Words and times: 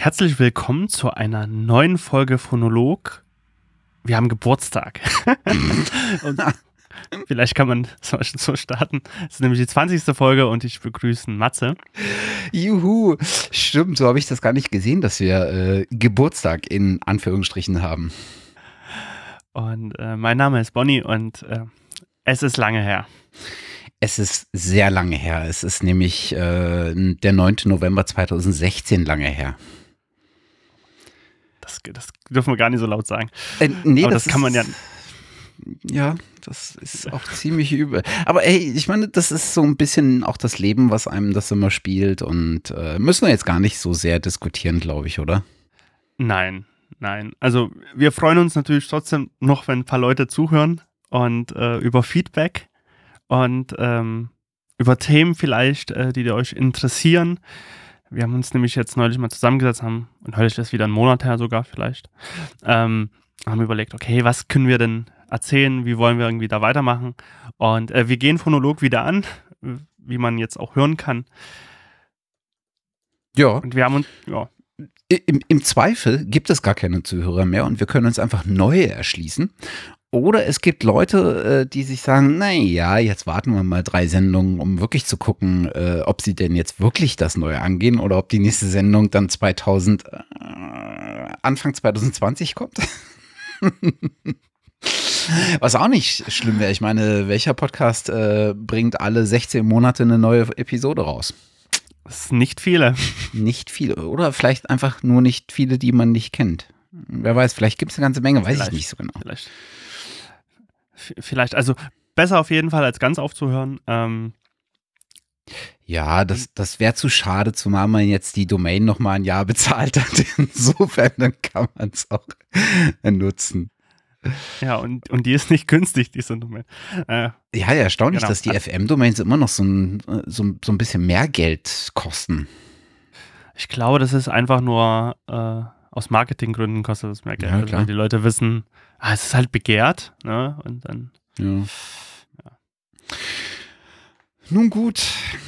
Herzlich 0.00 0.38
willkommen 0.38 0.88
zu 0.88 1.10
einer 1.10 1.46
neuen 1.46 1.98
Folge 1.98 2.38
Phonolog. 2.38 3.22
Wir 4.02 4.16
haben 4.16 4.30
Geburtstag. 4.30 4.98
und 6.24 6.40
vielleicht 7.26 7.54
kann 7.54 7.68
man 7.68 7.86
so 8.00 8.56
starten. 8.56 9.02
Es 9.28 9.34
ist 9.34 9.40
nämlich 9.42 9.60
die 9.60 9.66
20. 9.66 10.16
Folge 10.16 10.46
und 10.46 10.64
ich 10.64 10.80
begrüße 10.80 11.30
Matze. 11.30 11.74
Juhu, 12.50 13.18
stimmt, 13.50 13.98
so 13.98 14.06
habe 14.06 14.18
ich 14.18 14.24
das 14.24 14.40
gar 14.40 14.54
nicht 14.54 14.70
gesehen, 14.70 15.02
dass 15.02 15.20
wir 15.20 15.52
äh, 15.52 15.86
Geburtstag 15.90 16.70
in 16.70 17.00
Anführungsstrichen 17.04 17.82
haben. 17.82 18.10
Und 19.52 19.92
äh, 19.98 20.16
mein 20.16 20.38
Name 20.38 20.62
ist 20.62 20.72
Bonnie 20.72 21.02
und 21.02 21.42
äh, 21.42 21.66
es 22.24 22.42
ist 22.42 22.56
lange 22.56 22.82
her. 22.82 23.06
Es 24.00 24.18
ist 24.18 24.46
sehr 24.54 24.90
lange 24.90 25.16
her. 25.16 25.44
Es 25.46 25.62
ist 25.62 25.82
nämlich 25.82 26.34
äh, 26.34 26.94
der 26.94 27.32
9. 27.34 27.56
November 27.66 28.06
2016 28.06 29.04
lange 29.04 29.28
her. 29.28 29.56
Das, 31.70 31.92
das 31.92 32.08
dürfen 32.28 32.52
wir 32.52 32.56
gar 32.56 32.70
nicht 32.70 32.80
so 32.80 32.86
laut 32.86 33.06
sagen. 33.06 33.30
Äh, 33.58 33.70
nee, 33.84 34.04
Aber 34.04 34.12
das, 34.12 34.24
das 34.24 34.32
kann 34.32 34.40
man 34.40 34.54
ja. 34.54 34.64
Ja, 35.82 36.14
das 36.42 36.74
ist 36.76 37.12
auch 37.12 37.22
ziemlich 37.24 37.72
übel. 37.72 38.02
Aber 38.24 38.44
ey, 38.44 38.72
ich 38.74 38.88
meine, 38.88 39.08
das 39.08 39.30
ist 39.30 39.54
so 39.54 39.62
ein 39.62 39.76
bisschen 39.76 40.24
auch 40.24 40.36
das 40.36 40.58
Leben, 40.58 40.90
was 40.90 41.06
einem 41.06 41.32
das 41.32 41.50
immer 41.50 41.70
spielt. 41.70 42.22
Und 42.22 42.70
äh, 42.70 42.98
müssen 42.98 43.26
wir 43.26 43.30
jetzt 43.30 43.46
gar 43.46 43.60
nicht 43.60 43.78
so 43.78 43.92
sehr 43.92 44.20
diskutieren, 44.20 44.80
glaube 44.80 45.06
ich, 45.06 45.18
oder? 45.18 45.44
Nein, 46.16 46.64
nein. 46.98 47.32
Also 47.40 47.70
wir 47.94 48.12
freuen 48.12 48.38
uns 48.38 48.54
natürlich 48.54 48.88
trotzdem 48.88 49.30
noch, 49.40 49.68
wenn 49.68 49.80
ein 49.80 49.84
paar 49.84 49.98
Leute 49.98 50.28
zuhören 50.28 50.80
und 51.10 51.52
äh, 51.52 51.78
über 51.78 52.02
Feedback 52.02 52.68
und 53.28 53.74
ähm, 53.78 54.30
über 54.78 54.98
Themen 54.98 55.34
vielleicht, 55.34 55.90
äh, 55.90 56.12
die 56.12 56.30
euch 56.30 56.52
interessieren. 56.52 57.38
Wir 58.10 58.24
haben 58.24 58.34
uns 58.34 58.52
nämlich 58.52 58.74
jetzt 58.74 58.96
neulich 58.96 59.18
mal 59.18 59.30
zusammengesetzt, 59.30 59.82
haben, 59.82 60.08
und 60.24 60.36
heute 60.36 60.46
ist 60.46 60.58
das 60.58 60.72
wieder 60.72 60.86
ein 60.86 60.90
Monat 60.90 61.24
her 61.24 61.38
sogar 61.38 61.62
vielleicht, 61.62 62.10
ähm, 62.64 63.10
haben 63.46 63.62
überlegt, 63.62 63.94
okay, 63.94 64.24
was 64.24 64.48
können 64.48 64.66
wir 64.66 64.78
denn 64.78 65.06
erzählen, 65.30 65.84
wie 65.86 65.96
wollen 65.96 66.18
wir 66.18 66.26
irgendwie 66.26 66.48
da 66.48 66.60
weitermachen? 66.60 67.14
Und 67.56 67.92
äh, 67.92 68.08
wir 68.08 68.16
gehen 68.16 68.38
Phonolog 68.38 68.82
wieder 68.82 69.04
an, 69.04 69.24
wie 69.96 70.18
man 70.18 70.38
jetzt 70.38 70.58
auch 70.58 70.74
hören 70.74 70.96
kann. 70.96 71.24
Ja. 73.36 73.48
Und 73.48 73.76
wir 73.76 73.84
haben 73.84 73.94
uns, 73.94 74.06
ja. 74.26 74.48
Im, 75.08 75.40
Im 75.48 75.62
Zweifel 75.62 76.24
gibt 76.24 76.50
es 76.50 76.62
gar 76.62 76.74
keine 76.74 77.02
Zuhörer 77.02 77.44
mehr 77.44 77.64
und 77.64 77.80
wir 77.80 77.86
können 77.86 78.06
uns 78.06 78.18
einfach 78.18 78.44
neue 78.44 78.90
erschließen. 78.90 79.52
Oder 80.12 80.44
es 80.46 80.60
gibt 80.60 80.82
Leute, 80.82 81.62
äh, 81.62 81.66
die 81.68 81.84
sich 81.84 82.00
sagen, 82.00 82.36
naja, 82.36 82.98
jetzt 82.98 83.28
warten 83.28 83.54
wir 83.54 83.62
mal 83.62 83.84
drei 83.84 84.08
Sendungen, 84.08 84.58
um 84.58 84.80
wirklich 84.80 85.06
zu 85.06 85.16
gucken, 85.16 85.70
äh, 85.72 86.02
ob 86.04 86.20
sie 86.20 86.34
denn 86.34 86.56
jetzt 86.56 86.80
wirklich 86.80 87.14
das 87.14 87.36
Neue 87.36 87.60
angehen 87.60 88.00
oder 88.00 88.18
ob 88.18 88.28
die 88.28 88.40
nächste 88.40 88.66
Sendung 88.66 89.10
dann 89.10 89.28
2000, 89.28 90.04
äh, 90.06 90.18
Anfang 91.42 91.74
2020 91.74 92.56
kommt. 92.56 92.74
Was 95.60 95.76
auch 95.76 95.86
nicht 95.86 96.32
schlimm 96.32 96.58
wäre. 96.58 96.72
Ich 96.72 96.80
meine, 96.80 97.28
welcher 97.28 97.54
Podcast 97.54 98.08
äh, 98.08 98.52
bringt 98.56 99.00
alle 99.00 99.24
16 99.24 99.64
Monate 99.64 100.02
eine 100.02 100.18
neue 100.18 100.48
Episode 100.56 101.02
raus? 101.02 101.34
Das 102.02 102.24
ist 102.24 102.32
nicht 102.32 102.60
viele. 102.60 102.96
Nicht 103.32 103.70
viele. 103.70 103.94
Oder 103.94 104.32
vielleicht 104.32 104.70
einfach 104.70 105.04
nur 105.04 105.22
nicht 105.22 105.52
viele, 105.52 105.78
die 105.78 105.92
man 105.92 106.10
nicht 106.10 106.32
kennt. 106.32 106.66
Wer 106.90 107.36
weiß, 107.36 107.52
vielleicht 107.52 107.78
gibt 107.78 107.92
es 107.92 107.98
eine 107.98 108.06
ganze 108.06 108.22
Menge, 108.22 108.44
weiß 108.44 108.54
vielleicht, 108.54 108.72
ich 108.72 108.78
nicht 108.78 108.88
so 108.88 108.96
genau. 108.96 109.12
Vielleicht 109.22 109.48
vielleicht, 111.18 111.54
also 111.54 111.74
besser 112.14 112.40
auf 112.40 112.50
jeden 112.50 112.70
Fall 112.70 112.84
als 112.84 112.98
ganz 112.98 113.18
aufzuhören. 113.18 113.80
Ähm, 113.86 114.34
ja, 115.84 116.24
das, 116.24 116.52
das 116.54 116.78
wäre 116.78 116.94
zu 116.94 117.08
schade, 117.08 117.52
zumal 117.52 117.88
man 117.88 118.06
jetzt 118.06 118.36
die 118.36 118.46
Domain 118.46 118.84
nochmal 118.84 119.16
ein 119.16 119.24
Jahr 119.24 119.44
bezahlt 119.46 119.98
hat. 119.98 120.24
Insofern, 120.36 121.12
dann 121.16 121.34
kann 121.42 121.68
man 121.74 121.90
es 121.92 122.10
auch 122.10 122.26
nutzen. 123.02 123.70
Ja, 124.60 124.76
und, 124.76 125.08
und 125.10 125.24
die 125.24 125.32
ist 125.32 125.50
nicht 125.50 125.66
günstig, 125.66 126.10
diese 126.10 126.36
Domain. 126.36 126.64
Äh, 127.08 127.30
ja, 127.54 127.72
ja, 127.72 127.72
erstaunlich, 127.72 128.20
genau. 128.20 128.28
dass 128.28 128.42
die 128.42 128.50
FM-Domains 128.50 129.18
immer 129.18 129.38
noch 129.38 129.48
so 129.48 129.64
ein, 129.64 130.02
so, 130.26 130.44
so 130.62 130.72
ein 130.72 130.78
bisschen 130.78 131.06
mehr 131.06 131.26
Geld 131.26 131.90
kosten. 131.94 132.46
Ich 133.54 133.68
glaube, 133.68 133.98
das 133.98 134.12
ist 134.12 134.28
einfach 134.28 134.60
nur 134.60 135.16
äh, 135.26 135.62
aus 135.90 136.10
Marketinggründen 136.10 136.82
kostet 136.82 137.10
es 137.10 137.24
mehr 137.24 137.36
Geld. 137.36 137.70
Ja, 137.70 137.78
also, 137.78 137.86
die 137.86 137.92
Leute 137.92 138.22
wissen, 138.22 138.64
ah, 139.00 139.14
es 139.14 139.26
ist 139.26 139.34
halt 139.34 139.50
begehrt, 139.52 140.12
ne? 140.22 140.58
Und 140.64 140.84
dann. 140.84 141.10
Ja. 141.38 141.64
ja. 142.44 142.58
Nun 144.50 144.70
gut, 144.70 145.02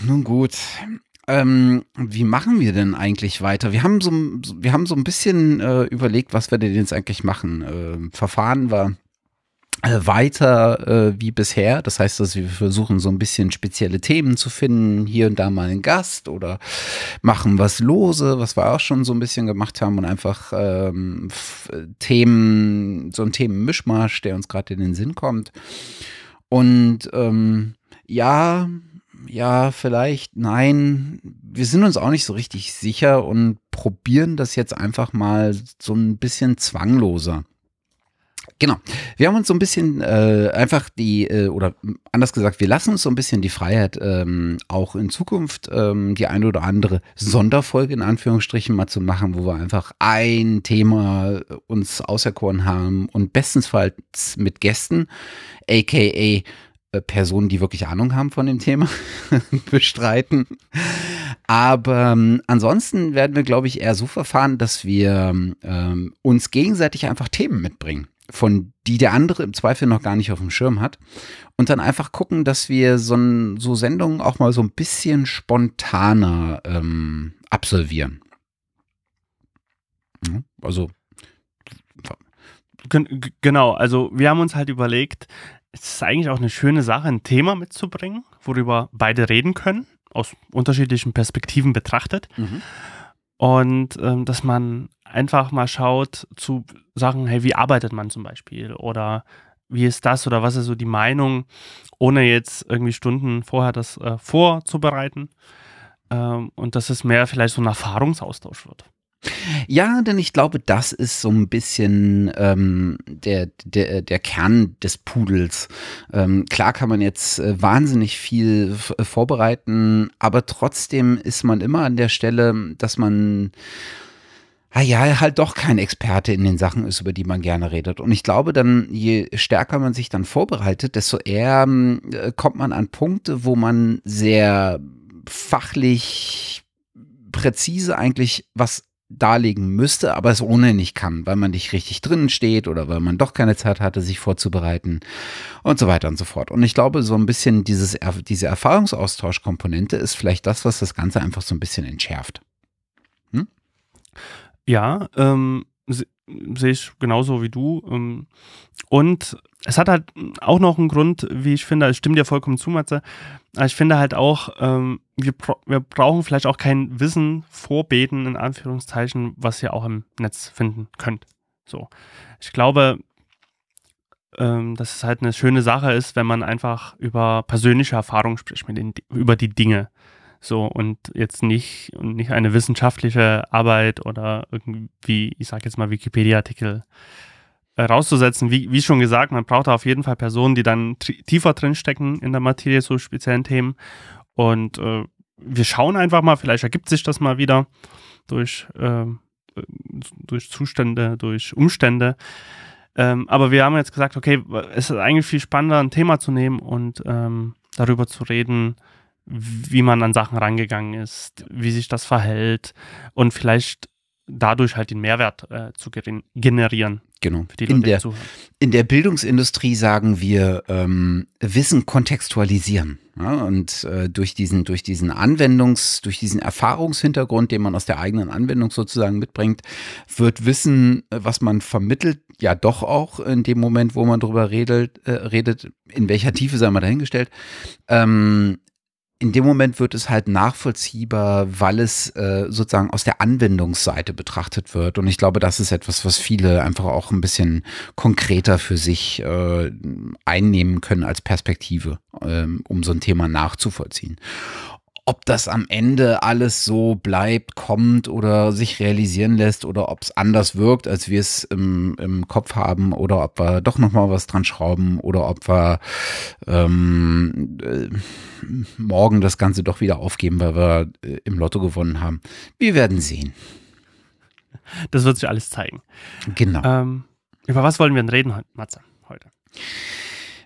nun 0.05 0.25
gut. 0.25 0.57
Ähm, 1.29 1.85
wie 1.97 2.25
machen 2.25 2.59
wir 2.59 2.73
denn 2.73 2.95
eigentlich 2.95 3.43
weiter? 3.43 3.73
Wir 3.73 3.85
haben 3.85 4.01
so, 4.01 4.11
wir 4.11 4.73
haben 4.73 4.87
so 4.87 4.95
ein 4.97 5.05
bisschen 5.05 5.61
äh, 5.61 5.85
überlegt, 5.85 6.35
was 6.35 6.51
wir 6.51 6.59
denn 6.59 6.75
jetzt 6.75 6.93
eigentlich 6.93 7.23
machen. 7.23 7.63
Äh, 7.63 8.17
Verfahren 8.17 8.71
war 8.71 8.93
weiter 9.83 10.87
äh, 10.87 11.15
wie 11.21 11.33
bisher. 11.33 11.83
Das 11.83 11.99
heißt, 11.99 12.21
dass 12.21 12.37
wir 12.37 12.49
versuchen, 12.49 13.01
so 13.01 13.09
ein 13.09 13.19
bisschen 13.19 13.51
spezielle 13.51 14.01
Themen 14.01 14.37
zu 14.37 14.49
finden, 14.49 15.07
hier 15.07 15.27
und 15.27 15.39
da 15.39 15.51
mal 15.51 15.69
einen 15.69 15.83
Gast 15.83 16.29
oder 16.29 16.59
machen 17.21 17.59
was 17.59 17.81
lose, 17.81 18.39
was 18.39 18.57
wir 18.57 18.73
auch 18.73 18.81
schon 18.81 19.05
so 19.05 19.13
ein 19.13 19.19
bisschen 19.19 19.47
gemacht 19.47 19.83
haben 19.83 19.99
und 19.99 20.05
einfach 20.05 20.53
ähm, 20.55 21.29
Themen, 21.99 23.11
so 23.13 23.23
ein 23.23 23.33
Themenmischmasch, 23.33 24.21
der 24.23 24.37
uns 24.37 24.49
gerade 24.49 24.75
in 24.75 24.81
den 24.81 24.95
Sinn 24.95 25.15
kommt. 25.15 25.51
Und 26.49 27.11
ähm, 27.13 27.75
ja, 28.07 28.69
ja, 29.27 29.71
vielleicht, 29.71 30.37
nein, 30.37 31.21
wir 31.23 31.67
sind 31.67 31.83
uns 31.83 31.97
auch 31.97 32.11
nicht 32.11 32.25
so 32.25 32.35
richtig 32.35 32.73
sicher 32.73 33.25
und 33.25 33.59
probieren 33.71 34.37
das 34.37 34.55
jetzt 34.55 34.77
einfach 34.77 35.13
mal 35.13 35.57
so 35.81 35.95
ein 35.95 36.19
bisschen 36.19 36.57
zwangloser. 36.59 37.45
Genau. 38.59 38.77
Wir 39.17 39.29
haben 39.29 39.37
uns 39.37 39.49
so 39.49 39.55
ein 39.55 39.59
bisschen 39.59 40.01
äh, 40.01 40.51
einfach 40.55 40.89
die, 40.91 41.27
äh, 41.27 41.49
oder 41.49 41.75
anders 42.13 42.33
gesagt, 42.33 42.61
wir 42.61 42.69
lassen 42.69 42.91
uns 42.91 43.03
so 43.03 43.11
ein 43.11 43.15
bisschen 43.15 43.43
die 43.43 43.49
Freiheit, 43.49 43.99
ähm, 44.01 44.59
auch 44.69 44.95
in 44.95 45.11
Zukunft 45.11 45.69
ähm, 45.73 46.15
die 46.15 46.27
eine 46.27 46.47
oder 46.47 46.63
andere 46.63 47.01
Sonderfolge 47.17 47.95
in 47.95 48.03
Anführungsstrichen 48.03 48.75
mal 48.75 48.87
zu 48.87 49.01
machen, 49.01 49.35
wo 49.35 49.47
wir 49.47 49.55
einfach 49.55 49.93
ein 49.99 50.63
Thema 50.63 51.41
uns 51.67 52.01
auserkoren 52.01 52.65
haben 52.65 53.09
und 53.11 53.33
bestensfalls 53.33 54.37
mit 54.37 54.61
Gästen, 54.61 55.09
aka 55.69 55.99
äh, 55.99 56.43
Personen, 57.01 57.49
die 57.49 57.61
wirklich 57.61 57.87
Ahnung 57.87 58.15
haben 58.15 58.31
von 58.31 58.47
dem 58.47 58.59
Thema, 58.59 58.87
bestreiten. 59.71 60.47
Aber 61.47 62.13
ähm, 62.13 62.43
ansonsten 62.47 63.15
werden 63.15 63.35
wir, 63.35 63.43
glaube 63.45 63.67
ich, 63.67 63.81
eher 63.81 63.95
so 63.95 64.07
verfahren, 64.07 64.59
dass 64.59 64.85
wir 64.85 65.35
ähm, 65.63 66.15
uns 66.21 66.51
gegenseitig 66.51 67.07
einfach 67.07 67.29
Themen 67.29 67.63
mitbringen 67.63 68.09
von 68.31 68.73
die 68.87 68.99
der 68.99 69.13
andere 69.13 69.43
im 69.43 69.53
Zweifel 69.53 69.87
noch 69.87 70.03
gar 70.03 70.17
nicht 70.17 70.33
auf 70.33 70.39
dem 70.39 70.51
Schirm 70.51 70.81
hat. 70.81 70.99
Und 71.57 71.71
dann 71.71 71.81
einfach 71.81 72.13
gucken, 72.13 72.45
dass 72.45 72.69
wir 72.69 72.99
so, 72.99 73.17
so 73.59 73.75
Sendungen 73.75 74.21
auch 74.21 74.39
mal 74.39 74.53
so 74.53 74.63
ein 74.63 74.71
bisschen 74.71 75.27
spontaner 75.27 76.61
ähm, 76.65 77.35
absolvieren. 77.51 78.21
Also. 80.61 80.91
Genau, 83.41 83.73
also 83.73 84.11
wir 84.13 84.29
haben 84.29 84.41
uns 84.41 84.55
halt 84.55 84.69
überlegt, 84.69 85.29
es 85.71 85.95
ist 85.95 86.03
eigentlich 86.03 86.29
auch 86.29 86.39
eine 86.39 86.51
schöne 86.51 86.83
Sache, 86.83 87.09
ein 87.09 87.23
Thema 87.23 87.55
mitzubringen, 87.55 88.25
worüber 88.43 88.89
beide 88.93 89.29
reden 89.29 89.55
können, 89.55 89.87
aus 90.11 90.37
unterschiedlichen 90.53 91.13
Perspektiven 91.13 91.73
betrachtet. 91.73 92.29
Mhm. 92.37 92.61
Und 93.43 93.99
ähm, 94.01 94.25
dass 94.25 94.45
man 94.45 94.89
einfach 95.03 95.51
mal 95.51 95.67
schaut 95.67 96.29
zu 96.37 96.65
Sachen, 96.95 97.27
hey, 97.27 97.43
wie 97.43 97.57
arbeitet 97.57 97.93
man 97.93 98.09
zum 98.09 98.23
Beispiel? 98.23 98.73
Oder 98.73 99.25
wie 99.69 99.85
ist 99.85 100.07
das? 100.07 100.29
Oder 100.29 100.45
was 100.45 100.55
ist 100.55 100.67
so 100.67 100.77
die 100.77 100.85
Meinung, 100.85 101.47
ohne 101.99 102.23
jetzt 102.23 102.65
irgendwie 102.69 102.93
Stunden 102.93 103.43
vorher 103.43 103.73
das 103.73 103.97
äh, 103.97 104.17
vorzubereiten. 104.17 105.29
Ähm, 106.09 106.53
und 106.55 106.77
dass 106.77 106.89
es 106.89 107.03
mehr 107.03 107.27
vielleicht 107.27 107.57
so 107.57 107.63
ein 107.63 107.67
Erfahrungsaustausch 107.67 108.69
wird. 108.69 108.85
Ja, 109.69 110.03
denn 110.03 110.19
ich 110.19 110.33
glaube, 110.33 110.59
das 110.59 110.93
ist 110.93 111.21
so 111.21 111.31
ein 111.31 111.49
bisschen 111.49 112.33
ähm, 112.37 112.99
der, 113.07 113.49
der, 113.65 114.03
der 114.03 114.19
Kern 114.19 114.77
des 114.83 114.99
Pudels. 114.99 115.69
Ähm, 116.13 116.45
klar 116.51 116.73
kann 116.73 116.89
man 116.89 117.01
jetzt 117.01 117.39
äh, 117.39 117.61
wahnsinnig 117.61 118.19
viel 118.19 118.77
vorbereiten, 119.01 120.11
aber 120.19 120.47
trotzdem 120.47 121.19
ist 121.19 121.45
man 121.45 121.61
immer 121.61 121.85
an 121.85 121.97
der 121.97 122.09
Stelle, 122.09 122.75
dass 122.79 122.99
man 122.99 123.53
ah 124.73 124.81
ja, 124.81 125.21
halt 125.21 125.39
doch 125.39 125.55
kein 125.55 125.79
Experte 125.79 126.33
in 126.33 126.45
den 126.45 126.59
Sachen 126.59 126.87
ist, 126.87 127.01
über 127.01 127.13
die 127.13 127.25
man 127.25 127.43
gerne 127.43 127.73
redet. 127.73 128.01
Und 128.01 128.11
ich 128.11 128.23
glaube 128.23 128.53
dann, 128.53 128.89
je 128.91 129.29
stärker 129.35 129.79
man 129.79 129.95
sich 129.95 130.09
dann 130.09 130.25
vorbereitet, 130.25 130.97
desto 130.97 131.19
eher 131.19 131.65
äh, 131.65 132.33
kommt 132.35 132.57
man 132.57 132.73
an 132.73 132.89
Punkte, 132.89 133.45
wo 133.45 133.55
man 133.55 134.01
sehr 134.05 134.81
fachlich 135.29 136.65
präzise 137.31 137.97
eigentlich 137.97 138.47
was 138.55 138.85
darlegen 139.19 139.69
müsste, 139.69 140.15
aber 140.15 140.31
es 140.31 140.41
ohne 140.41 140.75
nicht 140.75 140.95
kann, 140.95 141.27
weil 141.27 141.37
man 141.37 141.51
nicht 141.53 141.73
richtig 141.73 142.01
drinnen 142.01 142.29
steht 142.29 142.69
oder 142.69 142.89
weil 142.89 143.01
man 143.01 143.19
doch 143.19 143.35
keine 143.35 143.57
Zeit 143.57 143.81
hatte, 143.81 144.01
sich 144.01 144.19
vorzubereiten 144.19 145.01
und 145.63 145.79
so 145.79 145.87
weiter 145.87 146.09
und 146.09 146.19
so 146.19 146.25
fort. 146.25 146.51
Und 146.51 146.63
ich 146.63 146.75
glaube, 146.75 147.03
so 147.03 147.15
ein 147.15 147.27
bisschen 147.27 147.65
dieses, 147.65 147.97
diese 148.27 148.47
Erfahrungsaustauschkomponente 148.47 149.97
ist 149.97 150.15
vielleicht 150.15 150.47
das, 150.47 150.65
was 150.65 150.79
das 150.79 150.95
Ganze 150.95 151.21
einfach 151.21 151.43
so 151.43 151.55
ein 151.55 151.61
bisschen 151.61 151.85
entschärft. 151.85 152.41
Ja, 154.67 155.09
ähm, 155.17 155.65
sehe 156.27 156.71
ich 156.71 156.93
genauso 156.99 157.43
wie 157.43 157.49
du. 157.49 157.83
Ähm, 157.91 158.27
und 158.89 159.37
es 159.65 159.79
hat 159.79 159.89
halt 159.89 160.13
auch 160.41 160.59
noch 160.59 160.79
einen 160.79 160.89
Grund, 160.89 161.27
wie 161.31 161.55
ich 161.55 161.65
finde, 161.65 161.87
es 161.87 161.97
stimmt 161.97 162.17
ja 162.17 162.25
vollkommen 162.25 162.59
zu, 162.59 162.71
Matze. 162.71 163.03
Ich 163.61 163.75
finde 163.75 163.99
halt 163.99 164.15
auch, 164.15 164.51
ähm, 164.59 165.01
wir, 165.17 165.35
wir 165.67 165.81
brauchen 165.81 166.23
vielleicht 166.23 166.47
auch 166.47 166.57
kein 166.57 166.99
Wissen 167.01 167.45
vorbeten, 167.51 168.27
in 168.27 168.37
Anführungszeichen, 168.37 169.35
was 169.37 169.63
ihr 169.63 169.73
auch 169.75 169.85
im 169.85 170.05
Netz 170.19 170.49
finden 170.49 170.89
könnt. 170.99 171.27
So. 171.65 171.89
Ich 172.41 172.53
glaube, 172.53 172.99
ähm, 174.39 174.75
dass 174.77 174.97
es 174.97 175.05
halt 175.05 175.23
eine 175.23 175.33
schöne 175.33 175.63
Sache 175.63 175.93
ist, 175.93 176.17
wenn 176.17 176.27
man 176.27 176.43
einfach 176.43 176.97
über 176.99 177.43
persönliche 177.47 177.97
Erfahrungen 177.97 178.39
spricht, 178.39 178.67
mit 178.67 178.79
den, 178.79 178.95
über 179.11 179.37
die 179.37 179.51
Dinge. 179.51 179.91
So, 180.45 180.67
und 180.67 180.99
jetzt 181.15 181.45
nicht, 181.45 181.93
nicht 182.01 182.33
eine 182.33 182.53
wissenschaftliche 182.53 183.51
Arbeit 183.53 184.05
oder 184.05 184.49
irgendwie, 184.51 185.37
ich 185.39 185.47
sag 185.47 185.65
jetzt 185.65 185.79
mal, 185.79 185.91
Wikipedia-Artikel 185.91 186.83
äh, 187.77 187.85
rauszusetzen. 187.85 188.51
Wie, 188.51 188.73
wie 188.73 188.83
schon 188.83 188.99
gesagt, 188.99 189.31
man 189.31 189.45
braucht 189.45 189.69
da 189.69 189.75
auf 189.75 189.87
jeden 189.87 190.03
Fall 190.03 190.17
Personen, 190.17 190.57
die 190.57 190.65
dann 190.65 190.99
tiefer 190.99 191.55
drinstecken 191.55 192.19
in 192.19 192.33
der 192.33 192.41
Materie, 192.41 192.83
so 192.83 192.99
speziellen 192.99 193.45
Themen. 193.45 193.77
Und 194.35 194.79
äh, 194.79 195.05
wir 195.37 195.65
schauen 195.65 195.97
einfach 195.97 196.23
mal, 196.23 196.35
vielleicht 196.35 196.65
ergibt 196.65 196.89
sich 196.89 197.05
das 197.05 197.21
mal 197.21 197.39
wieder 197.39 197.69
durch, 198.27 198.67
äh, 198.77 199.07
durch 200.27 200.51
Zustände, 200.51 201.17
durch 201.17 201.57
Umstände. 201.57 202.17
Ähm, 202.97 203.29
aber 203.29 203.53
wir 203.53 203.65
haben 203.65 203.77
jetzt 203.77 203.93
gesagt, 203.93 204.17
okay, 204.17 204.43
es 204.75 204.91
ist 204.91 204.97
eigentlich 204.97 205.27
viel 205.27 205.41
spannender, 205.41 205.79
ein 205.79 205.93
Thema 205.93 206.19
zu 206.19 206.33
nehmen 206.33 206.59
und 206.59 207.01
ähm, 207.07 207.55
darüber 207.77 208.09
zu 208.09 208.25
reden, 208.25 208.75
wie 209.27 209.83
man 209.83 210.03
an 210.03 210.13
Sachen 210.13 210.39
rangegangen 210.39 210.95
ist, 210.95 211.45
wie 211.51 211.71
sich 211.71 211.89
das 211.89 212.05
verhält 212.05 212.75
und 213.15 213.33
vielleicht 213.33 213.89
dadurch 214.27 214.77
halt 214.77 214.91
den 214.91 215.01
Mehrwert 215.01 215.51
äh, 215.51 215.73
zu 215.75 215.91
generieren. 216.35 217.03
Genau. 217.21 217.47
in, 217.61 217.83
der, 217.83 218.01
in 218.59 218.73
der 218.73 218.83
Bildungsindustrie 218.83 219.77
sagen 219.77 220.21
wir 220.21 220.65
ähm, 220.67 221.29
Wissen 221.39 221.87
kontextualisieren. 221.87 222.99
Ja, 223.17 223.45
und 223.45 223.85
äh, 223.85 224.09
durch 224.09 224.35
diesen, 224.35 224.65
durch 224.65 224.83
diesen 224.83 225.13
Anwendungs-, 225.13 226.03
durch 226.03 226.19
diesen 226.19 226.41
Erfahrungshintergrund, 226.41 227.53
den 227.53 227.63
man 227.63 227.77
aus 227.77 227.85
der 227.85 228.01
eigenen 228.01 228.29
Anwendung 228.29 228.71
sozusagen 228.71 229.19
mitbringt, 229.19 229.63
wird 230.17 230.47
Wissen, 230.47 231.05
äh, 231.11 231.21
was 231.23 231.41
man 231.41 231.61
vermittelt, 231.61 232.23
ja 232.41 232.57
doch 232.57 232.83
auch 232.83 233.21
in 233.21 233.45
dem 233.45 233.61
Moment, 233.61 233.95
wo 233.95 234.05
man 234.05 234.19
darüber 234.19 234.51
redet, 234.51 235.07
äh, 235.07 235.13
redet 235.13 235.71
in 235.89 236.09
welcher 236.09 236.33
Tiefe 236.33 236.59
sei 236.59 236.71
mal 236.71 236.81
dahingestellt, 236.81 237.31
ähm, 237.87 238.59
in 239.23 239.31
dem 239.31 239.45
Moment 239.45 239.79
wird 239.79 239.95
es 239.95 240.11
halt 240.11 240.27
nachvollziehbar, 240.27 241.47
weil 241.61 241.79
es 241.79 242.11
äh, 242.17 242.47
sozusagen 242.49 242.91
aus 242.91 243.05
der 243.05 243.21
Anwendungsseite 243.21 244.13
betrachtet 244.13 244.75
wird. 244.75 244.99
Und 244.99 245.07
ich 245.07 245.17
glaube, 245.17 245.39
das 245.39 245.61
ist 245.61 245.71
etwas, 245.71 246.05
was 246.05 246.19
viele 246.19 246.61
einfach 246.61 246.87
auch 246.87 247.13
ein 247.13 247.21
bisschen 247.21 247.65
konkreter 247.95 248.59
für 248.59 248.77
sich 248.77 249.23
äh, 249.23 249.71
einnehmen 250.25 250.81
können 250.81 251.05
als 251.05 251.21
Perspektive, 251.21 252.01
äh, 252.21 252.47
um 252.67 252.83
so 252.83 252.91
ein 252.91 252.99
Thema 252.99 253.29
nachzuvollziehen. 253.29 254.17
Ob 255.05 255.25
das 255.25 255.49
am 255.49 255.67
Ende 255.69 256.23
alles 256.23 256.65
so 256.65 256.95
bleibt, 256.95 257.57
kommt 257.57 258.07
oder 258.07 258.53
sich 258.53 258.79
realisieren 258.79 259.37
lässt 259.37 259.65
oder 259.65 259.89
ob 259.89 260.03
es 260.03 260.17
anders 260.17 260.55
wirkt, 260.55 260.87
als 260.87 261.09
wir 261.09 261.19
es 261.19 261.43
im, 261.43 261.97
im 261.99 262.29
Kopf 262.29 262.55
haben 262.55 262.93
oder 262.93 263.23
ob 263.23 263.41
wir 263.41 263.61
doch 263.61 263.79
nochmal 263.79 264.11
was 264.11 264.29
dran 264.29 264.45
schrauben 264.45 265.01
oder 265.01 265.29
ob 265.29 265.49
wir 265.49 265.81
ähm, 266.47 267.59
äh, 267.63 267.89
morgen 268.79 269.21
das 269.21 269.39
Ganze 269.39 269.65
doch 269.65 269.81
wieder 269.81 269.99
aufgeben, 269.99 270.39
weil 270.39 270.55
wir 270.55 270.93
äh, 271.05 271.19
im 271.25 271.37
Lotto 271.37 271.59
gewonnen 271.59 272.01
haben. 272.01 272.21
Wir 272.59 272.75
werden 272.75 273.01
sehen. 273.01 273.35
Das 274.93 275.03
wird 275.03 275.17
sich 275.17 275.29
alles 275.29 275.51
zeigen. 275.51 275.83
Genau. 276.37 276.63
Ähm, 276.65 277.05
über 277.49 277.65
was 277.65 277.81
wollen 277.81 277.95
wir 277.95 278.03
denn 278.03 278.09
reden, 278.09 278.35
Matze, 278.55 278.81
heute? 279.09 279.31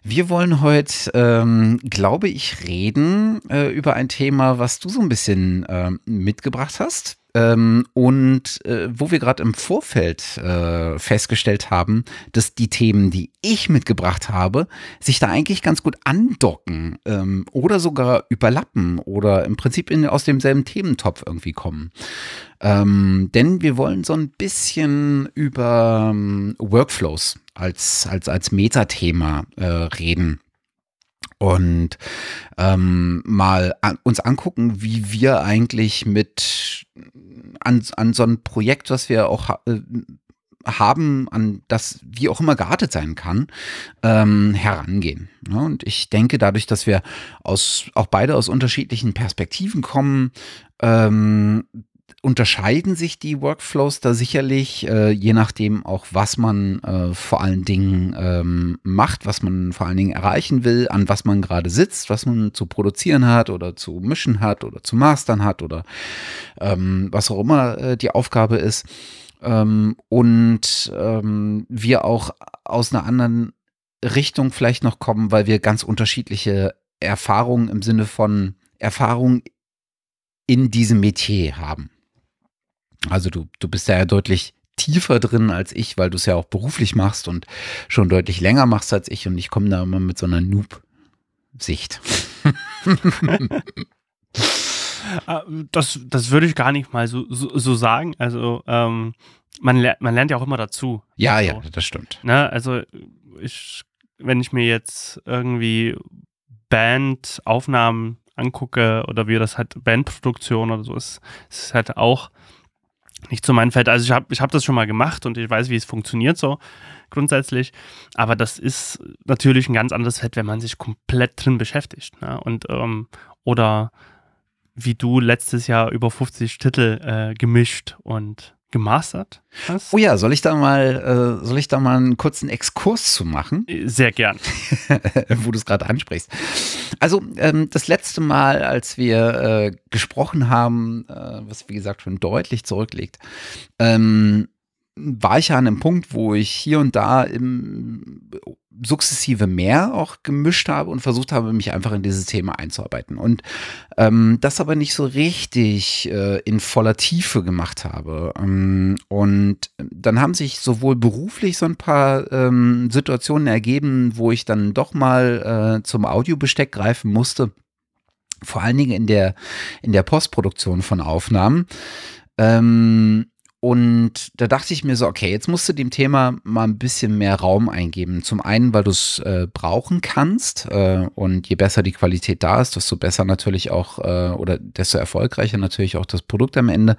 Wir 0.09 0.29
wollen 0.29 0.61
heute, 0.61 1.11
ähm, 1.15 1.81
glaube 1.83 2.29
ich, 2.29 2.65
reden 2.65 3.41
äh, 3.51 3.71
über 3.71 3.95
ein 3.95 4.09
Thema, 4.09 4.61
was 4.61 4.79
du 4.79 4.89
so 4.89 5.01
ein 5.01 5.09
bisschen 5.09 5.65
äh, 5.65 5.91
mitgebracht 6.05 6.79
hast. 6.79 7.19
Ähm, 7.37 7.85
und 7.93 8.65
äh, 8.65 8.89
wo 8.91 9.11
wir 9.11 9.19
gerade 9.19 9.43
im 9.43 9.53
Vorfeld 9.53 10.39
äh, 10.39 10.99
festgestellt 10.99 11.71
haben, 11.71 12.07
dass 12.33 12.55
die 12.55 12.69
Themen, 12.69 13.11
die 13.11 13.31
ich 13.43 13.69
mitgebracht 13.69 14.31
habe, 14.31 14.69
sich 15.01 15.19
da 15.19 15.27
eigentlich 15.27 15.61
ganz 15.61 15.83
gut 15.83 15.97
andocken 16.05 16.97
ähm, 17.05 17.45
oder 17.53 17.79
sogar 17.79 18.25
überlappen 18.31 18.99
oder 19.01 19.45
im 19.45 19.57
Prinzip 19.57 19.91
in, 19.91 20.07
aus 20.07 20.25
demselben 20.25 20.65
Thementopf 20.65 21.25
irgendwie 21.27 21.53
kommen. 21.53 21.93
Ähm, 22.61 23.29
denn 23.35 23.61
wir 23.61 23.77
wollen 23.77 24.03
so 24.03 24.15
ein 24.15 24.31
bisschen 24.31 25.29
über 25.35 26.09
ähm, 26.13 26.55
Workflows 26.59 27.39
als, 27.53 28.07
als, 28.07 28.31
als 28.31 28.51
Metathema 28.51 29.45
äh, 29.57 29.67
reden 29.67 30.41
und 31.39 31.99
ähm, 32.57 33.23
mal 33.27 33.75
an, 33.81 33.99
uns 34.03 34.21
angucken, 34.21 34.83
wie 34.83 35.13
wir 35.13 35.43
eigentlich 35.43 36.07
mit 36.07 36.87
an, 37.61 37.83
an 37.97 38.13
so 38.13 38.23
ein 38.23 38.43
Projekt, 38.43 38.91
was 38.91 39.09
wir 39.09 39.29
auch 39.29 39.51
äh, 39.67 39.81
haben, 40.67 41.29
an 41.31 41.63
das 41.69 42.01
wie 42.03 42.29
auch 42.29 42.41
immer 42.41 42.57
geartet 42.57 42.93
sein 42.93 43.15
kann, 43.15 43.47
ähm, 44.03 44.55
herangehen. 44.55 45.29
Ja, 45.49 45.59
und 45.59 45.87
ich 45.87 46.11
denke, 46.11 46.39
dadurch, 46.39 46.67
dass 46.67 46.87
wir 46.87 47.03
aus 47.43 47.85
auch 47.95 48.07
beide 48.07 48.35
aus 48.35 48.49
unterschiedlichen 48.49 49.15
Perspektiven 49.15 49.83
kommen, 49.83 50.33
ähm, 50.83 51.65
unterscheiden 52.23 52.97
sich 52.97 53.19
die 53.19 53.41
Workflows 53.41 54.01
da 54.01 54.15
sicherlich, 54.15 54.89
äh, 54.89 55.11
je 55.11 55.33
nachdem 55.33 55.85
auch, 55.87 56.07
was 56.11 56.37
man 56.37 56.81
äh, 56.81 57.15
vor 57.15 57.41
allen 57.41 57.65
Dingen 57.65 58.17
ähm, 58.19 58.79
macht, 58.83 59.27
was 59.27 59.43
man 59.43 59.73
vor 59.73 59.87
allen 59.87 59.97
Dingen 59.97 60.13
erreichen 60.13 60.65
will, 60.65 60.89
an 60.89 61.09
was 61.09 61.25
man 61.25 61.43
gerade 61.43 61.71
sitzt, 61.71 62.11
was 62.11 62.27
man 62.27 62.55
zu 62.55 62.67
produzieren 62.67 63.27
hat 63.27 63.51
oder 63.51 63.77
zu 63.77 64.01
mischen 64.03 64.41
hat 64.41 64.65
oder 64.65 64.83
zu 64.83 64.97
mastern 64.97 65.45
hat 65.45 65.63
oder 65.63 65.85
ähm, 66.61 67.09
was 67.13 67.31
auch 67.31 67.41
immer 67.41 67.79
äh, 67.79 67.97
die 67.97 68.11
Aufgabe 68.11 68.57
ist. 68.57 68.87
Ähm, 69.43 69.97
und 70.09 70.93
ähm, 70.97 71.67
wir 71.69 72.05
auch 72.05 72.31
aus 72.65 72.93
einer 72.93 73.05
anderen 73.05 73.53
Richtung 74.05 74.53
vielleicht 74.53 74.85
noch 74.85 74.99
kommen, 74.99 75.31
weil 75.31 75.47
wir 75.47 75.59
ganz 75.59 75.83
unterschiedliche 75.83 76.75
Erfahrungen 77.01 77.69
im 77.69 77.83
Sinne 77.83 78.05
von 78.05 78.55
Erfahrung 78.79 79.43
in 80.47 80.71
diesem 80.71 81.01
Metier 81.01 81.57
haben. 81.57 81.91
Also 83.11 83.31
du, 83.31 83.47
du 83.59 83.69
bist 83.69 83.89
ja 83.89 84.05
deutlich 84.05 84.55
tiefer 84.77 85.21
drin 85.21 85.51
als 85.51 85.73
ich, 85.73 85.97
weil 85.97 86.11
du 86.11 86.17
es 86.17 86.27
ja 86.27 86.35
auch 86.35 86.45
beruflich 86.45 86.95
machst 86.95 87.29
und 87.29 87.47
schon 87.89 88.09
deutlich 88.09 88.41
länger 88.41 88.67
machst 88.67 88.93
als 88.93 89.11
ich 89.11 89.27
und 89.27 89.39
ich 89.39 89.49
komme 89.49 89.69
da 89.69 89.83
immer 89.83 90.01
mit 90.01 90.19
so 90.19 90.27
einer 90.27 90.41
Noob-Sicht. 90.41 92.01
Ah, 95.27 95.45
das, 95.71 96.01
das 96.05 96.31
würde 96.31 96.47
ich 96.47 96.55
gar 96.55 96.73
nicht 96.73 96.93
mal 96.93 97.07
so, 97.07 97.27
so, 97.31 97.57
so 97.57 97.75
sagen. 97.75 98.15
Also 98.19 98.63
ähm, 98.67 99.15
man, 99.61 99.77
lernt, 99.77 100.01
man 100.01 100.15
lernt 100.15 100.31
ja 100.31 100.37
auch 100.37 100.43
immer 100.43 100.57
dazu. 100.57 101.03
Ja, 101.17 101.37
also, 101.37 101.53
ja, 101.53 101.71
das 101.71 101.85
stimmt. 101.85 102.19
Ne, 102.23 102.51
also 102.51 102.83
ich, 103.41 103.83
wenn 104.19 104.41
ich 104.41 104.53
mir 104.53 104.67
jetzt 104.67 105.21
irgendwie 105.25 105.97
Bandaufnahmen 106.69 108.19
angucke 108.35 109.05
oder 109.09 109.29
wie 109.29 109.39
das 109.39 109.57
halt 109.59 109.75
Bandproduktion 109.83 110.71
oder 110.71 110.85
so 110.85 110.95
ist, 110.95 111.21
ist 111.51 111.67
es 111.67 111.75
halt 111.75 111.97
auch 111.97 112.31
nicht 113.31 113.45
zu 113.45 113.53
meinem 113.53 113.73
Feld. 113.73 113.89
Also 113.89 114.05
ich 114.05 114.11
habe 114.11 114.27
ich 114.31 114.41
hab 114.41 114.51
das 114.51 114.65
schon 114.65 114.75
mal 114.75 114.87
gemacht 114.87 115.27
und 115.27 115.39
ich 115.39 115.49
weiß, 115.49 115.69
wie 115.69 115.77
es 115.77 115.85
funktioniert 115.85 116.37
so 116.37 116.59
grundsätzlich. 117.11 117.73
Aber 118.15 118.37
das 118.37 118.59
ist 118.59 118.99
natürlich 119.25 119.69
ein 119.69 119.75
ganz 119.75 119.93
anderes 119.93 120.21
Feld, 120.21 120.37
wenn 120.37 120.47
man 120.47 120.61
sich 120.61 120.79
komplett 120.79 121.33
drin 121.37 121.59
beschäftigt. 121.59 122.21
Ne? 122.21 122.41
Und 122.41 122.67
ähm, 122.69 123.09
oder 123.45 123.91
wie 124.75 124.95
du 124.95 125.21
letztes 125.21 125.67
Jahr 125.67 125.91
über 125.91 126.11
50 126.11 126.59
Titel 126.59 127.01
äh, 127.03 127.35
gemischt 127.35 127.97
und 128.03 128.56
gemastert 128.71 129.43
hast. 129.69 129.95
Oh 129.95 129.99
ja, 129.99 130.17
soll 130.17 130.33
ich 130.33 130.41
da 130.41 130.55
mal, 130.55 131.41
äh, 131.43 131.47
soll 131.47 131.59
ich 131.59 131.69
da 131.69 131.79
mal 131.79 131.97
einen 131.97 132.17
kurzen 132.17 132.49
Exkurs 132.49 133.15
zu 133.15 133.25
machen? 133.25 133.67
Sehr 133.85 134.13
gern. 134.13 134.39
Wo 135.29 135.51
du 135.51 135.59
es 135.59 135.65
gerade 135.65 135.89
ansprichst. 135.89 136.31
Also 136.99 137.23
ähm, 137.37 137.71
das 137.71 137.89
letzte 137.89 138.21
Mal, 138.21 138.63
als 138.63 138.99
wir 138.99 139.35
äh, 139.35 139.73
gesprochen 139.91 140.49
haben, 140.49 141.07
äh, 141.09 141.41
was 141.49 141.69
wie 141.69 141.75
gesagt 141.75 142.03
schon 142.03 142.19
deutlich 142.19 142.65
zurückliegt, 142.65 143.19
ähm, 143.79 144.49
war 144.97 145.39
ich 145.39 145.49
ja 145.49 145.59
an 145.59 145.67
einem 145.67 145.81
Punkt, 145.81 146.15
wo 146.15 146.35
ich 146.35 146.51
hier 146.51 146.81
und 146.81 146.97
da 146.97 147.23
im 147.23 148.31
sukzessive 148.85 149.47
mehr 149.47 149.95
auch 149.95 150.19
gemischt 150.23 150.69
habe 150.69 150.91
und 150.91 151.01
versucht 151.01 151.33
habe, 151.33 151.53
mich 151.53 151.73
einfach 151.73 151.93
in 151.93 152.03
dieses 152.03 152.27
Thema 152.27 152.59
einzuarbeiten. 152.59 153.17
Und 153.17 153.43
ähm, 153.97 154.39
das 154.41 154.61
aber 154.61 154.75
nicht 154.75 154.95
so 154.95 155.05
richtig 155.05 156.11
äh, 156.11 156.41
in 156.41 156.61
voller 156.61 156.97
Tiefe 156.97 157.43
gemacht 157.43 157.85
habe. 157.85 158.33
Ähm, 158.39 158.97
und 159.09 159.71
dann 159.79 160.21
haben 160.21 160.35
sich 160.35 160.59
sowohl 160.61 160.97
beruflich 160.97 161.59
so 161.59 161.67
ein 161.67 161.77
paar 161.77 162.31
ähm, 162.33 162.91
Situationen 162.91 163.47
ergeben, 163.47 164.13
wo 164.15 164.33
ich 164.33 164.45
dann 164.45 164.75
doch 164.75 164.95
mal 164.95 165.79
äh, 165.81 165.83
zum 165.83 166.05
Audiobesteck 166.05 166.73
greifen 166.73 167.13
musste. 167.13 167.53
Vor 168.43 168.63
allen 168.63 168.77
Dingen 168.77 168.93
in 168.93 169.07
der, 169.07 169.35
in 169.83 169.93
der 169.93 170.03
Postproduktion 170.03 170.83
von 170.83 171.01
Aufnahmen. 171.01 171.67
Ähm, 172.39 173.27
und 173.67 174.31
da 174.37 174.47
dachte 174.47 174.73
ich 174.73 174.85
mir 174.85 174.95
so, 174.95 175.09
okay, 175.09 175.29
jetzt 175.29 175.49
musst 175.49 175.69
du 175.69 175.73
dem 175.73 175.91
Thema 175.91 176.37
mal 176.45 176.63
ein 176.63 176.79
bisschen 176.79 177.19
mehr 177.19 177.35
Raum 177.35 177.69
eingeben. 177.69 178.23
Zum 178.23 178.41
einen, 178.41 178.73
weil 178.73 178.85
du 178.85 178.93
es 178.93 179.19
äh, 179.19 179.49
brauchen 179.53 180.03
kannst 180.03 180.67
äh, 180.71 181.09
und 181.17 181.49
je 181.49 181.57
besser 181.57 181.83
die 181.83 181.91
Qualität 181.91 182.45
da 182.45 182.61
ist, 182.61 182.77
desto 182.77 182.97
besser 182.97 183.25
natürlich 183.25 183.73
auch 183.73 183.99
äh, 183.99 184.31
oder 184.37 184.59
desto 184.59 184.99
erfolgreicher 184.99 185.59
natürlich 185.59 185.97
auch 185.97 186.07
das 186.07 186.23
Produkt 186.23 186.57
am 186.57 186.69
Ende. 186.69 186.97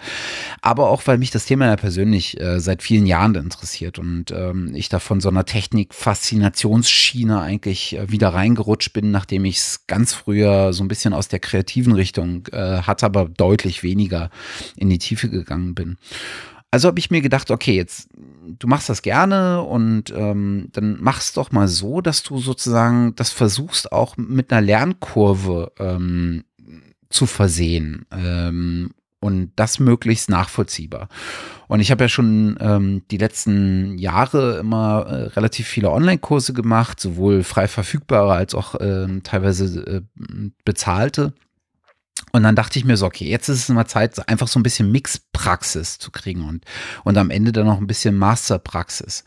Aber 0.62 0.89
auch, 0.89 1.03
weil 1.05 1.17
mich 1.17 1.31
das 1.31 1.45
Thema 1.45 1.67
ja 1.67 1.77
persönlich 1.77 2.38
äh, 2.41 2.59
seit 2.59 2.83
vielen 2.83 3.05
Jahren 3.05 3.36
interessiert 3.36 3.97
und 3.97 4.31
ähm, 4.31 4.75
ich 4.75 4.89
da 4.89 5.00
von 5.00 5.21
so 5.21 5.29
einer 5.29 5.45
Technik-Faszinationsschiene 5.45 7.39
eigentlich 7.39 7.95
äh, 7.95 8.12
wieder 8.12 8.33
reingerutscht 8.33 8.91
bin, 8.91 9.12
nachdem 9.12 9.45
ich 9.45 9.59
es 9.59 9.88
ganz 9.88 10.13
früher 10.13 10.74
so 10.74 10.83
ein 10.83 10.89
bisschen 10.89 11.13
aus 11.13 11.29
der 11.29 11.39
kreativen 11.39 11.93
Richtung 11.93 12.45
äh, 12.51 12.81
hatte, 12.81 13.05
aber 13.05 13.29
deutlich 13.29 13.83
weniger 13.83 14.29
in 14.75 14.89
die 14.89 15.00
Tiefe 15.00 15.29
gegangen 15.29 15.74
bin. 15.74 15.95
Also 16.71 16.89
habe 16.89 17.00
ich 17.00 17.12
mir 17.12 17.21
gedacht, 17.21 17.50
okay, 17.50 17.75
jetzt 17.75 18.09
du 18.59 18.67
machst 18.67 18.89
das 18.89 19.01
gerne 19.01 19.62
und 19.62 20.12
ähm, 20.15 20.69
dann 20.74 20.97
mach's 21.00 21.33
doch 21.33 21.51
mal 21.51 21.67
so, 21.67 22.01
dass 22.01 22.24
du 22.24 22.39
sozusagen 22.39 23.15
das 23.15 23.31
versuchst 23.31 23.91
auch 23.91 24.17
mit 24.17 24.51
einer 24.51 24.62
Lernkurve 24.62 25.71
ähm, 25.79 26.43
zu 27.09 27.25
versehen 27.25 28.05
ähm, 28.12 28.91
und 29.19 29.51
das 29.55 29.79
möglichst 29.79 30.29
nachvollziehbar. 30.29 31.09
Und 31.67 31.79
ich 31.79 31.91
habe 31.91 32.05
ja 32.05 32.09
schon 32.09 32.57
ähm, 32.59 33.03
die 33.12 33.17
letzten 33.17 33.97
Jahre 33.97 34.57
immer 34.59 35.05
äh, 35.07 35.24
relativ 35.27 35.67
viele 35.67 35.91
Online-Kurse 35.91 36.53
gemacht, 36.53 37.00
sowohl 37.00 37.43
frei 37.43 37.67
verfügbare 37.67 38.33
als 38.33 38.55
auch 38.55 38.75
äh, 38.75 39.07
teilweise 39.24 39.86
äh, 39.86 40.01
bezahlte. 40.63 41.33
Und 42.31 42.43
dann 42.43 42.55
dachte 42.55 42.77
ich 42.77 42.86
mir 42.86 42.98
so, 42.98 43.05
okay, 43.05 43.29
jetzt 43.29 43.50
ist 43.50 43.60
es 43.60 43.69
mal 43.69 43.86
Zeit, 43.86 44.27
einfach 44.27 44.48
so 44.48 44.60
ein 44.60 44.63
bisschen 44.63 44.91
Mixpraxis 44.91 45.98
zu 45.98 46.12
kriegen 46.12 46.48
und, 46.48 46.65
und 47.03 47.17
am 47.17 47.29
Ende 47.29 47.51
dann 47.51 47.65
noch 47.65 47.79
ein 47.79 47.88
bisschen 47.88 48.17
Masterpraxis. 48.17 49.24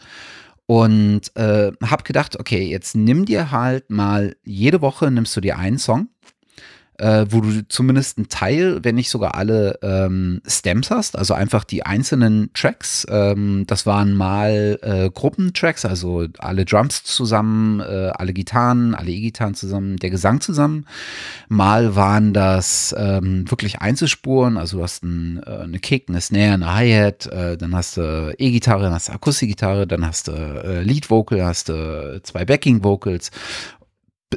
Und 0.67 1.35
äh, 1.37 1.73
habe 1.85 2.05
gedacht, 2.05 2.39
okay, 2.39 2.63
jetzt 2.63 2.95
nimm 2.95 3.25
dir 3.25 3.51
halt 3.51 3.91
mal, 3.91 4.37
jede 4.45 4.81
Woche 4.81 5.11
nimmst 5.11 5.37
du 5.37 5.41
dir 5.41 5.59
einen 5.59 5.79
Song 5.79 6.09
äh, 7.01 7.27
wo 7.31 7.41
du 7.41 7.67
zumindest 7.69 8.19
einen 8.19 8.29
Teil, 8.29 8.81
wenn 8.83 8.95
nicht 8.95 9.11
sogar 9.11 9.35
alle 9.35 9.79
ähm, 9.83 10.43
Stems 10.47 10.91
hast, 10.91 11.17
also 11.17 11.35
einfach 11.35 11.65
die 11.65 11.85
einzelnen 11.85 12.51
Tracks. 12.53 13.07
Ähm, 13.09 13.65
das 13.67 13.87
waren 13.87 14.15
mal 14.15 14.79
äh, 14.83 15.11
Gruppentracks, 15.11 15.85
also 15.85 16.27
alle 16.39 16.65
Drums 16.65 17.03
zusammen, 17.05 17.81
äh, 17.81 18.11
alle 18.15 18.33
Gitarren, 18.33 18.95
alle 18.95 19.11
E-Gitarren 19.11 19.55
zusammen, 19.55 19.97
der 19.97 20.11
Gesang 20.11 20.41
zusammen. 20.41 20.87
Mal 21.49 21.97
waren 21.97 22.35
das 22.35 22.95
ähm, 22.99 23.51
wirklich 23.51 23.81
Einzelspuren, 23.81 24.59
also 24.59 24.79
du 24.79 24.83
hast 24.83 25.03
ein, 25.03 25.43
äh, 25.47 25.63
eine 25.63 25.79
Kick, 25.79 26.09
eine 26.09 26.21
Snare, 26.21 26.55
eine 26.55 26.75
Hi-Hat, 26.75 27.27
äh, 27.27 27.57
dann 27.57 27.75
hast 27.75 27.97
du 27.97 28.35
E-Gitarre, 28.37 28.83
dann 28.83 28.93
hast 28.93 29.09
du 29.09 29.13
Akustikgitarre, 29.13 29.87
dann 29.87 30.07
hast 30.07 30.29
du 30.29 30.33
äh, 30.33 30.83
Lead-Vocal, 30.83 31.43
hast 31.45 31.71
du 31.71 32.21
zwei 32.23 32.45
Backing-Vocals 32.45 33.31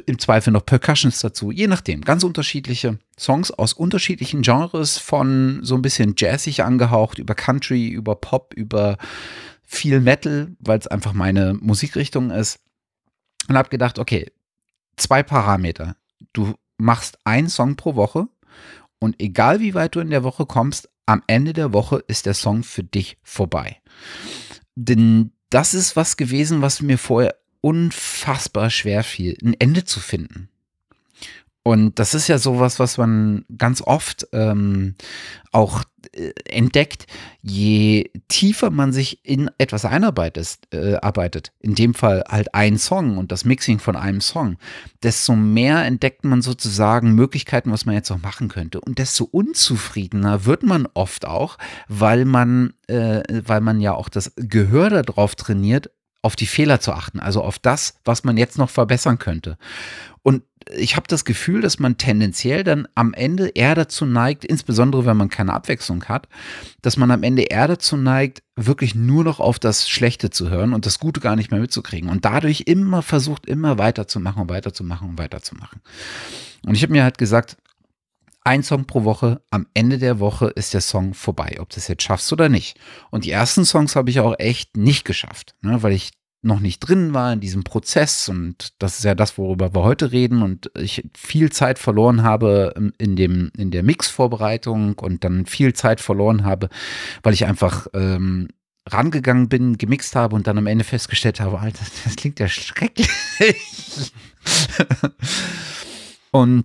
im 0.06 0.18
Zweifel 0.18 0.52
noch 0.52 0.66
Percussions 0.66 1.20
dazu, 1.20 1.50
je 1.50 1.66
nachdem. 1.66 2.00
Ganz 2.00 2.24
unterschiedliche 2.24 2.98
Songs 3.18 3.50
aus 3.50 3.72
unterschiedlichen 3.72 4.42
Genres, 4.42 4.98
von 4.98 5.60
so 5.62 5.74
ein 5.74 5.82
bisschen 5.82 6.14
jazzig 6.16 6.64
angehaucht, 6.64 7.18
über 7.18 7.34
Country, 7.34 7.88
über 7.88 8.16
Pop, 8.16 8.54
über 8.54 8.96
viel 9.64 10.00
Metal, 10.00 10.54
weil 10.58 10.78
es 10.78 10.86
einfach 10.86 11.12
meine 11.12 11.54
Musikrichtung 11.54 12.30
ist. 12.30 12.60
Und 13.48 13.56
habe 13.56 13.68
gedacht, 13.68 13.98
okay, 13.98 14.30
zwei 14.96 15.22
Parameter. 15.22 15.96
Du 16.32 16.54
machst 16.78 17.18
einen 17.24 17.48
Song 17.48 17.76
pro 17.76 17.94
Woche 17.94 18.28
und 18.98 19.20
egal 19.20 19.60
wie 19.60 19.74
weit 19.74 19.94
du 19.94 20.00
in 20.00 20.10
der 20.10 20.24
Woche 20.24 20.46
kommst, 20.46 20.88
am 21.06 21.22
Ende 21.26 21.52
der 21.52 21.72
Woche 21.72 22.02
ist 22.08 22.26
der 22.26 22.34
Song 22.34 22.62
für 22.62 22.82
dich 22.82 23.18
vorbei. 23.22 23.80
Denn 24.74 25.32
das 25.50 25.74
ist 25.74 25.94
was 25.94 26.16
gewesen, 26.16 26.62
was 26.62 26.80
mir 26.80 26.98
vorher 26.98 27.36
unfassbar 27.64 28.68
schwer 28.68 29.02
fiel, 29.02 29.38
ein 29.42 29.54
Ende 29.58 29.84
zu 29.84 29.98
finden. 29.98 30.50
Und 31.62 31.98
das 31.98 32.12
ist 32.12 32.28
ja 32.28 32.36
sowas, 32.36 32.78
was 32.78 32.98
man 32.98 33.46
ganz 33.56 33.80
oft 33.80 34.28
ähm, 34.32 34.96
auch 35.50 35.82
äh, 36.12 36.32
entdeckt. 36.44 37.06
Je 37.40 38.10
tiefer 38.28 38.68
man 38.68 38.92
sich 38.92 39.24
in 39.24 39.50
etwas 39.56 39.86
einarbeitet, 39.86 40.58
äh, 40.74 40.96
arbeitet, 40.96 41.52
in 41.60 41.74
dem 41.74 41.94
Fall 41.94 42.22
halt 42.28 42.54
ein 42.54 42.76
Song 42.76 43.16
und 43.16 43.32
das 43.32 43.46
Mixing 43.46 43.78
von 43.78 43.96
einem 43.96 44.20
Song, 44.20 44.58
desto 45.02 45.34
mehr 45.34 45.86
entdeckt 45.86 46.22
man 46.22 46.42
sozusagen 46.42 47.14
Möglichkeiten, 47.14 47.72
was 47.72 47.86
man 47.86 47.94
jetzt 47.94 48.10
noch 48.10 48.20
machen 48.20 48.48
könnte. 48.48 48.78
Und 48.78 48.98
desto 48.98 49.24
unzufriedener 49.24 50.44
wird 50.44 50.64
man 50.64 50.86
oft 50.92 51.24
auch, 51.24 51.56
weil 51.88 52.26
man, 52.26 52.74
äh, 52.88 53.22
weil 53.46 53.62
man 53.62 53.80
ja 53.80 53.94
auch 53.94 54.10
das 54.10 54.34
Gehör 54.36 54.90
darauf 54.90 55.34
trainiert, 55.34 55.90
auf 56.24 56.36
die 56.36 56.46
Fehler 56.46 56.80
zu 56.80 56.92
achten, 56.92 57.20
also 57.20 57.42
auf 57.42 57.58
das, 57.58 57.98
was 58.04 58.24
man 58.24 58.36
jetzt 58.36 58.56
noch 58.56 58.70
verbessern 58.70 59.18
könnte. 59.18 59.58
Und 60.22 60.42
ich 60.74 60.96
habe 60.96 61.06
das 61.06 61.26
Gefühl, 61.26 61.60
dass 61.60 61.78
man 61.78 61.98
tendenziell 61.98 62.64
dann 62.64 62.88
am 62.94 63.12
Ende 63.12 63.48
eher 63.48 63.74
dazu 63.74 64.06
neigt, 64.06 64.46
insbesondere 64.46 65.04
wenn 65.04 65.18
man 65.18 65.28
keine 65.28 65.52
Abwechslung 65.52 66.04
hat, 66.06 66.26
dass 66.80 66.96
man 66.96 67.10
am 67.10 67.22
Ende 67.22 67.42
eher 67.42 67.68
dazu 67.68 67.98
neigt, 67.98 68.42
wirklich 68.56 68.94
nur 68.94 69.22
noch 69.22 69.38
auf 69.38 69.58
das 69.58 69.86
Schlechte 69.86 70.30
zu 70.30 70.48
hören 70.48 70.72
und 70.72 70.86
das 70.86 70.98
Gute 70.98 71.20
gar 71.20 71.36
nicht 71.36 71.50
mehr 71.50 71.60
mitzukriegen. 71.60 72.08
Und 72.08 72.24
dadurch 72.24 72.62
immer 72.62 73.02
versucht, 73.02 73.44
immer 73.44 73.76
weiterzumachen 73.76 74.40
und 74.40 74.48
weiterzumachen 74.48 75.10
und 75.10 75.18
weiterzumachen. 75.18 75.82
Und 76.64 76.74
ich 76.74 76.82
habe 76.82 76.92
mir 76.92 77.02
halt 77.02 77.18
gesagt, 77.18 77.58
ein 78.44 78.62
Song 78.62 78.84
pro 78.84 79.04
Woche, 79.04 79.40
am 79.50 79.66
Ende 79.72 79.98
der 79.98 80.20
Woche 80.20 80.48
ist 80.48 80.74
der 80.74 80.82
Song 80.82 81.14
vorbei, 81.14 81.56
ob 81.60 81.70
du 81.70 81.78
es 81.78 81.88
jetzt 81.88 82.02
schaffst 82.02 82.32
oder 82.32 82.48
nicht. 82.50 82.78
Und 83.10 83.24
die 83.24 83.30
ersten 83.30 83.64
Songs 83.64 83.96
habe 83.96 84.10
ich 84.10 84.20
auch 84.20 84.38
echt 84.38 84.76
nicht 84.76 85.04
geschafft, 85.04 85.54
ne, 85.62 85.82
weil 85.82 85.92
ich 85.92 86.12
noch 86.42 86.60
nicht 86.60 86.80
drin 86.80 87.14
war 87.14 87.32
in 87.32 87.40
diesem 87.40 87.64
Prozess 87.64 88.28
und 88.28 88.74
das 88.78 88.98
ist 88.98 89.04
ja 89.04 89.14
das, 89.14 89.38
worüber 89.38 89.74
wir 89.74 89.82
heute 89.82 90.12
reden 90.12 90.42
und 90.42 90.70
ich 90.76 91.08
viel 91.16 91.50
Zeit 91.50 91.78
verloren 91.78 92.22
habe 92.22 92.92
in 92.98 93.16
dem 93.16 93.50
in 93.56 93.70
der 93.70 93.82
Mix-Vorbereitung 93.82 94.98
und 94.98 95.24
dann 95.24 95.46
viel 95.46 95.72
Zeit 95.72 96.02
verloren 96.02 96.44
habe, 96.44 96.68
weil 97.22 97.32
ich 97.32 97.46
einfach 97.46 97.86
ähm, 97.94 98.48
rangegangen 98.86 99.48
bin, 99.48 99.78
gemixt 99.78 100.14
habe 100.14 100.36
und 100.36 100.46
dann 100.46 100.58
am 100.58 100.66
Ende 100.66 100.84
festgestellt 100.84 101.40
habe, 101.40 101.60
Alter, 101.60 101.86
das 102.04 102.16
klingt 102.16 102.38
ja 102.38 102.48
schrecklich. 102.48 103.08
und 106.30 106.64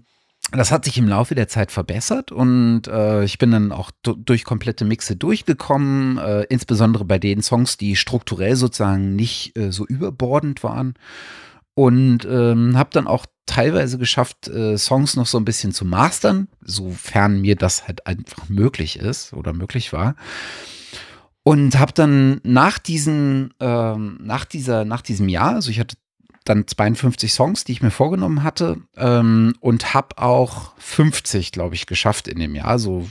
das 0.51 0.71
hat 0.71 0.85
sich 0.85 0.97
im 0.97 1.07
Laufe 1.07 1.35
der 1.35 1.47
Zeit 1.47 1.71
verbessert 1.71 2.31
und 2.31 2.87
äh, 2.87 3.23
ich 3.23 3.37
bin 3.37 3.51
dann 3.51 3.71
auch 3.71 3.91
durch 4.03 4.43
komplette 4.43 4.83
Mixe 4.85 5.15
durchgekommen, 5.15 6.17
äh, 6.17 6.43
insbesondere 6.49 7.05
bei 7.05 7.19
den 7.19 7.41
Songs, 7.41 7.77
die 7.77 7.95
strukturell 7.95 8.55
sozusagen 8.55 9.15
nicht 9.15 9.57
äh, 9.57 9.71
so 9.71 9.85
überbordend 9.85 10.63
waren 10.63 10.95
und 11.75 12.25
ähm, 12.25 12.77
habe 12.77 12.89
dann 12.91 13.07
auch 13.07 13.25
teilweise 13.45 13.97
geschafft, 13.97 14.47
äh, 14.47 14.77
Songs 14.77 15.15
noch 15.15 15.25
so 15.25 15.37
ein 15.37 15.45
bisschen 15.45 15.71
zu 15.71 15.85
mastern, 15.85 16.47
sofern 16.61 17.41
mir 17.41 17.55
das 17.55 17.87
halt 17.87 18.05
einfach 18.05 18.49
möglich 18.49 18.99
ist 18.99 19.33
oder 19.33 19.53
möglich 19.53 19.93
war. 19.93 20.15
Und 21.43 21.79
habe 21.79 21.93
dann 21.93 22.41
nach 22.43 22.79
diesen, 22.79 23.53
ähm, 23.59 24.19
nach 24.21 24.45
dieser, 24.45 24.85
nach 24.85 25.01
diesem 25.01 25.29
Jahr, 25.29 25.55
also 25.55 25.71
ich 25.71 25.79
hatte 25.79 25.95
dann 26.45 26.67
52 26.67 27.33
Songs, 27.33 27.63
die 27.63 27.73
ich 27.73 27.81
mir 27.81 27.91
vorgenommen 27.91 28.43
hatte 28.43 28.77
ähm, 28.97 29.53
und 29.59 29.93
habe 29.93 30.17
auch 30.17 30.73
50, 30.77 31.51
glaube 31.51 31.75
ich, 31.75 31.85
geschafft 31.85 32.27
in 32.27 32.39
dem 32.39 32.55
Jahr. 32.55 32.79
So 32.79 33.07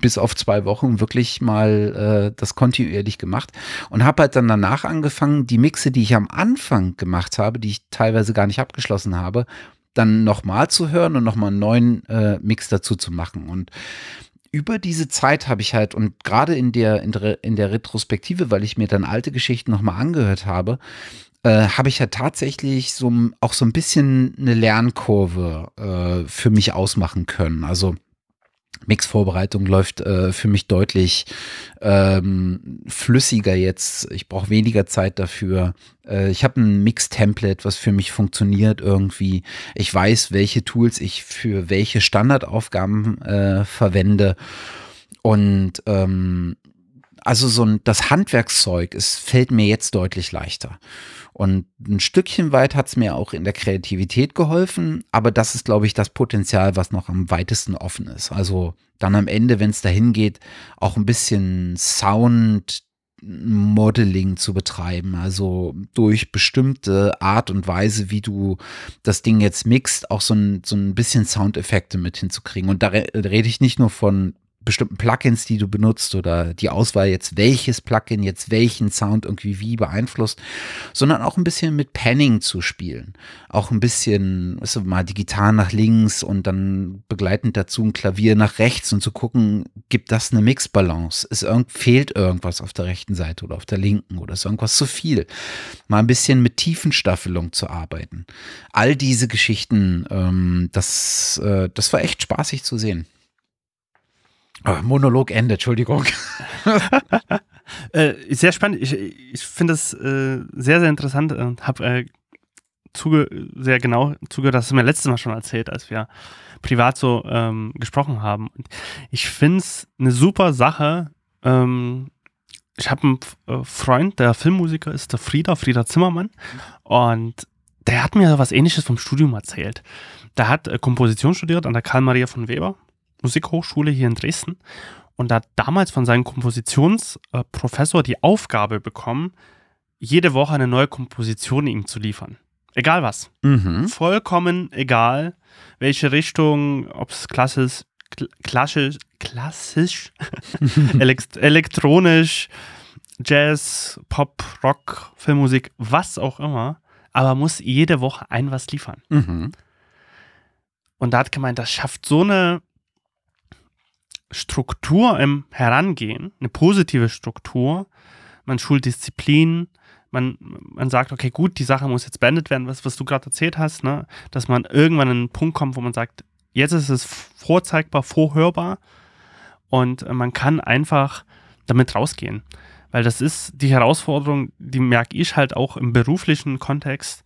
bis 0.00 0.18
auf 0.18 0.34
zwei 0.34 0.64
Wochen 0.64 1.00
wirklich 1.00 1.40
mal 1.40 2.30
äh, 2.30 2.34
das 2.36 2.54
kontinuierlich 2.54 3.18
gemacht 3.18 3.52
und 3.90 4.04
habe 4.04 4.22
halt 4.22 4.36
dann 4.36 4.48
danach 4.48 4.84
angefangen, 4.84 5.46
die 5.46 5.58
Mixe, 5.58 5.90
die 5.90 6.02
ich 6.02 6.14
am 6.14 6.28
Anfang 6.28 6.96
gemacht 6.96 7.38
habe, 7.38 7.58
die 7.58 7.68
ich 7.68 7.82
teilweise 7.90 8.32
gar 8.32 8.46
nicht 8.46 8.60
abgeschlossen 8.60 9.16
habe, 9.16 9.46
dann 9.94 10.24
nochmal 10.24 10.68
zu 10.68 10.90
hören 10.90 11.16
und 11.16 11.24
nochmal 11.24 11.48
einen 11.48 11.58
neuen 11.58 12.08
äh, 12.08 12.38
Mix 12.40 12.68
dazu 12.68 12.96
zu 12.96 13.12
machen. 13.12 13.48
Und 13.48 13.70
über 14.52 14.78
diese 14.78 15.08
Zeit 15.08 15.48
habe 15.48 15.62
ich 15.62 15.74
halt, 15.74 15.94
und 15.94 16.24
gerade 16.24 16.56
in 16.56 16.72
der, 16.72 17.02
in 17.02 17.12
der, 17.12 17.44
in 17.44 17.56
der 17.56 17.70
Retrospektive, 17.70 18.50
weil 18.50 18.64
ich 18.64 18.78
mir 18.78 18.88
dann 18.88 19.04
alte 19.04 19.32
Geschichten 19.32 19.70
nochmal 19.70 20.00
angehört 20.00 20.46
habe, 20.46 20.78
äh, 21.42 21.68
habe 21.68 21.88
ich 21.88 21.98
ja 21.98 22.06
tatsächlich 22.06 22.92
so 22.92 23.12
auch 23.40 23.52
so 23.52 23.64
ein 23.64 23.72
bisschen 23.72 24.34
eine 24.38 24.54
Lernkurve 24.54 25.70
äh, 25.76 26.28
für 26.28 26.50
mich 26.50 26.72
ausmachen 26.72 27.26
können. 27.26 27.64
Also 27.64 27.94
Mix-Vorbereitung 28.86 29.66
läuft 29.66 30.00
äh, 30.00 30.32
für 30.32 30.48
mich 30.48 30.66
deutlich 30.66 31.26
ähm, 31.80 32.80
flüssiger 32.86 33.54
jetzt. 33.54 34.10
Ich 34.10 34.28
brauche 34.28 34.50
weniger 34.50 34.86
Zeit 34.86 35.18
dafür. 35.18 35.74
Äh, 36.06 36.30
ich 36.30 36.44
habe 36.44 36.60
ein 36.60 36.82
Mix-Template, 36.82 37.64
was 37.64 37.76
für 37.76 37.92
mich 37.92 38.12
funktioniert 38.12 38.80
irgendwie. 38.80 39.42
Ich 39.74 39.92
weiß, 39.92 40.32
welche 40.32 40.64
Tools 40.64 41.00
ich 41.00 41.24
für 41.24 41.68
welche 41.68 42.00
Standardaufgaben 42.00 43.20
äh, 43.22 43.64
verwende. 43.64 44.36
Und 45.22 45.82
ähm, 45.86 46.56
also 47.24 47.48
so 47.48 47.64
ein, 47.64 47.80
das 47.84 48.10
Handwerkszeug, 48.10 48.94
es 48.94 49.16
fällt 49.16 49.50
mir 49.50 49.66
jetzt 49.66 49.94
deutlich 49.94 50.32
leichter. 50.32 50.78
Und 51.32 51.66
ein 51.86 52.00
Stückchen 52.00 52.52
weit 52.52 52.74
hat 52.74 52.88
es 52.88 52.96
mir 52.96 53.14
auch 53.14 53.32
in 53.32 53.44
der 53.44 53.52
Kreativität 53.52 54.34
geholfen, 54.34 55.04
aber 55.12 55.30
das 55.30 55.54
ist, 55.54 55.64
glaube 55.64 55.86
ich, 55.86 55.94
das 55.94 56.10
Potenzial, 56.10 56.76
was 56.76 56.92
noch 56.92 57.08
am 57.08 57.30
weitesten 57.30 57.76
offen 57.76 58.08
ist. 58.08 58.32
Also 58.32 58.74
dann 58.98 59.14
am 59.14 59.28
Ende, 59.28 59.58
wenn 59.58 59.70
es 59.70 59.80
dahin 59.80 60.12
geht, 60.12 60.40
auch 60.76 60.96
ein 60.96 61.06
bisschen 61.06 61.76
Sound, 61.76 62.82
Modeling 63.22 64.36
zu 64.36 64.54
betreiben, 64.54 65.14
also 65.14 65.74
durch 65.94 66.32
bestimmte 66.32 67.20
Art 67.20 67.50
und 67.50 67.66
Weise, 67.66 68.10
wie 68.10 68.22
du 68.22 68.56
das 69.02 69.22
Ding 69.22 69.40
jetzt 69.40 69.66
mixt, 69.66 70.10
auch 70.10 70.22
so 70.22 70.34
ein, 70.34 70.62
so 70.64 70.74
ein 70.74 70.94
bisschen 70.94 71.26
Soundeffekte 71.26 71.98
mit 71.98 72.16
hinzukriegen. 72.16 72.70
Und 72.70 72.82
da 72.82 72.88
rede 72.88 73.48
ich 73.48 73.60
nicht 73.60 73.78
nur 73.78 73.90
von 73.90 74.34
bestimmten 74.62 74.98
Plugins, 74.98 75.46
die 75.46 75.56
du 75.56 75.68
benutzt 75.68 76.14
oder 76.14 76.52
die 76.52 76.68
Auswahl 76.68 77.08
jetzt, 77.08 77.38
welches 77.38 77.80
Plugin 77.80 78.22
jetzt 78.22 78.50
welchen 78.50 78.90
Sound 78.90 79.24
irgendwie 79.24 79.58
wie 79.58 79.76
beeinflusst, 79.76 80.40
sondern 80.92 81.22
auch 81.22 81.38
ein 81.38 81.44
bisschen 81.44 81.74
mit 81.74 81.94
Panning 81.94 82.42
zu 82.42 82.60
spielen. 82.60 83.14
Auch 83.48 83.70
ein 83.70 83.80
bisschen, 83.80 84.60
weißt 84.60 84.76
du, 84.76 84.80
mal 84.82 85.02
die 85.02 85.14
Gitarre 85.14 85.54
nach 85.54 85.72
links 85.72 86.22
und 86.22 86.46
dann 86.46 87.02
begleitend 87.08 87.56
dazu 87.56 87.82
ein 87.82 87.94
Klavier 87.94 88.36
nach 88.36 88.58
rechts 88.58 88.92
und 88.92 89.02
zu 89.02 89.12
gucken, 89.12 89.64
gibt 89.88 90.12
das 90.12 90.30
eine 90.30 90.42
Mixbalance? 90.42 91.26
Ist 91.30 91.42
irgend, 91.42 91.72
fehlt 91.72 92.14
irgendwas 92.14 92.60
auf 92.60 92.74
der 92.74 92.84
rechten 92.84 93.14
Seite 93.14 93.46
oder 93.46 93.56
auf 93.56 93.66
der 93.66 93.78
linken 93.78 94.18
oder 94.18 94.34
ist 94.34 94.44
irgendwas 94.44 94.76
zu 94.76 94.84
viel? 94.84 95.26
Mal 95.88 96.00
ein 96.00 96.06
bisschen 96.06 96.42
mit 96.42 96.58
Tiefenstaffelung 96.58 97.52
zu 97.52 97.70
arbeiten. 97.70 98.26
All 98.72 98.94
diese 98.94 99.26
Geschichten, 99.26 100.04
ähm, 100.10 100.68
das, 100.72 101.38
äh, 101.38 101.70
das 101.72 101.92
war 101.94 102.02
echt 102.02 102.22
spaßig 102.22 102.62
zu 102.62 102.76
sehen. 102.76 103.06
Oh, 104.66 104.76
Monolog 104.82 105.30
Ende, 105.30 105.54
Entschuldigung. 105.54 106.04
äh, 107.92 108.14
sehr 108.28 108.52
spannend. 108.52 108.82
Ich, 108.82 108.92
ich 108.92 109.42
finde 109.42 109.72
das 109.72 109.94
äh, 109.94 110.40
sehr, 110.52 110.80
sehr 110.80 110.88
interessant 110.88 111.32
und 111.32 111.66
habe 111.66 111.84
äh, 111.84 112.06
sehr 113.56 113.78
genau 113.78 114.14
zugehört, 114.28 114.54
das 114.54 114.64
hast 114.64 114.70
du 114.72 114.74
mir 114.74 114.82
letztes 114.82 115.06
Mal 115.06 115.16
schon 115.16 115.32
erzählt, 115.32 115.70
als 115.70 115.90
wir 115.90 116.08
privat 116.60 116.96
so 116.96 117.24
ähm, 117.26 117.72
gesprochen 117.76 118.20
haben. 118.20 118.48
Und 118.48 118.68
ich 119.10 119.28
finde 119.28 119.58
es 119.58 119.88
eine 119.98 120.10
super 120.10 120.52
Sache. 120.52 121.10
Ähm, 121.42 122.08
ich 122.76 122.90
habe 122.90 123.02
einen 123.02 123.20
äh, 123.46 123.64
Freund, 123.64 124.18
der 124.18 124.34
Filmmusiker 124.34 124.92
ist, 124.92 125.12
der 125.12 125.18
Frieder, 125.18 125.56
Frieder 125.56 125.86
Zimmermann. 125.86 126.30
Und 126.82 127.46
der 127.86 128.04
hat 128.04 128.14
mir 128.14 128.38
was 128.38 128.52
ähnliches 128.52 128.84
vom 128.84 128.98
Studium 128.98 129.34
erzählt. 129.34 129.82
Der 130.36 130.48
hat 130.48 130.68
äh, 130.68 130.78
Komposition 130.78 131.34
studiert 131.34 131.66
an 131.66 131.72
der 131.72 131.82
Karl 131.82 132.02
Maria 132.02 132.26
von 132.26 132.48
Weber 132.48 132.76
Musikhochschule 133.22 133.90
hier 133.90 134.06
in 134.08 134.14
Dresden 134.14 134.58
und 135.16 135.32
hat 135.32 135.48
damals 135.56 135.90
von 135.90 136.06
seinem 136.06 136.24
Kompositionsprofessor 136.24 138.02
die 138.02 138.22
Aufgabe 138.22 138.80
bekommen, 138.80 139.32
jede 139.98 140.32
Woche 140.32 140.54
eine 140.54 140.66
neue 140.66 140.88
Komposition 140.88 141.66
ihm 141.66 141.86
zu 141.86 141.98
liefern. 141.98 142.38
Egal 142.74 143.02
was. 143.02 143.30
Mhm. 143.42 143.88
Vollkommen 143.88 144.72
egal, 144.72 145.36
welche 145.78 146.12
Richtung, 146.12 146.90
ob 146.90 147.10
es 147.10 147.28
klassisch, 147.28 147.82
klassisch, 148.42 148.96
klassisch 149.18 150.12
elektronisch, 151.36 152.48
Jazz, 153.24 154.00
Pop, 154.08 154.42
Rock, 154.64 155.12
Filmmusik, 155.16 155.72
was 155.76 156.18
auch 156.18 156.40
immer, 156.40 156.80
aber 157.12 157.34
muss 157.34 157.58
jede 157.58 158.00
Woche 158.00 158.30
ein 158.30 158.50
was 158.50 158.68
liefern. 158.68 159.02
Mhm. 159.08 159.52
Und 160.98 161.12
da 161.12 161.18
hat 161.18 161.32
gemeint, 161.32 161.58
das 161.58 161.70
schafft 161.70 162.06
so 162.06 162.22
eine 162.22 162.62
Struktur 164.30 165.18
im 165.18 165.44
Herangehen, 165.50 166.32
eine 166.40 166.48
positive 166.48 167.08
Struktur. 167.08 167.86
Man 168.44 168.58
schult 168.58 168.84
Disziplin, 168.84 169.68
man, 170.10 170.36
man 170.40 170.90
sagt, 170.90 171.12
okay, 171.12 171.30
gut, 171.30 171.58
die 171.58 171.64
Sache 171.64 171.88
muss 171.88 172.04
jetzt 172.04 172.20
beendet 172.20 172.50
werden, 172.50 172.66
was, 172.66 172.84
was 172.84 172.96
du 172.96 173.04
gerade 173.04 173.26
erzählt 173.26 173.58
hast, 173.58 173.84
ne? 173.84 174.06
dass 174.30 174.48
man 174.48 174.64
irgendwann 174.64 175.08
an 175.08 175.16
einen 175.16 175.28
Punkt 175.28 175.54
kommt, 175.54 175.76
wo 175.76 175.80
man 175.80 175.92
sagt, 175.92 176.24
jetzt 176.52 176.72
ist 176.72 176.88
es 176.88 177.04
vorzeigbar, 177.04 178.02
vorhörbar 178.02 178.78
und 179.68 180.08
man 180.12 180.32
kann 180.32 180.60
einfach 180.60 181.24
damit 181.66 181.94
rausgehen. 181.94 182.42
Weil 182.90 183.04
das 183.04 183.20
ist 183.20 183.52
die 183.54 183.70
Herausforderung, 183.70 184.50
die 184.58 184.80
merke 184.80 185.16
ich 185.16 185.36
halt 185.36 185.56
auch 185.56 185.76
im 185.76 185.92
beruflichen 185.92 186.58
Kontext. 186.58 187.22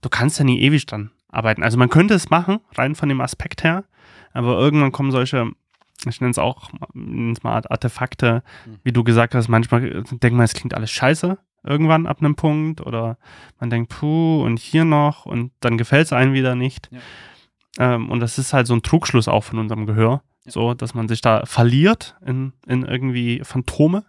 Du 0.00 0.08
kannst 0.08 0.38
ja 0.38 0.44
nie 0.44 0.60
ewig 0.60 0.86
dran 0.86 1.10
arbeiten. 1.28 1.62
Also 1.62 1.76
man 1.76 1.90
könnte 1.90 2.14
es 2.14 2.30
machen, 2.30 2.60
rein 2.74 2.94
von 2.94 3.10
dem 3.10 3.20
Aspekt 3.20 3.62
her, 3.62 3.84
aber 4.32 4.58
irgendwann 4.58 4.92
kommen 4.92 5.10
solche 5.10 5.50
ich 6.06 6.20
nenne 6.20 6.30
es 6.30 6.38
auch 6.38 6.70
mal 6.94 7.62
Artefakte, 7.68 8.42
mhm. 8.66 8.78
wie 8.82 8.92
du 8.92 9.04
gesagt 9.04 9.34
hast, 9.34 9.48
manchmal 9.48 10.02
denkt 10.10 10.36
man, 10.36 10.44
es 10.44 10.54
klingt 10.54 10.74
alles 10.74 10.90
scheiße 10.90 11.38
irgendwann 11.64 12.06
ab 12.06 12.18
einem 12.20 12.34
Punkt 12.34 12.80
oder 12.80 13.18
man 13.60 13.70
denkt, 13.70 13.90
puh, 13.90 14.42
und 14.44 14.58
hier 14.58 14.84
noch 14.84 15.26
und 15.26 15.52
dann 15.60 15.78
gefällt 15.78 16.06
es 16.06 16.12
einem 16.12 16.32
wieder 16.32 16.54
nicht. 16.54 16.90
Ja. 17.78 17.94
Ähm, 17.94 18.10
und 18.10 18.20
das 18.20 18.38
ist 18.38 18.52
halt 18.52 18.66
so 18.66 18.74
ein 18.74 18.82
Trugschluss 18.82 19.28
auch 19.28 19.44
von 19.44 19.58
unserem 19.58 19.86
Gehör, 19.86 20.22
ja. 20.44 20.52
so, 20.52 20.74
dass 20.74 20.94
man 20.94 21.08
sich 21.08 21.20
da 21.20 21.46
verliert 21.46 22.16
in, 22.24 22.52
in 22.66 22.82
irgendwie 22.82 23.40
Phantome 23.44 24.04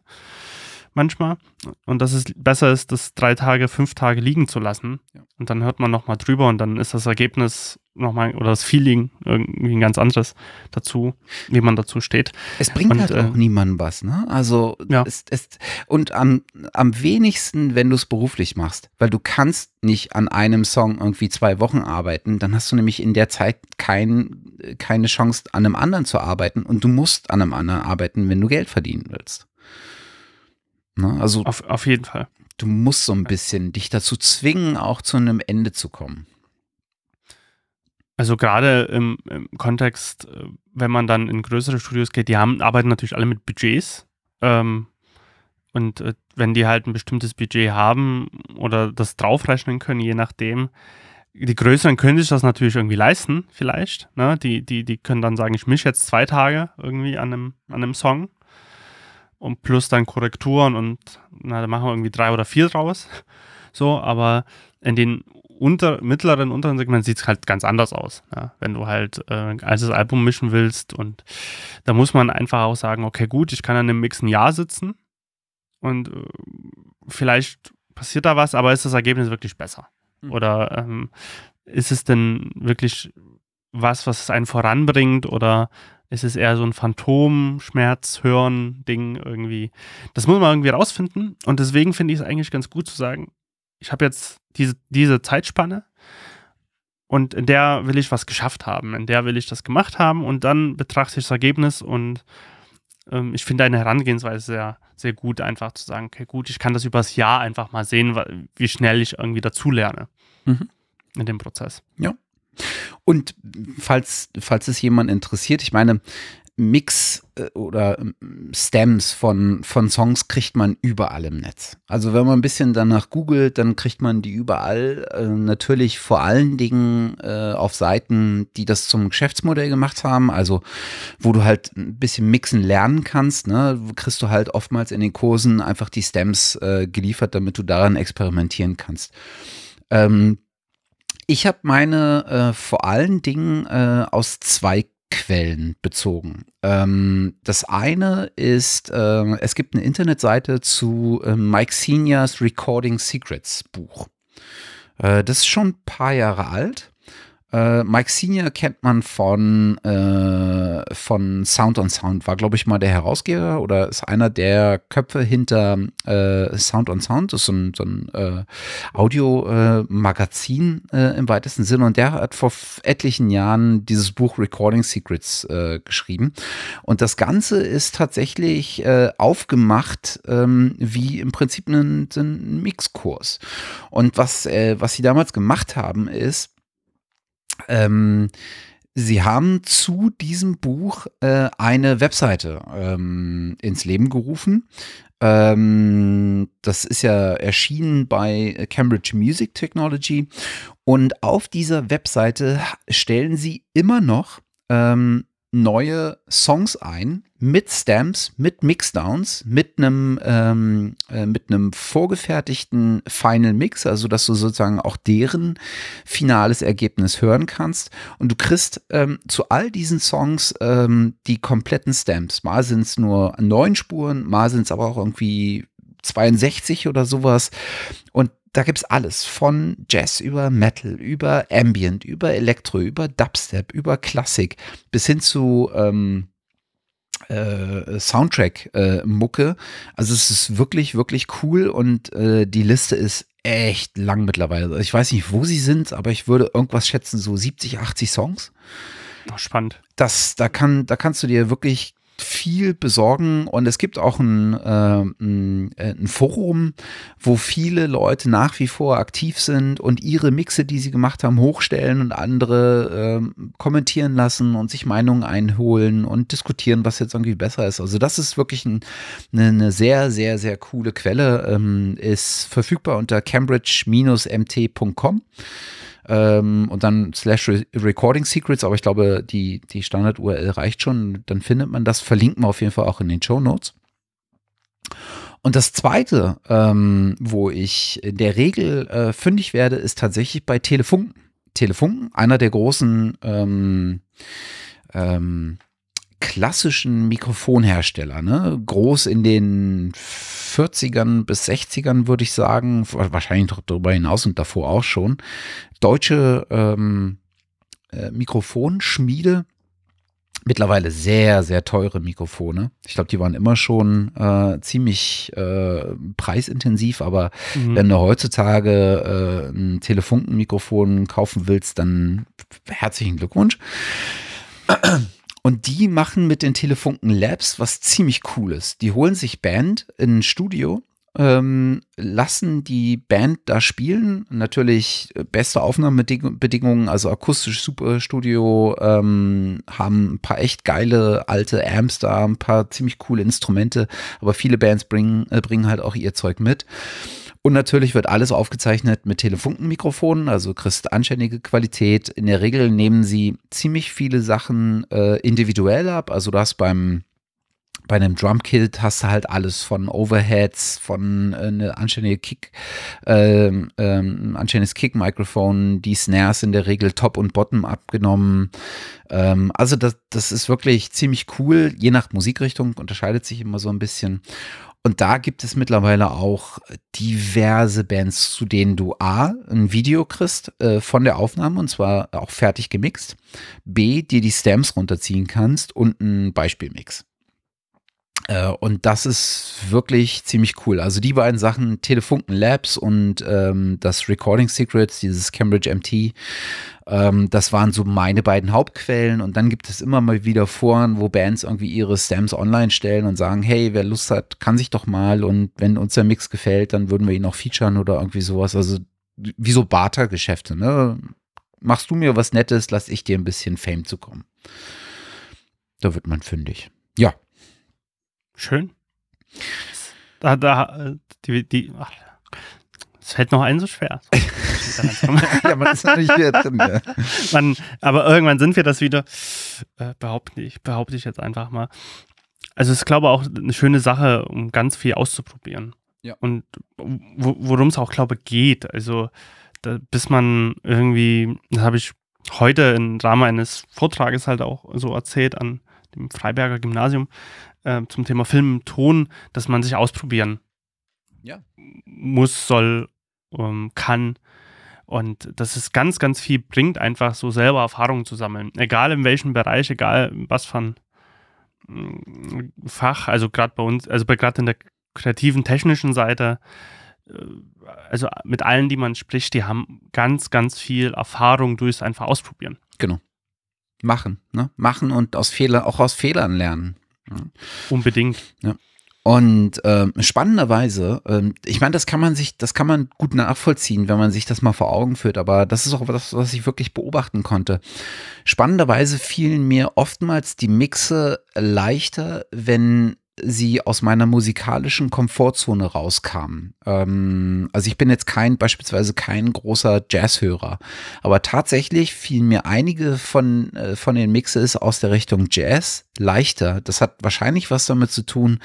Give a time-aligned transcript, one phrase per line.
[0.93, 1.38] manchmal
[1.86, 5.21] und dass es besser ist, das drei Tage, fünf Tage liegen zu lassen ja.
[5.39, 9.12] und dann hört man nochmal drüber und dann ist das Ergebnis nochmal oder das Feeling
[9.23, 10.36] irgendwie ein ganz anderes
[10.71, 11.13] dazu,
[11.47, 12.32] wie man dazu steht.
[12.60, 14.25] Es bringt und, halt äh, auch niemandem was, ne?
[14.27, 15.03] Also ja.
[15.06, 15.49] es, es,
[15.88, 16.41] und am,
[16.73, 21.29] am wenigsten, wenn du es beruflich machst, weil du kannst nicht an einem Song irgendwie
[21.29, 25.75] zwei Wochen arbeiten, dann hast du nämlich in der Zeit kein, keine Chance, an einem
[25.75, 29.47] anderen zu arbeiten und du musst an einem anderen arbeiten, wenn du Geld verdienen willst.
[30.95, 31.17] Ne?
[31.19, 32.27] Also auf, auf jeden Fall.
[32.58, 36.27] Du musst so ein bisschen dich dazu zwingen, auch zu einem Ende zu kommen.
[38.23, 42.62] Also gerade im, im, Kontext, äh, wenn man dann in größere Studios geht, die haben,
[42.62, 44.07] arbeiten natürlich alle mit Budgets.
[44.39, 44.88] Ähm,
[45.73, 50.69] und äh, wenn die halt ein bestimmtes Budget haben oder das draufrechnen können, je nachdem,
[51.33, 54.07] die Größeren können sich das natürlich irgendwie leisten, vielleicht.
[54.15, 54.38] Ne?
[54.38, 57.83] Die, die, die können dann sagen, ich mische jetzt zwei Tage irgendwie an einem, an
[57.83, 58.29] einem Song
[59.38, 63.09] und plus dann Korrekturen und na, da machen wir irgendwie drei oder vier draus.
[63.73, 64.45] So, aber
[64.79, 65.25] in den
[65.59, 68.23] unter, mittleren, unteren Segment sieht es halt ganz anders aus.
[68.35, 68.53] Ja?
[68.59, 71.23] Wenn du halt äh, als das Album mischen willst und
[71.85, 74.53] da muss man einfach auch sagen, okay, gut, ich kann an dem Mix ein Jahr
[74.53, 74.95] sitzen
[75.79, 76.25] und äh,
[77.07, 79.87] vielleicht passiert da was, aber ist das Ergebnis wirklich besser?
[80.21, 80.31] Mhm.
[80.31, 81.09] Oder ähm,
[81.65, 83.13] ist es denn wirklich
[83.71, 85.69] was, was es einen voranbringt oder
[86.09, 89.71] ist es eher so ein Phantom, Schmerz, Hören, Ding irgendwie?
[90.13, 93.31] Das muss man irgendwie rausfinden und deswegen finde ich es eigentlich ganz gut zu sagen,
[93.79, 95.83] ich habe jetzt diese, diese Zeitspanne
[97.07, 100.25] und in der will ich was geschafft haben, in der will ich das gemacht haben
[100.25, 102.23] und dann betrachte ich das Ergebnis und
[103.11, 106.73] ähm, ich finde eine Herangehensweise sehr, sehr gut, einfach zu sagen, okay, gut, ich kann
[106.73, 110.07] das übers Jahr einfach mal sehen, wie schnell ich irgendwie dazulerne
[110.45, 110.69] mhm.
[111.15, 111.83] in dem Prozess.
[111.97, 112.13] Ja.
[113.05, 113.35] Und
[113.79, 116.01] falls, falls es jemand interessiert, ich meine,
[116.55, 118.13] Mix äh, oder ähm,
[118.53, 121.77] Stems von, von Songs kriegt man überall im Netz.
[121.87, 125.07] Also wenn man ein bisschen danach googelt, dann kriegt man die überall.
[125.11, 130.61] Äh, natürlich vor allen Dingen äh, auf Seiten, die das zum Geschäftsmodell gemacht haben, also
[131.19, 135.13] wo du halt ein bisschen mixen lernen kannst, ne, kriegst du halt oftmals in den
[135.13, 139.13] Kursen einfach die Stems geliefert, damit du daran experimentieren kannst.
[139.89, 140.39] Ähm,
[141.27, 146.45] ich habe meine vor allen Dingen aus zwei Quellen bezogen.
[146.63, 153.63] Ähm, das eine ist, äh, es gibt eine Internetseite zu äh, Mike Seniors Recording Secrets
[153.71, 154.08] Buch.
[154.97, 156.92] Äh, das ist schon ein paar Jahre alt.
[157.53, 162.79] Äh, Mike Senior kennt man von, äh, von Sound on Sound, war, glaube ich, mal
[162.79, 167.31] der Herausgeber oder ist einer der Köpfe hinter äh, Sound on Sound.
[167.31, 168.43] Das ist so ein, so ein äh,
[168.93, 171.85] Audio-Magazin äh, im weitesten Sinne.
[171.85, 176.33] Und der hat vor etlichen Jahren dieses Buch Recording Secrets äh, geschrieben.
[176.81, 178.83] Und das Ganze ist tatsächlich
[179.17, 183.39] aufgemacht ähm, wie im Prinzip ein, ein Mixkurs.
[183.89, 186.52] Und was, was sie damals gemacht haben, ist,
[187.67, 188.29] ähm,
[188.95, 194.67] Sie haben zu diesem Buch äh, eine Webseite ähm, ins Leben gerufen.
[195.19, 200.27] Ähm, das ist ja erschienen bei Cambridge Music Technology.
[200.83, 208.63] Und auf dieser Webseite stellen Sie immer noch ähm, neue Songs ein mit Stamps, mit
[208.63, 214.97] Mixdowns, mit einem ähm, äh, mit einem vorgefertigten Final Mix, also dass du sozusagen auch
[214.97, 215.59] deren
[216.05, 217.91] finales Ergebnis hören kannst.
[218.17, 222.43] Und du kriegst ähm, zu all diesen Songs ähm, die kompletten Stamps.
[222.43, 225.67] Mal sind es nur neun Spuren, mal sind es aber auch irgendwie
[226.01, 227.51] 62 oder sowas.
[228.11, 233.97] Und da gibt's alles von Jazz über Metal, über Ambient, über Elektro, über Dubstep, über
[233.97, 234.57] Klassik
[234.91, 236.27] bis hin zu ähm,
[237.29, 239.49] äh, Soundtrack-Mucke.
[239.49, 239.55] Äh,
[239.95, 244.79] also es ist wirklich, wirklich cool und äh, die Liste ist echt lang mittlerweile.
[244.79, 248.51] Ich weiß nicht, wo sie sind, aber ich würde irgendwas schätzen, so 70, 80 Songs.
[249.31, 249.81] Oh, spannend.
[249.95, 254.54] Das, da kann, da kannst du dir wirklich viel besorgen und es gibt auch ein,
[254.54, 256.73] äh, ein, äh, ein, Forum,
[257.19, 261.39] wo viele Leute nach wie vor aktiv sind und ihre Mixe, die sie gemacht haben,
[261.39, 263.23] hochstellen und andere äh,
[263.58, 267.82] kommentieren lassen und sich Meinungen einholen und diskutieren, was jetzt irgendwie besser ist.
[267.82, 268.82] Also das ist wirklich ein,
[269.32, 275.21] eine, eine, sehr, sehr, sehr coole Quelle, ähm, ist verfügbar unter cambridge-mt.com
[276.07, 281.23] ähm, und dann slash Recording Secrets, aber ich glaube, die, die Standard-URL reicht schon.
[281.25, 283.73] Dann findet man das, verlinken wir auf jeden Fall auch in den Show Notes.
[285.41, 290.59] Und das zweite, ähm, wo ich in der Regel äh, fündig werde, ist tatsächlich bei
[290.59, 291.13] Telefunken.
[291.53, 294.01] Telefunken, einer der großen ähm,
[294.93, 295.59] ähm,
[296.23, 298.62] klassischen Mikrofonhersteller, ne?
[298.65, 304.83] Groß in den 40ern bis 60ern, würde ich sagen, wahrscheinlich darüber hinaus und davor auch
[304.83, 305.17] schon.
[305.81, 307.17] Deutsche ähm,
[307.91, 309.45] äh, Mikrofonschmiede,
[310.45, 312.71] mittlerweile sehr, sehr teure Mikrofone.
[312.88, 317.75] Ich glaube, die waren immer schon äh, ziemlich äh, preisintensiv, aber mhm.
[317.75, 322.27] wenn du heutzutage äh, ein Telefunkenmikrofon kaufen willst, dann
[322.69, 323.57] herzlichen Glückwunsch.
[325.43, 328.77] Und die machen mit den Telefunken Labs was ziemlich cooles.
[328.77, 330.84] Die holen sich Band in ein Studio,
[331.17, 334.25] ähm, lassen die Band da spielen.
[334.29, 341.69] Natürlich äh, beste Aufnahmebedingungen, also akustisch super Studio, ähm, haben ein paar echt geile alte
[341.69, 343.89] Amps da, ein paar ziemlich coole Instrumente,
[344.21, 346.65] aber viele Bands bringen, äh, bringen halt auch ihr Zeug mit.
[347.45, 352.08] Und natürlich wird alles aufgezeichnet mit Telefunkenmikrofonen, also kriegst anständige Qualität.
[352.08, 356.10] In der Regel nehmen sie ziemlich viele Sachen äh, individuell ab.
[356.10, 357.03] Also du hast beim
[357.88, 362.51] bei einem Drumkit hast du halt alles von Overheads, von äh, eine anständige Kick,
[363.06, 368.51] ähm, ähm, anständiges Kick-Mikrofon, die Snares in der Regel Top und Bottom abgenommen.
[369.10, 371.75] Ähm, also das, das ist wirklich ziemlich cool.
[371.77, 374.21] Je nach Musikrichtung unterscheidet sich immer so ein bisschen.
[374.85, 376.59] Und da gibt es mittlerweile auch
[376.95, 382.09] diverse Bands, zu denen du A, ein Video kriegst äh, von der Aufnahme und zwar
[382.11, 383.15] auch fertig gemixt,
[383.63, 387.05] B, dir die Stamps runterziehen kannst und ein Beispielmix.
[388.27, 390.79] Äh, und das ist wirklich ziemlich cool.
[390.79, 396.13] Also die beiden Sachen, Telefunken Labs und ähm, das Recording Secrets, dieses Cambridge MT,
[396.88, 399.21] ähm, das waren so meine beiden Hauptquellen.
[399.21, 403.05] Und dann gibt es immer mal wieder Foren, wo Bands irgendwie ihre Stamps online stellen
[403.05, 405.23] und sagen, hey, wer Lust hat, kann sich doch mal.
[405.23, 408.55] Und wenn uns der Mix gefällt, dann würden wir ihn auch featuren oder irgendwie sowas.
[408.55, 408.79] Also
[409.15, 410.97] wie so Barter-Geschäfte, ne?
[411.59, 414.25] Machst du mir was Nettes, lass ich dir ein bisschen Fame zukommen.
[415.79, 416.71] Da wird man fündig.
[416.97, 417.13] Ja,
[418.35, 418.71] Schön.
[420.19, 421.91] Da, da, die, die, ach,
[423.01, 424.01] es fällt noch ein so schwer.
[425.43, 426.57] ja, man ist nicht wieder drin.
[426.57, 426.79] Ja.
[427.33, 429.03] Man, aber irgendwann sind wir das wieder.
[429.77, 431.67] Äh, behaupte ich, behaupte ich jetzt einfach mal.
[432.55, 435.75] Also es ist, glaube ich, auch eine schöne Sache, um ganz viel auszuprobieren.
[436.01, 436.15] Ja.
[436.19, 436.43] Und
[436.77, 438.73] worum es auch, glaube ich, geht.
[438.73, 439.09] Also
[439.61, 441.91] da, bis man irgendwie, das habe ich
[442.39, 445.61] heute im Rahmen eines Vortrages halt auch so erzählt an
[445.95, 447.07] dem Freiberger Gymnasium
[447.63, 450.39] äh, zum Thema Film, Ton, dass man sich ausprobieren
[451.23, 451.41] ja.
[451.86, 452.89] muss, soll,
[453.38, 454.17] ähm, kann.
[454.86, 458.52] Und dass es ganz, ganz viel bringt, einfach so selber Erfahrungen zu sammeln.
[458.58, 460.76] Egal in welchem Bereich, egal was von
[461.67, 464.58] mm, Fach, also gerade bei uns, also gerade in der
[464.93, 466.39] kreativen, technischen Seite,
[467.10, 467.13] äh,
[467.89, 472.60] also mit allen, die man spricht, die haben ganz, ganz viel Erfahrung durchs einfach ausprobieren.
[472.78, 472.99] Genau.
[473.82, 474.49] Machen, ne?
[474.56, 476.78] Machen und aus Fehler, auch aus Fehlern lernen.
[477.69, 478.17] Unbedingt.
[478.41, 478.55] Ja.
[479.05, 483.89] Und ähm, spannenderweise, ähm, ich meine, das kann man sich, das kann man gut nachvollziehen,
[483.89, 486.45] wenn man sich das mal vor Augen führt, aber das ist auch das, was ich
[486.45, 487.59] wirklich beobachten konnte.
[488.23, 496.56] Spannenderweise fielen mir oftmals die Mixe leichter, wenn sie aus meiner musikalischen Komfortzone rauskamen.
[496.65, 500.60] Ähm, also ich bin jetzt kein, beispielsweise kein großer Jazzhörer,
[501.02, 506.62] aber tatsächlich fielen mir einige von, äh, von den Mixes aus der Richtung Jazz leichter.
[506.62, 508.39] Das hat wahrscheinlich was damit zu tun,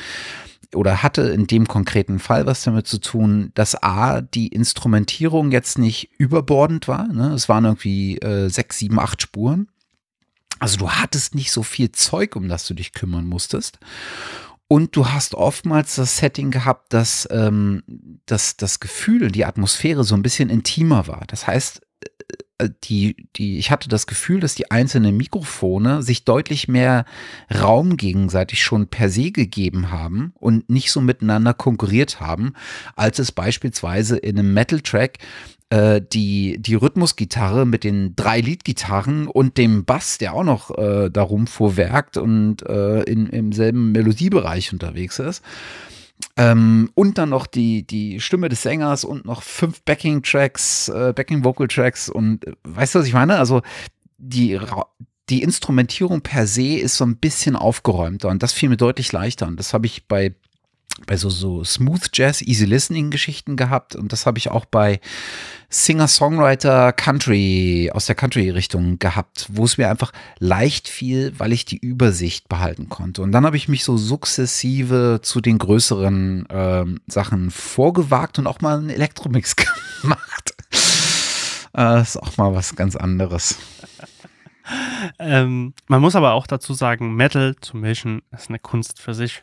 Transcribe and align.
oder 0.75 1.03
hatte 1.03 1.23
in 1.23 1.47
dem 1.47 1.67
konkreten 1.67 2.19
Fall 2.19 2.45
was 2.47 2.63
damit 2.63 2.87
zu 2.87 2.99
tun, 2.99 3.53
dass 3.55 3.83
A, 3.83 4.21
die 4.21 4.49
Instrumentierung 4.49 5.51
jetzt 5.51 5.79
nicht 5.79 6.11
überbordend 6.19 6.89
war. 6.89 7.09
Ne? 7.09 7.33
Es 7.33 7.49
waren 7.49 7.65
irgendwie 7.65 8.19
äh, 8.19 8.49
sechs, 8.49 8.79
sieben, 8.79 8.99
acht 8.99 9.23
Spuren. 9.23 9.69
Also 10.59 10.77
du 10.77 10.91
hattest 10.91 11.35
nicht 11.35 11.53
so 11.53 11.63
viel 11.63 11.93
Zeug, 11.93 12.37
um 12.37 12.49
das 12.49 12.67
du 12.67 12.75
dich 12.75 12.93
kümmern 12.93 13.27
musstest. 13.27 13.79
Und 14.69 14.95
du 14.95 15.09
hast 15.09 15.35
oftmals 15.35 15.97
das 15.97 16.19
Setting 16.19 16.51
gehabt, 16.51 16.93
dass, 16.93 17.27
ähm, 17.31 17.83
dass 18.27 18.59
das 18.59 18.81
Gefühl, 18.81 19.31
die 19.31 19.47
Atmosphäre 19.47 20.05
so 20.05 20.15
ein 20.15 20.23
bisschen 20.23 20.51
intimer 20.51 21.07
war. 21.07 21.25
Das 21.27 21.47
heißt, 21.47 21.81
äh, 22.01 22.65
äh, 22.65 22.71
die, 22.85 23.29
die, 23.37 23.59
ich 23.59 23.71
hatte 23.71 23.89
das 23.89 24.07
Gefühl, 24.07 24.41
dass 24.41 24.55
die 24.55 24.71
einzelnen 24.71 25.17
Mikrofone 25.17 26.03
sich 26.03 26.27
deutlich 26.27 26.69
mehr 26.69 27.07
Raum 27.51 27.97
gegenseitig 27.97 28.63
schon 28.63 28.89
per 28.89 29.09
se 29.09 29.31
gegeben 29.31 29.91
haben 29.91 30.33
und 30.35 30.69
nicht 30.69 30.93
so 30.93 31.01
miteinander 31.01 31.55
konkurriert 31.55 32.21
haben, 32.21 32.53
als 32.95 33.19
es 33.19 33.33
beispielsweise 33.33 34.19
in 34.19 34.39
einem 34.39 34.53
Metal-Track 34.53 35.19
äh, 35.71 36.01
die, 36.01 36.57
die 36.61 36.75
Rhythmusgitarre 36.75 37.67
mit 37.67 37.85
den 37.85 38.17
drei 38.17 38.41
Leadgitarren 38.41 39.27
und 39.27 39.59
dem 39.59 39.85
Bass, 39.85 40.19
der 40.19 40.35
auch 40.35 40.45
noch 40.45 40.77
äh, 40.79 41.11
darum 41.11 41.47
vorwerkt 41.47 42.17
und 42.17 42.63
äh, 42.63 43.03
in, 43.03 43.27
im 43.27 43.53
selben 43.53 43.93
Melodiebereich 43.93 44.73
unterwegs 44.73 45.19
ist. 45.19 45.43
Ähm, 46.37 46.91
und 46.95 47.19
dann 47.19 47.29
noch 47.29 47.47
die, 47.47 47.87
die 47.87 48.21
Stimme 48.21 48.49
des 48.49 48.63
Sängers 48.63 49.05
und 49.05 49.25
noch 49.25 49.43
fünf 49.43 49.83
Backing-Tracks, 49.83 50.89
äh, 50.89 51.13
Backing-Vocal-Tracks 51.15 52.09
und 52.09 52.47
äh, 52.47 52.53
weißt 52.65 52.95
du, 52.95 52.99
was 53.01 53.07
ich 53.07 53.13
meine? 53.13 53.37
Also 53.37 53.63
die, 54.17 54.59
die 55.29 55.43
Instrumentierung 55.43 56.23
per 56.23 56.47
se 56.47 56.79
ist 56.79 56.97
so 56.97 57.05
ein 57.05 57.17
bisschen 57.17 57.57
aufgeräumter 57.57 58.29
und 58.31 58.43
das 58.43 58.53
fiel 58.53 58.69
mir 58.69 58.77
deutlich 58.77 59.13
leichter. 59.13 59.47
Und 59.47 59.59
das 59.59 59.75
habe 59.75 59.87
ich 59.87 60.07
bei 60.07 60.35
bei 61.07 61.17
so, 61.17 61.31
so 61.31 61.65
Smooth 61.65 62.11
Jazz, 62.13 62.43
Easy 62.43 62.65
Listening 62.65 63.11
Geschichten 63.11 63.57
gehabt 63.57 63.97
und 63.97 64.13
das 64.13 64.27
habe 64.27 64.39
ich 64.39 64.51
auch 64.51 64.65
bei 64.65 65.01
Singer-Songwriter 65.71 66.93
Country 66.93 67.91
aus 67.93 68.07
der 68.07 68.15
Country-Richtung 68.15 68.99
gehabt, 68.99 69.47
wo 69.51 69.65
es 69.65 69.77
mir 69.77 69.91
einfach 69.91 70.13
leicht 70.39 70.89
fiel, 70.89 71.35
weil 71.39 71.53
ich 71.53 71.67
die 71.67 71.77
Übersicht 71.77 72.49
behalten 72.49 72.89
konnte. 72.89 73.23
Und 73.23 73.33
dann 73.33 73.45
habe 73.45 73.59
ich 73.59 73.69
mich 73.69 73.85
so 73.85 73.99
sukzessive 73.99 75.21
zu 75.23 75.41
den 75.43 75.59
größeren 75.59 76.47
ähm, 76.49 77.01
Sachen 77.07 77.51
vorgewagt 77.51 78.39
und 78.39 78.47
auch 78.47 78.61
mal 78.61 78.79
einen 78.79 78.91
Elektromix 78.91 79.57
gemacht. 80.03 80.55
äh, 81.77 82.01
ist 82.01 82.17
auch 82.17 82.37
mal 82.39 82.55
was 82.55 82.75
ganz 82.75 82.97
anderes. 82.97 83.59
ähm, 85.19 85.75
man 85.87 86.01
muss 86.01 86.17
aber 86.17 86.33
auch 86.33 86.47
dazu 86.47 86.73
sagen, 86.73 87.15
Metal 87.15 87.57
zu 87.61 87.77
mischen 87.77 88.23
ist 88.33 88.49
eine 88.49 88.59
Kunst 88.59 89.01
für 89.01 89.13
sich. 89.13 89.43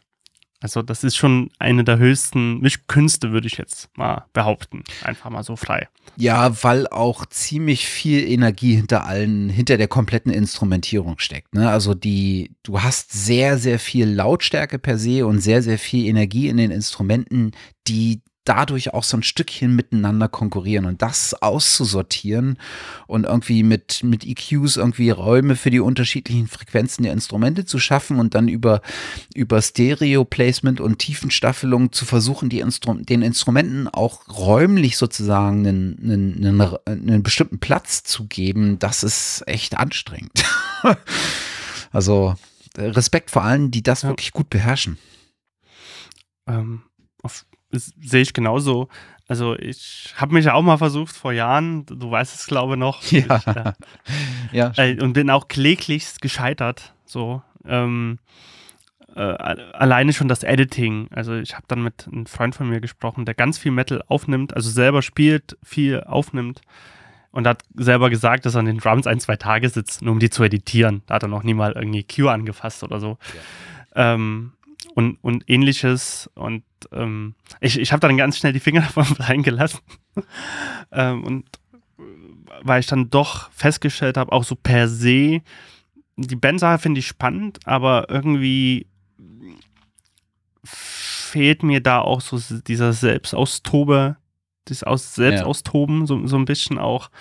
Also 0.62 0.82
das 0.82 1.04
ist 1.04 1.16
schon 1.16 1.52
eine 1.60 1.84
der 1.84 1.98
höchsten 1.98 2.60
Mischkünste, 2.60 3.32
würde 3.32 3.48
ich 3.48 3.58
jetzt 3.58 3.90
mal 3.98 4.26
behaupten. 4.34 4.84
Einfach 5.04 5.30
mal 5.30 5.44
so 5.44 5.56
frei. 5.56 5.88
Ja, 6.18 6.64
weil 6.64 6.88
auch 6.88 7.26
ziemlich 7.26 7.88
viel 7.88 8.28
Energie 8.28 8.76
hinter 8.76 9.06
allen, 9.06 9.50
hinter 9.50 9.78
der 9.78 9.88
kompletten 9.88 10.32
Instrumentierung 10.32 11.20
steckt. 11.20 11.54
Ne? 11.54 11.70
Also 11.70 11.94
die, 11.94 12.52
du 12.64 12.82
hast 12.82 13.12
sehr, 13.12 13.58
sehr 13.58 13.80
viel 13.80 14.08
Lautstärke 14.08 14.80
per 14.80 14.98
se 14.98 15.26
und 15.26 15.40
sehr, 15.40 15.62
sehr 15.62 15.78
viel 15.78 16.08
Energie 16.08 16.48
in 16.48 16.58
den 16.58 16.72
Instrumenten, 16.72 17.52
die 17.88 18.22
dadurch 18.46 18.94
auch 18.94 19.04
so 19.04 19.18
ein 19.18 19.24
Stückchen 19.24 19.76
miteinander 19.76 20.28
konkurrieren 20.30 20.86
und 20.86 21.02
das 21.02 21.34
auszusortieren 21.42 22.58
und 23.08 23.26
irgendwie 23.26 23.64
mit, 23.64 24.04
mit 24.04 24.26
EQs 24.26 24.78
irgendwie 24.78 25.10
Räume 25.10 25.56
für 25.56 25.72
die 25.72 25.80
unterschiedlichen 25.80 26.48
Frequenzen 26.48 27.04
der 27.04 27.14
Instrumente 27.14 27.66
zu 27.66 27.80
schaffen 27.80 28.20
und 28.20 28.36
dann 28.36 28.48
über, 28.48 28.82
über 29.34 29.62
Stereo-Placement 29.62 30.80
und 30.80 31.00
Tiefenstaffelung 31.00 31.92
zu 31.92 32.06
versuchen, 32.06 32.50
die 32.50 32.60
Instru 32.60 32.94
den 32.94 33.24
Instrumenten 33.24 33.88
auch 33.88 34.28
räumlich 34.30 34.98
sozusagen 34.98 35.68
einen, 35.68 36.00
einen, 36.04 36.62
einen, 36.62 37.10
einen 37.10 37.24
bestimmten 37.24 37.60
Platz 37.60 38.04
zu 38.04 38.26
geben, 38.26 38.80
das 38.80 39.04
ist 39.04 39.44
echt 39.48 39.78
anstrengend. 39.78 40.46
also 41.92 42.36
Respekt 42.78 43.32
vor 43.32 43.44
allen, 43.44 43.72
die 43.72 43.84
das 43.84 44.04
ja. 44.04 44.10
wirklich 44.10 44.32
gut 44.32 44.50
beherrschen. 44.50 44.98
Ähm, 46.48 46.84
auf 47.24 47.46
sehe 47.72 48.22
ich 48.22 48.34
genauso. 48.34 48.88
Also 49.28 49.58
ich 49.58 50.14
habe 50.18 50.34
mich 50.34 50.46
ja 50.46 50.54
auch 50.54 50.62
mal 50.62 50.78
versucht 50.78 51.16
vor 51.16 51.34
Jahren, 51.34 51.86
du 51.86 52.12
weißt 52.12 52.36
es 52.36 52.48
glaube 52.48 52.74
ich 52.74 52.80
noch. 52.80 53.02
Ja. 53.12 53.38
Ich, 53.38 53.48
äh, 53.48 53.74
ja 54.52 54.74
äh, 54.78 55.02
und 55.02 55.14
bin 55.14 55.30
auch 55.30 55.48
kläglichst 55.48 56.22
gescheitert. 56.22 56.94
So. 57.06 57.42
Ähm, 57.66 58.20
äh, 59.16 59.22
alleine 59.22 60.14
schon 60.14 60.28
das 60.28 60.44
Editing. 60.44 61.08
Also 61.12 61.36
ich 61.36 61.56
habe 61.56 61.66
dann 61.68 61.82
mit 61.82 62.08
einem 62.08 62.26
Freund 62.26 62.54
von 62.54 62.70
mir 62.70 62.82
gesprochen, 62.82 63.26
der 63.26 63.34
ganz 63.34 63.58
viel 63.58 63.72
Metal 63.72 64.04
aufnimmt, 64.08 64.56
also 64.56 64.70
selber 64.70 65.02
spielt, 65.02 65.58
viel 65.64 66.04
aufnimmt 66.04 66.62
und 67.32 67.48
hat 67.48 67.64
selber 67.74 68.10
gesagt, 68.10 68.46
dass 68.46 68.56
er 68.56 68.60
an 68.60 68.66
den 68.66 68.78
Drums 68.78 69.08
ein, 69.08 69.20
zwei 69.20 69.36
Tage 69.36 69.70
sitzt, 69.70 70.02
nur 70.02 70.14
um 70.14 70.20
die 70.20 70.30
zu 70.30 70.44
editieren. 70.44 71.02
Da 71.08 71.16
hat 71.16 71.24
er 71.24 71.30
noch 71.30 71.44
nie 71.44 71.54
mal 71.54 71.74
irgendwie 71.74 72.04
Q 72.04 72.28
angefasst 72.30 72.84
oder 72.84 73.00
so. 73.00 73.18
Ja. 73.96 74.14
Ähm, 74.14 74.54
und, 74.96 75.18
und 75.22 75.44
ähnliches. 75.48 76.30
Und 76.34 76.64
ähm, 76.92 77.36
ich, 77.60 77.80
ich 77.80 77.92
habe 77.92 78.00
dann 78.00 78.18
ganz 78.18 78.38
schnell 78.38 78.54
die 78.54 78.60
Finger 78.60 78.82
davon 78.96 79.06
reingelassen. 79.18 79.82
ähm, 80.92 81.24
und 81.24 81.46
weil 82.64 82.80
ich 82.80 82.88
dann 82.88 83.10
doch 83.10 83.52
festgestellt 83.52 84.18
habe, 84.18 84.32
auch 84.32 84.44
so 84.44 84.56
per 84.56 84.88
se, 84.88 85.42
die 86.18 86.36
Bandsache 86.36 86.80
finde 86.80 87.00
ich 87.00 87.08
spannend, 87.08 87.60
aber 87.66 88.10
irgendwie 88.10 88.88
fehlt 90.64 91.64
mir 91.64 91.82
da 91.82 92.00
auch 92.00 92.22
so 92.22 92.40
dieser 92.62 92.94
Selbstaustobe, 92.94 94.16
dieses 94.68 94.84
Aus 94.84 95.14
Selbstaustoben, 95.14 96.08
so, 96.08 96.26
so 96.26 96.38
ein 96.38 96.46
bisschen 96.46 96.80
auch 96.80 97.12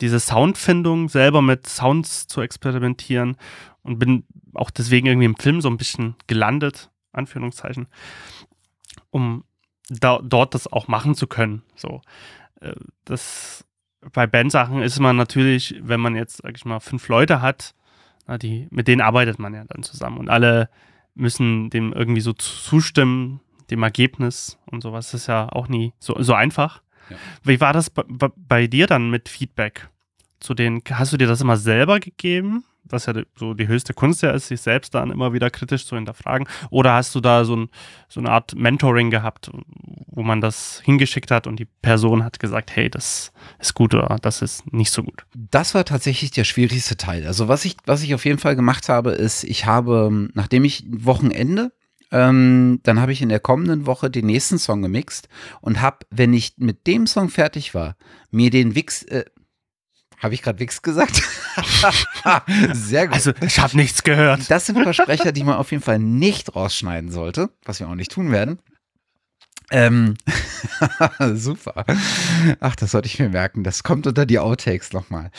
diese 0.00 0.18
Soundfindung, 0.18 1.08
selber 1.08 1.42
mit 1.42 1.66
Sounds 1.66 2.26
zu 2.26 2.40
experimentieren 2.40 3.36
und 3.82 3.98
bin 3.98 4.24
auch 4.54 4.70
deswegen 4.70 5.06
irgendwie 5.06 5.26
im 5.26 5.36
Film 5.36 5.60
so 5.60 5.68
ein 5.68 5.76
bisschen 5.76 6.14
gelandet, 6.26 6.90
Anführungszeichen, 7.12 7.86
um 9.10 9.44
da, 9.88 10.20
dort 10.22 10.54
das 10.54 10.70
auch 10.70 10.88
machen 10.88 11.14
zu 11.14 11.26
können. 11.26 11.62
So, 11.74 12.02
äh, 12.60 12.74
das 13.04 13.64
bei 14.12 14.26
Bandsachen 14.26 14.82
ist 14.82 15.00
man 15.00 15.16
natürlich, 15.16 15.74
wenn 15.80 16.00
man 16.00 16.14
jetzt, 16.14 16.38
sag 16.42 16.56
ich 16.56 16.64
mal, 16.64 16.80
fünf 16.80 17.08
Leute 17.08 17.42
hat, 17.42 17.74
na, 18.26 18.38
die, 18.38 18.68
mit 18.70 18.88
denen 18.88 19.00
arbeitet 19.00 19.38
man 19.38 19.54
ja 19.54 19.64
dann 19.64 19.82
zusammen 19.82 20.18
und 20.18 20.28
alle 20.28 20.68
müssen 21.14 21.70
dem 21.70 21.92
irgendwie 21.92 22.20
so 22.20 22.32
zustimmen, 22.32 23.40
dem 23.70 23.82
Ergebnis 23.82 24.58
und 24.66 24.82
sowas. 24.82 25.10
Das 25.10 25.22
ist 25.22 25.26
ja 25.26 25.48
auch 25.50 25.68
nie 25.68 25.92
so, 25.98 26.14
so 26.22 26.34
einfach. 26.34 26.82
Ja. 27.10 27.16
Wie 27.42 27.60
war 27.60 27.72
das 27.72 27.90
bei, 27.90 28.04
bei 28.36 28.66
dir 28.66 28.86
dann 28.86 29.10
mit 29.10 29.28
Feedback? 29.28 29.88
Zu 30.40 30.54
den, 30.54 30.82
hast 30.90 31.12
du 31.12 31.16
dir 31.16 31.26
das 31.26 31.40
immer 31.40 31.56
selber 31.56 31.98
gegeben? 31.98 32.64
Was 32.92 33.06
ja 33.06 33.14
so 33.34 33.54
die 33.54 33.68
höchste 33.68 33.94
Kunst 33.94 34.22
ja 34.22 34.30
ist, 34.30 34.48
sich 34.48 34.60
selbst 34.60 34.94
dann 34.94 35.10
immer 35.10 35.32
wieder 35.32 35.50
kritisch 35.50 35.86
zu 35.86 35.96
hinterfragen? 35.96 36.48
Oder 36.70 36.94
hast 36.94 37.14
du 37.14 37.20
da 37.20 37.44
so, 37.44 37.56
ein, 37.56 37.68
so 38.08 38.20
eine 38.20 38.30
Art 38.30 38.54
Mentoring 38.54 39.10
gehabt, 39.10 39.50
wo 40.06 40.22
man 40.22 40.40
das 40.40 40.80
hingeschickt 40.84 41.30
hat 41.30 41.46
und 41.46 41.58
die 41.58 41.66
Person 41.66 42.24
hat 42.24 42.38
gesagt, 42.38 42.74
hey, 42.74 42.90
das 42.90 43.32
ist 43.58 43.74
gut 43.74 43.94
oder 43.94 44.16
das 44.20 44.42
ist 44.42 44.72
nicht 44.72 44.90
so 44.90 45.02
gut? 45.02 45.24
Das 45.34 45.74
war 45.74 45.84
tatsächlich 45.84 46.30
der 46.30 46.44
schwierigste 46.44 46.96
Teil. 46.96 47.26
Also 47.26 47.48
was 47.48 47.64
ich, 47.64 47.76
was 47.86 48.02
ich 48.02 48.14
auf 48.14 48.24
jeden 48.24 48.38
Fall 48.38 48.56
gemacht 48.56 48.88
habe, 48.88 49.10
ist, 49.12 49.44
ich 49.44 49.66
habe, 49.66 50.28
nachdem 50.34 50.64
ich 50.64 50.84
Wochenende 50.88 51.72
ähm, 52.10 52.80
dann 52.84 53.00
habe 53.00 53.12
ich 53.12 53.20
in 53.22 53.28
der 53.28 53.40
kommenden 53.40 53.86
Woche 53.86 54.10
den 54.10 54.26
nächsten 54.26 54.58
Song 54.58 54.82
gemixt 54.82 55.28
und 55.60 55.80
habe, 55.80 55.98
wenn 56.10 56.32
ich 56.32 56.54
mit 56.56 56.86
dem 56.86 57.06
Song 57.06 57.28
fertig 57.28 57.74
war, 57.74 57.96
mir 58.30 58.50
den 58.50 58.74
Wix, 58.74 59.02
äh, 59.04 59.24
habe 60.20 60.34
ich 60.34 60.42
gerade 60.42 60.58
Wix 60.58 60.82
gesagt? 60.82 61.22
Sehr 62.72 63.06
gut. 63.06 63.14
Also, 63.14 63.32
ich 63.40 63.58
habe 63.58 63.76
nichts 63.76 64.02
gehört. 64.02 64.50
Das 64.50 64.66
sind 64.66 64.82
Versprecher, 64.82 65.32
die 65.32 65.44
man 65.44 65.56
auf 65.56 65.70
jeden 65.70 65.82
Fall 65.82 65.98
nicht 65.98 66.54
rausschneiden 66.54 67.10
sollte, 67.10 67.50
was 67.64 67.80
wir 67.80 67.88
auch 67.88 67.94
nicht 67.94 68.12
tun 68.12 68.30
werden. 68.32 68.58
Ähm, 69.70 70.14
super. 71.34 71.84
Ach, 72.60 72.74
das 72.76 72.92
sollte 72.92 73.06
ich 73.06 73.18
mir 73.18 73.28
merken. 73.28 73.64
Das 73.64 73.82
kommt 73.82 74.06
unter 74.06 74.24
die 74.24 74.38
Outtakes 74.38 74.92
nochmal. 74.92 75.30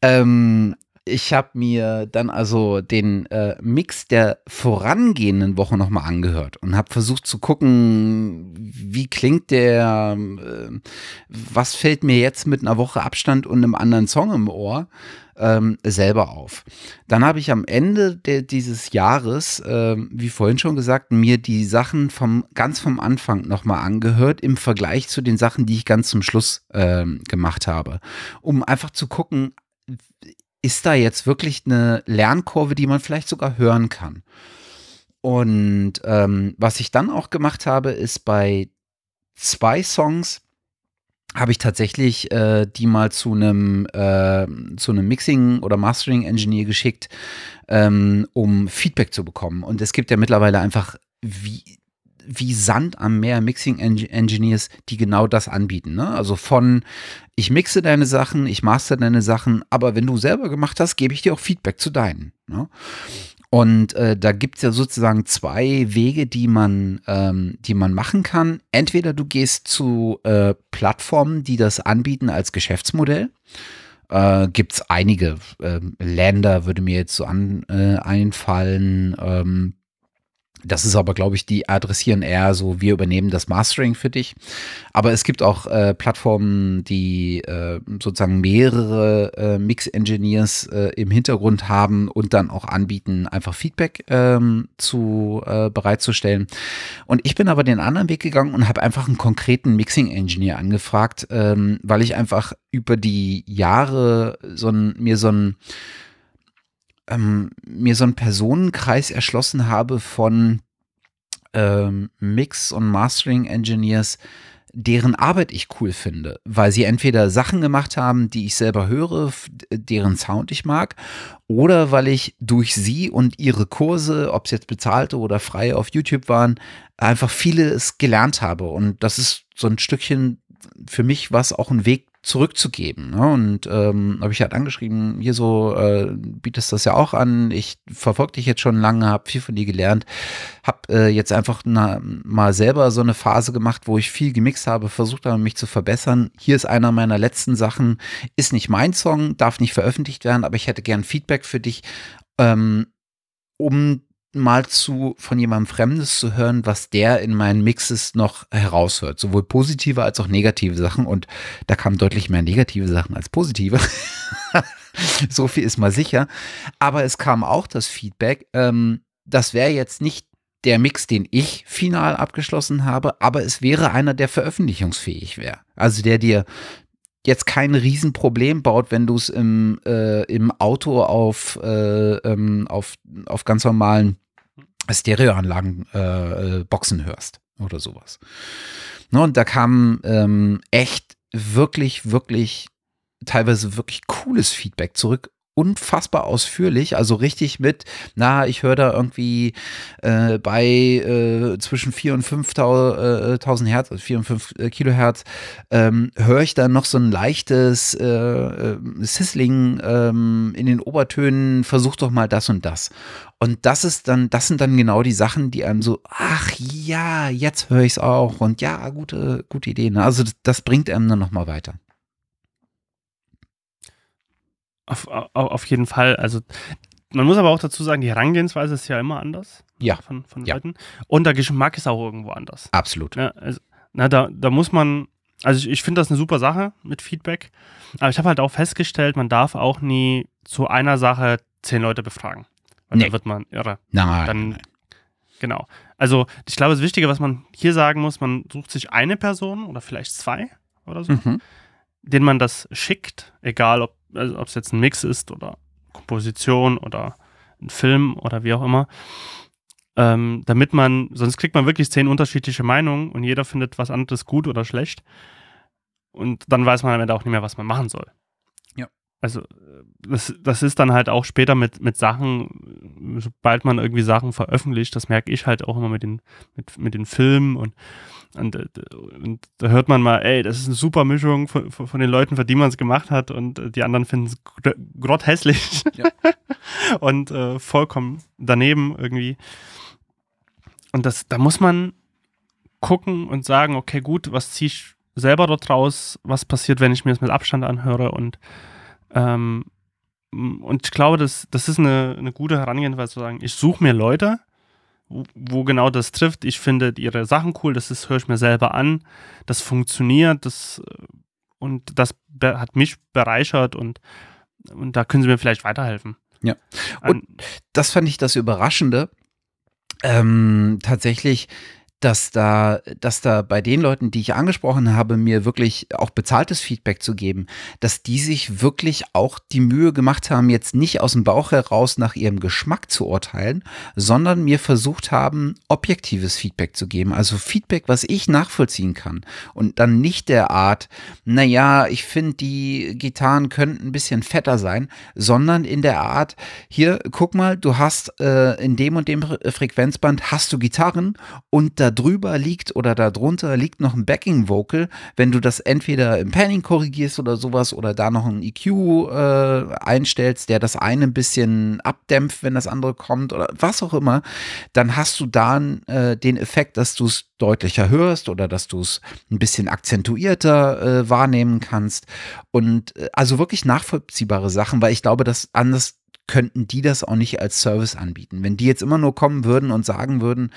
Ähm, 0.00 0.74
ich 1.06 1.34
habe 1.34 1.50
mir 1.54 2.06
dann 2.06 2.30
also 2.30 2.80
den 2.80 3.26
äh, 3.26 3.56
Mix 3.60 4.08
der 4.08 4.38
vorangehenden 4.46 5.58
Woche 5.58 5.76
nochmal 5.76 6.08
angehört 6.08 6.56
und 6.58 6.76
habe 6.76 6.92
versucht 6.92 7.26
zu 7.26 7.38
gucken, 7.38 8.54
wie 8.56 9.06
klingt 9.06 9.50
der, 9.50 10.16
äh, 10.18 10.80
was 11.28 11.74
fällt 11.74 12.04
mir 12.04 12.18
jetzt 12.18 12.46
mit 12.46 12.62
einer 12.62 12.78
Woche 12.78 13.02
Abstand 13.02 13.46
und 13.46 13.58
einem 13.58 13.74
anderen 13.74 14.08
Song 14.08 14.32
im 14.32 14.48
Ohr 14.48 14.88
ähm, 15.36 15.76
selber 15.84 16.30
auf. 16.30 16.64
Dann 17.06 17.24
habe 17.24 17.38
ich 17.38 17.50
am 17.50 17.66
Ende 17.66 18.16
der, 18.16 18.40
dieses 18.40 18.92
Jahres, 18.92 19.60
äh, 19.60 19.96
wie 20.10 20.30
vorhin 20.30 20.58
schon 20.58 20.76
gesagt, 20.76 21.12
mir 21.12 21.36
die 21.36 21.66
Sachen 21.66 22.08
vom 22.08 22.46
ganz 22.54 22.80
vom 22.80 22.98
Anfang 22.98 23.42
nochmal 23.42 23.84
angehört 23.84 24.40
im 24.40 24.56
Vergleich 24.56 25.08
zu 25.08 25.20
den 25.20 25.36
Sachen, 25.36 25.66
die 25.66 25.74
ich 25.74 25.84
ganz 25.84 26.08
zum 26.08 26.22
Schluss 26.22 26.64
äh, 26.70 27.04
gemacht 27.28 27.66
habe, 27.66 28.00
um 28.40 28.62
einfach 28.62 28.90
zu 28.90 29.06
gucken, 29.06 29.52
ist 30.64 30.86
da 30.86 30.94
jetzt 30.94 31.26
wirklich 31.26 31.64
eine 31.66 32.02
Lernkurve, 32.06 32.74
die 32.74 32.86
man 32.86 32.98
vielleicht 32.98 33.28
sogar 33.28 33.58
hören 33.58 33.90
kann. 33.90 34.22
Und 35.20 36.00
ähm, 36.04 36.54
was 36.56 36.80
ich 36.80 36.90
dann 36.90 37.10
auch 37.10 37.28
gemacht 37.28 37.66
habe, 37.66 37.90
ist 37.90 38.24
bei 38.24 38.70
zwei 39.34 39.82
Songs 39.82 40.40
habe 41.34 41.50
ich 41.50 41.58
tatsächlich 41.58 42.30
äh, 42.32 42.64
die 42.64 42.86
mal 42.86 43.12
zu 43.12 43.34
einem 43.34 43.86
äh, 43.92 44.46
zu 44.76 44.92
einem 44.92 45.06
Mixing 45.06 45.58
oder 45.58 45.76
Mastering 45.76 46.22
Engineer 46.22 46.64
geschickt, 46.64 47.10
ähm, 47.68 48.26
um 48.32 48.68
Feedback 48.68 49.12
zu 49.12 49.22
bekommen. 49.22 49.64
Und 49.64 49.82
es 49.82 49.92
gibt 49.92 50.10
ja 50.10 50.16
mittlerweile 50.16 50.60
einfach 50.60 50.96
wie 51.20 51.62
wie 52.26 52.54
Sand 52.54 52.98
am 52.98 53.20
Meer 53.20 53.40
Mixing 53.40 53.78
Engineers, 53.78 54.68
die 54.88 54.96
genau 54.96 55.26
das 55.26 55.48
anbieten. 55.48 55.94
Ne? 55.94 56.08
Also 56.08 56.36
von 56.36 56.82
ich 57.36 57.50
mixe 57.50 57.82
deine 57.82 58.06
Sachen, 58.06 58.46
ich 58.46 58.62
master 58.62 58.96
deine 58.96 59.22
Sachen, 59.22 59.64
aber 59.70 59.94
wenn 59.94 60.06
du 60.06 60.16
selber 60.16 60.48
gemacht 60.48 60.80
hast, 60.80 60.96
gebe 60.96 61.14
ich 61.14 61.22
dir 61.22 61.32
auch 61.32 61.40
Feedback 61.40 61.80
zu 61.80 61.90
deinen. 61.90 62.32
Ne? 62.46 62.68
Und 63.50 63.94
äh, 63.94 64.16
da 64.16 64.32
gibt 64.32 64.56
es 64.56 64.62
ja 64.62 64.72
sozusagen 64.72 65.26
zwei 65.26 65.86
Wege, 65.94 66.26
die 66.26 66.48
man, 66.48 67.00
ähm, 67.06 67.56
die 67.60 67.74
man 67.74 67.94
machen 67.94 68.24
kann. 68.24 68.60
Entweder 68.72 69.12
du 69.12 69.24
gehst 69.24 69.68
zu 69.68 70.18
äh, 70.24 70.54
Plattformen, 70.72 71.44
die 71.44 71.56
das 71.56 71.78
anbieten 71.78 72.30
als 72.30 72.50
Geschäftsmodell. 72.50 73.30
Äh, 74.08 74.48
gibt 74.48 74.72
es 74.72 74.90
einige 74.90 75.36
äh, 75.62 75.78
Länder, 76.00 76.66
würde 76.66 76.82
mir 76.82 76.96
jetzt 76.96 77.14
so 77.14 77.24
an, 77.26 77.64
äh, 77.68 77.96
einfallen. 77.96 79.14
Ähm, 79.20 79.74
das 80.64 80.84
ist 80.84 80.96
aber, 80.96 81.14
glaube 81.14 81.36
ich, 81.36 81.46
die 81.46 81.68
adressieren 81.68 82.22
eher 82.22 82.54
so, 82.54 82.80
wir 82.80 82.92
übernehmen 82.92 83.30
das 83.30 83.48
Mastering 83.48 83.94
für 83.94 84.10
dich. 84.10 84.34
Aber 84.92 85.12
es 85.12 85.24
gibt 85.24 85.42
auch 85.42 85.66
äh, 85.66 85.94
Plattformen, 85.94 86.84
die 86.84 87.40
äh, 87.40 87.80
sozusagen 88.02 88.40
mehrere 88.40 89.32
äh, 89.36 89.58
Mix-Engineers 89.58 90.66
äh, 90.66 90.92
im 90.96 91.10
Hintergrund 91.10 91.68
haben 91.68 92.08
und 92.08 92.34
dann 92.34 92.50
auch 92.50 92.64
anbieten, 92.64 93.26
einfach 93.26 93.54
Feedback 93.54 94.04
ähm, 94.08 94.68
zu 94.78 95.42
äh, 95.46 95.70
bereitzustellen. 95.70 96.46
Und 97.06 97.20
ich 97.24 97.34
bin 97.34 97.48
aber 97.48 97.64
den 97.64 97.80
anderen 97.80 98.08
Weg 98.08 98.20
gegangen 98.20 98.54
und 98.54 98.68
habe 98.68 98.82
einfach 98.82 99.06
einen 99.06 99.18
konkreten 99.18 99.76
Mixing-Engineer 99.76 100.58
angefragt, 100.58 101.26
ähm, 101.30 101.78
weil 101.82 102.02
ich 102.02 102.14
einfach 102.14 102.52
über 102.70 102.96
die 102.96 103.44
Jahre 103.46 104.38
so 104.54 104.68
ein, 104.68 104.94
mir 104.98 105.16
so 105.16 105.28
ein 105.28 105.56
ähm, 107.08 107.50
mir 107.66 107.94
so 107.94 108.04
einen 108.04 108.14
Personenkreis 108.14 109.10
erschlossen 109.10 109.68
habe 109.68 110.00
von 110.00 110.60
ähm, 111.52 112.10
Mix- 112.18 112.72
und 112.72 112.88
Mastering-Engineers, 112.88 114.18
deren 114.76 115.14
Arbeit 115.14 115.52
ich 115.52 115.68
cool 115.80 115.92
finde, 115.92 116.40
weil 116.44 116.72
sie 116.72 116.82
entweder 116.82 117.30
Sachen 117.30 117.60
gemacht 117.60 117.96
haben, 117.96 118.28
die 118.28 118.46
ich 118.46 118.56
selber 118.56 118.88
höre, 118.88 119.32
deren 119.70 120.16
Sound 120.16 120.50
ich 120.50 120.64
mag, 120.64 120.96
oder 121.46 121.92
weil 121.92 122.08
ich 122.08 122.34
durch 122.40 122.74
sie 122.74 123.08
und 123.08 123.38
ihre 123.38 123.66
Kurse, 123.66 124.32
ob 124.32 124.46
es 124.46 124.50
jetzt 124.50 124.66
bezahlte 124.66 125.18
oder 125.18 125.38
freie 125.38 125.76
auf 125.76 125.90
YouTube 125.92 126.28
waren, 126.28 126.58
einfach 126.96 127.30
vieles 127.30 127.98
gelernt 127.98 128.42
habe. 128.42 128.64
Und 128.64 129.02
das 129.04 129.18
ist 129.18 129.44
so 129.54 129.68
ein 129.68 129.78
Stückchen 129.78 130.42
für 130.88 131.04
mich 131.04 131.30
was 131.30 131.52
auch 131.52 131.70
ein 131.70 131.86
Weg 131.86 132.06
zurückzugeben. 132.24 133.10
Ne? 133.10 133.32
Und 133.32 133.66
ähm, 133.66 134.18
habe 134.22 134.32
ich 134.32 134.40
halt 134.40 134.54
angeschrieben, 134.54 135.20
hier 135.20 135.34
so, 135.34 135.76
äh, 135.76 136.08
bietest 136.10 136.72
das 136.72 136.84
ja 136.84 136.94
auch 136.94 137.12
an, 137.12 137.50
ich 137.50 137.76
verfolge 137.92 138.32
dich 138.32 138.46
jetzt 138.46 138.62
schon 138.62 138.80
lange, 138.80 139.06
habe 139.06 139.30
viel 139.30 139.42
von 139.42 139.54
dir 139.54 139.66
gelernt, 139.66 140.06
habe 140.62 140.78
äh, 140.88 141.08
jetzt 141.08 141.32
einfach 141.32 141.60
na, 141.64 142.00
mal 142.02 142.54
selber 142.54 142.90
so 142.90 143.02
eine 143.02 143.12
Phase 143.12 143.52
gemacht, 143.52 143.82
wo 143.84 143.98
ich 143.98 144.10
viel 144.10 144.32
gemixt 144.32 144.66
habe, 144.66 144.88
versucht 144.88 145.26
habe, 145.26 145.38
mich 145.38 145.56
zu 145.56 145.66
verbessern. 145.66 146.30
Hier 146.38 146.56
ist 146.56 146.64
einer 146.64 146.92
meiner 146.92 147.18
letzten 147.18 147.56
Sachen, 147.56 147.98
ist 148.36 148.54
nicht 148.54 148.70
mein 148.70 148.94
Song, 148.94 149.36
darf 149.36 149.60
nicht 149.60 149.74
veröffentlicht 149.74 150.24
werden, 150.24 150.44
aber 150.44 150.56
ich 150.56 150.66
hätte 150.66 150.80
gern 150.80 151.04
Feedback 151.04 151.44
für 151.44 151.60
dich, 151.60 151.82
ähm, 152.38 152.86
um 153.58 154.00
mal 154.34 154.66
zu 154.66 155.14
von 155.18 155.38
jemandem 155.38 155.66
Fremdes 155.66 156.18
zu 156.18 156.36
hören, 156.36 156.66
was 156.66 156.90
der 156.90 157.20
in 157.20 157.34
meinen 157.34 157.62
Mixes 157.62 158.14
noch 158.14 158.46
heraushört. 158.50 159.18
Sowohl 159.18 159.42
positive 159.42 160.02
als 160.02 160.20
auch 160.20 160.28
negative 160.28 160.76
Sachen. 160.76 161.06
Und 161.06 161.26
da 161.66 161.76
kamen 161.76 161.98
deutlich 161.98 162.30
mehr 162.30 162.42
negative 162.42 162.88
Sachen 162.88 163.16
als 163.16 163.28
positive. 163.28 163.78
so 165.30 165.48
viel 165.48 165.64
ist 165.64 165.78
mal 165.78 165.92
sicher. 165.92 166.28
Aber 166.78 167.04
es 167.04 167.18
kam 167.18 167.44
auch 167.44 167.66
das 167.66 167.86
Feedback, 167.86 168.46
ähm, 168.52 169.00
das 169.24 169.54
wäre 169.54 169.70
jetzt 169.70 170.02
nicht 170.02 170.26
der 170.64 170.78
Mix, 170.78 171.06
den 171.06 171.28
ich 171.30 171.64
final 171.66 172.16
abgeschlossen 172.16 172.84
habe, 172.84 173.20
aber 173.20 173.42
es 173.42 173.62
wäre 173.62 173.92
einer, 173.92 174.14
der 174.14 174.28
veröffentlichungsfähig 174.28 175.38
wäre. 175.38 175.58
Also 175.76 176.02
der 176.02 176.18
dir 176.18 176.44
jetzt 177.26 177.46
kein 177.46 177.74
Riesenproblem 177.74 178.62
baut, 178.62 178.90
wenn 178.90 179.06
du 179.06 179.16
es 179.16 179.28
im, 179.28 179.80
äh, 179.86 180.24
im 180.24 180.50
Auto 180.58 181.02
auf, 181.02 181.58
äh, 181.62 182.16
ähm, 182.16 182.66
auf, 182.68 182.94
auf 183.26 183.44
ganz 183.44 183.64
normalen 183.64 184.16
Stereoanlagen 184.90 185.86
äh, 185.94 186.58
äh, 186.58 186.64
Boxen 186.64 187.04
hörst 187.04 187.40
oder 187.58 187.80
sowas. 187.80 188.18
Ne, 189.10 189.22
und 189.22 189.36
da 189.36 189.44
kam 189.44 190.00
ähm, 190.04 190.60
echt 190.70 191.16
wirklich, 191.32 192.10
wirklich 192.10 192.68
teilweise 193.24 193.76
wirklich 193.76 194.06
cooles 194.06 194.50
Feedback 194.50 194.96
zurück 194.96 195.30
unfassbar 195.54 196.24
ausführlich, 196.24 196.96
also 196.96 197.14
richtig 197.14 197.60
mit, 197.60 197.84
na, 198.16 198.46
ich 198.46 198.62
höre 198.62 198.74
da 198.74 198.92
irgendwie 198.92 199.52
äh, 200.02 200.38
bei 200.38 200.64
äh, 200.64 201.58
zwischen 201.58 201.92
4 201.92 202.14
und 202.14 202.24
5.000 202.24 203.66
Hertz, 203.66 203.90
also 203.92 204.02
4 204.02 204.18
und 204.18 204.24
5 204.24 204.54
äh, 204.58 204.70
Kilohertz, 204.70 205.24
ähm, 205.70 206.10
höre 206.16 206.40
ich 206.40 206.54
dann 206.54 206.72
noch 206.72 206.84
so 206.84 206.98
ein 206.98 207.10
leichtes 207.10 207.94
äh, 207.94 208.04
äh, 208.04 208.78
Sizzling 209.00 209.80
ähm, 209.82 210.52
in 210.56 210.66
den 210.66 210.80
Obertönen, 210.80 211.64
versuch 211.64 211.96
doch 211.96 212.10
mal 212.10 212.28
das 212.28 212.48
und 212.48 212.64
das. 212.64 212.90
Und 213.38 213.66
das 213.66 213.84
ist 213.84 214.08
dann, 214.08 214.30
das 214.30 214.48
sind 214.48 214.60
dann 214.60 214.76
genau 214.76 215.02
die 215.02 215.12
Sachen, 215.12 215.50
die 215.50 215.64
einem 215.64 215.82
so, 215.82 216.00
ach 216.08 216.50
ja, 216.58 217.28
jetzt 217.28 217.70
höre 217.70 217.82
ich 217.82 217.92
es 217.92 217.98
auch 217.98 218.40
und 218.40 218.60
ja, 218.60 218.88
gute, 218.90 219.44
gute 219.48 219.70
Idee. 219.70 219.90
Ne? 219.90 220.02
Also 220.02 220.24
das, 220.24 220.34
das 220.42 220.62
bringt 220.62 220.90
einem 220.90 221.08
dann 221.08 221.18
nochmal 221.18 221.46
weiter. 221.46 221.74
Auf, 224.86 225.08
auf, 225.08 225.30
auf 225.34 225.64
jeden 225.66 225.86
Fall. 225.86 226.16
Also 226.16 226.40
man 227.14 227.26
muss 227.26 227.36
aber 227.36 227.50
auch 227.50 227.58
dazu 227.58 227.82
sagen, 227.84 228.00
die 228.00 228.08
Herangehensweise 228.08 228.74
ist 228.74 228.88
ja 228.88 228.98
immer 228.98 229.20
anders. 229.20 229.64
Ja. 229.78 229.96
Von, 229.96 230.24
von 230.24 230.44
ja. 230.44 230.54
Leuten. 230.54 230.74
Und 231.06 231.24
der 231.24 231.34
Geschmack 231.34 231.76
ist 231.76 231.86
auch 231.86 232.02
irgendwo 232.04 232.30
anders. 232.30 232.68
Absolut. 232.72 233.16
Ja, 233.16 233.28
also, 233.30 233.60
na, 233.92 234.08
da, 234.08 234.28
da 234.32 234.50
muss 234.50 234.72
man, 234.72 235.08
also 235.42 235.60
ich, 235.60 235.68
ich 235.68 235.82
finde 235.82 236.00
das 236.00 236.10
eine 236.10 236.18
super 236.18 236.38
Sache 236.38 236.72
mit 236.82 237.02
Feedback. 237.02 237.50
Aber 238.00 238.08
ich 238.08 238.18
habe 238.18 238.28
halt 238.28 238.40
auch 238.40 238.50
festgestellt, 238.50 239.16
man 239.16 239.28
darf 239.28 239.54
auch 239.54 239.80
nie 239.80 240.28
zu 240.44 240.66
einer 240.66 240.98
Sache 240.98 241.38
zehn 241.62 241.82
Leute 241.82 242.02
befragen. 242.02 242.46
Weil 242.88 242.98
nee. 242.98 243.04
dann 243.04 243.12
wird 243.12 243.26
man 243.26 243.46
irre. 243.50 243.78
Nein. 243.90 244.26
Dann, 244.26 244.48
nein. 244.50 244.62
Genau. 245.40 245.66
Also 245.96 246.26
ich 246.48 246.56
glaube, 246.56 246.74
das 246.74 246.82
Wichtige, 246.82 247.08
was 247.08 247.20
man 247.20 247.44
hier 247.54 247.72
sagen 247.72 248.00
muss, 248.00 248.20
man 248.20 248.44
sucht 248.52 248.70
sich 248.70 248.90
eine 248.90 249.16
Person 249.16 249.66
oder 249.66 249.80
vielleicht 249.80 250.12
zwei 250.12 250.50
oder 250.86 251.04
so, 251.04 251.12
mhm. 251.12 251.40
denen 252.02 252.24
man 252.24 252.38
das 252.38 252.68
schickt, 252.72 253.32
egal 253.42 253.82
ob 253.82 253.96
also 254.14 254.40
es 254.42 254.54
jetzt 254.54 254.72
ein 254.72 254.80
Mix 254.80 255.04
ist 255.04 255.30
oder 255.30 255.58
Komposition 255.92 256.78
oder 256.78 257.16
ein 257.60 257.70
Film 257.70 258.16
oder 258.18 258.44
wie 258.44 258.54
auch 258.54 258.62
immer. 258.62 258.88
Ähm, 259.96 260.42
damit 260.46 260.72
man, 260.72 261.08
sonst 261.12 261.36
kriegt 261.36 261.54
man 261.54 261.66
wirklich 261.66 261.90
zehn 261.90 262.08
unterschiedliche 262.08 262.64
Meinungen 262.64 263.12
und 263.12 263.22
jeder 263.22 263.44
findet 263.44 263.78
was 263.78 263.90
anderes 263.90 264.24
gut 264.24 264.48
oder 264.48 264.64
schlecht. 264.64 265.04
Und 266.12 266.44
dann 266.48 266.66
weiß 266.66 266.82
man 266.82 266.94
am 266.94 267.00
Ende 267.00 267.14
auch 267.14 267.24
nicht 267.24 267.30
mehr, 267.30 267.42
was 267.42 267.56
man 267.56 267.66
machen 267.66 267.88
soll. 267.88 268.06
Also, 269.24 269.40
das, 270.06 270.34
das 270.38 270.62
ist 270.62 270.78
dann 270.78 270.92
halt 270.92 271.08
auch 271.08 271.24
später 271.24 271.54
mit, 271.54 271.80
mit 271.80 271.96
Sachen, 271.96 273.16
sobald 273.20 273.64
man 273.64 273.78
irgendwie 273.78 274.02
Sachen 274.02 274.34
veröffentlicht, 274.34 274.94
das 274.94 275.08
merke 275.08 275.32
ich 275.32 275.46
halt 275.46 275.64
auch 275.64 275.78
immer 275.78 275.88
mit 275.88 276.02
den, 276.02 276.20
mit, 276.56 276.76
mit 276.76 276.92
den 276.92 277.06
Filmen 277.06 277.56
und, 277.56 277.74
und, 278.34 278.54
und 279.14 279.40
da 279.56 279.68
hört 279.68 279.88
man 279.88 280.02
mal, 280.02 280.18
ey, 280.18 280.42
das 280.42 280.58
ist 280.58 280.66
eine 280.66 280.74
super 280.74 281.06
Mischung 281.06 281.48
von, 281.48 281.70
von 281.70 282.00
den 282.00 282.10
Leuten, 282.10 282.36
für 282.36 282.44
die 282.44 282.54
man 282.54 282.68
es 282.68 282.76
gemacht 282.76 283.10
hat 283.10 283.30
und 283.30 283.74
die 283.74 283.82
anderen 283.82 284.04
finden 284.04 284.26
es 284.26 284.36
grott 285.00 285.26
hässlich 285.26 285.84
ja. 285.94 286.04
und 287.00 287.30
äh, 287.30 287.58
vollkommen 287.58 288.22
daneben 288.36 288.94
irgendwie. 288.98 289.38
Und 290.92 291.06
das, 291.06 291.26
da 291.28 291.38
muss 291.38 291.60
man 291.60 291.94
gucken 292.80 293.26
und 293.28 293.46
sagen, 293.46 293.74
okay, 293.74 294.02
gut, 294.02 294.32
was 294.32 294.50
ziehe 294.50 294.66
ich 294.66 294.96
selber 295.14 295.46
dort 295.46 295.70
raus, 295.70 296.20
was 296.24 296.44
passiert, 296.44 296.80
wenn 296.80 296.92
ich 296.92 297.06
mir 297.06 297.12
das 297.12 297.22
mit 297.22 297.30
Abstand 297.30 297.64
anhöre 297.64 298.10
und 298.10 298.38
ähm, 299.14 299.64
und 300.32 300.80
ich 300.84 300.90
glaube, 300.90 301.16
das, 301.16 301.46
das 301.50 301.68
ist 301.68 301.78
eine, 301.78 302.16
eine 302.18 302.32
gute 302.32 302.58
Herangehensweise 302.58 303.12
zu 303.12 303.20
sagen, 303.20 303.38
ich 303.40 303.54
suche 303.54 303.82
mir 303.82 303.92
Leute, 303.92 304.40
wo, 305.08 305.22
wo, 305.34 305.64
genau 305.64 305.90
das 305.90 306.10
trifft. 306.12 306.44
Ich 306.44 306.58
finde 306.58 306.94
ihre 306.98 307.24
Sachen 307.24 307.54
cool, 307.62 307.72
das 307.72 307.90
ist, 307.90 308.08
höre 308.08 308.16
ich 308.16 308.28
mir 308.28 308.36
selber 308.36 308.74
an, 308.74 309.04
das 309.46 309.60
funktioniert, 309.60 310.44
das 310.44 310.82
und 311.58 311.98
das 311.98 312.14
hat 312.42 312.76
mich 312.76 312.96
bereichert 313.12 313.76
und, 313.76 314.00
und 314.70 314.92
da 314.96 315.04
können 315.04 315.22
sie 315.22 315.28
mir 315.28 315.38
vielleicht 315.38 315.64
weiterhelfen. 315.64 316.16
Ja. 316.42 316.56
Und 317.00 317.24
das 317.72 317.90
fand 317.90 318.08
ich 318.08 318.18
das 318.18 318.36
Überraschende. 318.36 319.10
Ähm, 320.02 320.78
tatsächlich 320.82 321.48
dass 322.04 322.30
da, 322.30 322.80
dass 323.00 323.22
da 323.22 323.40
bei 323.40 323.62
den 323.62 323.80
Leuten, 323.80 324.10
die 324.10 324.20
ich 324.20 324.34
angesprochen 324.34 324.94
habe, 324.94 325.16
mir 325.16 325.46
wirklich 325.46 325.88
auch 325.94 326.10
bezahltes 326.10 326.60
Feedback 326.60 327.02
zu 327.02 327.14
geben, 327.14 327.46
dass 327.80 328.02
die 328.02 328.18
sich 328.18 328.60
wirklich 328.60 329.04
auch 329.14 329.38
die 329.38 329.60
Mühe 329.60 329.94
gemacht 329.94 330.30
haben, 330.30 330.50
jetzt 330.50 330.74
nicht 330.74 331.00
aus 331.00 331.12
dem 331.12 331.24
Bauch 331.24 331.52
heraus 331.52 331.96
nach 331.96 332.14
ihrem 332.14 332.40
Geschmack 332.40 332.90
zu 332.90 333.06
urteilen, 333.06 333.64
sondern 333.96 334.44
mir 334.44 334.58
versucht 334.58 335.12
haben, 335.12 335.54
objektives 335.68 336.36
Feedback 336.36 336.76
zu 336.76 336.88
geben. 336.88 337.14
Also 337.14 337.38
Feedback, 337.38 337.84
was 337.86 338.04
ich 338.04 338.28
nachvollziehen 338.28 338.92
kann. 338.92 339.24
Und 339.54 339.78
dann 339.78 340.02
nicht 340.02 340.28
der 340.28 340.50
Art, 340.50 340.90
naja, 341.24 341.86
ich 341.86 342.04
finde, 342.04 342.34
die 342.34 342.98
Gitarren 342.98 343.48
könnten 343.48 343.88
ein 343.88 343.92
bisschen 343.92 344.22
fetter 344.22 344.58
sein, 344.58 344.88
sondern 345.14 345.64
in 345.64 345.80
der 345.80 346.02
Art, 346.02 346.36
hier, 346.68 346.98
guck 347.10 347.34
mal, 347.34 347.56
du 347.56 347.78
hast 347.78 348.20
äh, 348.20 348.62
in 348.62 348.76
dem 348.76 348.96
und 348.96 349.08
dem 349.08 349.22
Frequenzband 349.22 350.30
hast 350.30 350.52
du 350.52 350.58
Gitarren 350.58 351.16
und 351.48 351.80
da 351.80 351.93
drüber 351.94 352.38
liegt 352.38 352.76
oder 352.76 352.94
da 352.94 353.10
drunter 353.10 353.56
liegt 353.56 353.80
noch 353.80 353.94
ein 353.94 354.04
Backing 354.04 354.48
Vocal, 354.48 354.88
wenn 355.16 355.32
du 355.32 355.40
das 355.40 355.60
entweder 355.60 356.18
im 356.18 356.30
Panning 356.30 356.62
korrigierst 356.62 357.18
oder 357.18 357.36
sowas 357.36 357.72
oder 357.72 357.94
da 357.94 358.10
noch 358.10 358.26
ein 358.26 358.42
EQ 358.42 358.66
äh, 358.66 359.74
einstellst, 359.80 360.48
der 360.48 360.58
das 360.58 360.76
eine 360.76 361.04
ein 361.04 361.14
bisschen 361.14 361.80
abdämpft, 361.82 362.42
wenn 362.42 362.54
das 362.54 362.66
andere 362.66 362.94
kommt 362.94 363.32
oder 363.32 363.48
was 363.58 363.82
auch 363.82 363.94
immer, 363.94 364.22
dann 364.72 364.96
hast 364.96 365.20
du 365.20 365.26
dann 365.26 365.82
äh, 365.86 366.16
den 366.16 366.36
Effekt, 366.36 366.76
dass 366.76 366.94
du 366.94 367.06
es 367.06 367.26
deutlicher 367.38 367.88
hörst 367.88 368.28
oder 368.28 368.48
dass 368.48 368.68
du 368.68 368.80
es 368.80 369.00
ein 369.30 369.38
bisschen 369.38 369.68
akzentuierter 369.68 370.82
äh, 370.82 371.10
wahrnehmen 371.10 371.60
kannst. 371.60 372.06
Und 372.50 372.96
äh, 372.96 373.08
also 373.12 373.38
wirklich 373.38 373.64
nachvollziehbare 373.64 374.50
Sachen, 374.50 374.80
weil 374.82 374.92
ich 374.92 375.02
glaube, 375.02 375.24
dass 375.24 375.48
anders 375.52 375.96
könnten 376.26 376.66
die 376.66 376.80
das 376.80 377.04
auch 377.04 377.16
nicht 377.16 377.40
als 377.40 377.60
Service 377.60 377.96
anbieten. 377.96 378.42
Wenn 378.42 378.56
die 378.56 378.64
jetzt 378.64 378.82
immer 378.82 378.98
nur 378.98 379.14
kommen 379.14 379.44
würden 379.44 379.70
und 379.70 379.84
sagen 379.84 380.20
würden, 380.20 380.50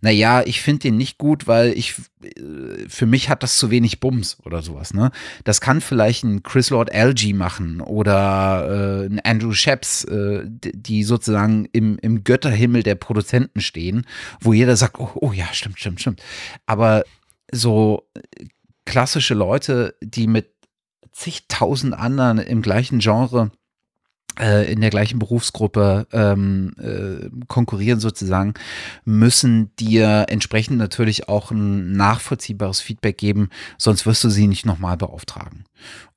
na 0.00 0.10
ja, 0.10 0.42
ich 0.42 0.60
finde 0.60 0.80
den 0.80 0.96
nicht 0.96 1.16
gut, 1.16 1.46
weil 1.46 1.72
ich, 1.72 1.94
äh, 2.22 2.88
für 2.88 3.06
mich 3.06 3.30
hat 3.30 3.42
das 3.42 3.56
zu 3.56 3.70
wenig 3.70 4.00
Bums 4.00 4.38
oder 4.44 4.60
sowas, 4.62 4.92
ne? 4.92 5.10
Das 5.44 5.60
kann 5.60 5.80
vielleicht 5.80 6.24
ein 6.24 6.42
Chris 6.42 6.70
Lord 6.70 6.90
LG 6.92 7.32
machen 7.32 7.80
oder 7.80 9.04
äh, 9.04 9.06
ein 9.06 9.20
Andrew 9.20 9.52
Sheps, 9.52 10.04
äh, 10.04 10.42
die 10.46 11.04
sozusagen 11.04 11.68
im, 11.72 11.98
im 11.98 12.24
Götterhimmel 12.24 12.82
der 12.82 12.96
Produzenten 12.96 13.60
stehen, 13.60 14.06
wo 14.40 14.52
jeder 14.52 14.76
sagt, 14.76 14.98
oh, 14.98 15.10
oh 15.14 15.32
ja, 15.32 15.46
stimmt, 15.52 15.78
stimmt, 15.78 16.00
stimmt. 16.00 16.22
Aber 16.66 17.04
so 17.50 18.08
klassische 18.84 19.34
Leute, 19.34 19.94
die 20.02 20.26
mit 20.26 20.50
zigtausend 21.12 21.94
anderen 21.94 22.38
im 22.38 22.60
gleichen 22.60 22.98
Genre 22.98 23.50
äh, 23.52 23.63
in 24.72 24.80
der 24.80 24.90
gleichen 24.90 25.18
Berufsgruppe 25.18 26.06
ähm, 26.12 26.74
äh, 26.78 27.30
konkurrieren 27.46 28.00
sozusagen, 28.00 28.54
müssen 29.04 29.74
dir 29.76 30.26
entsprechend 30.28 30.78
natürlich 30.78 31.28
auch 31.28 31.50
ein 31.50 31.92
nachvollziehbares 31.92 32.80
Feedback 32.80 33.18
geben, 33.18 33.50
sonst 33.78 34.06
wirst 34.06 34.24
du 34.24 34.28
sie 34.28 34.46
nicht 34.46 34.66
nochmal 34.66 34.96
beauftragen. 34.96 35.64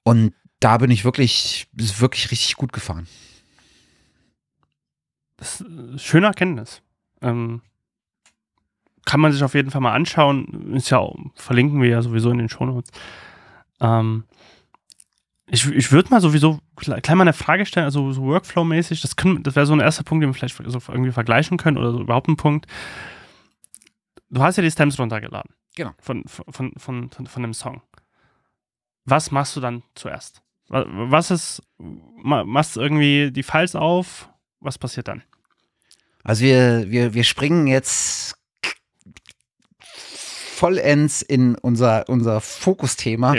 Und 0.03 0.34
da 0.59 0.78
bin 0.78 0.89
ich 0.89 1.05
wirklich, 1.05 1.68
wirklich 1.74 2.32
richtig 2.32 2.55
gut 2.55 2.74
gefahren. 2.74 3.07
Das 5.38 5.61
ist 5.61 5.68
eine 5.68 5.99
schöne 5.99 6.28
Erkenntnis. 6.28 6.82
Ähm, 7.22 7.61
kann 9.05 9.20
man 9.22 9.32
sich 9.32 9.43
auf 9.43 9.53
jeden 9.53 9.72
Fall 9.72 9.82
mal 9.82 9.93
anschauen. 9.93 10.74
Ist 10.74 10.89
ja, 10.89 11.07
verlinken 11.36 11.82
wir 11.82 11.89
ja 11.89 12.01
sowieso 12.01 12.32
in 12.32 12.39
den 12.39 12.49
Shownotes. 12.49 12.91
Ähm, 13.80 14.26
ich, 15.50 15.66
ich 15.66 15.91
würde 15.91 16.10
mal 16.10 16.22
sowieso 16.22 16.60
klein 16.76 17.18
mal 17.18 17.22
eine 17.22 17.34
Frage 17.34 17.66
stellen, 17.66 17.86
also 17.86 18.12
so 18.12 18.22
Workflow-mäßig, 18.24 19.02
das, 19.02 19.16
das 19.16 19.56
wäre 19.56 19.66
so 19.66 19.74
ein 19.74 19.80
erster 19.80 20.04
Punkt, 20.04 20.24
den 20.24 20.30
wir 20.30 20.34
vielleicht 20.34 20.58
so 20.58 20.80
irgendwie 20.91 21.12
vergleichen 21.12 21.58
können 21.58 21.78
oder 21.78 21.91
so 21.91 22.02
überhaupt 22.02 22.28
ein 22.28 22.36
Punkt. 22.36 22.68
Du 24.30 24.41
hast 24.41 24.58
ja 24.58 24.64
die 24.64 24.72
Stems 24.72 25.00
runtergeladen. 25.00 25.54
Genau. 25.76 25.91
Von, 26.00 26.24
von, 26.28 26.74
von, 26.78 27.10
von, 27.10 27.28
von 27.28 27.41
dem 27.41 27.54
Song. 27.54 27.82
Was 29.06 29.32
machst 29.32 29.56
du 29.56 29.62
dann 29.62 29.84
zuerst? 29.95 30.41
Was 30.68 31.32
ist, 31.32 31.64
machst 31.78 32.76
du 32.76 32.82
irgendwie 32.82 33.32
die 33.32 33.43
Files 33.43 33.74
auf? 33.74 34.30
Was 34.60 34.78
passiert 34.78 35.08
dann? 35.08 35.24
Also 36.26 36.43
wir, 36.43 36.89
wir, 36.89 37.14
wir 37.14 37.24
springen 37.24 37.68
jetzt 37.68 38.36
vollends 39.80 41.22
in 41.22 41.56
unser, 41.56 42.10
unser 42.10 42.41
Fokusthema. 42.41 43.36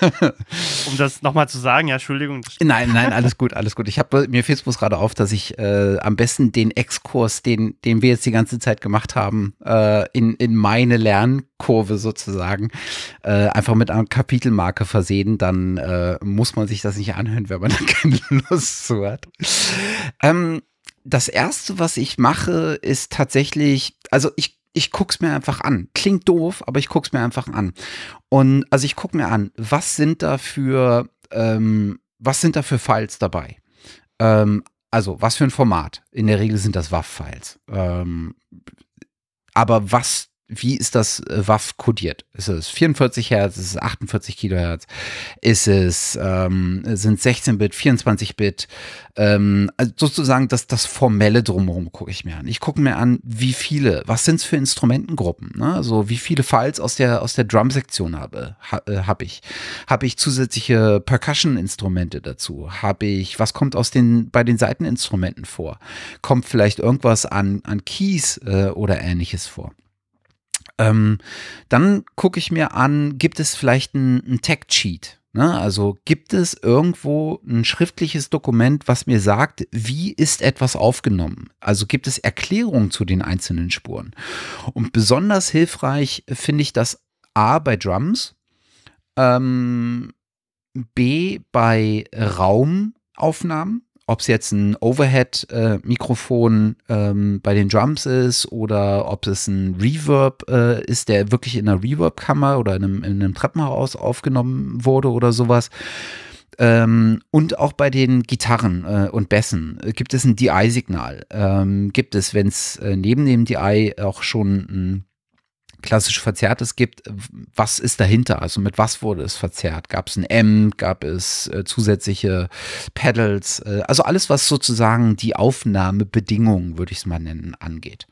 Um 0.00 0.96
das 0.96 1.22
nochmal 1.22 1.48
zu 1.48 1.58
sagen, 1.58 1.88
ja, 1.88 1.94
Entschuldigung. 1.94 2.42
Nein, 2.60 2.90
nein, 2.92 3.12
alles 3.12 3.38
gut, 3.38 3.54
alles 3.54 3.74
gut. 3.74 3.88
Ich 3.88 3.98
habe 3.98 4.26
mir 4.28 4.42
bloß 4.42 4.78
gerade 4.78 4.98
auf, 4.98 5.14
dass 5.14 5.32
ich 5.32 5.58
äh, 5.58 5.98
am 6.00 6.16
besten 6.16 6.52
den 6.52 6.70
Exkurs, 6.70 7.42
den, 7.42 7.76
den 7.84 8.02
wir 8.02 8.10
jetzt 8.10 8.26
die 8.26 8.30
ganze 8.30 8.58
Zeit 8.58 8.80
gemacht 8.80 9.14
haben, 9.14 9.54
äh, 9.64 10.08
in, 10.12 10.34
in 10.34 10.54
meine 10.54 10.96
Lernkurve 10.96 11.98
sozusagen, 11.98 12.70
äh, 13.22 13.48
einfach 13.48 13.74
mit 13.74 13.90
einer 13.90 14.04
Kapitelmarke 14.04 14.84
versehen, 14.84 15.38
dann 15.38 15.76
äh, 15.78 16.18
muss 16.22 16.56
man 16.56 16.68
sich 16.68 16.80
das 16.80 16.96
nicht 16.96 17.14
anhören, 17.14 17.48
wenn 17.48 17.60
man 17.60 17.70
da 17.78 17.78
keine 17.86 18.18
Lust 18.50 18.86
zu 18.86 19.06
hat. 19.06 19.26
Ähm, 20.22 20.62
das 21.04 21.28
erste, 21.28 21.78
was 21.78 21.96
ich 21.96 22.18
mache, 22.18 22.78
ist 22.82 23.12
tatsächlich, 23.12 23.96
also 24.10 24.30
ich 24.36 24.57
ich 24.78 24.92
guck's 24.92 25.20
mir 25.20 25.34
einfach 25.34 25.60
an. 25.60 25.88
Klingt 25.94 26.28
doof, 26.28 26.62
aber 26.66 26.78
ich 26.78 26.88
guck's 26.88 27.12
mir 27.12 27.20
einfach 27.20 27.48
an. 27.48 27.74
Und 28.28 28.64
also 28.70 28.86
ich 28.86 28.96
guck 28.96 29.12
mir 29.14 29.28
an, 29.28 29.50
was 29.56 29.96
sind 29.96 30.22
da 30.22 30.38
für, 30.38 31.08
ähm, 31.32 31.98
was 32.18 32.40
sind 32.40 32.56
da 32.56 32.62
für 32.62 32.78
Files 32.78 33.18
dabei? 33.18 33.56
Ähm, 34.18 34.62
also, 34.90 35.20
was 35.20 35.36
für 35.36 35.44
ein 35.44 35.50
Format? 35.50 36.02
In 36.12 36.28
der 36.28 36.38
Regel 36.38 36.56
sind 36.56 36.74
das 36.74 36.90
WAV-Files. 36.90 37.60
Ähm, 37.68 38.34
aber 39.52 39.92
was 39.92 40.27
wie 40.48 40.76
ist 40.76 40.94
das 40.94 41.20
äh, 41.20 41.46
WAF 41.46 41.76
kodiert? 41.76 42.24
Ist 42.32 42.48
es 42.48 42.68
44 42.68 43.30
Hertz, 43.30 43.58
ist 43.58 43.72
es 43.72 43.76
48 43.76 44.36
Kilohertz, 44.36 44.86
ist 45.42 45.68
es, 45.68 46.18
ähm, 46.20 46.82
sind 46.86 47.20
16-Bit, 47.20 47.74
24-Bit, 47.74 48.66
ähm, 49.16 49.70
also 49.76 49.92
sozusagen 49.96 50.48
das, 50.48 50.66
das 50.66 50.86
Formelle 50.86 51.42
drumherum 51.42 51.92
gucke 51.92 52.10
ich 52.10 52.24
mir 52.24 52.36
an. 52.36 52.48
Ich 52.48 52.60
gucke 52.60 52.80
mir 52.80 52.96
an, 52.96 53.20
wie 53.22 53.52
viele, 53.52 54.02
was 54.06 54.24
sind 54.24 54.36
es 54.36 54.44
für 54.44 54.56
Instrumentengruppen, 54.56 55.52
ne? 55.56 55.74
also 55.74 56.08
wie 56.08 56.16
viele 56.16 56.42
Files 56.42 56.80
aus 56.80 56.94
der, 56.96 57.20
aus 57.20 57.34
der 57.34 57.44
Drum-Sektion 57.44 58.18
habe, 58.18 58.56
ha, 58.72 58.80
äh, 58.86 59.02
habe 59.02 59.24
ich. 59.24 59.42
Habe 59.86 60.06
ich 60.06 60.16
zusätzliche 60.16 61.00
Percussion-Instrumente 61.00 62.20
dazu? 62.20 62.70
Habe 62.82 63.06
ich, 63.06 63.38
was 63.38 63.52
kommt 63.52 63.76
aus 63.76 63.90
den, 63.90 64.30
bei 64.30 64.44
den 64.44 64.56
Seiteninstrumenten 64.56 65.44
vor? 65.44 65.78
Kommt 66.22 66.46
vielleicht 66.46 66.78
irgendwas 66.78 67.26
an, 67.26 67.60
an 67.64 67.84
Keys 67.84 68.38
äh, 68.46 68.70
oder 68.70 69.00
ähnliches 69.00 69.46
vor? 69.46 69.72
Ähm, 70.78 71.18
dann 71.68 72.04
gucke 72.14 72.38
ich 72.38 72.50
mir 72.50 72.74
an, 72.74 73.18
gibt 73.18 73.40
es 73.40 73.54
vielleicht 73.54 73.94
ein, 73.94 74.22
ein 74.26 74.40
Tech-Cheat? 74.40 75.18
Ne? 75.32 75.58
Also 75.58 75.98
gibt 76.04 76.32
es 76.32 76.54
irgendwo 76.54 77.40
ein 77.46 77.64
schriftliches 77.64 78.30
Dokument, 78.30 78.88
was 78.88 79.06
mir 79.06 79.20
sagt, 79.20 79.66
wie 79.70 80.12
ist 80.12 80.40
etwas 80.42 80.74
aufgenommen? 80.74 81.50
Also 81.60 81.86
gibt 81.86 82.06
es 82.06 82.18
Erklärungen 82.18 82.90
zu 82.90 83.04
den 83.04 83.22
einzelnen 83.22 83.70
Spuren? 83.70 84.14
Und 84.72 84.92
besonders 84.92 85.50
hilfreich 85.50 86.24
finde 86.28 86.62
ich 86.62 86.72
das 86.72 87.02
A 87.34 87.58
bei 87.58 87.76
Drums, 87.76 88.36
ähm, 89.16 90.12
B 90.94 91.40
bei 91.52 92.04
Raumaufnahmen 92.14 93.84
ob 94.08 94.20
es 94.20 94.26
jetzt 94.26 94.52
ein 94.52 94.74
Overhead-Mikrofon 94.80 96.76
äh, 96.88 97.10
ähm, 97.10 97.40
bei 97.42 97.52
den 97.54 97.68
Drums 97.68 98.06
ist 98.06 98.50
oder 98.50 99.06
ob 99.06 99.26
es 99.26 99.46
ein 99.46 99.76
Reverb 99.78 100.44
äh, 100.48 100.82
ist, 100.84 101.10
der 101.10 101.30
wirklich 101.30 101.56
in 101.56 101.68
einer 101.68 101.82
Reverb-Kammer 101.82 102.58
oder 102.58 102.74
in 102.74 102.84
einem, 102.84 103.04
in 103.04 103.22
einem, 103.22 103.34
Treppenhaus 103.34 103.96
aufgenommen 103.96 104.82
wurde 104.82 105.10
oder 105.10 105.32
sowas. 105.32 105.68
Ähm, 106.58 107.20
und 107.30 107.58
auch 107.58 107.74
bei 107.74 107.90
den 107.90 108.22
Gitarren 108.22 108.86
äh, 108.86 109.10
und 109.10 109.28
Bässen 109.28 109.78
gibt 109.94 110.14
es 110.14 110.24
ein 110.24 110.36
DI-Signal. 110.36 111.26
Ähm, 111.30 111.92
gibt 111.92 112.14
es, 112.14 112.32
wenn 112.32 112.48
es 112.48 112.76
äh, 112.76 112.96
neben 112.96 113.26
dem 113.26 113.44
DI 113.44 113.94
auch 114.00 114.22
schon 114.22 114.56
ein 114.70 115.07
klassisch 115.82 116.20
Verzerrtes 116.20 116.76
gibt, 116.76 117.02
was 117.54 117.78
ist 117.78 118.00
dahinter? 118.00 118.42
Also 118.42 118.60
mit 118.60 118.78
was 118.78 119.02
wurde 119.02 119.22
es 119.22 119.36
verzerrt? 119.36 119.88
Gab 119.88 120.08
es 120.08 120.16
ein 120.16 120.24
M? 120.24 120.72
Gab 120.76 121.04
es 121.04 121.46
äh, 121.48 121.64
zusätzliche 121.64 122.48
Pedals? 122.94 123.60
Äh, 123.60 123.82
also 123.86 124.02
alles, 124.02 124.30
was 124.30 124.48
sozusagen 124.48 125.16
die 125.16 125.36
Aufnahmebedingungen, 125.36 126.78
würde 126.78 126.92
ich 126.92 126.98
es 126.98 127.06
mal 127.06 127.18
nennen, 127.18 127.54
angeht. 127.58 128.06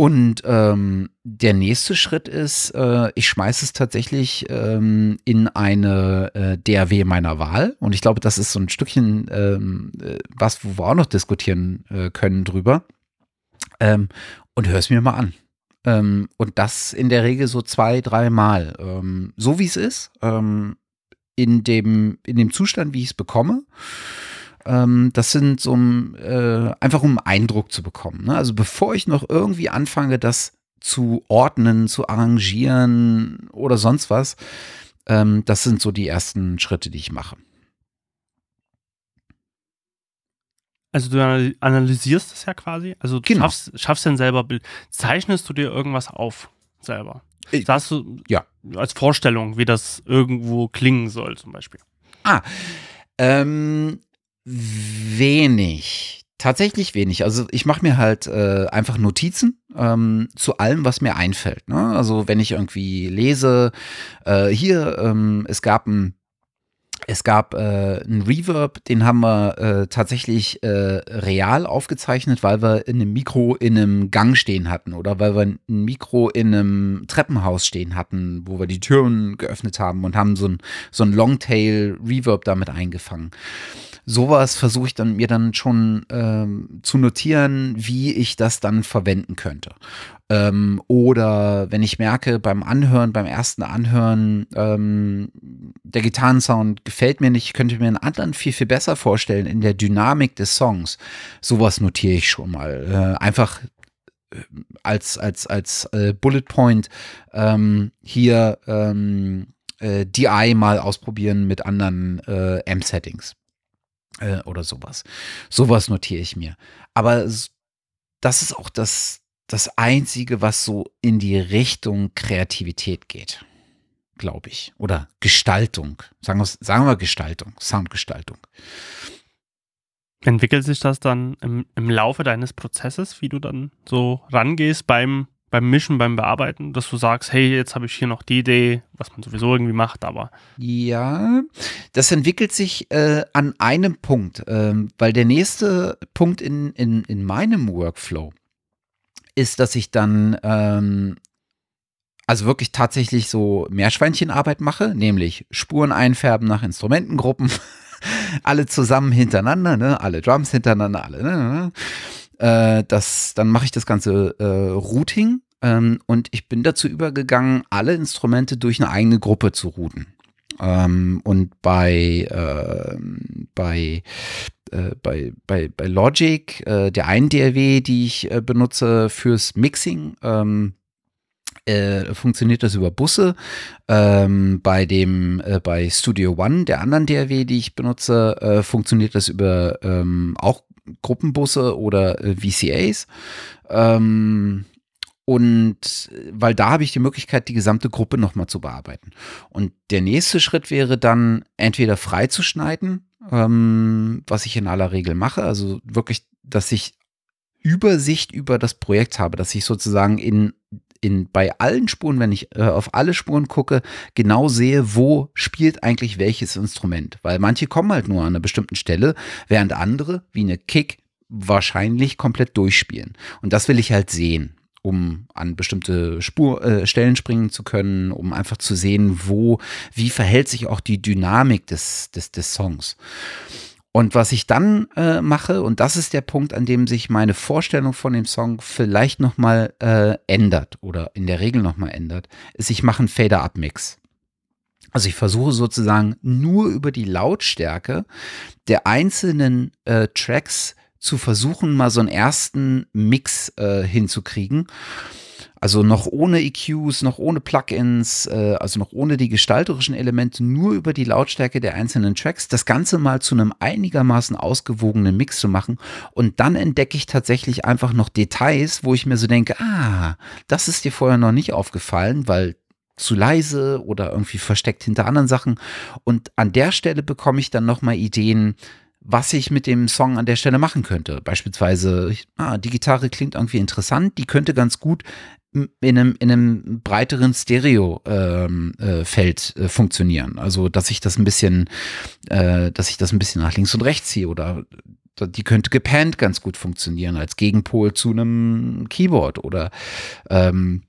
Und 0.00 0.40
ähm, 0.46 1.10
der 1.24 1.52
nächste 1.52 1.94
Schritt 1.94 2.26
ist, 2.26 2.70
äh, 2.70 3.12
ich 3.16 3.28
schmeiße 3.28 3.66
es 3.66 3.74
tatsächlich 3.74 4.46
ähm, 4.48 5.18
in 5.26 5.46
eine 5.48 6.30
äh, 6.34 6.56
DAW 6.56 7.04
meiner 7.04 7.38
Wahl. 7.38 7.76
Und 7.80 7.94
ich 7.94 8.00
glaube, 8.00 8.18
das 8.20 8.38
ist 8.38 8.52
so 8.52 8.60
ein 8.60 8.70
Stückchen 8.70 9.26
ähm, 9.30 9.92
äh, 10.02 10.16
was, 10.34 10.64
wo 10.64 10.78
wir 10.78 10.86
auch 10.86 10.94
noch 10.94 11.04
diskutieren 11.04 11.84
äh, 11.90 12.08
können 12.08 12.44
drüber. 12.44 12.84
Ähm, 13.78 14.08
und 14.54 14.68
hör 14.68 14.78
es 14.78 14.88
mir 14.88 15.02
mal 15.02 15.12
an. 15.12 15.34
Ähm, 15.84 16.28
und 16.36 16.58
das 16.58 16.92
in 16.92 17.08
der 17.08 17.24
Regel 17.24 17.46
so 17.46 17.62
zwei, 17.62 18.00
dreimal. 18.00 18.76
Ähm, 18.78 19.32
so 19.36 19.58
wie 19.58 19.66
es 19.66 19.76
ist, 19.76 20.10
ähm, 20.22 20.76
in, 21.36 21.64
dem, 21.64 22.18
in 22.26 22.36
dem 22.36 22.52
Zustand, 22.52 22.92
wie 22.92 23.00
ich 23.02 23.08
es 23.08 23.14
bekomme. 23.14 23.62
Ähm, 24.66 25.10
das 25.14 25.32
sind 25.32 25.60
so 25.60 25.74
äh, 25.74 26.74
einfach 26.80 27.02
um 27.02 27.18
Eindruck 27.18 27.72
zu 27.72 27.82
bekommen. 27.82 28.24
Ne? 28.26 28.36
Also 28.36 28.54
bevor 28.54 28.94
ich 28.94 29.06
noch 29.06 29.24
irgendwie 29.28 29.70
anfange, 29.70 30.18
das 30.18 30.52
zu 30.80 31.24
ordnen, 31.28 31.88
zu 31.88 32.08
arrangieren 32.08 33.48
oder 33.52 33.78
sonst 33.78 34.10
was, 34.10 34.36
ähm, 35.06 35.44
das 35.44 35.62
sind 35.62 35.80
so 35.80 35.90
die 35.92 36.08
ersten 36.08 36.58
Schritte, 36.58 36.90
die 36.90 36.98
ich 36.98 37.12
mache. 37.12 37.36
Also 40.92 41.10
du 41.10 41.54
analysierst 41.60 42.32
das 42.32 42.46
ja 42.46 42.54
quasi. 42.54 42.96
Also 42.98 43.20
du 43.20 43.22
genau. 43.22 43.44
schaffst, 43.44 43.78
schaffst 43.78 44.06
dann 44.06 44.16
selber 44.16 44.44
Bild. 44.44 44.62
Zeichnest 44.90 45.48
du 45.48 45.52
dir 45.52 45.70
irgendwas 45.70 46.08
auf 46.08 46.50
selber? 46.80 47.22
Ich, 47.52 47.66
Sagst 47.66 47.90
du 47.90 48.18
ja. 48.28 48.44
als 48.74 48.92
Vorstellung, 48.92 49.56
wie 49.56 49.64
das 49.64 50.02
irgendwo 50.04 50.68
klingen 50.68 51.08
soll, 51.08 51.36
zum 51.36 51.52
Beispiel? 51.52 51.80
Ah, 52.24 52.42
ähm, 53.18 54.00
wenig. 54.44 56.24
Tatsächlich 56.38 56.94
wenig. 56.94 57.22
Also 57.22 57.46
ich 57.50 57.66
mache 57.66 57.82
mir 57.82 57.98
halt 57.98 58.26
äh, 58.26 58.66
einfach 58.72 58.96
Notizen 58.96 59.60
ähm, 59.76 60.28
zu 60.36 60.56
allem, 60.56 60.86
was 60.86 61.02
mir 61.02 61.16
einfällt. 61.16 61.68
Ne? 61.68 61.94
Also 61.94 62.28
wenn 62.28 62.40
ich 62.40 62.52
irgendwie 62.52 63.08
lese, 63.08 63.72
äh, 64.24 64.48
hier, 64.48 64.98
ähm, 64.98 65.44
es 65.48 65.60
gab 65.60 65.86
ein 65.86 66.14
es 67.06 67.24
gab 67.24 67.54
äh, 67.54 67.58
einen 67.58 68.22
Reverb, 68.22 68.84
den 68.84 69.04
haben 69.04 69.20
wir 69.20 69.58
äh, 69.58 69.86
tatsächlich 69.86 70.62
äh, 70.62 70.68
real 70.68 71.66
aufgezeichnet, 71.66 72.42
weil 72.42 72.62
wir 72.62 72.86
in 72.86 73.00
einem 73.00 73.12
Mikro 73.12 73.54
in 73.56 73.76
einem 73.76 74.10
Gang 74.10 74.36
stehen 74.36 74.70
hatten 74.70 74.92
oder 74.92 75.18
weil 75.18 75.34
wir 75.34 75.42
ein 75.42 75.58
Mikro 75.66 76.28
in 76.28 76.54
einem 76.54 77.04
Treppenhaus 77.08 77.66
stehen 77.66 77.94
hatten, 77.94 78.42
wo 78.46 78.58
wir 78.58 78.66
die 78.66 78.80
Türen 78.80 79.36
geöffnet 79.36 79.78
haben 79.78 80.04
und 80.04 80.16
haben 80.16 80.36
so 80.36 80.48
ein, 80.48 80.58
so 80.90 81.04
ein 81.04 81.12
Longtail-Reverb 81.12 82.44
damit 82.44 82.70
eingefangen 82.70 83.30
sowas 84.06 84.56
versuche 84.56 84.88
ich 84.88 84.94
dann 84.94 85.16
mir 85.16 85.28
dann 85.28 85.54
schon 85.54 86.04
ähm, 86.10 86.80
zu 86.82 86.98
notieren, 86.98 87.74
wie 87.76 88.12
ich 88.12 88.34
das 88.34 88.58
dann 88.58 88.82
verwenden 88.82 89.36
könnte. 89.36 89.70
Ähm, 90.30 90.80
oder 90.86 91.72
wenn 91.72 91.82
ich 91.82 91.98
merke 91.98 92.38
beim 92.38 92.62
Anhören, 92.62 93.12
beim 93.12 93.26
ersten 93.26 93.64
Anhören, 93.64 94.46
ähm, 94.54 95.32
der 95.82 96.02
Gitarrensound 96.02 96.84
gefällt 96.84 97.20
mir 97.20 97.30
nicht, 97.30 97.46
ich 97.46 97.52
könnte 97.52 97.76
mir 97.78 97.88
einen 97.88 97.96
anderen 97.96 98.32
viel, 98.32 98.52
viel 98.52 98.68
besser 98.68 98.94
vorstellen 98.94 99.46
in 99.46 99.60
der 99.60 99.74
Dynamik 99.74 100.36
des 100.36 100.54
Songs. 100.54 100.98
Sowas 101.40 101.80
notiere 101.80 102.14
ich 102.14 102.28
schon 102.28 102.52
mal. 102.52 103.16
Äh, 103.18 103.22
einfach 103.22 103.60
äh, 104.30 104.36
als, 104.84 105.18
als, 105.18 105.48
als 105.48 105.86
äh, 105.86 106.14
Bullet 106.14 106.42
Point 106.42 106.88
ähm, 107.32 107.90
hier 108.00 108.58
ähm, 108.68 109.48
äh, 109.80 110.06
DI 110.06 110.54
mal 110.54 110.78
ausprobieren 110.78 111.48
mit 111.48 111.66
anderen 111.66 112.20
äh, 112.28 112.62
Amp-Settings 112.70 113.34
äh, 114.20 114.42
oder 114.42 114.62
sowas. 114.62 115.02
Sowas 115.48 115.88
notiere 115.88 116.22
ich 116.22 116.36
mir. 116.36 116.54
Aber 116.94 117.24
das 118.20 118.42
ist 118.42 118.56
auch 118.56 118.68
das, 118.68 119.19
das 119.50 119.76
Einzige, 119.76 120.40
was 120.40 120.64
so 120.64 120.92
in 121.02 121.18
die 121.18 121.36
Richtung 121.36 122.12
Kreativität 122.14 123.08
geht, 123.08 123.44
glaube 124.16 124.48
ich. 124.48 124.72
Oder 124.78 125.08
Gestaltung. 125.18 126.02
Sagen 126.20 126.38
wir, 126.38 126.46
sagen 126.46 126.86
wir 126.86 126.96
Gestaltung, 126.96 127.54
Soundgestaltung. 127.60 128.38
Entwickelt 130.24 130.64
sich 130.64 130.78
das 130.78 131.00
dann 131.00 131.36
im, 131.40 131.66
im 131.74 131.90
Laufe 131.90 132.22
deines 132.22 132.52
Prozesses, 132.52 133.20
wie 133.22 133.28
du 133.28 133.40
dann 133.40 133.72
so 133.88 134.20
rangehst 134.30 134.86
beim 134.86 135.26
beim 135.50 135.68
Mischen, 135.68 135.98
beim 135.98 136.14
Bearbeiten, 136.14 136.72
dass 136.72 136.88
du 136.88 136.96
sagst, 136.96 137.32
hey, 137.32 137.52
jetzt 137.52 137.74
habe 137.74 137.86
ich 137.86 137.92
hier 137.94 138.06
noch 138.06 138.22
die 138.22 138.38
Idee, 138.38 138.82
was 138.92 139.10
man 139.10 139.24
sowieso 139.24 139.52
irgendwie 139.52 139.72
macht, 139.72 140.04
aber. 140.04 140.30
Ja, 140.58 141.42
das 141.92 142.12
entwickelt 142.12 142.52
sich 142.52 142.88
äh, 142.92 143.24
an 143.32 143.54
einem 143.58 143.96
Punkt, 143.96 144.44
ähm, 144.46 144.90
weil 144.96 145.12
der 145.12 145.24
nächste 145.24 145.98
Punkt 146.14 146.40
in, 146.40 146.70
in, 146.74 147.02
in 147.02 147.24
meinem 147.24 147.68
Workflow 147.68 148.32
ist, 149.40 149.60
dass 149.60 149.74
ich 149.74 149.90
dann 149.90 150.36
ähm, 150.42 151.16
also 152.26 152.46
wirklich 152.46 152.70
tatsächlich 152.70 153.28
so 153.28 153.66
Meerschweinchenarbeit 153.70 154.60
mache, 154.60 154.94
nämlich 154.94 155.46
Spuren 155.50 155.90
einfärben 155.90 156.46
nach 156.46 156.62
Instrumentengruppen, 156.62 157.50
alle 158.44 158.66
zusammen 158.66 159.10
hintereinander, 159.10 159.76
ne? 159.76 160.00
alle 160.00 160.20
Drums 160.20 160.52
hintereinander, 160.52 161.04
alle. 161.04 161.22
Ne? 161.22 161.36
ne, 161.36 161.72
ne. 162.38 162.78
Äh, 162.78 162.84
das, 162.86 163.34
dann 163.34 163.48
mache 163.48 163.64
ich 163.64 163.72
das 163.72 163.84
ganze 163.84 164.36
äh, 164.38 164.44
Routing 164.44 165.40
ähm, 165.62 165.98
und 166.06 166.28
ich 166.30 166.48
bin 166.48 166.62
dazu 166.62 166.88
übergegangen, 166.88 167.64
alle 167.68 167.94
Instrumente 167.94 168.56
durch 168.56 168.80
eine 168.80 168.90
eigene 168.90 169.18
Gruppe 169.18 169.52
zu 169.52 169.68
routen. 169.68 170.06
Ähm, 170.60 171.20
und 171.24 171.60
bei, 171.62 172.28
äh, 172.30 172.96
bei, 173.54 174.02
äh, 174.72 174.94
bei, 175.02 175.32
bei, 175.46 175.68
bei 175.68 175.86
Logic, 175.86 176.66
äh, 176.66 176.90
der 176.90 177.06
einen 177.06 177.28
DRW, 177.28 177.80
die 177.80 178.06
ich 178.06 178.30
äh, 178.30 178.40
benutze 178.40 179.08
fürs 179.08 179.54
Mixing, 179.56 180.16
ähm, 180.22 180.74
äh, 181.66 182.14
funktioniert 182.14 182.62
das 182.62 182.74
über 182.74 182.90
Busse. 182.90 183.34
Ähm, 183.88 184.60
bei 184.62 184.86
dem, 184.86 185.40
äh, 185.44 185.60
bei 185.60 185.90
Studio 185.90 186.34
One, 186.38 186.64
der 186.64 186.80
anderen 186.80 187.06
DRW, 187.06 187.44
die 187.44 187.58
ich 187.58 187.74
benutze, 187.74 188.62
funktioniert 188.62 189.14
das 189.14 189.28
über 189.28 189.78
ähm, 189.82 190.34
auch 190.38 190.62
Gruppenbusse 191.02 191.78
oder 191.78 192.16
VCAs. 192.18 193.06
Ähm, 193.68 194.64
und 195.30 196.10
weil 196.32 196.56
da 196.56 196.70
habe 196.70 196.82
ich 196.82 196.90
die 196.90 196.98
Möglichkeit, 196.98 197.46
die 197.46 197.54
gesamte 197.54 197.88
Gruppe 197.88 198.18
nochmal 198.18 198.48
zu 198.48 198.60
bearbeiten. 198.60 199.12
Und 199.50 199.72
der 199.90 200.00
nächste 200.00 200.40
Schritt 200.40 200.72
wäre 200.72 200.98
dann 200.98 201.44
entweder 201.56 201.96
freizuschneiden, 201.96 203.09
ähm, 203.30 204.22
was 204.26 204.46
ich 204.46 204.56
in 204.56 204.66
aller 204.66 204.92
Regel 204.92 205.14
mache, 205.14 205.42
also 205.42 205.80
wirklich, 205.84 206.26
dass 206.42 206.72
ich 206.72 206.94
Übersicht 207.58 208.32
über 208.32 208.58
das 208.58 208.74
Projekt 208.74 209.18
habe, 209.18 209.36
dass 209.36 209.54
ich 209.54 209.64
sozusagen 209.64 210.18
in 210.18 210.54
in, 211.02 211.30
bei 211.32 211.58
allen 211.58 211.88
Spuren, 211.88 212.18
wenn 212.18 212.30
ich 212.30 212.54
äh, 212.54 212.62
auf 212.62 212.94
alle 212.94 213.14
Spuren 213.14 213.48
gucke, 213.48 213.80
genau 214.14 214.48
sehe, 214.48 214.94
wo 214.94 215.30
spielt 215.32 215.82
eigentlich 215.82 216.18
welches 216.18 216.56
Instrument. 216.56 217.18
Weil 217.22 217.38
manche 217.38 217.66
kommen 217.66 217.90
halt 217.90 218.06
nur 218.06 218.20
an 218.20 218.28
einer 218.28 218.40
bestimmten 218.40 218.76
Stelle, 218.76 219.14
während 219.48 219.72
andere, 219.72 220.24
wie 220.32 220.42
eine 220.42 220.58
Kick, 220.58 220.98
wahrscheinlich 221.30 222.18
komplett 222.18 222.54
durchspielen. 222.56 223.14
Und 223.40 223.54
das 223.54 223.66
will 223.66 223.78
ich 223.78 223.92
halt 223.92 224.10
sehen 224.10 224.59
um 224.82 225.26
an 225.34 225.56
bestimmte 225.56 226.22
Spur, 226.22 226.64
äh, 226.64 226.86
Stellen 226.86 227.16
springen 227.16 227.50
zu 227.50 227.62
können, 227.62 228.12
um 228.12 228.32
einfach 228.32 228.56
zu 228.56 228.74
sehen, 228.74 229.20
wo, 229.24 229.58
wie 229.94 230.10
verhält 230.10 230.48
sich 230.48 230.66
auch 230.66 230.80
die 230.80 231.00
Dynamik 231.00 231.66
des, 231.66 232.10
des, 232.10 232.30
des 232.30 232.54
Songs. 232.54 232.96
Und 233.92 234.14
was 234.14 234.30
ich 234.30 234.46
dann 234.46 234.86
äh, 234.96 235.20
mache, 235.20 235.62
und 235.62 235.80
das 235.80 235.96
ist 235.96 236.12
der 236.12 236.20
Punkt, 236.20 236.54
an 236.54 236.64
dem 236.64 236.86
sich 236.86 237.10
meine 237.10 237.34
Vorstellung 237.34 237.92
von 237.92 238.12
dem 238.12 238.24
Song 238.24 238.60
vielleicht 238.60 239.18
nochmal 239.18 239.74
äh, 239.80 240.16
ändert 240.28 240.78
oder 240.80 241.10
in 241.14 241.26
der 241.26 241.40
Regel 241.40 241.60
nochmal 241.60 241.90
ändert, 241.90 242.28
ist, 242.54 242.70
ich 242.70 242.84
mache 242.84 243.00
einen 243.00 243.08
Fader-Up-Mix. 243.08 243.98
Also 244.92 245.08
ich 245.08 245.14
versuche 245.14 245.52
sozusagen 245.52 246.16
nur 246.22 246.68
über 246.68 246.92
die 246.92 247.04
Lautstärke 247.04 248.04
der 248.68 248.86
einzelnen 248.86 249.72
äh, 249.84 250.08
Tracks 250.14 250.74
zu 251.00 251.18
versuchen, 251.18 251.74
mal 251.74 251.90
so 251.90 252.00
einen 252.00 252.08
ersten 252.08 252.86
Mix 252.92 253.52
äh, 253.56 253.82
hinzukriegen. 253.82 254.66
Also 255.62 255.82
noch 255.82 256.06
ohne 256.06 256.40
EQs, 256.40 257.02
noch 257.02 257.18
ohne 257.18 257.40
Plugins, 257.40 258.26
äh, 258.26 258.56
also 258.58 258.78
noch 258.78 258.92
ohne 258.92 259.18
die 259.18 259.28
gestalterischen 259.28 259.94
Elemente, 259.94 260.42
nur 260.42 260.72
über 260.72 260.94
die 260.94 261.04
Lautstärke 261.04 261.60
der 261.60 261.74
einzelnen 261.74 262.14
Tracks, 262.14 262.48
das 262.48 262.64
Ganze 262.64 262.98
mal 262.98 263.20
zu 263.20 263.34
einem 263.34 263.52
einigermaßen 263.58 264.36
ausgewogenen 264.36 265.16
Mix 265.18 265.38
zu 265.38 265.48
machen. 265.48 265.78
Und 266.12 266.40
dann 266.40 266.56
entdecke 266.56 266.96
ich 266.96 267.04
tatsächlich 267.04 267.66
einfach 267.66 267.92
noch 267.92 268.08
Details, 268.08 268.84
wo 268.84 268.94
ich 268.94 269.04
mir 269.04 269.18
so 269.18 269.26
denke, 269.26 269.60
ah, 269.60 270.16
das 270.48 270.68
ist 270.68 270.84
dir 270.84 270.92
vorher 270.92 271.18
noch 271.18 271.32
nicht 271.32 271.52
aufgefallen, 271.52 272.26
weil 272.26 272.56
zu 272.96 273.14
leise 273.14 273.82
oder 273.84 274.12
irgendwie 274.12 274.38
versteckt 274.38 274.84
hinter 274.84 275.06
anderen 275.06 275.28
Sachen. 275.28 275.58
Und 276.04 276.32
an 276.36 276.52
der 276.52 276.72
Stelle 276.72 277.02
bekomme 277.02 277.40
ich 277.40 277.50
dann 277.50 277.66
nochmal 277.66 277.96
Ideen, 277.96 278.56
was 279.00 279.32
ich 279.32 279.50
mit 279.50 279.66
dem 279.66 279.88
Song 279.88 280.18
an 280.18 280.26
der 280.26 280.36
Stelle 280.36 280.58
machen 280.58 280.82
könnte. 280.82 281.20
Beispielsweise, 281.22 282.14
ah, 282.36 282.58
die 282.58 282.70
Gitarre 282.70 283.08
klingt 283.08 283.34
irgendwie 283.34 283.58
interessant, 283.58 284.18
die 284.18 284.26
könnte 284.26 284.54
ganz 284.54 284.78
gut 284.78 285.02
in 285.52 285.68
einem, 285.82 286.14
in 286.20 286.30
einem 286.30 286.80
breiteren 286.82 287.34
Stereo-Feld 287.34 288.04
ähm, 288.08 288.74
äh, 288.78 289.64
äh, 289.64 289.68
funktionieren. 289.68 290.38
Also, 290.38 290.68
dass 290.68 290.90
ich 290.90 291.00
das 291.00 291.18
ein 291.18 291.24
bisschen, 291.24 291.68
äh, 292.28 292.70
dass 292.70 292.88
ich 292.90 292.98
das 292.98 293.12
ein 293.12 293.18
bisschen 293.18 293.42
nach 293.42 293.54
links 293.54 293.74
und 293.74 293.82
rechts 293.82 294.10
ziehe 294.10 294.28
oder 294.28 294.64
die 295.20 295.42
könnte 295.42 295.68
gepannt 295.70 296.16
ganz 296.16 296.40
gut 296.40 296.56
funktionieren 296.56 297.16
als 297.16 297.36
Gegenpol 297.36 297.92
zu 297.92 298.10
einem 298.10 298.86
Keyboard 298.88 299.44
oder 299.44 299.70
ähm, 300.30 300.82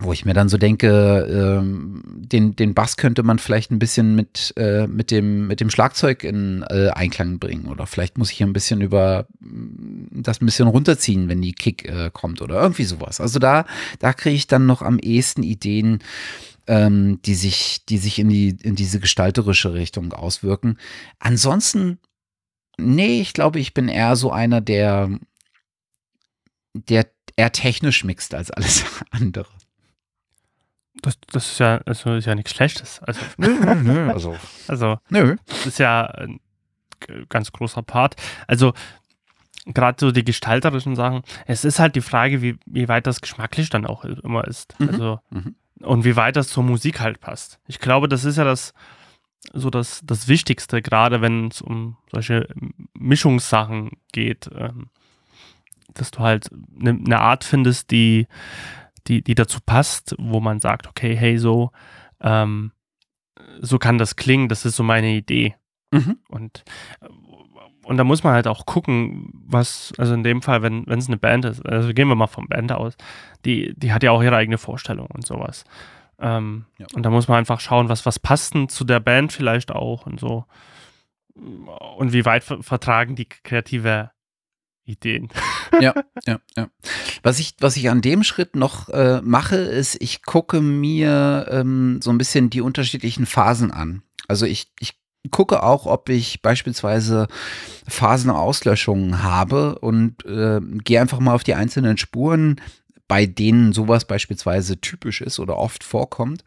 wo 0.00 0.12
ich 0.12 0.24
mir 0.24 0.34
dann 0.34 0.48
so 0.48 0.56
denke, 0.56 1.26
ähm, 1.30 2.02
den, 2.06 2.56
den 2.56 2.74
Bass 2.74 2.96
könnte 2.96 3.22
man 3.22 3.38
vielleicht 3.38 3.70
ein 3.70 3.78
bisschen 3.78 4.14
mit, 4.14 4.52
äh, 4.56 4.86
mit, 4.86 5.10
dem, 5.10 5.46
mit 5.46 5.60
dem 5.60 5.70
Schlagzeug 5.70 6.24
in 6.24 6.64
äh, 6.70 6.88
Einklang 6.88 7.38
bringen. 7.38 7.66
Oder 7.66 7.86
vielleicht 7.86 8.16
muss 8.16 8.32
ich 8.32 8.42
ein 8.42 8.52
bisschen 8.52 8.80
über 8.80 9.26
mm, 9.40 10.22
das 10.22 10.40
ein 10.40 10.46
bisschen 10.46 10.68
runterziehen, 10.68 11.28
wenn 11.28 11.42
die 11.42 11.52
Kick 11.52 11.86
äh, 11.88 12.10
kommt 12.12 12.40
oder 12.40 12.60
irgendwie 12.60 12.84
sowas. 12.84 13.20
Also 13.20 13.38
da, 13.38 13.66
da 13.98 14.12
kriege 14.12 14.36
ich 14.36 14.46
dann 14.46 14.66
noch 14.66 14.80
am 14.80 14.98
ehesten 14.98 15.42
Ideen, 15.42 15.98
ähm, 16.66 17.20
die 17.22 17.34
sich, 17.34 17.84
die 17.86 17.98
sich 17.98 18.18
in, 18.18 18.28
die, 18.28 18.56
in 18.62 18.76
diese 18.76 19.00
gestalterische 19.00 19.74
Richtung 19.74 20.12
auswirken. 20.12 20.78
Ansonsten, 21.18 21.98
nee, 22.78 23.20
ich 23.20 23.34
glaube, 23.34 23.60
ich 23.60 23.74
bin 23.74 23.88
eher 23.88 24.16
so 24.16 24.32
einer, 24.32 24.62
der, 24.62 25.10
der 26.72 27.06
eher 27.36 27.52
technisch 27.52 28.04
mixt 28.04 28.34
als 28.34 28.50
alles 28.50 28.84
andere. 29.10 29.48
Das, 31.02 31.18
das 31.32 31.52
ist 31.52 31.58
ja, 31.58 31.80
also 31.86 32.14
ist 32.14 32.26
ja 32.26 32.34
nichts 32.34 32.52
Schlechtes. 32.52 33.00
Also, 33.00 33.20
nö, 33.36 33.48
nö, 33.48 33.74
nö. 33.74 34.12
Also, 34.12 34.36
also 34.68 34.98
nö. 35.08 35.36
das 35.46 35.66
ist 35.66 35.78
ja 35.78 36.06
ein 36.06 36.40
ganz 37.28 37.52
großer 37.52 37.82
Part. 37.82 38.16
Also, 38.46 38.72
gerade 39.66 39.96
so 39.98 40.10
die 40.10 40.24
gestalterischen 40.24 40.96
Sachen, 40.96 41.22
es 41.46 41.64
ist 41.64 41.78
halt 41.78 41.96
die 41.96 42.00
Frage, 42.00 42.42
wie, 42.42 42.58
wie 42.66 42.88
weit 42.88 43.06
das 43.06 43.20
geschmacklich 43.20 43.70
dann 43.70 43.86
auch 43.86 44.04
immer 44.04 44.46
ist. 44.46 44.78
Mhm. 44.78 44.88
Also, 44.88 45.20
mhm. 45.30 45.54
und 45.80 46.04
wie 46.04 46.16
weit 46.16 46.36
das 46.36 46.48
zur 46.48 46.64
Musik 46.64 47.00
halt 47.00 47.20
passt. 47.20 47.58
Ich 47.66 47.78
glaube, 47.78 48.08
das 48.08 48.24
ist 48.24 48.36
ja 48.36 48.44
das, 48.44 48.74
so 49.52 49.70
das, 49.70 50.00
das 50.04 50.28
Wichtigste, 50.28 50.82
gerade 50.82 51.20
wenn 51.20 51.48
es 51.48 51.62
um 51.62 51.96
solche 52.10 52.48
Mischungssachen 52.94 53.92
geht, 54.12 54.50
ähm, 54.54 54.90
dass 55.94 56.10
du 56.10 56.20
halt 56.20 56.50
eine 56.78 56.94
ne 56.94 57.18
Art 57.18 57.44
findest, 57.44 57.90
die 57.90 58.26
die, 59.10 59.22
die 59.22 59.34
dazu 59.34 59.58
passt, 59.64 60.14
wo 60.18 60.40
man 60.40 60.60
sagt, 60.60 60.86
okay, 60.86 61.16
hey, 61.16 61.36
so, 61.36 61.72
ähm, 62.20 62.72
so 63.60 63.78
kann 63.78 63.98
das 63.98 64.16
klingen, 64.16 64.48
das 64.48 64.64
ist 64.64 64.76
so 64.76 64.82
meine 64.82 65.10
Idee. 65.10 65.56
Mhm. 65.90 66.18
Und, 66.28 66.64
und 67.84 67.96
da 67.96 68.04
muss 68.04 68.22
man 68.22 68.34
halt 68.34 68.46
auch 68.46 68.66
gucken, 68.66 69.30
was, 69.34 69.92
also 69.98 70.14
in 70.14 70.22
dem 70.22 70.42
Fall, 70.42 70.62
wenn 70.62 70.88
es 70.88 71.08
eine 71.08 71.16
Band 71.16 71.44
ist, 71.44 71.66
also 71.66 71.92
gehen 71.92 72.08
wir 72.08 72.14
mal 72.14 72.28
vom 72.28 72.46
Band 72.46 72.70
aus, 72.72 72.96
die, 73.44 73.74
die 73.76 73.92
hat 73.92 74.04
ja 74.04 74.12
auch 74.12 74.22
ihre 74.22 74.36
eigene 74.36 74.58
Vorstellung 74.58 75.08
und 75.08 75.26
sowas. 75.26 75.64
Ähm, 76.20 76.66
ja. 76.78 76.86
Und 76.94 77.02
da 77.02 77.10
muss 77.10 77.26
man 77.26 77.38
einfach 77.38 77.58
schauen, 77.58 77.88
was, 77.88 78.06
was 78.06 78.18
passt 78.18 78.54
denn 78.54 78.68
zu 78.68 78.84
der 78.84 79.00
Band 79.00 79.32
vielleicht 79.32 79.72
auch 79.72 80.06
und 80.06 80.20
so. 80.20 80.44
Und 81.34 82.12
wie 82.12 82.24
weit 82.24 82.44
vertragen 82.44 83.16
die 83.16 83.28
kreative 83.28 84.10
Ideen. 84.84 85.28
Ja, 85.80 85.94
ja, 86.26 86.40
ja. 86.56 86.68
Was 87.22 87.38
ich, 87.38 87.54
was 87.60 87.76
ich 87.76 87.90
an 87.90 88.00
dem 88.00 88.24
Schritt 88.24 88.56
noch 88.56 88.88
äh, 88.88 89.20
mache, 89.22 89.56
ist, 89.56 89.96
ich 90.00 90.22
gucke 90.22 90.60
mir 90.60 91.46
ähm, 91.50 92.00
so 92.02 92.10
ein 92.10 92.18
bisschen 92.18 92.50
die 92.50 92.60
unterschiedlichen 92.60 93.26
Phasen 93.26 93.70
an. 93.70 94.02
Also 94.28 94.46
ich, 94.46 94.72
ich 94.80 94.94
gucke 95.30 95.62
auch, 95.62 95.86
ob 95.86 96.08
ich 96.08 96.40
beispielsweise 96.42 97.28
Phasenauslöschungen 97.86 99.22
habe 99.22 99.78
und 99.78 100.24
äh, 100.24 100.60
gehe 100.84 101.00
einfach 101.00 101.20
mal 101.20 101.34
auf 101.34 101.44
die 101.44 101.54
einzelnen 101.54 101.98
Spuren, 101.98 102.60
bei 103.06 103.26
denen 103.26 103.72
sowas 103.72 104.04
beispielsweise 104.04 104.80
typisch 104.80 105.20
ist 105.20 105.40
oder 105.40 105.58
oft 105.58 105.82
vorkommt 105.82 106.44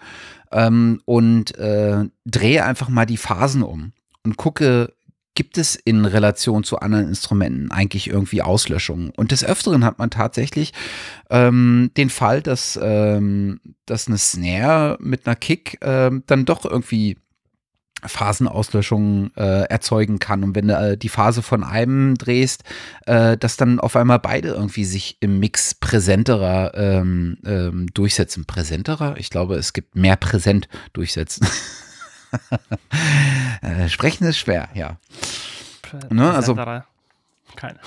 ähm, 0.52 1.02
und 1.06 1.58
äh, 1.58 2.06
drehe 2.26 2.64
einfach 2.64 2.88
mal 2.88 3.06
die 3.06 3.18
Phasen 3.18 3.64
um 3.64 3.92
und 4.24 4.38
gucke, 4.38 4.94
gibt 5.36 5.58
es 5.58 5.76
in 5.76 6.06
Relation 6.06 6.64
zu 6.64 6.80
anderen 6.80 7.08
Instrumenten 7.08 7.72
eigentlich 7.72 8.10
irgendwie 8.10 8.42
Auslöschungen. 8.42 9.12
Und 9.16 9.32
des 9.32 9.44
Öfteren 9.44 9.84
hat 9.84 10.00
man 10.00 10.10
tatsächlich 10.10 10.74
ähm, 11.30 11.92
den 11.98 12.10
Fall, 12.10 12.42
dass, 12.42 12.80
ähm, 12.82 13.60
dass 13.86 14.08
eine 14.08 14.18
Snare 14.18 14.98
mit 15.00 15.26
einer 15.26 15.36
Kick 15.36 15.78
ähm, 15.82 16.24
dann 16.28 16.46
doch 16.46 16.66
irgendwie 16.66 17.18
Phasenauslöschungen 18.06 19.32
äh, 19.36 19.64
erzeugen 19.64 20.20
kann. 20.20 20.44
Und 20.44 20.56
wenn 20.56 20.68
du 20.68 20.76
äh, 20.76 20.98
die 20.98 21.10
Phase 21.10 21.42
von 21.42 21.64
einem 21.64 22.18
drehst, 22.18 22.64
äh, 23.06 23.38
dass 23.38 23.58
dann 23.58 23.80
auf 23.80 23.96
einmal 23.96 24.20
beide 24.20 24.50
irgendwie 24.50 24.86
sich 24.86 25.18
im 25.22 25.40
Mix 25.40 25.74
präsenterer 25.76 26.74
ähm, 26.76 27.38
ähm, 27.46 27.88
durchsetzen. 27.94 28.46
Präsenterer? 28.46 29.16
Ich 29.18 29.30
glaube, 29.30 29.56
es 29.56 29.74
gibt 29.74 29.96
mehr 29.96 30.18
präsent 30.18 30.68
durchsetzen. 30.94 31.48
äh, 33.62 33.90
sprechen 33.90 34.26
ist 34.26 34.38
schwer, 34.38 34.70
ja. 34.74 34.98
Ne, 36.10 36.34
also, 36.34 36.56
keine. 37.56 37.80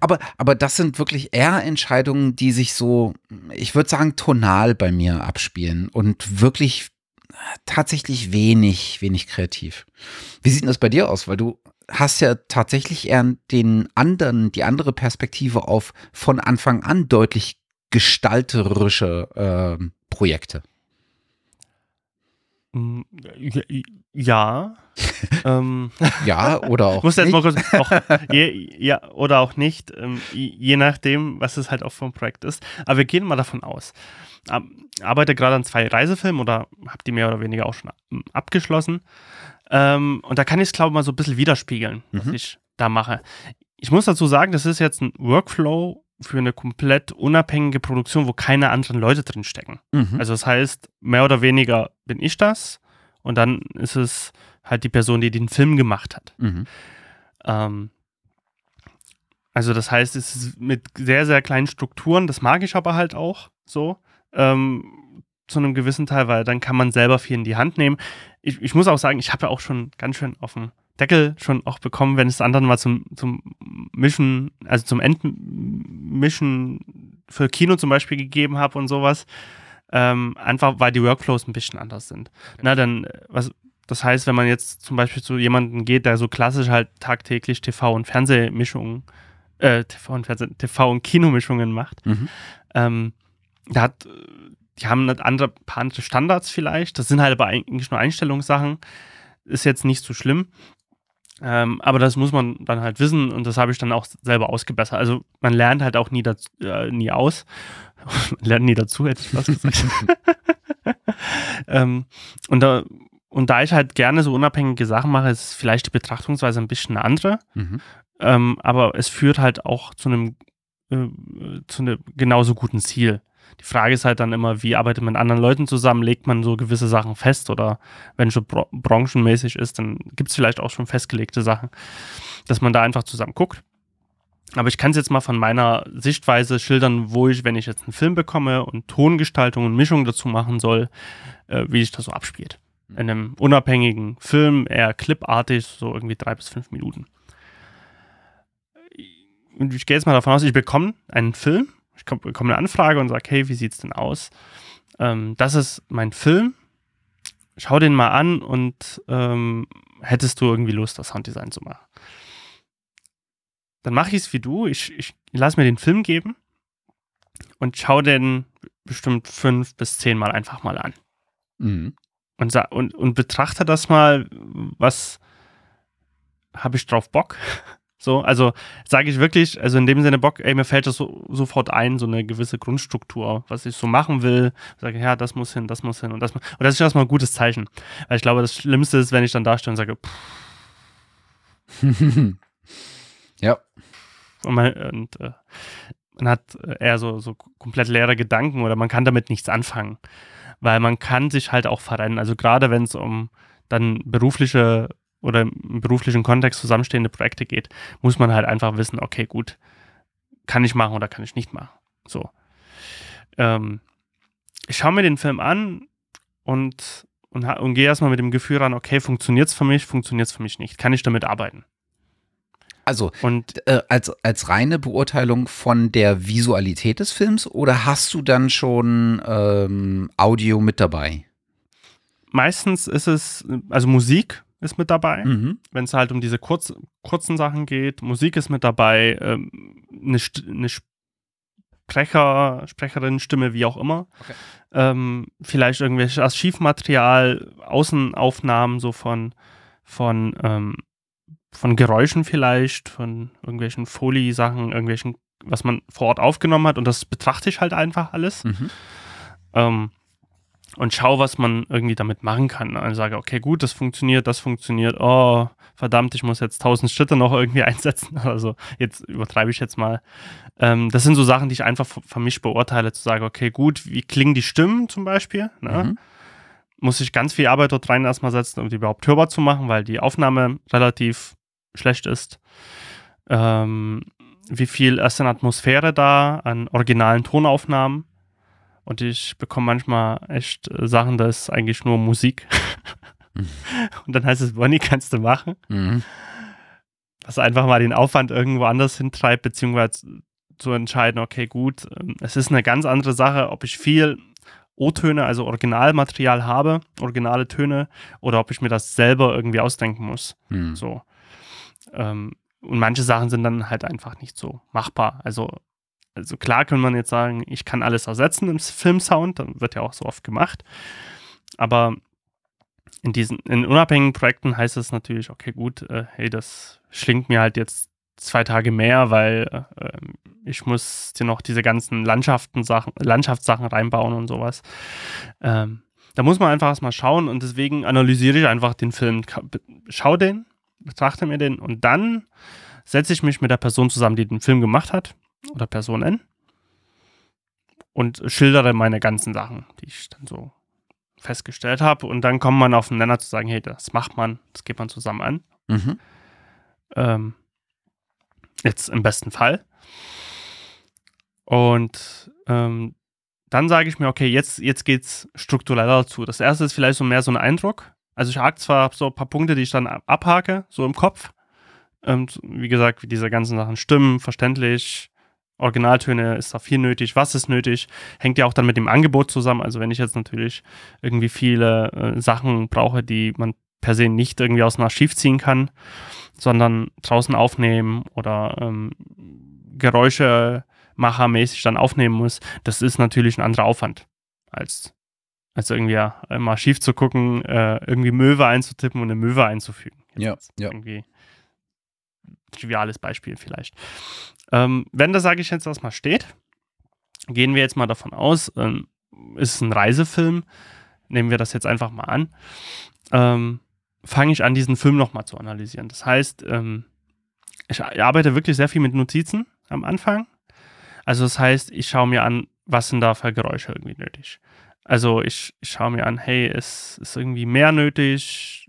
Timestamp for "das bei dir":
10.68-11.08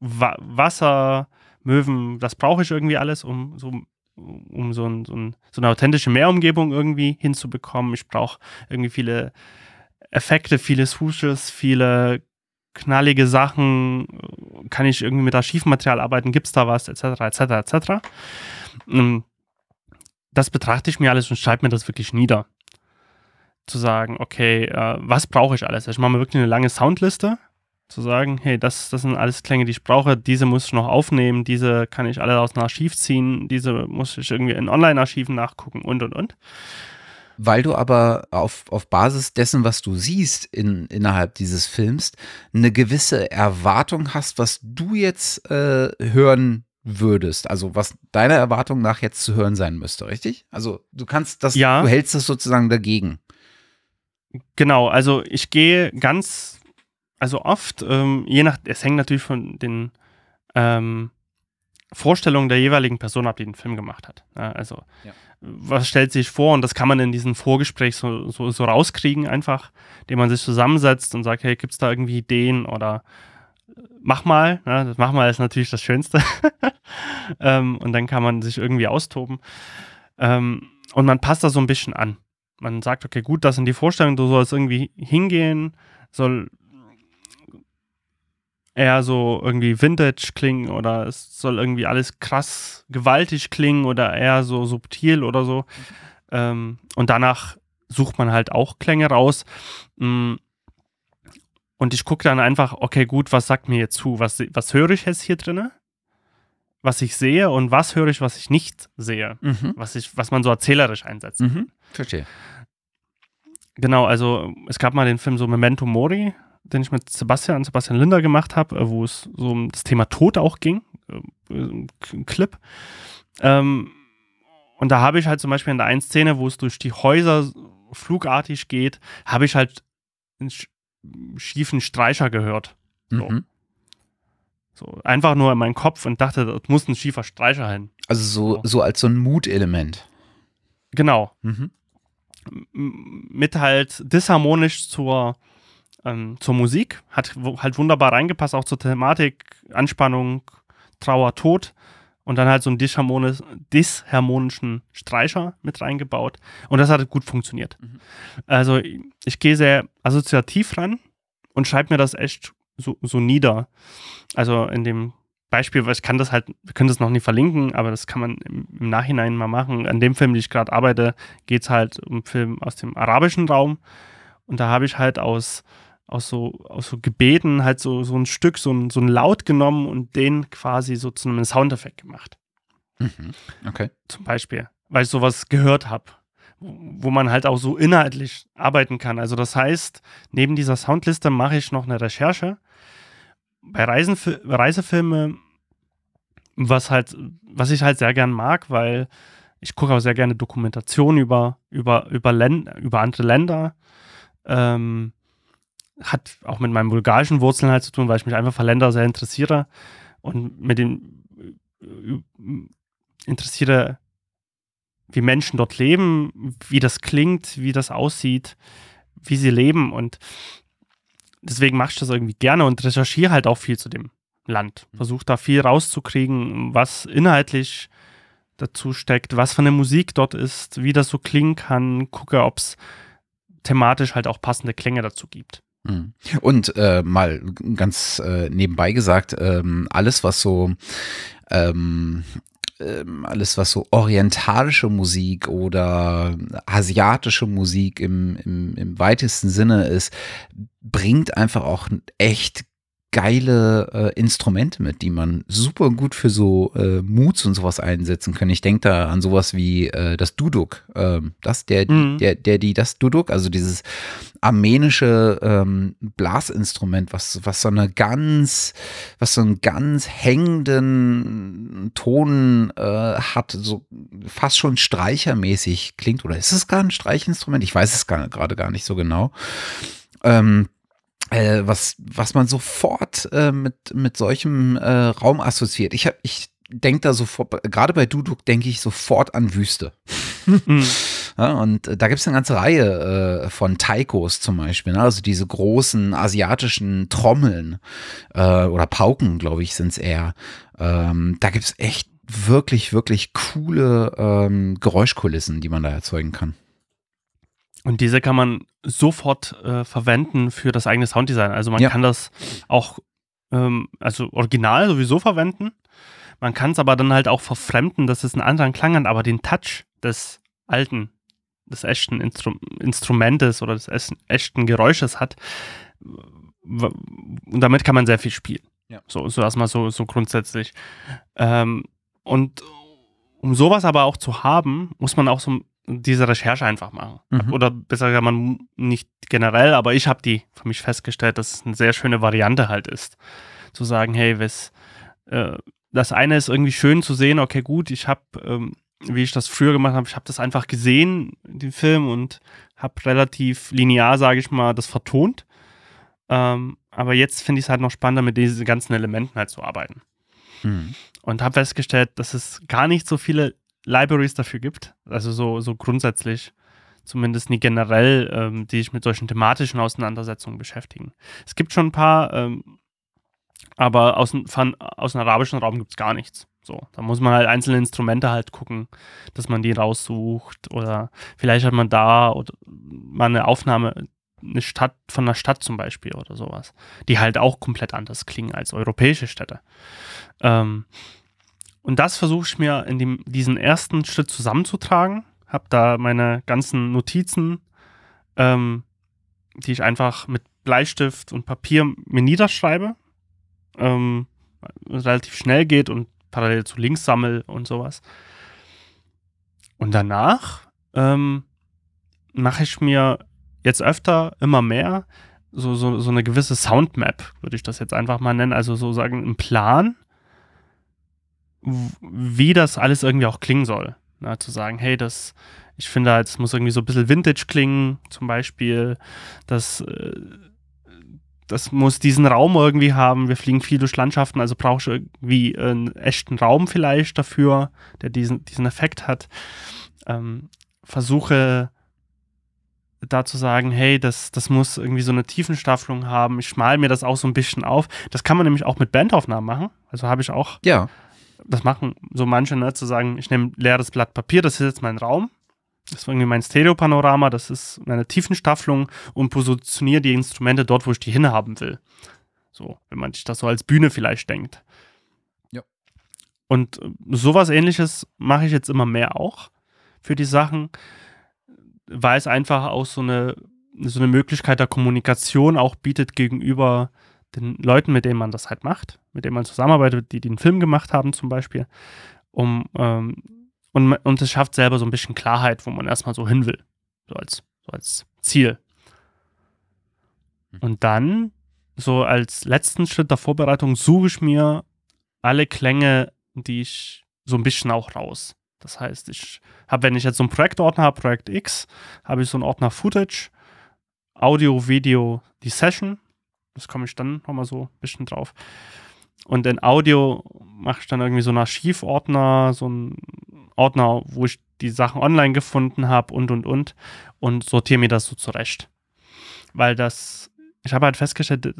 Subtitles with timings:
[0.00, 1.28] Wa Wasser,
[1.62, 3.72] Möwen, das brauche ich irgendwie alles, um so
[4.16, 7.94] um so, ein, so, ein, so eine authentische Meerumgebung irgendwie hinzubekommen.
[7.94, 8.38] Ich brauche
[8.68, 9.32] irgendwie viele
[10.10, 12.22] Effekte, viele Swooshes, viele
[12.74, 14.06] knallige Sachen.
[14.70, 16.32] Kann ich irgendwie mit Archivmaterial arbeiten?
[16.32, 16.88] Gibt es da was?
[16.88, 18.02] Etc., etc., etc.
[20.32, 22.46] Das betrachte ich mir alles und schreibe mir das wirklich nieder.
[23.66, 25.86] Zu sagen, okay, äh, was brauche ich alles?
[25.88, 27.38] Ich mache mir wirklich eine lange Soundliste
[27.94, 30.88] zu sagen, hey, das, das sind alles Klänge, die ich brauche, diese muss ich noch
[30.88, 35.34] aufnehmen, diese kann ich alle aus dem Archiv ziehen, diese muss ich irgendwie in Online-Archiven
[35.34, 36.36] nachgucken und und und.
[37.36, 42.12] Weil du aber auf, auf Basis dessen, was du siehst in, innerhalb dieses Films,
[42.52, 49.02] eine gewisse Erwartung hast, was du jetzt äh, hören würdest, also was deiner Erwartung nach
[49.02, 50.46] jetzt zu hören sein müsste, richtig?
[50.50, 51.82] Also du kannst das, ja.
[51.82, 53.18] du hältst das sozusagen dagegen.
[54.56, 56.60] Genau, also ich gehe ganz
[57.18, 59.92] also oft, ähm, je nach, es hängt natürlich von den
[60.54, 61.10] ähm,
[61.92, 64.24] Vorstellungen der jeweiligen Person ab, die den Film gemacht hat.
[64.36, 65.12] Ja, also, ja.
[65.40, 66.54] was stellt sich vor?
[66.54, 69.70] Und das kann man in diesem Vorgespräch so, so, so rauskriegen, einfach,
[70.02, 73.04] indem man sich zusammensetzt und sagt, hey, gibt es da irgendwie Ideen oder
[73.68, 74.60] äh, mach mal.
[74.66, 76.20] Ja, das mach mal ist natürlich das Schönste.
[77.40, 79.38] ähm, und dann kann man sich irgendwie austoben.
[80.18, 82.16] Ähm, und man passt da so ein bisschen an.
[82.60, 85.76] Man sagt, okay, gut, das sind die Vorstellungen, du sollst irgendwie hingehen,
[86.10, 86.50] soll
[88.74, 94.42] eher so irgendwie Vintage klingen oder es soll irgendwie alles krass gewaltig klingen oder eher
[94.42, 95.64] so subtil oder so.
[96.32, 97.56] Ähm, und danach
[97.88, 99.44] sucht man halt auch Klänge raus.
[99.96, 100.34] Mm.
[101.76, 104.18] Und ich gucke dann einfach, okay, gut, was sagt mir jetzt zu?
[104.18, 105.70] Was, was höre ich jetzt hier drin?
[106.82, 109.38] Was ich sehe und was höre ich, was ich nicht sehe?
[109.40, 109.74] Mhm.
[109.76, 111.40] Was, ich, was man so erzählerisch einsetzt.
[111.40, 111.70] Mhm.
[111.92, 112.26] Verstehe.
[113.76, 116.32] Genau, also es gab mal den Film so Memento Mori,
[116.64, 120.06] den ich mit Sebastian, Sebastian Linder gemacht habe, äh, wo es so um das Thema
[120.06, 122.58] Tod auch ging, äh, ein Clip.
[123.40, 123.90] Ähm,
[124.78, 126.92] und da habe ich halt zum Beispiel in der einen Szene, wo es durch die
[126.92, 127.50] Häuser
[127.92, 129.84] flugartig geht, habe ich halt
[130.40, 130.50] einen
[131.36, 132.76] schiefen Streicher gehört.
[133.10, 133.28] So.
[133.28, 133.44] Mhm.
[134.74, 135.00] so.
[135.04, 137.90] einfach nur in meinen Kopf und dachte, das muss ein schiefer Streicher hin.
[138.08, 138.60] Also so, so.
[138.64, 140.08] so als so ein Mutelement.
[140.92, 141.32] Genau.
[141.42, 141.70] Mhm.
[142.72, 145.36] Mit halt disharmonisch zur
[146.04, 147.02] ähm, zur Musik.
[147.10, 150.42] Hat halt wunderbar reingepasst, auch zur Thematik, Anspannung,
[151.00, 151.74] Trauer, Tod.
[152.26, 156.38] Und dann halt so einen disharmonischen Streicher mit reingebaut.
[156.70, 157.76] Und das hat gut funktioniert.
[157.80, 158.00] Mhm.
[158.46, 161.00] Also ich gehe sehr assoziativ ran
[161.52, 163.68] und schreibe mir das echt so, so nieder.
[164.34, 165.12] Also in dem
[165.50, 168.38] Beispiel, ich kann das halt, wir können das noch nie verlinken, aber das kann man
[168.38, 169.86] im, im Nachhinein mal machen.
[169.86, 171.14] An dem Film, den ich gerade arbeite,
[171.46, 173.78] geht es halt um einen Film aus dem arabischen Raum.
[174.46, 175.64] Und da habe ich halt aus
[176.14, 179.44] aus so, aus so Gebeten halt so, so ein Stück, so ein, so ein Laut
[179.44, 182.38] genommen und den quasi so zu einem Soundeffekt gemacht.
[183.00, 183.32] Mhm.
[183.66, 183.90] Okay.
[184.06, 186.04] Zum Beispiel, weil ich sowas gehört habe,
[186.60, 189.18] wo man halt auch so inhaltlich arbeiten kann.
[189.18, 192.58] Also das heißt, neben dieser Soundliste mache ich noch eine Recherche.
[193.60, 195.34] Bei Reisen, Reisefilme,
[196.54, 199.08] was halt, was ich halt sehr gern mag, weil
[199.58, 203.74] ich gucke auch sehr gerne Dokumentationen über, über, über, Länd über andere Länder.
[204.46, 205.12] Ähm,
[206.00, 208.92] hat auch mit meinen bulgarischen Wurzeln halt zu tun, weil ich mich einfach für Länder
[208.92, 209.66] sehr interessiere
[210.20, 211.24] und mit dem
[211.82, 212.20] äh,
[213.26, 213.98] interessiere,
[215.08, 218.56] wie Menschen dort leben, wie das klingt, wie das aussieht,
[219.22, 220.18] wie sie leben und
[221.42, 224.10] deswegen mache ich das irgendwie gerne und recherchiere halt auch viel zu dem
[224.46, 224.86] Land.
[224.92, 224.96] Mhm.
[224.96, 227.88] Versuche da viel rauszukriegen, was inhaltlich
[228.56, 232.58] dazu steckt, was für eine Musik dort ist, wie das so klingen kann, gucke, ob
[232.58, 232.76] es
[233.64, 235.63] thematisch halt auch passende Klänge dazu gibt.
[235.84, 236.12] Mhm.
[236.40, 237.40] Und äh, mal
[237.74, 240.72] ganz äh, nebenbei gesagt, ähm, alles, was so
[241.50, 242.24] ähm,
[242.80, 250.12] ähm, alles, was so orientalische Musik oder asiatische Musik im, im, im weitesten Sinne ist,
[250.80, 252.64] bringt einfach auch echt
[253.14, 258.34] geile äh, Instrumente mit, die man super gut für so äh, Moods und sowas einsetzen
[258.34, 258.50] kann.
[258.50, 260.82] Ich denke da an sowas wie äh, das Duduk.
[260.96, 262.18] Ähm, das, der, mhm.
[262.18, 263.84] der, der, die, das Duduk, also dieses
[264.40, 268.74] armenische ähm, Blasinstrument, was, was so eine ganz,
[269.20, 273.86] was so einen ganz hängenden Ton äh, hat, so
[274.26, 276.24] fast schon streichermäßig klingt.
[276.24, 277.62] Oder ist es gar ein Streichinstrument?
[277.62, 279.30] Ich weiß es gerade gar nicht so genau.
[280.24, 280.68] Ähm,
[281.30, 285.94] äh, was, was man sofort äh, mit, mit solchem äh, Raum assoziiert.
[285.94, 289.92] Ich, ich denke da sofort, gerade bei Duduk denke ich sofort an Wüste.
[290.46, 290.84] mhm.
[291.38, 295.00] ja, und äh, da gibt es eine ganze Reihe äh, von Taikos zum Beispiel, ne?
[295.00, 297.78] also diese großen asiatischen Trommeln
[298.34, 300.34] äh, oder Pauken, glaube ich, sind es eher.
[300.78, 306.54] Ähm, da gibt es echt wirklich, wirklich coole ähm, Geräuschkulissen, die man da erzeugen kann.
[307.84, 311.52] Und diese kann man sofort äh, verwenden für das eigene Sounddesign.
[311.52, 311.90] Also man ja.
[311.90, 312.30] kann das
[312.66, 312.98] auch,
[313.52, 315.72] ähm, also original sowieso verwenden.
[316.40, 319.22] Man kann es aber dann halt auch verfremden, dass es einen anderen Klang hat, aber
[319.22, 321.10] den Touch des alten,
[321.66, 323.88] des echten Instru Instrumentes oder des
[324.28, 325.36] echten Geräusches hat.
[326.00, 328.66] Und damit kann man sehr viel spielen.
[328.88, 329.00] Ja.
[329.06, 330.72] So, so erstmal so, so grundsätzlich.
[331.36, 331.84] Ähm,
[332.22, 332.62] und
[333.40, 337.20] um sowas aber auch zu haben, muss man auch so diese Recherche einfach machen.
[337.30, 337.52] Mhm.
[337.52, 341.66] Oder besser gesagt, man nicht generell, aber ich habe die für mich festgestellt, dass es
[341.66, 343.16] eine sehr schöne Variante halt ist.
[343.72, 344.72] Zu sagen, hey, was,
[345.26, 345.58] äh,
[345.92, 349.48] das eine ist irgendwie schön zu sehen, okay, gut, ich habe, ähm, wie ich das
[349.48, 352.40] früher gemacht habe, ich habe das einfach gesehen, den Film, und
[352.76, 355.46] habe relativ linear, sage ich mal, das vertont.
[356.28, 359.62] Ähm, aber jetzt finde ich es halt noch spannender, mit diesen ganzen Elementen halt zu
[359.62, 360.00] arbeiten.
[360.62, 360.94] Mhm.
[361.22, 363.54] Und habe festgestellt, dass es gar nicht so viele
[363.84, 364.94] Libraries dafür gibt.
[365.08, 366.52] Also so, so grundsätzlich,
[367.04, 371.12] zumindest nie generell, ähm, die sich mit solchen thematischen Auseinandersetzungen beschäftigen.
[371.46, 372.78] Es gibt schon ein paar, ähm,
[373.76, 376.46] aber aus, von, aus dem arabischen Raum gibt es gar nichts.
[376.62, 378.88] So, da muss man halt einzelne Instrumente halt gucken,
[379.34, 384.06] dass man die raussucht oder vielleicht hat man da oder mal eine Aufnahme,
[384.42, 386.72] eine Stadt von einer Stadt zum Beispiel oder sowas,
[387.08, 389.60] die halt auch komplett anders klingen als europäische Städte.
[390.40, 390.86] Ähm,
[391.84, 395.22] und das versuche ich mir in dem, diesen ersten Schritt zusammenzutragen.
[395.46, 397.60] Habe da meine ganzen Notizen,
[398.36, 398.84] ähm,
[399.54, 402.96] die ich einfach mit Bleistift und Papier mir niederschreibe.
[403.76, 404.26] Ähm,
[404.88, 408.00] relativ schnell geht und parallel zu Links sammel und sowas.
[409.76, 410.62] Und danach
[410.94, 411.44] ähm,
[412.32, 413.18] mache ich mir
[413.62, 415.06] jetzt öfter immer mehr
[415.52, 418.54] so, so, so eine gewisse Soundmap, würde ich das jetzt einfach mal nennen.
[418.54, 419.96] Also so sagen, einen Plan,
[422.00, 423.96] wie das alles irgendwie auch klingen soll.
[424.20, 425.34] Na, zu sagen, hey, das,
[425.76, 428.96] ich finde, halt, es muss irgendwie so ein bisschen Vintage klingen, zum Beispiel.
[429.46, 430.12] Das, äh,
[431.46, 433.28] das muss diesen Raum irgendwie haben.
[433.28, 438.10] Wir fliegen viel durch Landschaften, also brauche ich irgendwie einen echten Raum vielleicht dafür, der
[438.10, 439.28] diesen, diesen Effekt hat.
[440.06, 440.48] Ähm,
[440.82, 441.70] versuche
[443.06, 446.38] da zu sagen, hey, das, das muss irgendwie so eine Tiefenstaffelung haben.
[446.38, 447.86] Ich mal mir das auch so ein bisschen auf.
[448.10, 449.68] Das kann man nämlich auch mit Bandaufnahmen machen.
[449.90, 450.88] Also habe ich auch ja
[451.44, 454.82] das machen so manche, ne, zu sagen, ich nehme leeres Blatt Papier, das ist jetzt
[454.82, 455.30] mein Raum.
[455.90, 460.92] Das ist irgendwie mein Stereopanorama, das ist meine Tiefenstaffelung und positioniere die Instrumente dort, wo
[460.92, 461.78] ich die hinhaben will.
[462.52, 464.62] So, wenn man sich das so als Bühne vielleicht denkt.
[465.50, 465.62] Ja.
[466.46, 469.50] Und äh, sowas ähnliches mache ich jetzt immer mehr auch
[470.00, 470.70] für die Sachen,
[471.86, 473.36] weil es einfach auch so eine,
[473.80, 476.90] so eine Möglichkeit der Kommunikation auch bietet gegenüber
[477.36, 480.60] den Leuten, mit denen man das halt macht, mit denen man zusammenarbeitet, die den Film
[480.60, 481.66] gemacht haben zum Beispiel,
[482.30, 483.22] um ähm,
[483.74, 486.64] und, und es schafft selber so ein bisschen Klarheit, wo man erstmal so hin will,
[487.08, 488.58] so als, so als Ziel.
[490.52, 490.58] Mhm.
[490.60, 491.32] Und dann,
[491.76, 494.64] so als letzten Schritt der Vorbereitung, suche ich mir
[495.22, 498.36] alle Klänge, die ich so ein bisschen auch raus.
[498.60, 501.66] Das heißt, ich habe, wenn ich jetzt so einen Projektordner habe, Projekt X,
[502.04, 503.30] habe ich so einen Ordner Footage,
[504.14, 505.98] Audio, Video, die Session
[506.54, 508.34] das komme ich dann nochmal so ein bisschen drauf.
[509.26, 512.98] Und in Audio mache ich dann irgendwie so einen Archivordner, so einen
[513.56, 516.74] Ordner, wo ich die Sachen online gefunden habe und und und
[517.20, 518.68] und sortiere mir das so zurecht.
[519.52, 520.30] Weil das,
[520.62, 521.54] ich habe halt festgestellt,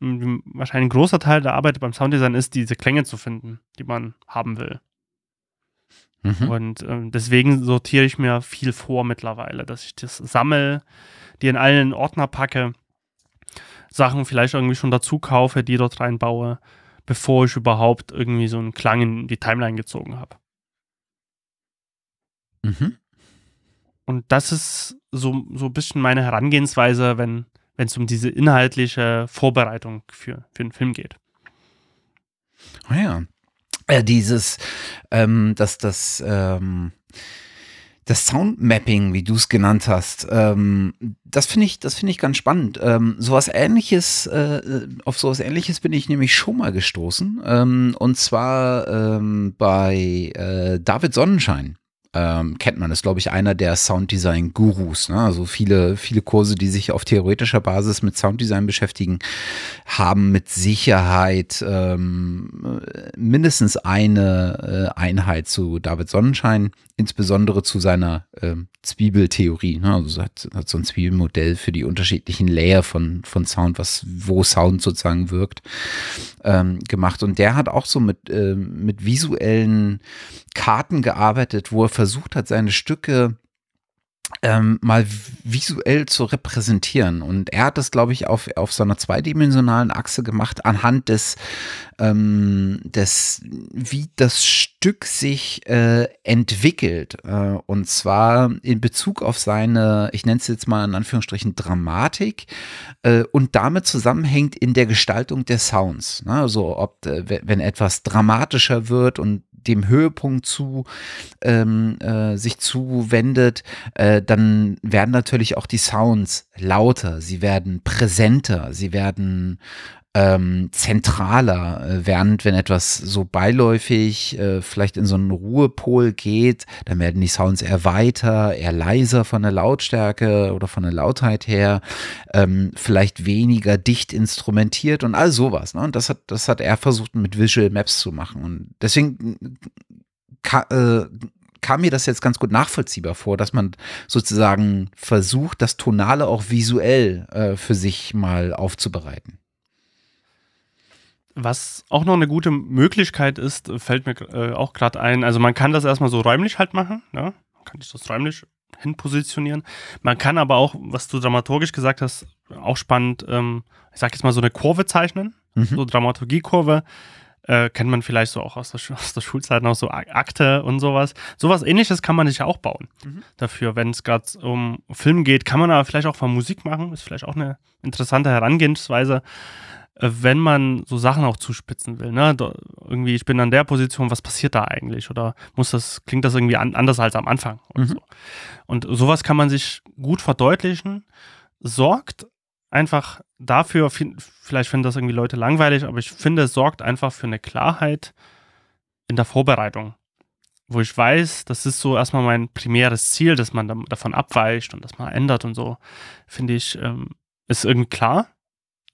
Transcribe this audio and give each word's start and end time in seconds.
wahrscheinlich 0.00 0.86
ein 0.86 0.88
großer 0.88 1.18
Teil 1.18 1.40
der 1.40 1.54
Arbeit 1.54 1.80
beim 1.80 1.92
Sounddesign 1.92 2.34
ist, 2.34 2.54
diese 2.54 2.76
Klänge 2.76 3.04
zu 3.04 3.16
finden, 3.16 3.60
die 3.78 3.84
man 3.84 4.14
haben 4.26 4.58
will. 4.58 4.80
Mhm. 6.22 6.48
Und 6.48 6.82
äh, 6.82 7.10
deswegen 7.10 7.62
sortiere 7.62 8.04
ich 8.04 8.18
mir 8.18 8.40
viel 8.40 8.72
vor 8.72 9.04
mittlerweile, 9.04 9.64
dass 9.64 9.84
ich 9.84 9.94
das 9.94 10.16
sammle, 10.16 10.82
die 11.42 11.48
in 11.48 11.56
allen 11.56 11.92
Ordner 11.92 12.26
packe 12.26 12.72
Sachen 13.94 14.24
vielleicht 14.24 14.54
irgendwie 14.54 14.74
schon 14.74 14.90
dazu 14.90 15.20
kaufe, 15.20 15.62
die 15.62 15.76
dort 15.76 16.00
reinbaue, 16.00 16.58
bevor 17.06 17.44
ich 17.44 17.54
überhaupt 17.54 18.10
irgendwie 18.10 18.48
so 18.48 18.58
einen 18.58 18.72
Klang 18.72 19.00
in 19.00 19.28
die 19.28 19.36
Timeline 19.36 19.76
gezogen 19.76 20.16
habe. 20.16 20.36
Mhm. 22.64 22.96
Und 24.04 24.24
das 24.28 24.50
ist 24.50 24.96
so, 25.12 25.46
so 25.54 25.66
ein 25.66 25.72
bisschen 25.72 26.00
meine 26.00 26.24
Herangehensweise, 26.24 27.18
wenn, 27.18 27.46
wenn 27.76 27.86
es 27.86 27.96
um 27.96 28.08
diese 28.08 28.28
inhaltliche 28.28 29.26
Vorbereitung 29.28 30.02
für, 30.10 30.44
für 30.52 30.64
einen 30.64 30.72
Film 30.72 30.92
geht. 30.92 31.14
Oh 32.90 32.94
ja. 32.94 33.22
Äh, 33.86 34.02
dieses, 34.02 34.58
ähm, 35.12 35.54
dass 35.54 35.78
das, 35.78 36.20
ähm, 36.26 36.90
das 38.04 38.26
Soundmapping, 38.26 39.12
wie 39.12 39.22
du 39.22 39.34
es 39.34 39.48
genannt 39.48 39.88
hast, 39.88 40.26
ähm, 40.30 40.94
das 41.24 41.46
finde 41.46 41.66
ich, 41.66 41.80
das 41.80 41.94
finde 41.94 42.10
ich 42.10 42.18
ganz 42.18 42.36
spannend. 42.36 42.78
Ähm, 42.82 43.16
sowas 43.18 43.50
ähnliches, 43.52 44.26
äh, 44.26 44.86
auf 45.04 45.18
sowas 45.18 45.40
ähnliches 45.40 45.80
bin 45.80 45.92
ich 45.92 46.08
nämlich 46.08 46.34
schon 46.34 46.58
mal 46.58 46.72
gestoßen. 46.72 47.42
Ähm, 47.44 47.96
und 47.98 48.16
zwar 48.16 48.86
ähm, 48.88 49.54
bei 49.56 50.32
äh, 50.34 50.78
David 50.80 51.14
Sonnenschein 51.14 51.76
ähm, 52.14 52.58
kennt 52.58 52.78
man, 52.78 52.90
ist 52.90 53.02
glaube 53.02 53.20
ich 53.20 53.30
einer 53.30 53.54
der 53.54 53.76
Sounddesign-Gurus. 53.76 55.08
Ne? 55.08 55.20
Also 55.20 55.44
viele, 55.44 55.96
viele 55.96 56.22
Kurse, 56.22 56.54
die 56.54 56.68
sich 56.68 56.92
auf 56.92 57.04
theoretischer 57.04 57.60
Basis 57.60 58.02
mit 58.02 58.16
Sounddesign 58.16 58.66
beschäftigen, 58.66 59.18
haben 59.84 60.30
mit 60.30 60.48
Sicherheit 60.48 61.64
ähm, 61.66 62.80
mindestens 63.16 63.76
eine 63.76 64.92
äh, 64.96 64.98
Einheit 64.98 65.48
zu 65.48 65.78
David 65.78 66.08
Sonnenschein, 66.08 66.70
insbesondere 66.96 67.62
zu 67.62 67.80
seiner 67.80 68.24
äh, 68.40 68.54
Zwiebeltheorie. 68.82 69.78
Ne? 69.78 69.94
Also 69.94 70.22
hat, 70.22 70.48
hat 70.54 70.68
so 70.68 70.78
ein 70.78 70.84
Zwiebelmodell 70.84 71.56
für 71.56 71.72
die 71.72 71.84
unterschiedlichen 71.84 72.46
Layer 72.46 72.82
von, 72.82 73.22
von 73.24 73.46
Sound, 73.46 73.78
was, 73.78 74.06
wo 74.06 74.44
Sound 74.44 74.80
sozusagen 74.82 75.30
wirkt, 75.30 75.62
ähm, 76.44 76.78
gemacht. 76.88 77.22
Und 77.22 77.38
der 77.38 77.56
hat 77.56 77.68
auch 77.68 77.86
so 77.86 77.98
mit, 77.98 78.30
äh, 78.30 78.54
mit 78.54 79.04
visuellen 79.04 80.00
Karten 80.54 81.02
gearbeitet, 81.02 81.72
wo 81.72 81.84
er 81.84 81.88
versucht 81.88 82.03
hat, 82.36 82.48
seine 82.48 82.72
Stücke 82.72 83.36
ähm, 84.42 84.78
mal 84.82 85.06
visuell 85.42 86.06
zu 86.06 86.24
repräsentieren. 86.24 87.22
Und 87.22 87.52
er 87.52 87.64
hat 87.64 87.78
das, 87.78 87.90
glaube 87.90 88.12
ich, 88.12 88.26
auf, 88.26 88.48
auf 88.56 88.72
so 88.72 88.84
zweidimensionalen 88.94 89.90
Achse 89.90 90.22
gemacht, 90.22 90.64
anhand 90.64 91.08
des, 91.08 91.36
ähm, 91.98 92.80
des 92.84 93.42
wie 93.44 94.08
das 94.16 94.44
Stück 94.44 95.04
sich 95.04 95.66
äh, 95.68 96.08
entwickelt. 96.24 97.16
Äh, 97.24 97.58
und 97.66 97.88
zwar 97.88 98.50
in 98.62 98.80
Bezug 98.80 99.22
auf 99.22 99.38
seine, 99.38 100.10
ich 100.12 100.26
nenne 100.26 100.40
es 100.40 100.46
jetzt 100.46 100.68
mal 100.68 100.84
in 100.84 100.94
Anführungsstrichen, 100.94 101.54
Dramatik 101.54 102.46
äh, 103.02 103.24
und 103.32 103.54
damit 103.54 103.86
zusammenhängt 103.86 104.56
in 104.56 104.74
der 104.74 104.86
Gestaltung 104.86 105.44
der 105.44 105.58
Sounds. 105.58 106.24
Ne? 106.24 106.32
Also 106.32 106.76
ob, 106.76 107.04
äh, 107.06 107.40
wenn 107.44 107.60
etwas 107.60 108.02
dramatischer 108.02 108.88
wird 108.88 109.18
und 109.18 109.44
dem 109.66 109.88
Höhepunkt 109.88 110.46
zu 110.46 110.84
ähm, 111.42 111.98
äh, 112.00 112.36
sich 112.36 112.58
zuwendet, 112.58 113.62
äh, 113.94 114.22
dann 114.22 114.76
werden 114.82 115.10
natürlich 115.10 115.56
auch 115.56 115.66
die 115.66 115.78
Sounds 115.78 116.48
lauter, 116.56 117.20
sie 117.20 117.42
werden 117.42 117.80
präsenter, 117.82 118.72
sie 118.72 118.92
werden 118.92 119.58
ähm, 120.14 120.68
zentraler, 120.70 121.86
äh, 121.86 122.06
während 122.06 122.44
wenn 122.44 122.54
etwas 122.54 122.96
so 122.96 123.24
beiläufig 123.24 124.38
äh, 124.38 124.62
vielleicht 124.62 124.96
in 124.96 125.06
so 125.06 125.16
einen 125.16 125.32
Ruhepol 125.32 126.12
geht, 126.12 126.66
dann 126.84 127.00
werden 127.00 127.20
die 127.20 127.26
Sounds 127.26 127.62
eher 127.62 127.84
weiter, 127.84 128.54
eher 128.54 128.72
leiser 128.72 129.24
von 129.24 129.42
der 129.42 129.50
Lautstärke 129.50 130.52
oder 130.54 130.68
von 130.68 130.84
der 130.84 130.92
Lautheit 130.92 131.48
her, 131.48 131.80
ähm, 132.32 132.70
vielleicht 132.76 133.26
weniger 133.26 133.76
dicht 133.76 134.12
instrumentiert 134.12 135.02
und 135.02 135.16
all 135.16 135.32
sowas. 135.32 135.74
Ne? 135.74 135.80
Und 135.80 135.96
das 135.96 136.08
hat, 136.08 136.18
das 136.28 136.48
hat 136.48 136.60
er 136.60 136.76
versucht 136.76 137.16
mit 137.16 137.36
Visual 137.36 137.70
Maps 137.70 137.98
zu 137.98 138.12
machen. 138.12 138.44
Und 138.44 138.74
deswegen 138.80 139.58
ka, 140.42 140.66
äh, 140.70 141.06
kam 141.60 141.80
mir 141.80 141.90
das 141.90 142.06
jetzt 142.06 142.22
ganz 142.22 142.38
gut 142.38 142.52
nachvollziehbar 142.52 143.16
vor, 143.16 143.36
dass 143.36 143.52
man 143.52 143.72
sozusagen 144.06 144.90
versucht, 144.94 145.60
das 145.60 145.76
Tonale 145.76 146.28
auch 146.28 146.44
visuell 146.50 147.26
äh, 147.32 147.56
für 147.56 147.74
sich 147.74 148.14
mal 148.14 148.52
aufzubereiten. 148.52 149.38
Was 151.34 151.84
auch 151.88 152.04
noch 152.04 152.14
eine 152.14 152.28
gute 152.28 152.50
Möglichkeit 152.50 153.38
ist, 153.38 153.70
fällt 153.78 154.06
mir 154.06 154.14
äh, 154.32 154.52
auch 154.52 154.72
gerade 154.72 155.00
ein. 155.00 155.24
Also 155.24 155.40
man 155.40 155.54
kann 155.54 155.72
das 155.72 155.84
erstmal 155.84 156.10
so 156.10 156.20
räumlich 156.20 156.58
halt 156.58 156.74
machen. 156.74 157.02
Ne? 157.12 157.34
Man 157.54 157.64
kann 157.64 157.80
sich 157.80 157.90
das 157.90 158.08
räumlich 158.08 158.44
hinpositionieren. 158.78 159.64
Man 160.02 160.18
kann 160.18 160.38
aber 160.38 160.56
auch, 160.56 160.74
was 160.78 161.08
du 161.08 161.18
dramaturgisch 161.18 161.72
gesagt 161.72 162.02
hast, 162.02 162.26
auch 162.60 162.76
spannend, 162.76 163.24
ähm, 163.28 163.64
ich 163.92 164.00
sag 164.00 164.12
jetzt 164.12 164.22
mal 164.22 164.32
so 164.32 164.40
eine 164.40 164.50
Kurve 164.50 164.86
zeichnen, 164.86 165.34
mhm. 165.54 165.64
so 165.64 165.84
Dramaturgiekurve. 165.84 166.84
Äh, 167.46 167.68
kennt 167.68 167.90
man 167.90 168.00
vielleicht 168.00 168.32
so 168.32 168.40
auch 168.40 168.56
aus 168.56 168.70
der, 168.70 168.96
aus 168.96 169.12
der 169.12 169.20
Schulzeit 169.20 169.62
noch 169.62 169.74
so 169.74 169.90
Akte 169.90 170.62
und 170.62 170.80
sowas. 170.80 171.12
Sowas 171.36 171.62
ähnliches 171.62 172.00
kann 172.00 172.16
man 172.16 172.26
sich 172.26 172.38
ja 172.38 172.46
auch 172.46 172.56
bauen. 172.56 172.88
Mhm. 173.04 173.22
Dafür, 173.36 173.76
wenn 173.76 173.90
es 173.90 174.02
gerade 174.02 174.24
um 174.40 174.82
Film 174.90 175.24
geht, 175.24 175.44
kann 175.44 175.60
man 175.60 175.70
aber 175.70 175.84
vielleicht 175.84 176.06
auch 176.06 176.16
von 176.16 176.32
Musik 176.32 176.64
machen. 176.64 176.92
Ist 176.92 177.02
vielleicht 177.02 177.24
auch 177.24 177.36
eine 177.36 177.58
interessante 177.82 178.30
Herangehensweise. 178.30 179.22
Äh, 179.96 180.10
wenn 180.20 180.38
man 180.38 180.84
so 180.86 180.98
Sachen 180.98 181.24
auch 181.24 181.36
zuspitzen 181.36 182.00
will, 182.00 182.12
ne? 182.12 182.34
Da, 182.34 182.54
irgendwie, 182.88 183.14
ich 183.14 183.24
bin 183.24 183.40
an 183.40 183.50
der 183.50 183.64
Position, 183.64 184.10
was 184.10 184.22
passiert 184.22 184.54
da 184.54 184.64
eigentlich? 184.64 185.10
Oder 185.10 185.34
muss 185.54 185.70
das, 185.70 186.04
klingt 186.04 186.24
das 186.24 186.34
irgendwie 186.34 186.56
an, 186.56 186.74
anders 186.74 187.00
als 187.00 187.16
am 187.16 187.28
Anfang? 187.28 187.60
Mhm. 187.74 187.86
So. 187.86 188.02
Und 188.66 188.86
sowas 188.88 189.22
kann 189.22 189.36
man 189.36 189.50
sich 189.50 189.82
gut 190.00 190.20
verdeutlichen, 190.20 191.04
sorgt 191.60 192.26
einfach 192.70 193.20
dafür, 193.38 193.88
vielleicht 193.90 194.68
finden 194.68 194.82
das 194.82 194.96
irgendwie 194.96 195.14
Leute 195.14 195.36
langweilig, 195.36 195.84
aber 195.84 195.98
ich 195.98 196.10
finde, 196.10 196.42
es 196.42 196.54
sorgt 196.54 196.82
einfach 196.82 197.12
für 197.12 197.26
eine 197.26 197.38
Klarheit 197.38 198.14
in 199.08 199.16
der 199.16 199.24
Vorbereitung. 199.24 199.94
Wo 200.66 200.80
ich 200.80 200.96
weiß, 200.96 201.44
das 201.44 201.66
ist 201.66 201.78
so 201.78 201.96
erstmal 201.96 202.22
mein 202.22 202.48
primäres 202.48 203.10
Ziel, 203.10 203.36
dass 203.36 203.52
man 203.52 203.84
davon 203.88 204.14
abweicht 204.14 204.74
und 204.74 204.82
dass 204.82 204.98
man 204.98 205.12
ändert 205.12 205.44
und 205.44 205.54
so, 205.54 205.76
finde 206.26 206.54
ich, 206.54 206.76
ähm, 206.80 207.10
ist 207.46 207.64
irgendwie 207.64 207.90
klar. 207.90 208.28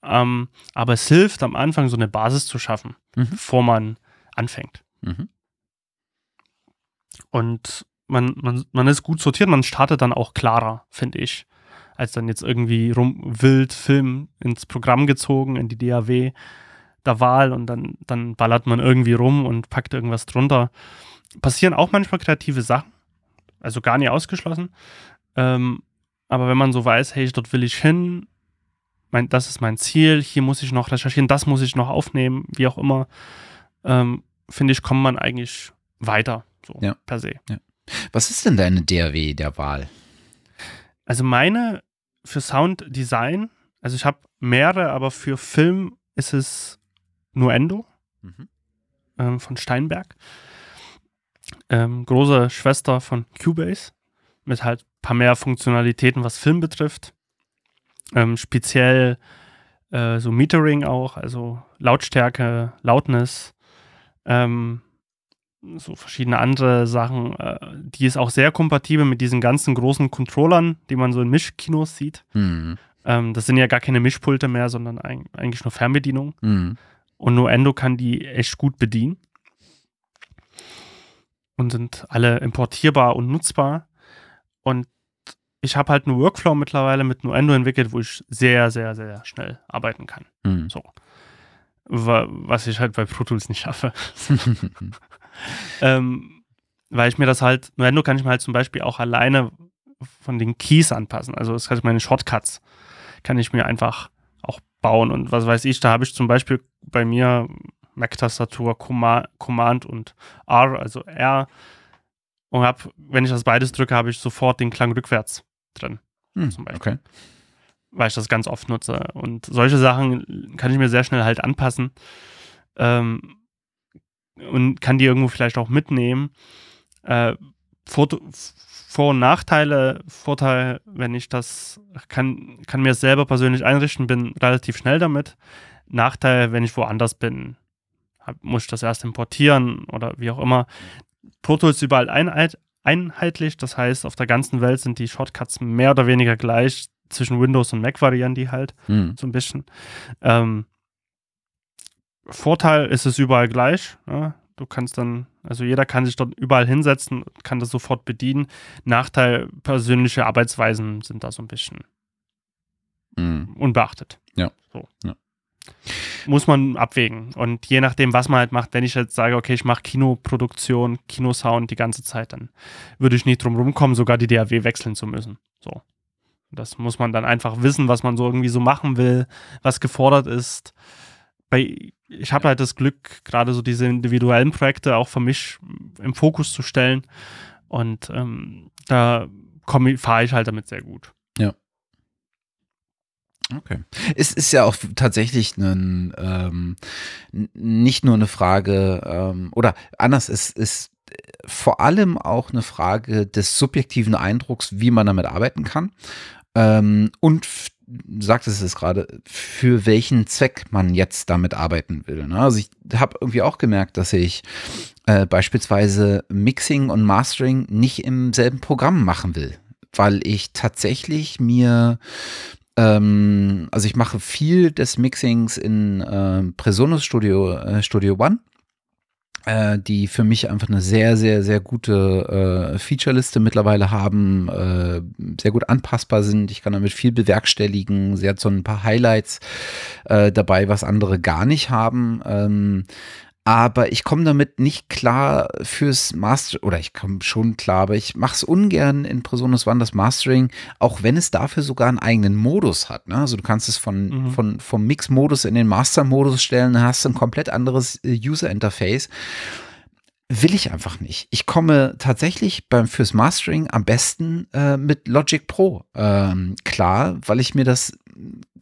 Ähm, 0.03 0.48
aber 0.74 0.94
es 0.94 1.07
hilft 1.09 1.42
am 1.42 1.57
Anfang 1.57 1.88
so 1.88 1.96
eine 1.96 2.09
Basis 2.09 2.46
zu 2.46 2.59
schaffen, 2.59 2.96
mhm. 3.16 3.28
bevor 3.30 3.62
man 3.62 3.96
anfängt. 4.34 4.82
Mhm. 5.03 5.28
Und 7.30 7.86
man, 8.07 8.34
man, 8.36 8.64
man 8.72 8.88
ist 8.88 9.03
gut 9.03 9.20
sortiert, 9.20 9.48
man 9.48 9.62
startet 9.62 10.03
dann 10.03 10.12
auch 10.12 10.34
klarer, 10.34 10.84
finde 10.90 11.18
ich, 11.18 11.46
als 11.96 12.12
dann 12.12 12.28
jetzt 12.28 12.42
irgendwie 12.42 12.90
rum 12.90 13.20
wild 13.22 13.72
Film 13.72 14.28
ins 14.40 14.66
Programm 14.66 15.07
gezogen, 15.07 15.57
in 15.57 15.68
die 15.68 15.78
DAW 15.78 16.32
der 17.05 17.20
Wahl 17.20 17.53
und 17.53 17.66
dann, 17.66 17.94
dann 18.07 18.36
ballert 18.36 18.66
man 18.66 18.78
irgendwie 18.78 19.12
rum 19.12 19.46
und 19.46 19.70
packt 19.70 19.94
irgendwas 19.94 20.26
drunter. 20.26 20.70
Passieren 21.40 21.74
auch 21.74 21.92
manchmal 21.92 22.18
kreative 22.18 22.62
Sachen, 22.62 22.92
also 23.61 23.80
gar 23.80 23.98
nicht 23.98 24.11
ausgeschlossen. 24.11 24.70
Ähm, 25.36 25.82
aber 26.28 26.48
wenn 26.48 26.59
man 26.59 26.72
so 26.72 26.84
weiß, 26.84 27.14
hey, 27.14 27.30
dort 27.30 27.53
will 27.53 27.62
ich 27.62 27.76
hin, 27.76 28.26
mein, 29.12 29.28
das 29.28 29.48
ist 29.48 29.61
mein 29.61 29.76
Ziel, 29.76 30.22
hier 30.22 30.42
muss 30.42 30.62
ich 30.62 30.72
noch 30.72 30.92
recherchieren, 30.92 31.28
das 31.28 31.46
muss 31.46 31.62
ich 31.62 31.76
noch 31.76 31.88
aufnehmen, 31.88 32.44
wie 32.48 32.66
auch 32.66 32.78
immer, 32.78 33.08
ähm, 33.84 34.22
finde 34.48 34.72
ich, 34.72 34.82
kommt 34.82 35.02
man 35.02 35.18
eigentlich 35.18 35.72
weiter, 35.98 36.44
so 36.66 36.78
ja. 36.80 36.96
per 37.06 37.18
se. 37.18 37.34
Ja. 37.48 37.58
Was 38.12 38.30
ist 38.30 38.44
denn 38.44 38.56
deine 38.56 38.82
DAW 38.82 39.34
der 39.34 39.56
Wahl? 39.58 39.88
Also 41.04 41.24
meine 41.24 41.82
für 42.24 42.40
Sounddesign, 42.40 43.50
also 43.80 43.96
ich 43.96 44.04
habe 44.04 44.18
mehrere, 44.38 44.90
aber 44.90 45.11
für 45.11 45.36
Film 45.36 45.96
ist 46.14 46.32
es 46.32 46.78
Nuendo 47.32 47.86
mhm. 48.22 48.48
ähm, 49.18 49.40
von 49.40 49.56
Steinberg. 49.56 50.14
Ähm, 51.68 52.04
große 52.04 52.50
Schwester 52.50 53.00
von 53.00 53.26
Cubase 53.42 53.92
mit 54.44 54.62
halt 54.64 54.82
ein 54.82 55.02
paar 55.02 55.16
mehr 55.16 55.36
Funktionalitäten, 55.36 56.24
was 56.24 56.38
Film 56.38 56.61
betrifft. 56.61 57.14
Ähm, 58.14 58.36
speziell 58.36 59.18
äh, 59.90 60.18
so 60.18 60.31
Metering 60.31 60.85
auch, 60.85 61.16
also 61.16 61.62
Lautstärke, 61.78 62.72
Loudness, 62.82 63.55
ähm, 64.24 64.82
so 65.77 65.94
verschiedene 65.94 66.39
andere 66.39 66.86
Sachen. 66.86 67.39
Äh, 67.39 67.59
die 67.74 68.06
ist 68.06 68.16
auch 68.16 68.31
sehr 68.31 68.52
kompatibel 68.52 69.05
mit 69.05 69.20
diesen 69.20 69.40
ganzen 69.40 69.74
großen 69.74 70.10
Controllern, 70.10 70.77
die 70.89 70.97
man 70.97 71.12
so 71.12 71.20
in 71.20 71.28
Mischkinos 71.28 71.97
sieht. 71.97 72.24
Mhm. 72.32 72.78
Ähm, 73.05 73.35
das 73.35 73.47
sind 73.47 73.56
ja 73.56 73.66
gar 73.66 73.81
keine 73.81 74.01
Mischpulte 74.01 74.48
mehr, 74.48 74.68
sondern 74.68 74.98
ein, 74.98 75.24
eigentlich 75.32 75.64
nur 75.64 75.72
Fernbedienung. 75.72 76.35
Mhm. 76.40 76.77
Und 77.16 77.35
Nuendo 77.35 77.72
kann 77.72 77.97
die 77.97 78.27
echt 78.27 78.56
gut 78.59 78.78
bedienen. 78.78 79.18
Und 81.56 81.70
sind 81.70 82.06
alle 82.09 82.39
importierbar 82.39 83.16
und 83.16 83.28
nutzbar. 83.28 83.86
Und 84.62 84.86
ich 85.61 85.77
habe 85.77 85.93
halt 85.93 86.07
einen 86.07 86.19
Workflow 86.19 86.55
mittlerweile 86.55 87.05
mit 87.05 87.24
Nuendo 87.24 87.53
entwickelt, 87.55 87.93
wo 87.93 88.01
ich 88.01 88.24
sehr, 88.28 88.70
sehr, 88.70 88.95
sehr 88.95 89.24
schnell 89.24 89.59
arbeiten 89.69 90.07
kann. 90.07 90.24
Mhm. 90.45 90.70
So. 90.70 90.82
Was 91.85 92.66
ich 92.66 92.81
halt 92.81 92.95
bei 92.95 93.05
Pro 93.05 93.24
Tools 93.24 93.49
nicht 93.49 93.61
schaffe. 93.61 93.93
ähm, 95.81 96.45
weil 96.89 97.09
ich 97.09 97.19
mir 97.19 97.27
das 97.27 97.43
halt, 97.43 97.73
Nuendo 97.77 98.03
kann 98.03 98.16
ich 98.16 98.24
mir 98.24 98.31
halt 98.31 98.41
zum 98.41 98.53
Beispiel 98.53 98.82
auch 98.82 99.01
alleine 99.01 99.51
von 100.20 100.39
den 100.39 100.57
Keys 100.57 100.93
anpassen. 100.93 101.35
Also 101.35 101.53
das 101.53 101.70
heißt, 101.70 101.85
meine 101.85 102.01
Shortcuts 102.01 102.62
kann 103.23 103.39
ich 103.39 103.53
mir 103.53 103.66
einfach 103.66 104.11
auch 104.43 104.61
bauen. 104.81 105.11
Und 105.11 105.31
was 105.31 105.47
weiß 105.47 105.65
ich, 105.66 105.81
da 105.81 105.91
habe 105.91 106.05
ich 106.05 106.15
zum 106.15 106.27
Beispiel 106.27 106.62
bei 106.82 107.05
mir 107.05 107.49
Mac-Tastatur 107.95 108.78
Command 108.78 109.85
und 109.85 110.15
R, 110.47 110.78
also 110.78 111.03
R. 111.05 111.49
Und 112.49 112.62
hab, 112.62 112.89
wenn 112.97 113.24
ich 113.24 113.31
das 113.31 113.45
beides 113.45 113.73
drücke, 113.73 113.95
habe 113.95 114.11
ich 114.11 114.19
sofort 114.19 114.59
den 114.59 114.70
Klang 114.70 114.93
rückwärts 114.93 115.45
drin. 115.74 115.98
Hm, 116.36 116.51
zum 116.51 116.64
Beispiel. 116.64 116.92
Okay. 116.92 116.98
weil 117.92 118.09
ich 118.09 118.14
das 118.14 118.28
ganz 118.28 118.47
oft 118.47 118.68
nutze. 118.68 119.09
Und 119.14 119.47
solche 119.47 119.78
Sachen 119.78 120.56
kann 120.56 120.70
ich 120.70 120.78
mir 120.78 120.88
sehr 120.88 121.05
schnell 121.05 121.24
halt 121.24 121.42
anpassen 121.42 121.90
ähm, 122.76 123.36
und 124.51 124.80
kann 124.80 124.98
die 124.98 125.05
irgendwo 125.05 125.28
vielleicht 125.28 125.59
auch 125.59 125.68
mitnehmen. 125.68 126.30
Äh, 127.02 127.34
Foto, 127.88 128.20
vor- 128.88 129.10
und 129.10 129.18
Nachteile. 129.18 130.02
Vorteil, 130.06 130.80
wenn 130.84 131.14
ich 131.14 131.28
das 131.28 131.80
kann, 132.09 132.62
kann 132.66 132.82
mir 132.82 132.94
selber 132.94 133.26
persönlich 133.26 133.64
einrichten, 133.64 134.06
bin 134.06 134.34
relativ 134.40 134.76
schnell 134.76 134.98
damit. 134.98 135.36
Nachteil, 135.86 136.52
wenn 136.52 136.62
ich 136.62 136.76
woanders 136.76 137.14
bin, 137.14 137.56
hab, 138.20 138.42
muss 138.44 138.64
ich 138.64 138.68
das 138.68 138.82
erst 138.84 139.02
importieren 139.02 139.84
oder 139.86 140.14
wie 140.16 140.30
auch 140.30 140.38
immer. 140.38 140.66
Pro 141.42 141.56
Tools 141.56 141.76
ist 141.76 141.82
überall 141.82 142.09
einheit, 142.09 142.59
einheitlich, 142.82 143.57
das 143.57 143.77
heißt, 143.77 144.07
auf 144.07 144.16
der 144.16 144.27
ganzen 144.27 144.61
Welt 144.61 144.81
sind 144.81 144.98
die 144.98 145.09
Shortcuts 145.09 145.61
mehr 145.61 145.90
oder 145.93 146.07
weniger 146.07 146.36
gleich. 146.36 146.86
Zwischen 147.09 147.40
Windows 147.40 147.73
und 147.73 147.81
Mac 147.81 148.01
variieren 148.01 148.35
die 148.36 148.51
halt 148.51 148.74
Hm. 148.86 149.16
so 149.19 149.27
ein 149.27 149.32
bisschen. 149.32 149.65
Ähm, 150.20 150.66
Vorteil 152.27 152.86
ist 152.86 153.07
es 153.07 153.19
überall 153.19 153.48
gleich. 153.48 153.97
Ja? 154.07 154.35
Du 154.57 154.66
kannst 154.66 154.98
dann, 154.98 155.27
also 155.43 155.65
jeder 155.65 155.86
kann 155.86 156.07
sich 156.07 156.16
dort 156.16 156.35
überall 156.39 156.66
hinsetzen, 156.66 157.24
kann 157.43 157.59
das 157.59 157.70
sofort 157.70 158.05
bedienen. 158.05 158.47
Nachteil, 158.85 159.48
persönliche 159.62 160.27
Arbeitsweisen 160.27 161.01
sind 161.02 161.24
da 161.24 161.32
so 161.32 161.43
ein 161.43 161.48
bisschen 161.48 161.78
Hm. 163.19 163.57
unbeachtet. 163.59 164.20
Ja. 164.36 164.52
So. 164.73 164.86
Ja. 165.02 165.15
Muss 166.26 166.47
man 166.47 166.76
abwägen. 166.76 167.32
Und 167.34 167.66
je 167.66 167.80
nachdem, 167.80 168.12
was 168.12 168.28
man 168.28 168.40
halt 168.40 168.52
macht, 168.52 168.74
wenn 168.74 168.84
ich 168.84 168.94
jetzt 168.94 169.14
sage, 169.14 169.36
okay, 169.36 169.55
ich 169.55 169.64
mache 169.64 169.82
Kinoproduktion, 169.82 170.98
Kinosound 171.09 171.70
die 171.70 171.76
ganze 171.76 172.02
Zeit, 172.02 172.32
dann 172.32 172.51
würde 172.98 173.16
ich 173.16 173.26
nicht 173.26 173.42
drum 173.42 173.56
rumkommen, 173.56 173.94
sogar 173.94 174.18
die 174.18 174.26
DAW 174.26 174.64
wechseln 174.64 174.94
zu 174.94 175.06
müssen. 175.06 175.38
So. 175.60 175.82
Das 176.52 176.78
muss 176.78 176.98
man 176.98 177.12
dann 177.12 177.24
einfach 177.24 177.62
wissen, 177.62 177.88
was 177.88 178.02
man 178.02 178.16
so 178.16 178.26
irgendwie 178.26 178.48
so 178.48 178.60
machen 178.60 178.97
will, 178.97 179.26
was 179.62 179.80
gefordert 179.80 180.26
ist. 180.26 180.74
Bei, 181.48 181.76
ich 182.09 182.32
habe 182.32 182.48
halt 182.48 182.60
das 182.60 182.74
Glück, 182.74 183.24
gerade 183.24 183.55
so 183.55 183.62
diese 183.62 183.86
individuellen 183.86 184.51
Projekte 184.51 184.97
auch 184.97 185.09
für 185.09 185.20
mich 185.20 185.59
im 186.02 186.14
Fokus 186.14 186.52
zu 186.52 186.62
stellen. 186.62 187.06
Und 187.68 188.10
ähm, 188.12 188.70
da 188.88 189.28
fahre 189.97 190.24
ich 190.24 190.32
halt 190.32 190.48
damit 190.48 190.66
sehr 190.66 190.82
gut. 190.82 191.12
Okay. 193.56 193.78
Es 194.14 194.32
ist 194.32 194.52
ja 194.52 194.64
auch 194.64 194.77
tatsächlich 194.94 195.56
ein, 195.56 196.14
ähm, 196.16 196.77
nicht 197.32 198.05
nur 198.05 198.14
eine 198.14 198.27
Frage, 198.27 199.02
ähm, 199.05 199.51
oder 199.55 199.74
anders, 199.98 200.28
es 200.28 200.51
ist 200.51 200.90
vor 201.44 201.81
allem 201.81 202.18
auch 202.18 202.51
eine 202.51 202.62
Frage 202.62 203.27
des 203.27 203.59
subjektiven 203.59 204.14
Eindrucks, 204.14 204.78
wie 204.78 204.90
man 204.90 205.06
damit 205.06 205.27
arbeiten 205.27 205.64
kann. 205.64 205.90
Ähm, 206.55 207.10
und 207.20 207.44
f- 207.44 207.70
sagt 208.20 208.47
es 208.47 208.60
es 208.60 208.77
gerade, 208.77 209.09
für 209.27 209.86
welchen 209.86 210.27
Zweck 210.28 210.66
man 210.70 210.94
jetzt 210.94 211.28
damit 211.31 211.55
arbeiten 211.55 212.06
will. 212.06 212.27
Ne? 212.28 212.39
Also 212.39 212.59
ich 212.59 212.70
habe 212.94 213.16
irgendwie 213.20 213.43
auch 213.43 213.59
gemerkt, 213.59 213.97
dass 213.97 214.12
ich 214.12 214.43
äh, 215.06 215.27
beispielsweise 215.27 216.24
Mixing 216.28 216.90
und 216.90 217.02
Mastering 217.02 217.66
nicht 217.68 218.05
im 218.05 218.32
selben 218.32 218.60
Programm 218.60 219.05
machen 219.05 219.35
will, 219.35 219.59
weil 219.93 220.20
ich 220.24 220.52
tatsächlich 220.52 221.40
mir 221.40 221.98
ähm, 222.76 223.68
also 223.70 223.86
ich 223.86 223.97
mache 223.97 224.20
viel 224.20 224.70
des 224.70 224.98
Mixings 224.98 225.56
in 225.56 226.01
äh, 226.01 226.42
Presonus 226.56 227.05
Studio, 227.05 227.52
äh, 227.52 227.82
Studio 227.82 228.16
One, 228.18 228.38
äh, 229.47 229.78
die 229.78 230.06
für 230.06 230.24
mich 230.24 230.51
einfach 230.51 230.68
eine 230.68 230.80
sehr, 230.80 231.16
sehr, 231.16 231.42
sehr 231.42 231.60
gute 231.60 232.72
äh, 232.74 232.78
Featureliste 232.78 233.40
mittlerweile 233.40 233.90
haben, 233.90 234.48
äh, 234.48 235.01
sehr 235.40 235.51
gut 235.51 235.68
anpassbar 235.68 236.22
sind. 236.22 236.51
Ich 236.51 236.62
kann 236.62 236.72
damit 236.72 236.92
viel 236.92 237.12
bewerkstelligen. 237.12 238.16
Sie 238.16 238.28
hat 238.28 238.38
so 238.40 238.48
ein 238.48 238.64
paar 238.64 238.82
Highlights 238.82 239.40
äh, 240.05 240.30
dabei, 240.30 240.68
was 240.68 240.84
andere 240.84 241.18
gar 241.18 241.47
nicht 241.47 241.70
haben. 241.70 242.22
Ähm, 242.24 242.84
aber 243.44 243.90
ich 243.90 244.04
komme 244.04 244.24
damit 244.24 244.60
nicht 244.60 244.88
klar 244.88 245.48
fürs 245.62 246.12
Master, 246.14 246.62
oder 246.62 246.78
ich 246.78 246.92
komme 246.92 247.18
schon 247.22 247.56
klar, 247.56 247.82
aber 247.82 247.96
ich 247.96 248.14
mache 248.14 248.34
es 248.34 248.44
ungern 248.44 249.04
in 249.04 249.22
Presonus 249.22 249.66
One, 249.66 249.80
das 249.80 249.94
Mastering, 249.94 250.50
auch 250.78 251.02
wenn 251.02 251.16
es 251.16 251.30
dafür 251.30 251.62
sogar 251.62 251.88
einen 251.88 251.98
eigenen 251.98 252.36
Modus 252.36 252.88
hat. 252.90 253.08
Ne? 253.08 253.16
Also 253.16 253.36
du 253.36 253.42
kannst 253.42 253.68
es 253.68 253.76
von, 253.78 254.08
Mhm. 254.08 254.30
von, 254.32 254.60
vom 254.60 254.86
Mix-Modus 254.86 255.44
in 255.46 255.54
den 255.54 255.66
Master-Modus 255.66 256.42
stellen, 256.42 256.74
dann 256.74 256.82
hast 256.82 257.04
du 257.04 257.08
ein 257.08 257.14
komplett 257.14 257.48
anderes 257.48 257.98
äh, 258.04 258.18
User-Interface. 258.22 259.08
Will 260.32 260.54
ich 260.54 260.70
einfach 260.70 261.00
nicht. 261.00 261.26
Ich 261.30 261.44
komme 261.46 261.96
tatsächlich 261.98 262.68
beim 262.68 262.86
fürs 262.86 263.14
Mastering 263.14 263.68
am 263.72 263.84
besten 263.84 264.46
äh, 264.52 264.76
mit 264.76 265.08
Logic 265.08 265.44
Pro 265.48 265.82
ähm, 265.96 266.54
klar, 266.64 267.18
weil 267.26 267.40
ich 267.40 267.56
mir 267.56 267.64
das 267.64 267.92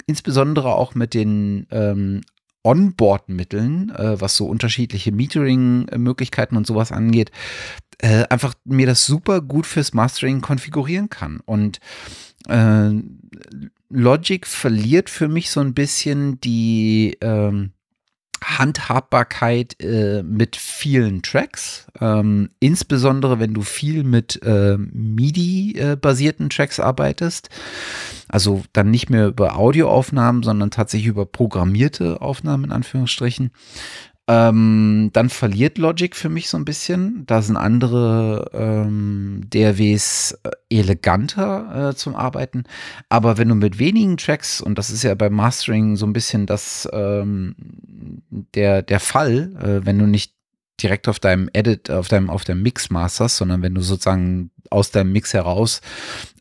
insbesondere 0.07 0.75
auch 0.75 0.95
mit 0.95 1.13
den 1.13 1.67
ähm, 1.71 2.23
Onboard-Mitteln, 2.69 3.91
äh, 3.97 4.21
was 4.21 4.37
so 4.37 4.47
unterschiedliche 4.47 5.11
Metering-Möglichkeiten 5.11 6.57
und 6.57 6.67
sowas 6.67 6.93
angeht, 6.93 7.31
äh, 7.99 8.25
einfach 8.29 8.55
mir 8.65 8.87
das 8.87 9.07
super 9.07 9.41
gut 9.41 9.67
fürs 9.67 9.95
Mastering 9.95 10.43
konfigurieren 10.43 11.09
kann. 11.09 11.41
Und 11.47 11.81
äh, 12.47 12.91
Logic 13.89 14.47
verliert 14.47 15.09
für 15.09 15.29
mich 15.29 15.51
so 15.51 15.61
ein 15.61 15.73
bisschen 15.73 16.39
die 16.41 17.17
ähm, 17.23 17.73
Handhabbarkeit 18.43 19.81
äh, 19.81 20.23
mit 20.23 20.57
vielen 20.57 21.23
Tracks, 21.23 21.87
ähm, 22.01 22.51
insbesondere 22.61 23.41
wenn 23.41 23.55
du 23.55 23.63
viel 23.63 24.05
mit 24.05 24.41
äh, 24.43 24.77
MIDI-basierten 24.79 26.51
Tracks 26.51 26.81
arbeitest. 26.81 27.49
Also 28.29 28.63
dann 28.75 28.91
nicht 28.91 29.09
mehr 29.09 29.29
über 29.29 29.57
Audioaufnahmen, 29.57 30.43
sondern 30.43 30.71
tatsächlich 30.71 31.09
über 31.09 31.25
programmierte 31.25 32.21
Aufnahmen 32.21 32.65
in 32.65 32.73
Anführungsstrichen. 32.73 33.51
Ähm, 34.31 35.09
dann 35.15 35.31
verliert 35.31 35.79
Logic 35.79 36.15
für 36.15 36.29
mich 36.29 36.51
so 36.51 36.59
ein 36.59 36.67
bisschen. 36.67 37.25
Da 37.27 37.41
sind 37.41 37.57
andere 37.57 38.51
ähm, 38.53 39.41
DRWs 39.49 40.39
äh, 40.43 40.51
eleganter 40.69 41.91
äh, 41.91 41.95
zum 41.95 42.15
Arbeiten. 42.15 42.65
Aber 43.09 43.39
wenn 43.39 43.49
du 43.49 43.55
mit 43.55 43.79
wenigen 43.79 44.19
Tracks, 44.19 44.61
und 44.61 44.77
das 44.77 44.91
ist 44.91 45.03
ja 45.03 45.15
beim 45.15 45.33
Mastering 45.33 45.97
so 45.97 46.05
ein 46.05 46.13
bisschen 46.13 46.45
das, 46.45 46.87
ähm, 46.93 47.55
der, 48.55 48.83
der 48.83 49.01
Fall, 49.01 49.51
äh, 49.63 49.87
wenn 49.87 49.99
du 49.99 50.07
nicht 50.07 50.38
direkt 50.83 51.09
auf 51.09 51.19
deinem 51.19 51.49
Edit, 51.53 51.91
auf 51.91 52.09
deinem, 52.09 52.31
auf 52.31 52.45
deinem 52.45 52.63
Mix 52.63 52.91
masterst, 52.91 53.37
sondern 53.37 53.63
wenn 53.63 53.75
du 53.75 53.81
sozusagen 53.81 54.51
aus 54.71 54.91
deinem 54.91 55.13
Mix 55.13 55.33
heraus 55.35 55.81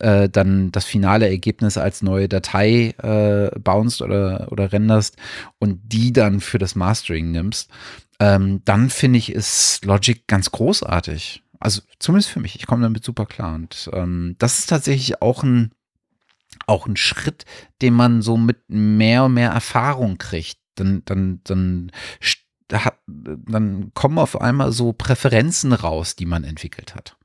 äh, 0.00 0.28
dann 0.28 0.70
das 0.70 0.84
finale 0.84 1.28
Ergebnis 1.28 1.78
als 1.78 2.02
neue 2.02 2.28
Datei 2.28 2.94
äh, 2.98 3.58
bounst 3.58 4.02
oder, 4.02 4.48
oder 4.50 4.72
renderst 4.72 5.16
und 5.58 5.80
die 5.84 6.12
dann 6.12 6.40
für 6.40 6.58
das 6.58 6.74
Mastering 6.74 7.30
nimmst, 7.30 7.70
ähm, 8.20 8.62
dann 8.64 8.90
finde 8.90 9.18
ich, 9.18 9.32
ist 9.32 9.84
Logic 9.84 10.26
ganz 10.26 10.50
großartig. 10.50 11.42
Also 11.60 11.82
zumindest 11.98 12.30
für 12.30 12.40
mich. 12.40 12.56
Ich 12.56 12.66
komme 12.66 12.82
damit 12.82 13.04
super 13.04 13.26
klar. 13.26 13.54
Und 13.54 13.90
ähm, 13.92 14.36
das 14.38 14.60
ist 14.60 14.68
tatsächlich 14.68 15.22
auch 15.22 15.42
ein, 15.42 15.72
auch 16.66 16.86
ein 16.86 16.96
Schritt, 16.96 17.44
den 17.82 17.94
man 17.94 18.22
so 18.22 18.36
mit 18.36 18.58
mehr 18.68 19.24
und 19.24 19.34
mehr 19.34 19.50
Erfahrung 19.50 20.18
kriegt. 20.18 20.58
Dann, 20.74 21.02
dann, 21.04 21.40
dann, 21.44 21.90
hat, 22.72 22.98
dann 23.06 23.92
kommen 23.94 24.18
auf 24.18 24.40
einmal 24.40 24.72
so 24.72 24.92
Präferenzen 24.92 25.72
raus, 25.72 26.16
die 26.16 26.26
man 26.26 26.44
entwickelt 26.44 26.94
hat. 26.94 27.16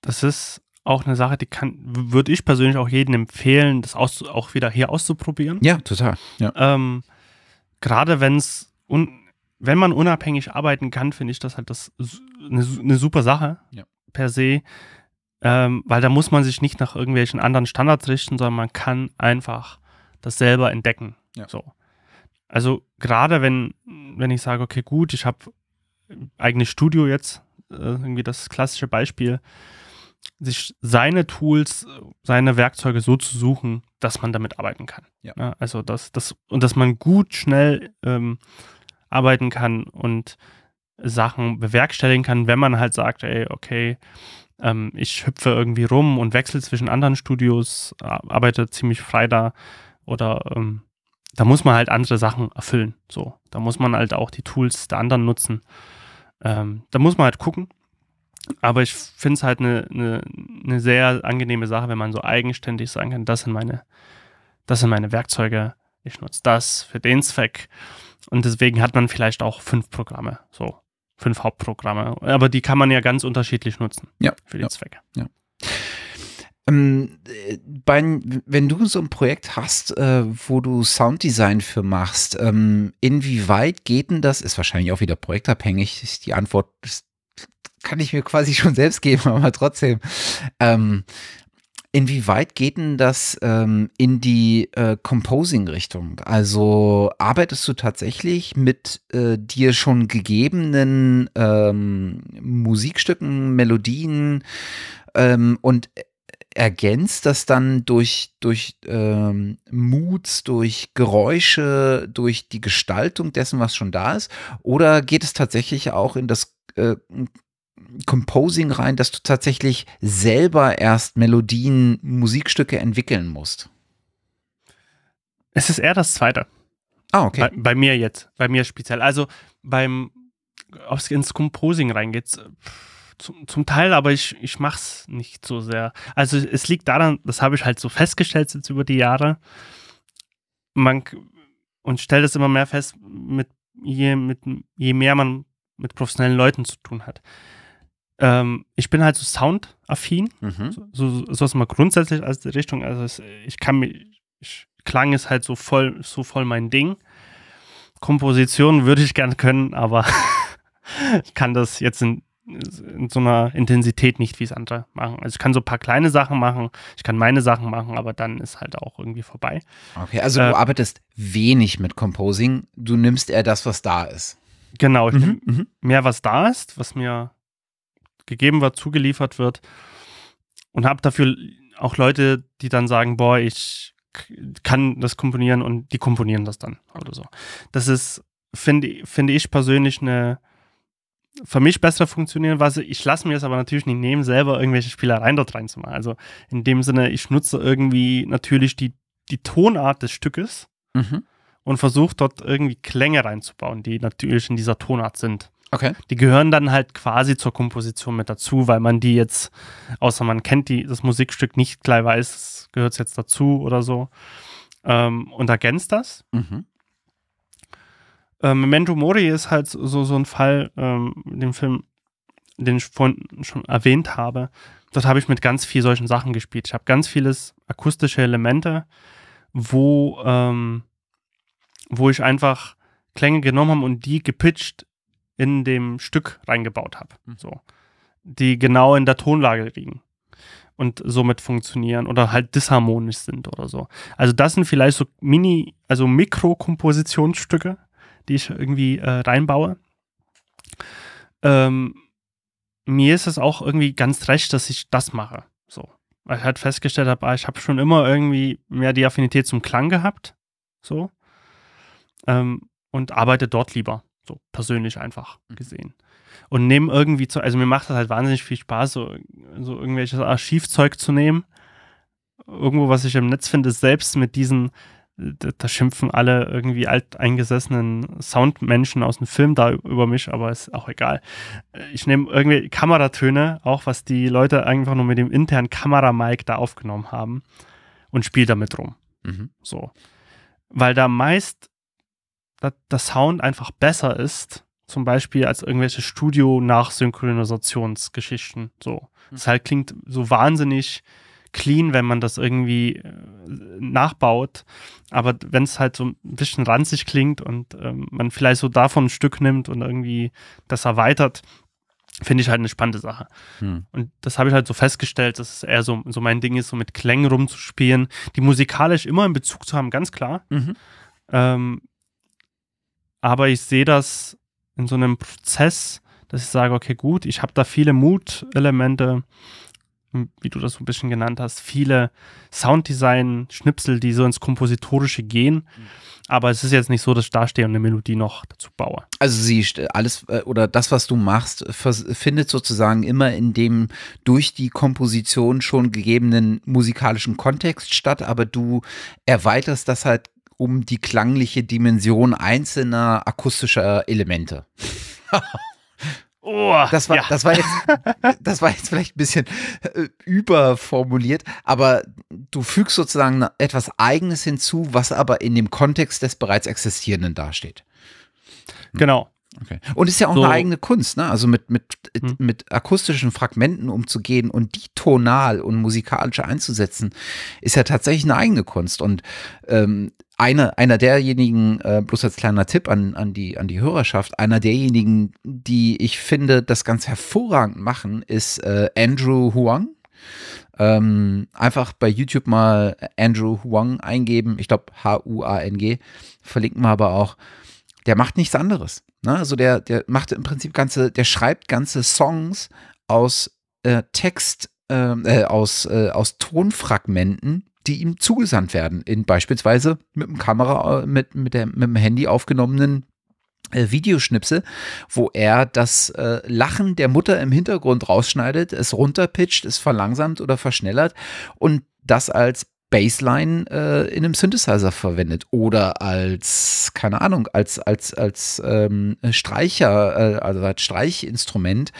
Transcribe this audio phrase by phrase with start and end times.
[0.00, 4.22] Das ist auch eine Sache, die kann, würde ich persönlich auch jedem empfehlen, das aus,
[4.22, 5.58] auch wieder hier auszuprobieren.
[5.62, 6.16] Ja, total.
[6.38, 6.52] Ja.
[6.56, 7.02] Ähm,
[7.80, 11.92] Gerade wenn es, wenn man unabhängig arbeiten kann, finde ich das halt das
[12.40, 13.84] eine, eine super Sache Ja.
[14.12, 14.62] per se.
[15.42, 19.10] Ähm, weil da muss man sich nicht nach irgendwelchen anderen Standards richten, sondern man kann
[19.16, 19.78] einfach
[20.20, 21.16] das selber entdecken.
[21.36, 21.48] Ja.
[21.48, 21.72] So.
[22.50, 25.38] Also gerade wenn, wenn ich sage, okay, gut, ich habe
[26.36, 29.40] eigenes Studio jetzt, äh, irgendwie das klassische Beispiel,
[30.40, 31.86] sich seine Tools,
[32.22, 35.06] seine Werkzeuge so zu suchen, dass man damit arbeiten kann.
[35.22, 35.54] Ja.
[35.58, 38.38] also das, das, und dass man gut, schnell ähm,
[39.10, 40.36] arbeiten kann und
[40.98, 43.96] Sachen bewerkstelligen kann, wenn man halt sagt, ey, okay,
[44.60, 49.52] ähm, ich hüpfe irgendwie rum und wechsle zwischen anderen Studios, ar- arbeite ziemlich frei da
[50.04, 50.82] oder ähm,
[51.34, 52.94] da muss man halt andere Sachen erfüllen.
[53.10, 55.62] So, da muss man halt auch die Tools der anderen nutzen.
[56.42, 57.68] Ähm, da muss man halt gucken.
[58.60, 62.90] Aber ich finde es halt eine ne, ne sehr angenehme Sache, wenn man so eigenständig
[62.90, 63.82] sagen kann, das sind meine,
[64.66, 65.74] das sind meine Werkzeuge,
[66.04, 67.68] ich nutze das für den Zweck.
[68.30, 70.78] Und deswegen hat man vielleicht auch fünf Programme, so
[71.16, 72.16] fünf Hauptprogramme.
[72.22, 74.98] Aber die kann man ja ganz unterschiedlich nutzen ja, für die ja, Zwecke.
[75.16, 75.26] Ja.
[76.70, 77.18] Ähm,
[77.84, 78.02] bei,
[78.46, 84.10] wenn du so ein Projekt hast, äh, wo du Sounddesign für machst, ähm, inwieweit geht
[84.10, 84.40] denn das?
[84.40, 86.20] Ist wahrscheinlich auch wieder projektabhängig.
[86.24, 86.68] Die Antwort
[87.82, 90.00] kann ich mir quasi schon selbst geben, aber trotzdem.
[90.58, 91.04] Ähm,
[91.92, 96.20] Inwieweit geht denn das ähm, in die äh, Composing-Richtung?
[96.20, 104.44] Also arbeitest du tatsächlich mit äh, dir schon gegebenen ähm, Musikstücken, Melodien
[105.16, 105.90] ähm, und
[106.60, 113.92] ergänzt das dann durch, durch ähm, Moods, durch Geräusche, durch die Gestaltung dessen, was schon
[113.92, 114.30] da ist?
[114.62, 116.96] Oder geht es tatsächlich auch in das äh,
[118.04, 123.70] Composing rein, dass du tatsächlich selber erst Melodien, Musikstücke entwickeln musst?
[125.52, 126.46] Es ist eher das Zweite.
[127.10, 127.40] Ah, okay.
[127.40, 129.00] Bei, bei mir jetzt, bei mir speziell.
[129.00, 129.28] Also
[129.62, 130.10] beim,
[130.90, 132.38] ob es ins Composing reingeht,
[133.20, 135.92] zum, zum Teil, aber ich, ich mache es nicht so sehr.
[136.14, 139.38] Also es liegt daran, das habe ich halt so festgestellt jetzt über die Jahre.
[140.74, 141.04] Man,
[141.82, 143.48] und stellt es immer mehr fest, mit
[143.82, 144.40] je, mit,
[144.76, 145.44] je mehr man
[145.76, 147.22] mit professionellen Leuten zu tun hat
[148.20, 150.72] ähm, ich bin halt so soundaffin, mhm.
[150.72, 152.84] so, so, so ist mal grundsätzlich als Richtung.
[152.84, 153.94] Also es, ich kann mir,
[154.38, 156.96] ich, Klang ist halt so voll, so voll mein Ding.
[158.00, 160.04] Komposition würde ich gern können, aber
[161.24, 162.22] ich kann das jetzt in,
[162.54, 165.16] in so einer Intensität nicht wie es andere machen.
[165.20, 168.12] Also ich kann so ein paar kleine Sachen machen, ich kann meine Sachen machen, aber
[168.12, 169.62] dann ist halt auch irgendwie vorbei.
[169.94, 174.38] Okay, also äh, du arbeitest wenig mit Composing, du nimmst eher das, was da ist.
[174.78, 177.32] Genau, ich mhm, nehme mehr, was da ist, was mir
[178.26, 179.60] gegeben wird, zugeliefert wird.
[180.72, 181.34] Und habe dafür
[181.78, 183.94] auch Leute, die dann sagen, boah, ich
[184.62, 187.24] kann das komponieren und die komponieren das dann oder so.
[187.72, 188.24] Das ist,
[188.54, 190.38] finde find ich persönlich eine
[191.44, 194.90] für mich besser funktionieren, was ich lasse mir es aber natürlich nicht nehmen, selber irgendwelche
[194.90, 195.94] Spielereien dort reinzumachen.
[195.94, 196.16] Also
[196.48, 198.94] in dem Sinne, ich nutze irgendwie natürlich die,
[199.30, 201.24] die Tonart des Stückes mhm.
[201.62, 205.50] und versuche dort irgendwie Klänge reinzubauen, die natürlich in dieser Tonart sind.
[205.72, 205.92] Okay.
[206.10, 209.52] Die gehören dann halt quasi zur Komposition mit dazu, weil man die jetzt,
[210.00, 214.08] außer man kennt die, das Musikstück nicht gleich weiß, gehört es jetzt dazu oder so,
[214.84, 216.24] ähm, und ergänzt das.
[216.32, 216.66] Mhm.
[218.42, 221.84] Ähm, Memento Mori ist halt so, so ein Fall, ähm, den Film,
[222.56, 224.50] den ich vorhin schon erwähnt habe.
[224.92, 226.66] Dort habe ich mit ganz vielen solchen Sachen gespielt.
[226.66, 228.86] Ich habe ganz vieles akustische Elemente,
[229.52, 230.82] wo, ähm,
[231.88, 232.76] wo ich einfach
[233.14, 234.86] Klänge genommen habe und die gepitcht
[235.36, 237.16] in dem Stück reingebaut habe.
[237.24, 237.36] Mhm.
[237.38, 237.60] So.
[238.22, 240.02] Die genau in der Tonlage liegen
[240.76, 243.88] und somit funktionieren oder halt disharmonisch sind oder so.
[244.16, 247.76] Also das sind vielleicht so Mini, also Mikrokompositionsstücke,
[248.28, 249.76] die ich irgendwie äh, reinbaue.
[251.42, 251.94] Ähm,
[252.86, 255.44] mir ist es auch irgendwie ganz recht, dass ich das mache.
[255.68, 255.88] So.
[256.24, 259.62] Weil ich halt festgestellt habe, ah, ich habe schon immer irgendwie mehr die Affinität zum
[259.62, 260.34] Klang gehabt.
[260.82, 261.10] So.
[262.26, 264.02] Ähm, und arbeite dort lieber.
[264.26, 265.56] So persönlich einfach mhm.
[265.56, 265.94] gesehen.
[266.48, 269.16] Und nehme irgendwie zu, also mir macht das halt wahnsinnig viel Spaß, so,
[269.58, 271.44] so irgendwelches Archivzeug zu nehmen.
[272.46, 274.70] Irgendwo, was ich im Netz finde, selbst mit diesen,
[275.20, 280.88] da, schimpfen alle irgendwie alteingesessenen Soundmenschen aus dem Film da über mich, aber ist auch
[280.88, 281.20] egal.
[281.92, 286.54] Ich nehme irgendwie Kameratöne, auch was die Leute einfach nur mit dem internen Kameramic da
[286.56, 287.42] aufgenommen haben
[288.10, 288.94] und spiele damit rum.
[289.22, 289.50] Mhm.
[289.62, 289.90] So.
[290.68, 291.68] Weil da meist
[292.62, 298.70] der Sound einfach besser ist, zum Beispiel als irgendwelche Studio-Nachsynchronisationsgeschichten.
[298.82, 299.08] So.
[299.30, 301.04] Das halt klingt so wahnsinnig
[301.52, 303.12] clean, wenn man das irgendwie äh,
[303.78, 304.64] nachbaut.
[305.10, 309.06] Aber wenn es halt so ein bisschen ranzig klingt und ähm, man vielleicht so davon
[309.06, 310.32] ein Stück nimmt und irgendwie
[310.68, 311.42] das erweitert,
[312.22, 313.26] finde ich halt eine spannende Sache.
[313.60, 313.86] Hm.
[313.92, 316.68] Und das habe ich halt so festgestellt, dass es eher so, so mein Ding ist,
[316.68, 320.44] so mit Klängen rumzuspielen, die musikalisch immer in Bezug zu haben, ganz klar.
[320.50, 320.76] Mhm.
[321.32, 321.80] Ähm,
[323.20, 324.38] aber ich sehe das
[324.76, 329.22] in so einem Prozess, dass ich sage, okay, gut, ich habe da viele Mut-Elemente,
[330.12, 332.10] wie du das so ein bisschen genannt hast, viele
[332.52, 335.54] Sounddesign-Schnipsel, die so ins Kompositorische gehen.
[335.54, 335.86] Mhm.
[336.28, 338.70] Aber es ist jetzt nicht so, dass ich da stehe und eine Melodie noch dazu
[338.76, 339.04] baue.
[339.18, 343.88] Also sie alles äh, oder das, was du machst, findet sozusagen immer in dem
[344.24, 348.82] durch die Komposition schon gegebenen musikalischen Kontext statt, aber du
[349.26, 354.66] erweiterst das halt um die klangliche Dimension einzelner akustischer Elemente.
[356.42, 357.24] Oh, das war, ja.
[357.28, 357.68] das war jetzt,
[358.40, 359.46] das war jetzt vielleicht ein bisschen
[359.82, 362.02] äh, überformuliert, aber
[362.50, 367.84] du fügst sozusagen etwas Eigenes hinzu, was aber in dem Kontext des bereits Existierenden dasteht.
[368.94, 369.30] Genau.
[369.60, 369.80] Okay.
[369.94, 370.44] Und ist ja auch so.
[370.44, 371.28] eine eigene Kunst, ne?
[371.28, 371.82] Also mit, mit,
[372.18, 372.36] hm.
[372.38, 377.10] mit akustischen Fragmenten umzugehen und die tonal und musikalisch einzusetzen,
[377.60, 379.02] ist ja tatsächlich eine eigene Kunst.
[379.02, 379.22] Und
[379.66, 384.38] ähm, einer, einer derjenigen, äh, bloß als kleiner Tipp an, an, die, an die Hörerschaft,
[384.38, 389.88] einer derjenigen, die ich finde, das ganz hervorragend machen, ist äh, Andrew Huang.
[390.78, 394.56] Ähm, einfach bei YouTube mal Andrew Huang eingeben.
[394.58, 395.98] Ich glaube H-U-A-N-G.
[396.40, 397.36] Verlinken wir aber auch.
[398.06, 399.02] Der macht nichts anderes.
[399.22, 399.36] Ne?
[399.36, 402.70] Also der, der macht im Prinzip ganze, der schreibt ganze Songs
[403.08, 403.50] aus
[403.82, 410.28] äh, Text, ähm, äh, aus, äh, aus Tonfragmenten, die ihm zugesandt werden, in beispielsweise mit
[410.28, 413.06] dem Kamera, äh, mit, mit, der, mit dem Handy aufgenommenen
[413.70, 414.62] äh, Videoschnipsel,
[415.08, 420.56] wo er das äh, Lachen der Mutter im Hintergrund rausschneidet, es runterpitcht, es verlangsamt oder
[420.56, 421.14] verschnellert
[421.56, 428.12] und das als Bassline äh, in einem Synthesizer verwendet oder als, keine Ahnung, als, als,
[428.12, 431.92] als ähm, Streicher, äh, also als Streichinstrument,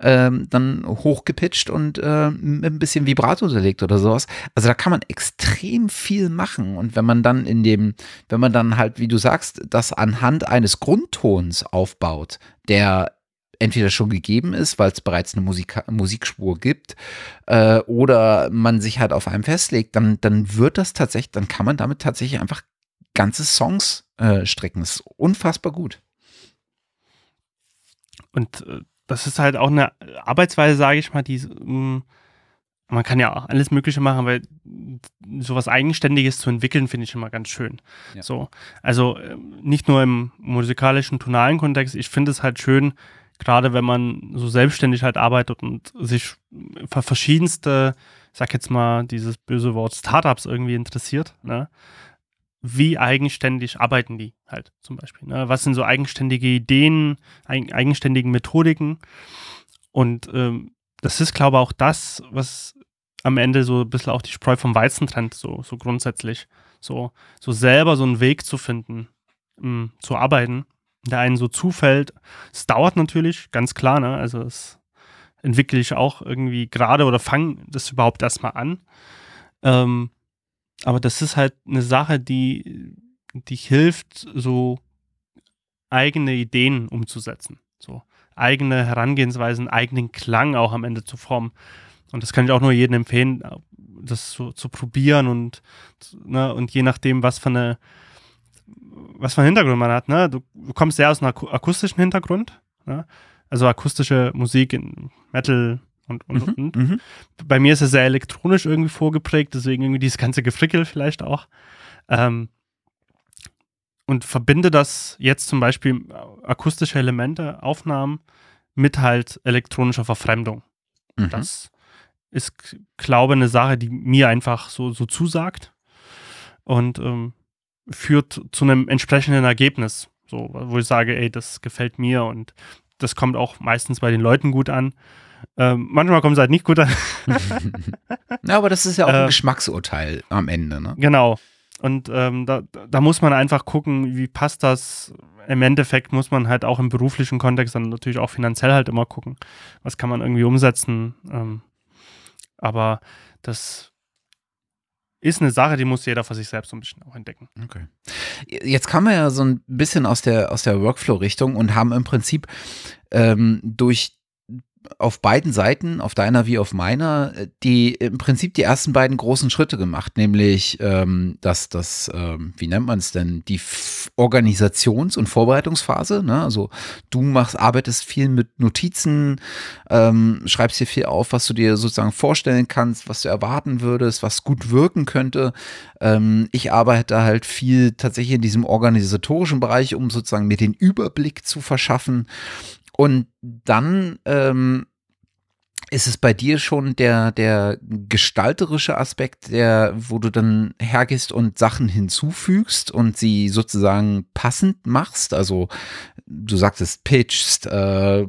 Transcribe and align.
ähm, 0.00 0.46
dann 0.48 0.84
hochgepitcht 0.86 1.68
und 1.68 1.98
äh, 1.98 2.30
mit 2.30 2.72
ein 2.72 2.78
bisschen 2.78 3.06
Vibrato 3.06 3.46
unterlegt 3.46 3.82
oder 3.82 3.98
sowas. 3.98 4.26
Also 4.54 4.68
da 4.68 4.74
kann 4.74 4.92
man 4.92 5.00
extrem 5.08 5.88
viel 5.88 6.28
machen. 6.28 6.76
Und 6.76 6.94
wenn 6.94 7.04
man 7.04 7.24
dann 7.24 7.44
in 7.44 7.64
dem, 7.64 7.94
wenn 8.28 8.40
man 8.40 8.52
dann 8.52 8.76
halt, 8.76 9.00
wie 9.00 9.08
du 9.08 9.18
sagst, 9.18 9.62
das 9.68 9.92
anhand 9.92 10.46
eines 10.46 10.78
Grundtons 10.78 11.64
aufbaut, 11.64 12.38
der 12.68 13.15
entweder 13.58 13.90
schon 13.90 14.10
gegeben 14.10 14.54
ist, 14.54 14.78
weil 14.78 14.90
es 14.90 15.00
bereits 15.00 15.34
eine 15.34 15.42
Musik 15.42 15.82
Musikspur 15.90 16.58
gibt, 16.58 16.96
äh, 17.46 17.78
oder 17.80 18.50
man 18.50 18.80
sich 18.80 18.98
halt 18.98 19.12
auf 19.12 19.28
einem 19.28 19.44
festlegt, 19.44 19.96
dann, 19.96 20.20
dann 20.20 20.54
wird 20.54 20.78
das 20.78 20.92
tatsächlich, 20.92 21.32
dann 21.32 21.48
kann 21.48 21.66
man 21.66 21.76
damit 21.76 22.00
tatsächlich 22.00 22.40
einfach 22.40 22.62
ganze 23.14 23.44
Songs 23.44 24.06
äh, 24.18 24.46
stricken. 24.46 24.80
Das 24.80 24.96
ist 24.96 25.04
unfassbar 25.16 25.72
gut. 25.72 26.00
Und 28.32 28.66
äh, 28.66 28.80
das 29.06 29.26
ist 29.26 29.38
halt 29.38 29.56
auch 29.56 29.70
eine 29.70 29.92
Arbeitsweise, 30.24 30.76
sage 30.76 30.98
ich 30.98 31.14
mal, 31.14 31.22
die 31.22 31.38
mm, 31.38 32.02
man 32.88 33.02
kann 33.02 33.18
ja 33.18 33.34
auch 33.34 33.48
alles 33.48 33.70
Mögliche 33.70 34.00
machen, 34.00 34.26
weil 34.26 34.42
sowas 35.40 35.66
Eigenständiges 35.66 36.38
zu 36.38 36.50
entwickeln, 36.50 36.86
finde 36.86 37.04
ich 37.04 37.14
immer 37.14 37.30
ganz 37.30 37.48
schön. 37.48 37.80
Ja. 38.14 38.22
So, 38.22 38.48
also 38.82 39.18
ähm, 39.18 39.56
nicht 39.62 39.88
nur 39.88 40.02
im 40.02 40.32
musikalischen, 40.38 41.18
tonalen 41.18 41.58
Kontext, 41.58 41.94
ich 41.94 42.08
finde 42.08 42.30
es 42.30 42.42
halt 42.42 42.60
schön, 42.60 42.94
gerade 43.38 43.72
wenn 43.72 43.84
man 43.84 44.32
so 44.34 44.48
selbstständig 44.48 45.02
halt 45.02 45.16
arbeitet 45.16 45.62
und 45.62 45.92
sich 45.98 46.34
für 46.90 47.02
verschiedenste, 47.02 47.94
sag 48.32 48.52
jetzt 48.52 48.70
mal 48.70 49.04
dieses 49.04 49.36
böse 49.38 49.74
Wort 49.74 49.94
Startups 49.94 50.46
irgendwie 50.46 50.74
interessiert, 50.74 51.34
ne? 51.42 51.68
wie 52.62 52.98
eigenständig 52.98 53.80
arbeiten 53.80 54.18
die 54.18 54.34
halt 54.46 54.72
zum 54.82 54.96
Beispiel? 54.96 55.28
Ne? 55.28 55.48
Was 55.48 55.62
sind 55.62 55.74
so 55.74 55.84
eigenständige 55.84 56.48
Ideen, 56.48 57.16
eig 57.44 57.72
eigenständigen 57.72 58.30
Methodiken? 58.30 58.98
Und 59.92 60.28
ähm, 60.32 60.72
das 61.00 61.20
ist, 61.20 61.34
glaube 61.34 61.56
ich, 61.56 61.60
auch 61.60 61.72
das, 61.72 62.22
was 62.30 62.74
am 63.22 63.38
Ende 63.38 63.64
so 63.64 63.82
ein 63.82 63.90
bisschen 63.90 64.12
auch 64.12 64.22
die 64.22 64.32
Spreu 64.32 64.56
vom 64.56 64.74
Weizen 64.74 65.06
trennt, 65.06 65.34
so, 65.34 65.62
so 65.62 65.76
grundsätzlich. 65.76 66.48
So, 66.80 67.12
so 67.40 67.52
selber 67.52 67.96
so 67.96 68.04
einen 68.04 68.20
Weg 68.20 68.44
zu 68.44 68.58
finden, 68.58 69.08
mh, 69.56 69.68
mm, 69.68 69.92
zu 69.98 70.16
arbeiten 70.16 70.66
der 71.10 71.20
einen 71.20 71.36
so 71.36 71.48
zufällt. 71.48 72.12
Es 72.52 72.66
dauert 72.66 72.96
natürlich, 72.96 73.50
ganz 73.50 73.74
klar, 73.74 74.00
ne? 74.00 74.16
Also 74.16 74.42
es 74.42 74.78
entwickle 75.42 75.78
ich 75.78 75.92
auch 75.92 76.22
irgendwie 76.22 76.68
gerade 76.68 77.04
oder 77.04 77.18
fange 77.18 77.56
das 77.68 77.90
überhaupt 77.90 78.22
erstmal 78.22 78.52
an. 78.52 78.80
Ähm, 79.62 80.10
aber 80.84 81.00
das 81.00 81.22
ist 81.22 81.36
halt 81.36 81.54
eine 81.66 81.82
Sache, 81.82 82.20
die, 82.20 82.94
die 83.32 83.56
hilft, 83.56 84.26
so 84.34 84.78
eigene 85.90 86.34
Ideen 86.34 86.88
umzusetzen. 86.88 87.60
So 87.78 88.02
eigene 88.34 88.84
Herangehensweisen, 88.84 89.68
eigenen 89.68 90.12
Klang 90.12 90.54
auch 90.54 90.72
am 90.72 90.84
Ende 90.84 91.04
zu 91.04 91.16
formen. 91.16 91.52
Und 92.12 92.22
das 92.22 92.32
kann 92.32 92.44
ich 92.44 92.50
auch 92.50 92.60
nur 92.60 92.72
jedem 92.72 92.94
empfehlen, 92.94 93.42
das 94.02 94.32
so 94.32 94.52
zu 94.52 94.68
probieren 94.68 95.26
und, 95.26 95.62
ne, 96.24 96.52
und 96.54 96.70
je 96.70 96.82
nachdem, 96.82 97.22
was 97.22 97.38
für 97.38 97.48
eine 97.48 97.78
was 98.66 99.34
für 99.34 99.40
einen 99.40 99.48
Hintergrund 99.48 99.78
man 99.78 99.90
hat. 99.90 100.08
Ne? 100.08 100.28
Du, 100.28 100.40
du 100.54 100.72
kommst 100.72 100.96
sehr 100.96 101.10
aus 101.10 101.22
einem 101.22 101.32
akustischen 101.50 101.98
Hintergrund. 101.98 102.60
Ne? 102.84 103.06
Also 103.48 103.66
akustische 103.66 104.32
Musik 104.34 104.72
in 104.72 105.10
Metal 105.32 105.80
und, 106.08 106.28
und, 106.28 106.46
mhm, 106.46 106.64
und. 106.64 106.76
Mhm. 106.76 107.00
Bei 107.44 107.58
mir 107.58 107.72
ist 107.72 107.80
es 107.80 107.90
sehr 107.90 108.04
elektronisch 108.04 108.66
irgendwie 108.66 108.88
vorgeprägt, 108.88 109.54
deswegen 109.54 109.82
irgendwie 109.82 109.98
dieses 109.98 110.18
ganze 110.18 110.42
Gefrickel 110.42 110.84
vielleicht 110.84 111.22
auch. 111.22 111.48
Ähm, 112.08 112.48
und 114.06 114.24
verbinde 114.24 114.70
das 114.70 115.16
jetzt 115.18 115.48
zum 115.48 115.58
Beispiel 115.58 116.04
akustische 116.44 116.98
Elemente, 116.98 117.62
Aufnahmen 117.62 118.20
mit 118.74 118.98
halt 118.98 119.40
elektronischer 119.42 120.04
Verfremdung. 120.04 120.62
Mhm. 121.16 121.30
Das 121.30 121.70
ist, 122.30 122.76
glaube 122.96 123.34
ich, 123.34 123.38
eine 123.38 123.48
Sache, 123.48 123.78
die 123.78 123.88
mir 123.88 124.28
einfach 124.28 124.68
so, 124.68 124.92
so 124.92 125.06
zusagt. 125.06 125.72
Und 126.62 126.98
ähm, 126.98 127.32
führt 127.90 128.40
zu 128.52 128.64
einem 128.64 128.88
entsprechenden 128.88 129.44
Ergebnis. 129.44 130.08
So, 130.26 130.50
wo 130.52 130.78
ich 130.78 130.86
sage, 130.86 131.16
ey, 131.16 131.30
das 131.30 131.60
gefällt 131.60 131.98
mir 131.98 132.24
und 132.24 132.54
das 132.98 133.14
kommt 133.14 133.36
auch 133.36 133.60
meistens 133.60 134.00
bei 134.00 134.10
den 134.10 134.20
Leuten 134.20 134.50
gut 134.50 134.68
an. 134.68 134.94
Ähm, 135.56 135.88
manchmal 135.90 136.20
kommt 136.20 136.34
es 136.34 136.38
halt 136.38 136.50
nicht 136.50 136.64
gut 136.64 136.78
an. 136.78 136.90
ja, 138.42 138.56
aber 138.56 138.68
das 138.68 138.86
ist 138.86 138.96
ja 138.96 139.04
auch 139.04 139.10
ein 139.10 139.24
äh, 139.24 139.26
Geschmacksurteil 139.26 140.22
am 140.28 140.48
Ende, 140.48 140.80
ne? 140.80 140.94
Genau. 140.98 141.38
Und 141.80 142.10
ähm, 142.12 142.46
da, 142.46 142.62
da 142.88 143.00
muss 143.00 143.20
man 143.22 143.32
einfach 143.32 143.64
gucken, 143.64 144.16
wie 144.16 144.28
passt 144.28 144.62
das. 144.62 145.12
Im 145.46 145.62
Endeffekt 145.62 146.12
muss 146.12 146.30
man 146.30 146.48
halt 146.48 146.64
auch 146.64 146.78
im 146.78 146.88
beruflichen 146.88 147.38
Kontext 147.38 147.74
dann 147.74 147.90
natürlich 147.90 148.18
auch 148.18 148.30
finanziell 148.30 148.72
halt 148.72 148.88
immer 148.88 149.06
gucken, 149.06 149.36
was 149.82 149.96
kann 149.96 150.10
man 150.10 150.20
irgendwie 150.20 150.42
umsetzen. 150.42 151.14
Ähm, 151.30 151.60
aber 152.58 153.00
das 153.42 153.92
ist 155.20 155.40
eine 155.40 155.50
Sache, 155.50 155.76
die 155.76 155.84
muss 155.84 156.06
jeder 156.06 156.24
für 156.24 156.34
sich 156.34 156.48
selbst 156.48 156.70
so 156.70 156.76
ein 156.76 156.80
bisschen 156.80 157.02
auch 157.02 157.16
entdecken. 157.16 157.48
Okay. 157.64 157.86
Jetzt 158.46 158.88
kamen 158.88 159.06
wir 159.06 159.14
ja 159.14 159.30
so 159.30 159.44
ein 159.44 159.62
bisschen 159.66 160.06
aus 160.06 160.22
der, 160.22 160.52
aus 160.52 160.62
der 160.62 160.80
Workflow-Richtung 160.80 161.56
und 161.56 161.74
haben 161.74 161.92
im 161.92 162.04
Prinzip 162.04 162.46
ähm, 163.10 163.60
durch 163.62 164.15
auf 164.98 165.20
beiden 165.20 165.52
Seiten, 165.52 166.00
auf 166.00 166.14
deiner 166.14 166.46
wie 166.46 166.58
auf 166.58 166.72
meiner, 166.72 167.32
die 167.62 167.94
im 167.94 168.18
Prinzip 168.18 168.54
die 168.54 168.62
ersten 168.62 168.92
beiden 168.92 169.16
großen 169.16 169.50
Schritte 169.50 169.76
gemacht, 169.76 170.16
nämlich 170.16 170.78
ähm, 170.80 171.38
dass 171.40 171.68
das, 171.68 172.10
ähm, 172.14 172.54
wie 172.56 172.66
nennt 172.66 172.86
man 172.86 172.98
es 172.98 173.12
denn, 173.12 173.42
die 173.46 173.60
Organisations- 174.16 175.16
und 175.16 175.28
Vorbereitungsphase. 175.28 176.22
Ne? 176.22 176.42
Also 176.42 176.70
du 177.10 177.22
machst, 177.22 177.58
arbeitest 177.58 178.04
viel 178.04 178.28
mit 178.28 178.58
Notizen, 178.58 179.40
ähm, 179.90 180.42
schreibst 180.46 180.80
dir 180.80 180.86
viel 180.86 181.06
auf, 181.06 181.32
was 181.32 181.46
du 181.46 181.54
dir 181.54 181.76
sozusagen 181.76 182.12
vorstellen 182.12 182.68
kannst, 182.68 183.08
was 183.08 183.22
du 183.22 183.28
erwarten 183.28 183.80
würdest, 183.80 184.22
was 184.22 184.44
gut 184.44 184.70
wirken 184.70 185.04
könnte. 185.04 185.52
Ähm, 186.00 186.48
ich 186.52 186.72
arbeite 186.72 187.22
halt 187.22 187.46
viel 187.46 187.92
tatsächlich 187.92 188.36
in 188.36 188.42
diesem 188.42 188.64
organisatorischen 188.64 189.60
Bereich, 189.60 189.94
um 189.94 190.10
sozusagen 190.10 190.46
mir 190.46 190.56
den 190.56 190.74
Überblick 190.74 191.46
zu 191.46 191.60
verschaffen 191.60 192.26
und 192.96 193.26
dann 193.42 194.18
ähm, 194.24 194.86
ist 195.90 196.08
es 196.08 196.16
bei 196.16 196.34
dir 196.34 196.58
schon 196.58 196.96
der, 196.96 197.30
der 197.30 197.78
gestalterische 197.80 198.98
Aspekt, 198.98 199.52
der, 199.52 199.94
wo 199.96 200.18
du 200.18 200.30
dann 200.30 200.74
hergehst 200.80 201.30
und 201.30 201.58
Sachen 201.58 201.88
hinzufügst 201.88 202.90
und 202.90 203.16
sie 203.16 203.48
sozusagen 203.48 204.26
passend 204.34 204.84
machst? 204.86 205.32
Also 205.32 205.68
du 206.26 206.56
sagtest, 206.56 207.04
pitchst, 207.04 207.66
äh, 207.66 208.26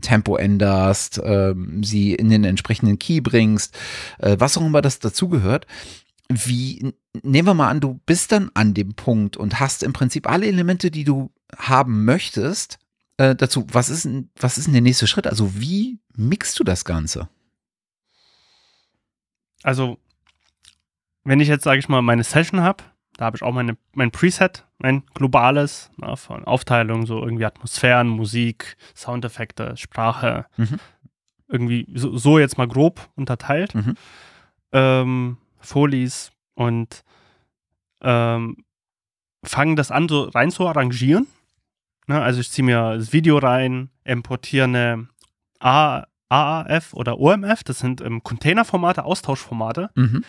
Tempo 0.00 0.36
änderst, 0.36 1.18
äh, 1.18 1.54
sie 1.82 2.14
in 2.14 2.30
den 2.30 2.44
entsprechenden 2.44 2.98
Key 3.00 3.20
bringst, 3.20 3.76
äh, 4.18 4.36
was 4.38 4.56
auch 4.56 4.64
immer 4.64 4.82
das 4.82 5.00
dazugehört. 5.00 5.66
Wie, 6.30 6.94
nehmen 7.22 7.48
wir 7.48 7.54
mal 7.54 7.70
an, 7.70 7.80
du 7.80 8.00
bist 8.06 8.30
dann 8.30 8.50
an 8.54 8.74
dem 8.74 8.94
Punkt 8.94 9.36
und 9.36 9.58
hast 9.58 9.82
im 9.82 9.92
Prinzip 9.92 10.28
alle 10.30 10.46
Elemente, 10.46 10.92
die 10.92 11.04
du 11.04 11.32
haben 11.56 12.04
möchtest, 12.04 12.78
äh, 13.18 13.34
dazu, 13.34 13.66
was 13.70 13.90
ist, 13.90 14.08
was 14.36 14.58
ist 14.58 14.66
denn 14.66 14.72
der 14.72 14.82
nächste 14.82 15.06
Schritt? 15.06 15.26
Also 15.26 15.60
wie 15.60 16.00
mixst 16.14 16.58
du 16.58 16.64
das 16.64 16.84
Ganze? 16.84 17.28
Also, 19.62 19.98
wenn 21.24 21.40
ich 21.40 21.48
jetzt, 21.48 21.64
sage 21.64 21.80
ich 21.80 21.88
mal, 21.88 22.00
meine 22.00 22.24
Session 22.24 22.62
habe, 22.62 22.84
da 23.16 23.26
habe 23.26 23.36
ich 23.36 23.42
auch 23.42 23.52
meine, 23.52 23.76
mein 23.92 24.12
Preset, 24.12 24.64
mein 24.78 25.04
globales, 25.14 25.90
na, 25.96 26.14
von 26.14 26.44
Aufteilung, 26.44 27.04
so 27.04 27.20
irgendwie 27.20 27.44
Atmosphären, 27.44 28.08
Musik, 28.08 28.76
Soundeffekte, 28.94 29.76
Sprache, 29.76 30.46
mhm. 30.56 30.78
irgendwie 31.48 31.88
so, 31.94 32.16
so, 32.16 32.38
jetzt 32.38 32.56
mal 32.56 32.68
grob 32.68 33.10
unterteilt. 33.16 33.74
Mhm. 33.74 33.96
Ähm, 34.70 35.36
Folies 35.58 36.30
und 36.54 37.02
ähm, 38.00 38.64
fangen 39.42 39.74
das 39.74 39.90
an, 39.90 40.08
so 40.08 40.22
rein 40.22 40.52
zu 40.52 40.68
arrangieren. 40.68 41.26
Na, 42.08 42.22
also 42.22 42.40
ich 42.40 42.50
ziehe 42.50 42.64
mir 42.64 42.96
das 42.96 43.12
Video 43.12 43.36
rein, 43.36 43.90
importiere 44.04 44.64
eine 44.64 45.08
A 45.60 46.06
AAF 46.30 46.92
oder 46.92 47.18
OMF, 47.18 47.64
das 47.64 47.78
sind 47.78 48.00
ähm, 48.00 48.22
Containerformate, 48.22 49.04
Austauschformate. 49.04 49.90
Mhm. 49.94 50.24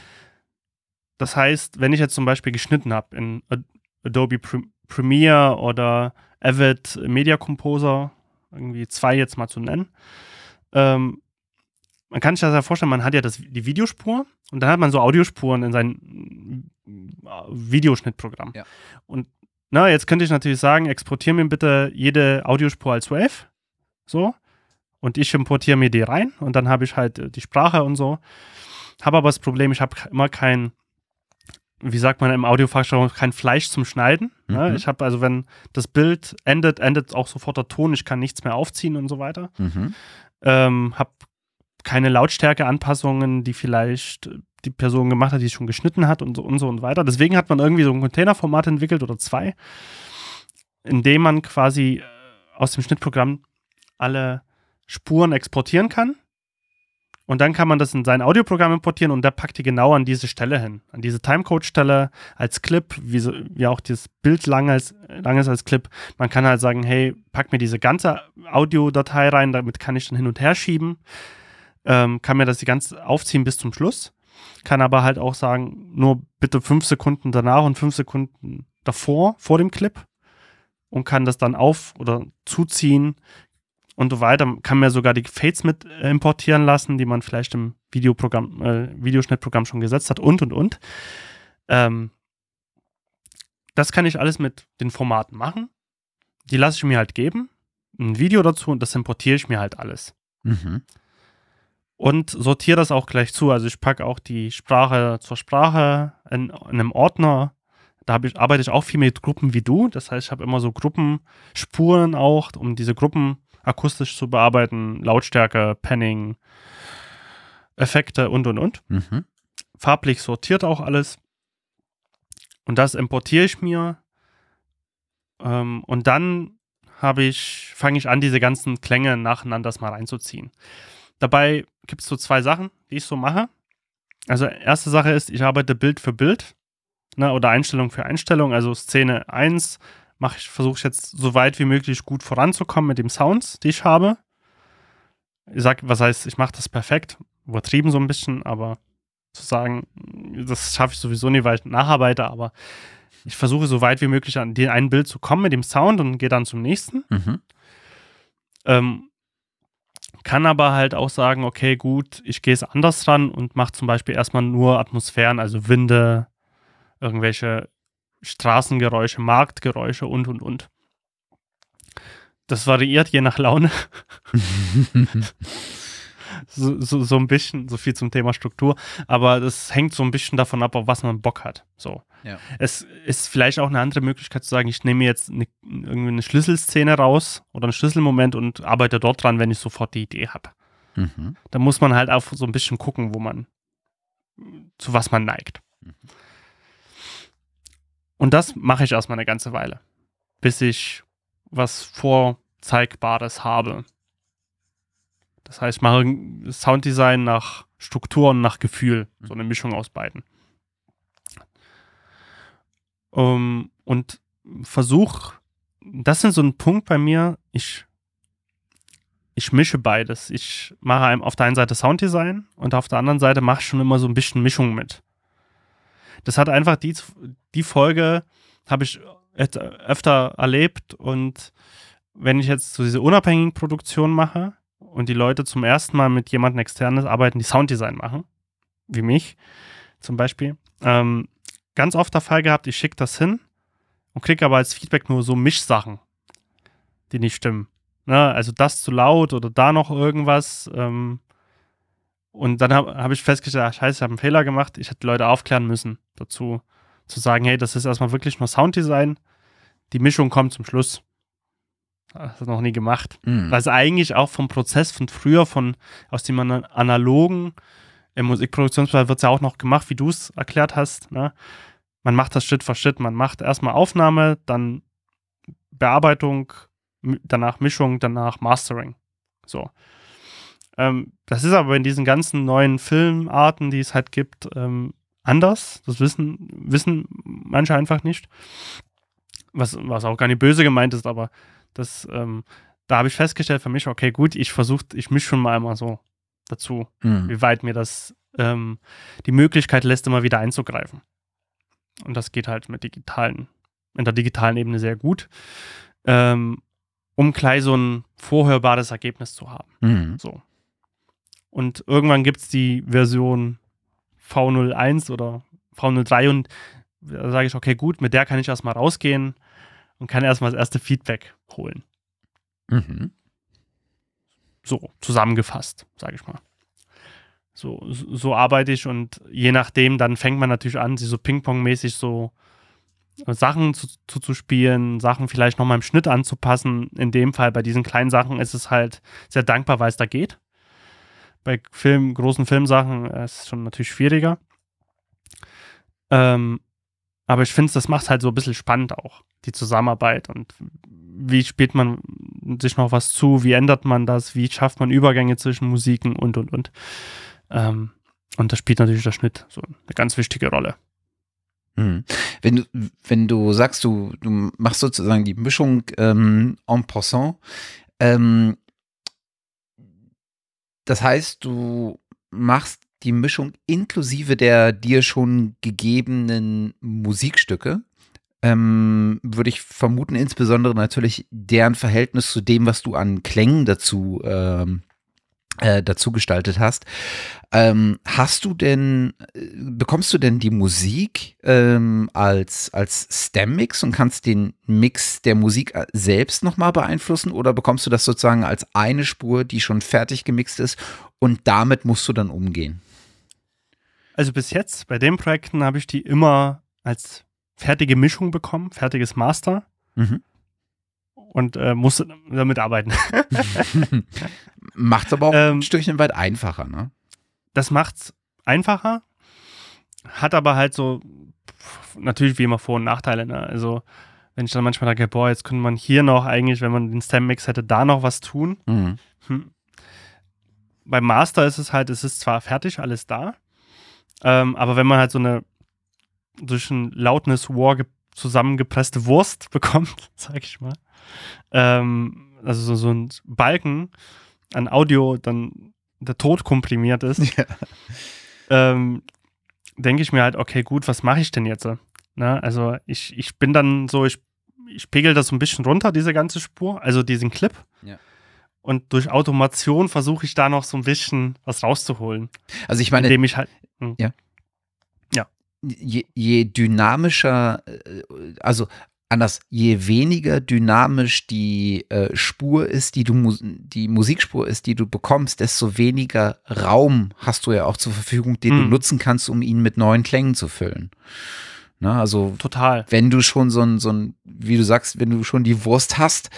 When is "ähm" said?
10.71-11.21, 40.41-40.93, 71.85-72.21, 91.67-92.09, 125.41-125.83, 158.65-159.08, 240.81-241.27, 250.73-251.19, 280.77-281.13, 284.55-284.93, 292.11-292.43, 298.37-298.79, 306.05-306.61, 346.09-346.59, 357.49-357.91, 365.97-366.57, 367.99-368.57, 378.41-379.19, 384.23-384.83, 387.51-387.99, 391.43-392.09, 415.33-415.59, 434.23-434.55, 441.51-442.33, 448.49-449.03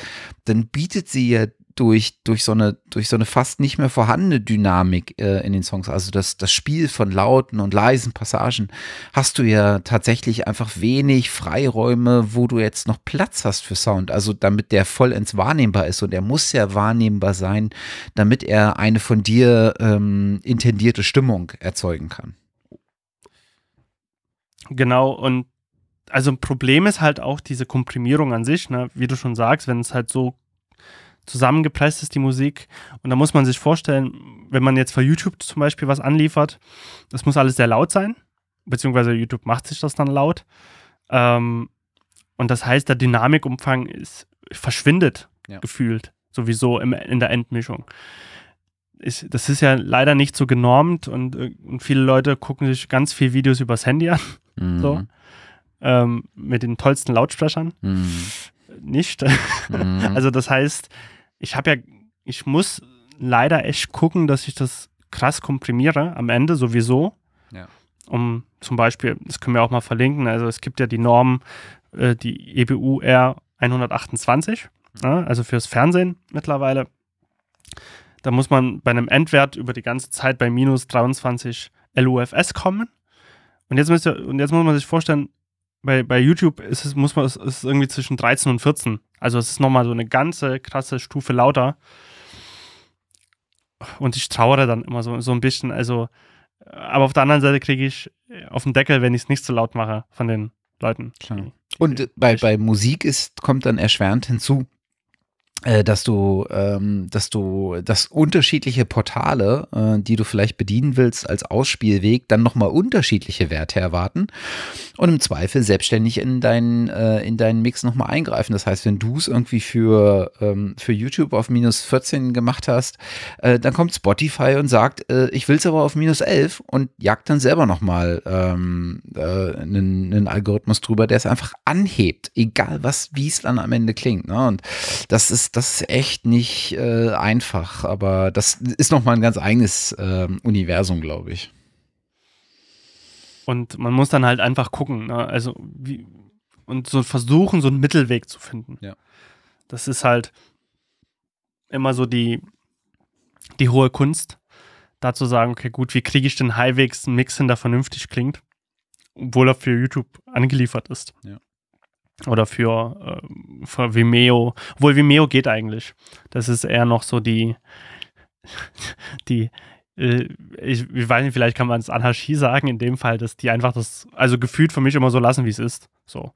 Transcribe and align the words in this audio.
dann 0.46 0.68
bietet 0.68 1.10
sie 1.10 1.30
ja 1.30 1.48
durch, 1.76 2.20
durch, 2.24 2.44
so 2.44 2.52
eine, 2.52 2.78
durch 2.90 3.08
so 3.08 3.16
eine 3.16 3.26
fast 3.26 3.60
nicht 3.60 3.78
mehr 3.78 3.90
vorhandene 3.90 4.40
Dynamik 4.40 5.20
äh, 5.20 5.46
in 5.46 5.54
den 5.54 5.64
Songs, 5.64 5.90
also 5.90 6.12
das, 6.12 6.38
das 6.38 6.52
Spiel 6.52 6.88
von 6.88 7.12
lauten 7.12 7.60
und 7.60 7.74
leisen 7.74 8.14
Passagen, 8.14 8.70
hast 9.14 9.38
du 9.38 9.44
ja 9.44 9.80
tatsächlich 9.80 10.48
einfach 10.48 10.72
wenig 10.78 11.30
Freiräume, 11.30 12.34
wo 12.34 12.48
du 12.48 12.60
jetzt 12.60 12.88
noch 12.88 12.98
Platz 13.04 13.46
hast 13.46 13.62
für 13.62 13.76
Sound. 13.76 14.12
Also 14.12 14.34
damit 14.34 14.72
der 14.72 14.86
vollends 14.86 15.38
wahrnehmbar 15.38 15.88
ist 15.88 16.02
und 16.04 16.14
er 16.14 16.22
muss 16.22 16.52
ja 16.52 16.74
wahrnehmbar 16.74 17.34
sein, 17.34 17.70
damit 18.16 18.44
er 18.44 18.80
eine 18.80 19.00
von 19.00 19.24
dir 19.24 19.74
ähm, 19.80 20.40
intendierte 20.44 21.04
Stimmung 21.04 21.52
erzeugen 21.60 22.10
kann. 22.10 22.36
Genau, 24.70 25.12
und 25.12 25.48
also 26.10 26.32
ein 26.32 26.40
Problem 26.40 26.86
ist 26.88 27.02
halt 27.02 27.20
auch 27.20 27.40
diese 27.40 27.66
Komprimierung 27.66 28.34
an 28.34 28.46
sich, 28.46 28.70
ne? 28.70 28.90
wie 28.94 29.08
du 29.08 29.16
schon 29.16 29.36
sagst, 29.36 29.68
wenn 29.68 29.80
es 29.80 29.94
halt 29.94 30.10
so 30.10 30.36
zusammengepresst 31.26 32.04
ist, 32.04 32.16
die 32.16 32.20
Musik. 32.20 32.68
Und 33.04 33.10
da 33.10 33.16
muss 33.16 33.34
man 33.34 33.46
sich 33.46 33.60
vorstellen, 33.60 34.14
wenn 34.50 34.64
man 34.64 34.78
jetzt 34.78 34.92
für 34.92 35.02
YouTube 35.02 35.42
zum 35.42 35.60
Beispiel 35.60 35.88
was 35.88 36.00
anliefert, 36.00 36.60
das 37.10 37.26
muss 37.26 37.38
alles 37.38 37.56
sehr 37.56 37.68
laut 37.68 37.92
sein, 37.92 38.16
beziehungsweise 38.66 39.14
YouTube 39.14 39.46
macht 39.46 39.68
sich 39.68 39.80
das 39.80 39.96
dann 39.96 40.08
laut. 40.08 40.46
Ähm, 41.10 41.70
und 42.38 42.52
das 42.52 42.66
heißt, 42.66 42.90
der 42.90 42.96
Dynamikumfang 42.96 43.86
ist, 43.86 44.28
verschwindet 44.52 45.30
ja. 45.48 45.60
gefühlt, 45.60 46.14
sowieso 46.32 46.80
im, 46.80 46.94
in 46.94 47.20
der 47.20 47.30
Endmischung. 47.30 47.86
Ich, 49.00 49.26
das 49.30 49.50
ist 49.50 49.62
ja 49.62 49.74
leider 49.74 50.16
nicht 50.16 50.36
so 50.36 50.46
genormt 50.46 51.08
und, 51.08 51.36
äh, 51.36 51.52
und, 51.64 51.82
viele 51.82 52.02
Leute 52.02 52.36
gucken 52.36 52.68
sich 52.68 52.88
ganz 52.88 53.14
viele 53.14 53.34
Videos 53.34 53.60
übers 53.60 53.86
Handy 53.86 54.10
an. 54.10 54.20
Mhm. 54.58 54.82
So. 54.82 55.02
Ähm, 55.80 56.26
mit 56.36 56.62
den 56.62 56.76
tollsten 56.76 57.14
Lautsprechern. 57.14 57.74
Mhm 57.80 58.22
nicht. 58.84 59.24
Mhm. 59.70 60.16
Also 60.16 60.32
das 60.32 60.50
heißt, 60.50 60.90
ich 61.40 61.56
habe 61.56 61.70
ja, 61.72 61.78
ich 62.26 62.46
muss 62.46 62.82
leider 63.18 63.64
echt 63.64 63.94
gucken, 63.94 64.28
dass 64.28 64.46
ich 64.50 64.54
das 64.54 64.90
krass 65.12 65.40
komprimiere 65.40 66.18
am 66.18 66.28
Ende 66.28 66.58
sowieso. 66.58 67.16
Ja. 67.52 67.68
Um 68.08 68.44
zum 68.60 68.76
Beispiel, 68.76 69.16
das 69.22 69.40
können 69.40 69.56
wir 69.56 69.64
auch 69.64 69.70
mal 69.70 69.80
verlinken, 69.80 70.28
also 70.28 70.46
es 70.48 70.60
gibt 70.60 70.82
ja 70.82 70.88
die 70.88 70.98
Norm, 70.98 71.42
äh, 71.94 72.16
die 72.18 72.58
EBU 72.58 73.00
R 73.00 73.38
128. 73.60 74.68
ja, 75.04 75.24
also 75.24 75.44
fürs 75.44 75.68
Fernsehen 75.68 76.18
mittlerweile. 76.32 76.88
Da 78.24 78.32
muss 78.32 78.50
man 78.50 78.82
bei 78.82 78.92
einem 78.92 79.08
Endwert 79.08 79.56
über 79.56 79.74
die 79.74 79.82
ganze 79.82 80.10
Zeit 80.10 80.38
bei 80.38 80.50
minus 80.50 80.88
23 80.88 81.72
LUFS 81.96 82.54
kommen. 82.54 82.90
Und 83.70 83.78
jetzt, 83.78 83.90
müsst 83.90 84.06
ihr, 84.06 84.28
und 84.28 84.40
jetzt 84.40 84.52
muss 84.52 84.66
man 84.66 84.76
sich 84.76 84.86
vorstellen, 84.86 85.30
bei, 85.84 86.04
bei 86.04 86.20
YouTube 86.20 86.60
ist 86.60 86.86
es, 86.86 86.96
muss 86.96 87.16
man, 87.16 87.26
ist 87.26 87.38
es 87.38 87.64
irgendwie 87.64 87.88
zwischen 87.88 88.18
13 88.18 88.52
und 88.52 88.60
14. 88.60 89.00
Also 89.20 89.40
es 89.40 89.50
ist 89.50 89.60
nochmal 89.60 89.86
so 89.86 89.92
eine 89.92 90.06
ganze 90.06 90.60
krasse 90.60 91.00
Stufe 91.00 91.34
lauter. 91.34 91.78
Und 94.00 94.16
ich 94.16 94.30
trauere 94.30 94.68
dann 94.68 94.84
immer 94.84 95.02
so, 95.02 95.20
so 95.22 95.32
ein 95.32 95.42
bisschen. 95.42 95.72
Also, 95.72 96.08
aber 96.66 97.06
auf 97.06 97.14
der 97.14 97.24
anderen 97.24 97.42
Seite 97.42 97.60
kriege 97.60 97.86
ich 97.86 98.12
auf 98.50 98.64
den 98.64 98.74
Deckel, 98.74 99.02
wenn 99.02 99.14
ich 99.14 99.24
es 99.24 99.30
nicht 99.30 99.44
so 99.44 99.54
laut 99.54 99.76
mache 99.76 100.06
von 100.12 100.28
den 100.28 100.52
Leuten. 100.80 101.14
Klar. 101.20 101.52
Und 101.80 102.10
bei, 102.16 102.36
bei 102.36 102.58
Musik 102.58 103.06
ist, 103.06 103.42
kommt 103.42 103.66
dann 103.66 103.78
erschwerend 103.78 104.28
hinzu, 104.28 104.68
dass 105.64 106.04
du, 106.04 106.46
ähm, 106.50 107.08
dass 107.12 107.30
du, 107.30 107.82
dass 107.84 108.08
unterschiedliche 108.08 108.84
Portale, 108.86 109.68
äh, 109.76 110.02
die 110.02 110.16
du 110.16 110.24
vielleicht 110.24 110.58
bedienen 110.58 110.98
willst 110.98 111.30
als 111.30 111.44
Ausspielweg, 111.44 112.28
dann 112.28 112.42
nochmal 112.42 112.70
unterschiedliche 112.70 113.50
Werte 113.50 113.80
erwarten 113.80 114.28
und 114.98 115.10
im 115.10 115.20
Zweifel 115.20 115.62
selbstständig 115.62 116.20
in 116.20 116.42
deinen, 116.42 116.90
äh, 116.90 117.22
in 117.22 117.38
deinen 117.38 117.62
Mix 117.62 117.84
nochmal 117.84 118.10
eingreifen. 118.10 118.54
Das 118.54 118.66
heißt, 118.66 118.86
wenn 118.86 118.98
du 118.98 119.18
es 119.18 119.28
irgendwie 119.28 119.60
für, 119.60 120.32
ähm, 120.42 120.76
für 120.80 120.94
YouTube 120.94 121.34
auf 121.34 121.50
minus 121.50 121.82
14 121.82 122.34
gemacht 122.34 122.68
hast, 122.68 122.98
äh, 123.40 123.60
dann 123.60 123.74
kommt 123.74 123.94
Spotify 123.94 124.56
und 124.58 124.68
sagt, 124.68 125.10
äh, 125.12 125.30
ich 125.30 125.48
will 125.48 125.58
es 125.58 125.66
aber 125.66 125.84
auf 125.84 125.96
minus 125.96 126.22
11 126.22 126.62
und 126.66 126.90
jagt 126.98 127.30
dann 127.30 127.40
selber 127.40 127.66
nochmal 127.66 128.22
ähm, 128.26 129.02
äh, 129.16 129.22
einen, 129.22 130.14
einen 130.14 130.28
Algorithmus 130.28 130.82
drüber, 130.82 131.06
der 131.06 131.18
es 131.18 131.26
einfach 131.26 131.54
anhebt, 131.66 132.32
egal 132.36 132.80
was, 132.82 133.10
wie 133.14 133.28
es 133.28 133.42
dann 133.42 133.60
am 133.60 133.72
Ende 133.72 133.94
klingt. 133.94 134.28
Ne? 134.28 134.48
Und 134.48 134.62
das 135.08 135.30
ist 135.30 135.51
das 135.52 135.82
ist 135.82 135.90
echt 135.90 136.26
nicht 136.26 136.74
äh, 136.74 137.10
einfach, 137.10 137.84
aber 137.84 138.32
das 138.32 138.56
ist 138.56 138.92
nochmal 138.92 139.16
ein 139.16 139.22
ganz 139.22 139.38
eigenes 139.38 139.92
äh, 139.94 140.28
Universum, 140.44 141.02
glaube 141.02 141.32
ich. 141.32 141.52
Und 143.46 143.78
man 143.78 143.94
muss 143.94 144.10
dann 144.10 144.26
halt 144.26 144.40
einfach 144.40 144.72
gucken, 144.72 145.08
ne? 145.08 145.28
also 145.28 145.54
wie, 145.58 146.06
und 146.66 146.88
so 146.88 147.04
versuchen, 147.04 147.62
so 147.62 147.68
einen 147.68 147.82
Mittelweg 147.82 148.30
zu 148.30 148.40
finden. 148.40 148.78
Ja. 148.82 148.96
Das 149.68 149.88
ist 149.88 150.06
halt 150.06 150.32
immer 151.68 151.94
so 151.94 152.06
die, 152.06 152.42
die 153.60 153.70
hohe 153.70 153.90
Kunst, 153.90 154.38
da 155.02 155.14
zu 155.14 155.26
sagen, 155.26 155.52
okay, 155.52 155.70
gut, 155.70 155.94
wie 155.96 156.02
kriege 156.02 156.28
ich 156.28 156.36
den 156.36 156.56
halbwegs 156.56 157.08
einen 157.08 157.16
Mix 157.16 157.38
hin, 157.38 157.48
der 157.48 157.58
vernünftig 157.58 158.08
klingt, 158.08 158.42
obwohl 159.16 159.50
er 159.50 159.56
für 159.56 159.78
YouTube 159.78 160.08
angeliefert 160.28 160.88
ist. 160.90 161.14
Ja. 161.24 161.40
Oder 162.28 162.46
für, 162.46 163.22
äh, 163.22 163.66
für 163.66 163.94
Vimeo. 163.96 164.54
Obwohl 164.76 164.96
Vimeo 164.96 165.28
geht 165.28 165.48
eigentlich. 165.48 165.94
Das 166.30 166.50
ist 166.50 166.64
eher 166.64 166.86
noch 166.86 167.04
so 167.04 167.20
die, 167.20 167.56
die, 169.28 169.50
äh, 169.98 170.28
ich, 170.62 170.90
ich, 170.94 171.10
weiß 171.10 171.24
nicht, 171.24 171.34
vielleicht 171.34 171.58
kann 171.58 171.68
man 171.68 171.80
es 171.80 171.90
Anarchie 171.90 172.36
sagen, 172.36 172.68
in 172.68 172.78
dem 172.78 172.98
Fall, 172.98 173.18
dass 173.18 173.38
die 173.38 173.50
einfach 173.50 173.74
das, 173.74 174.08
also 174.14 174.38
gefühlt 174.38 174.72
für 174.72 174.82
mich 174.82 174.96
immer 174.96 175.10
so 175.10 175.20
lassen, 175.20 175.46
wie 175.46 175.50
es 175.50 175.60
ist. 175.60 175.90
So. 176.06 176.34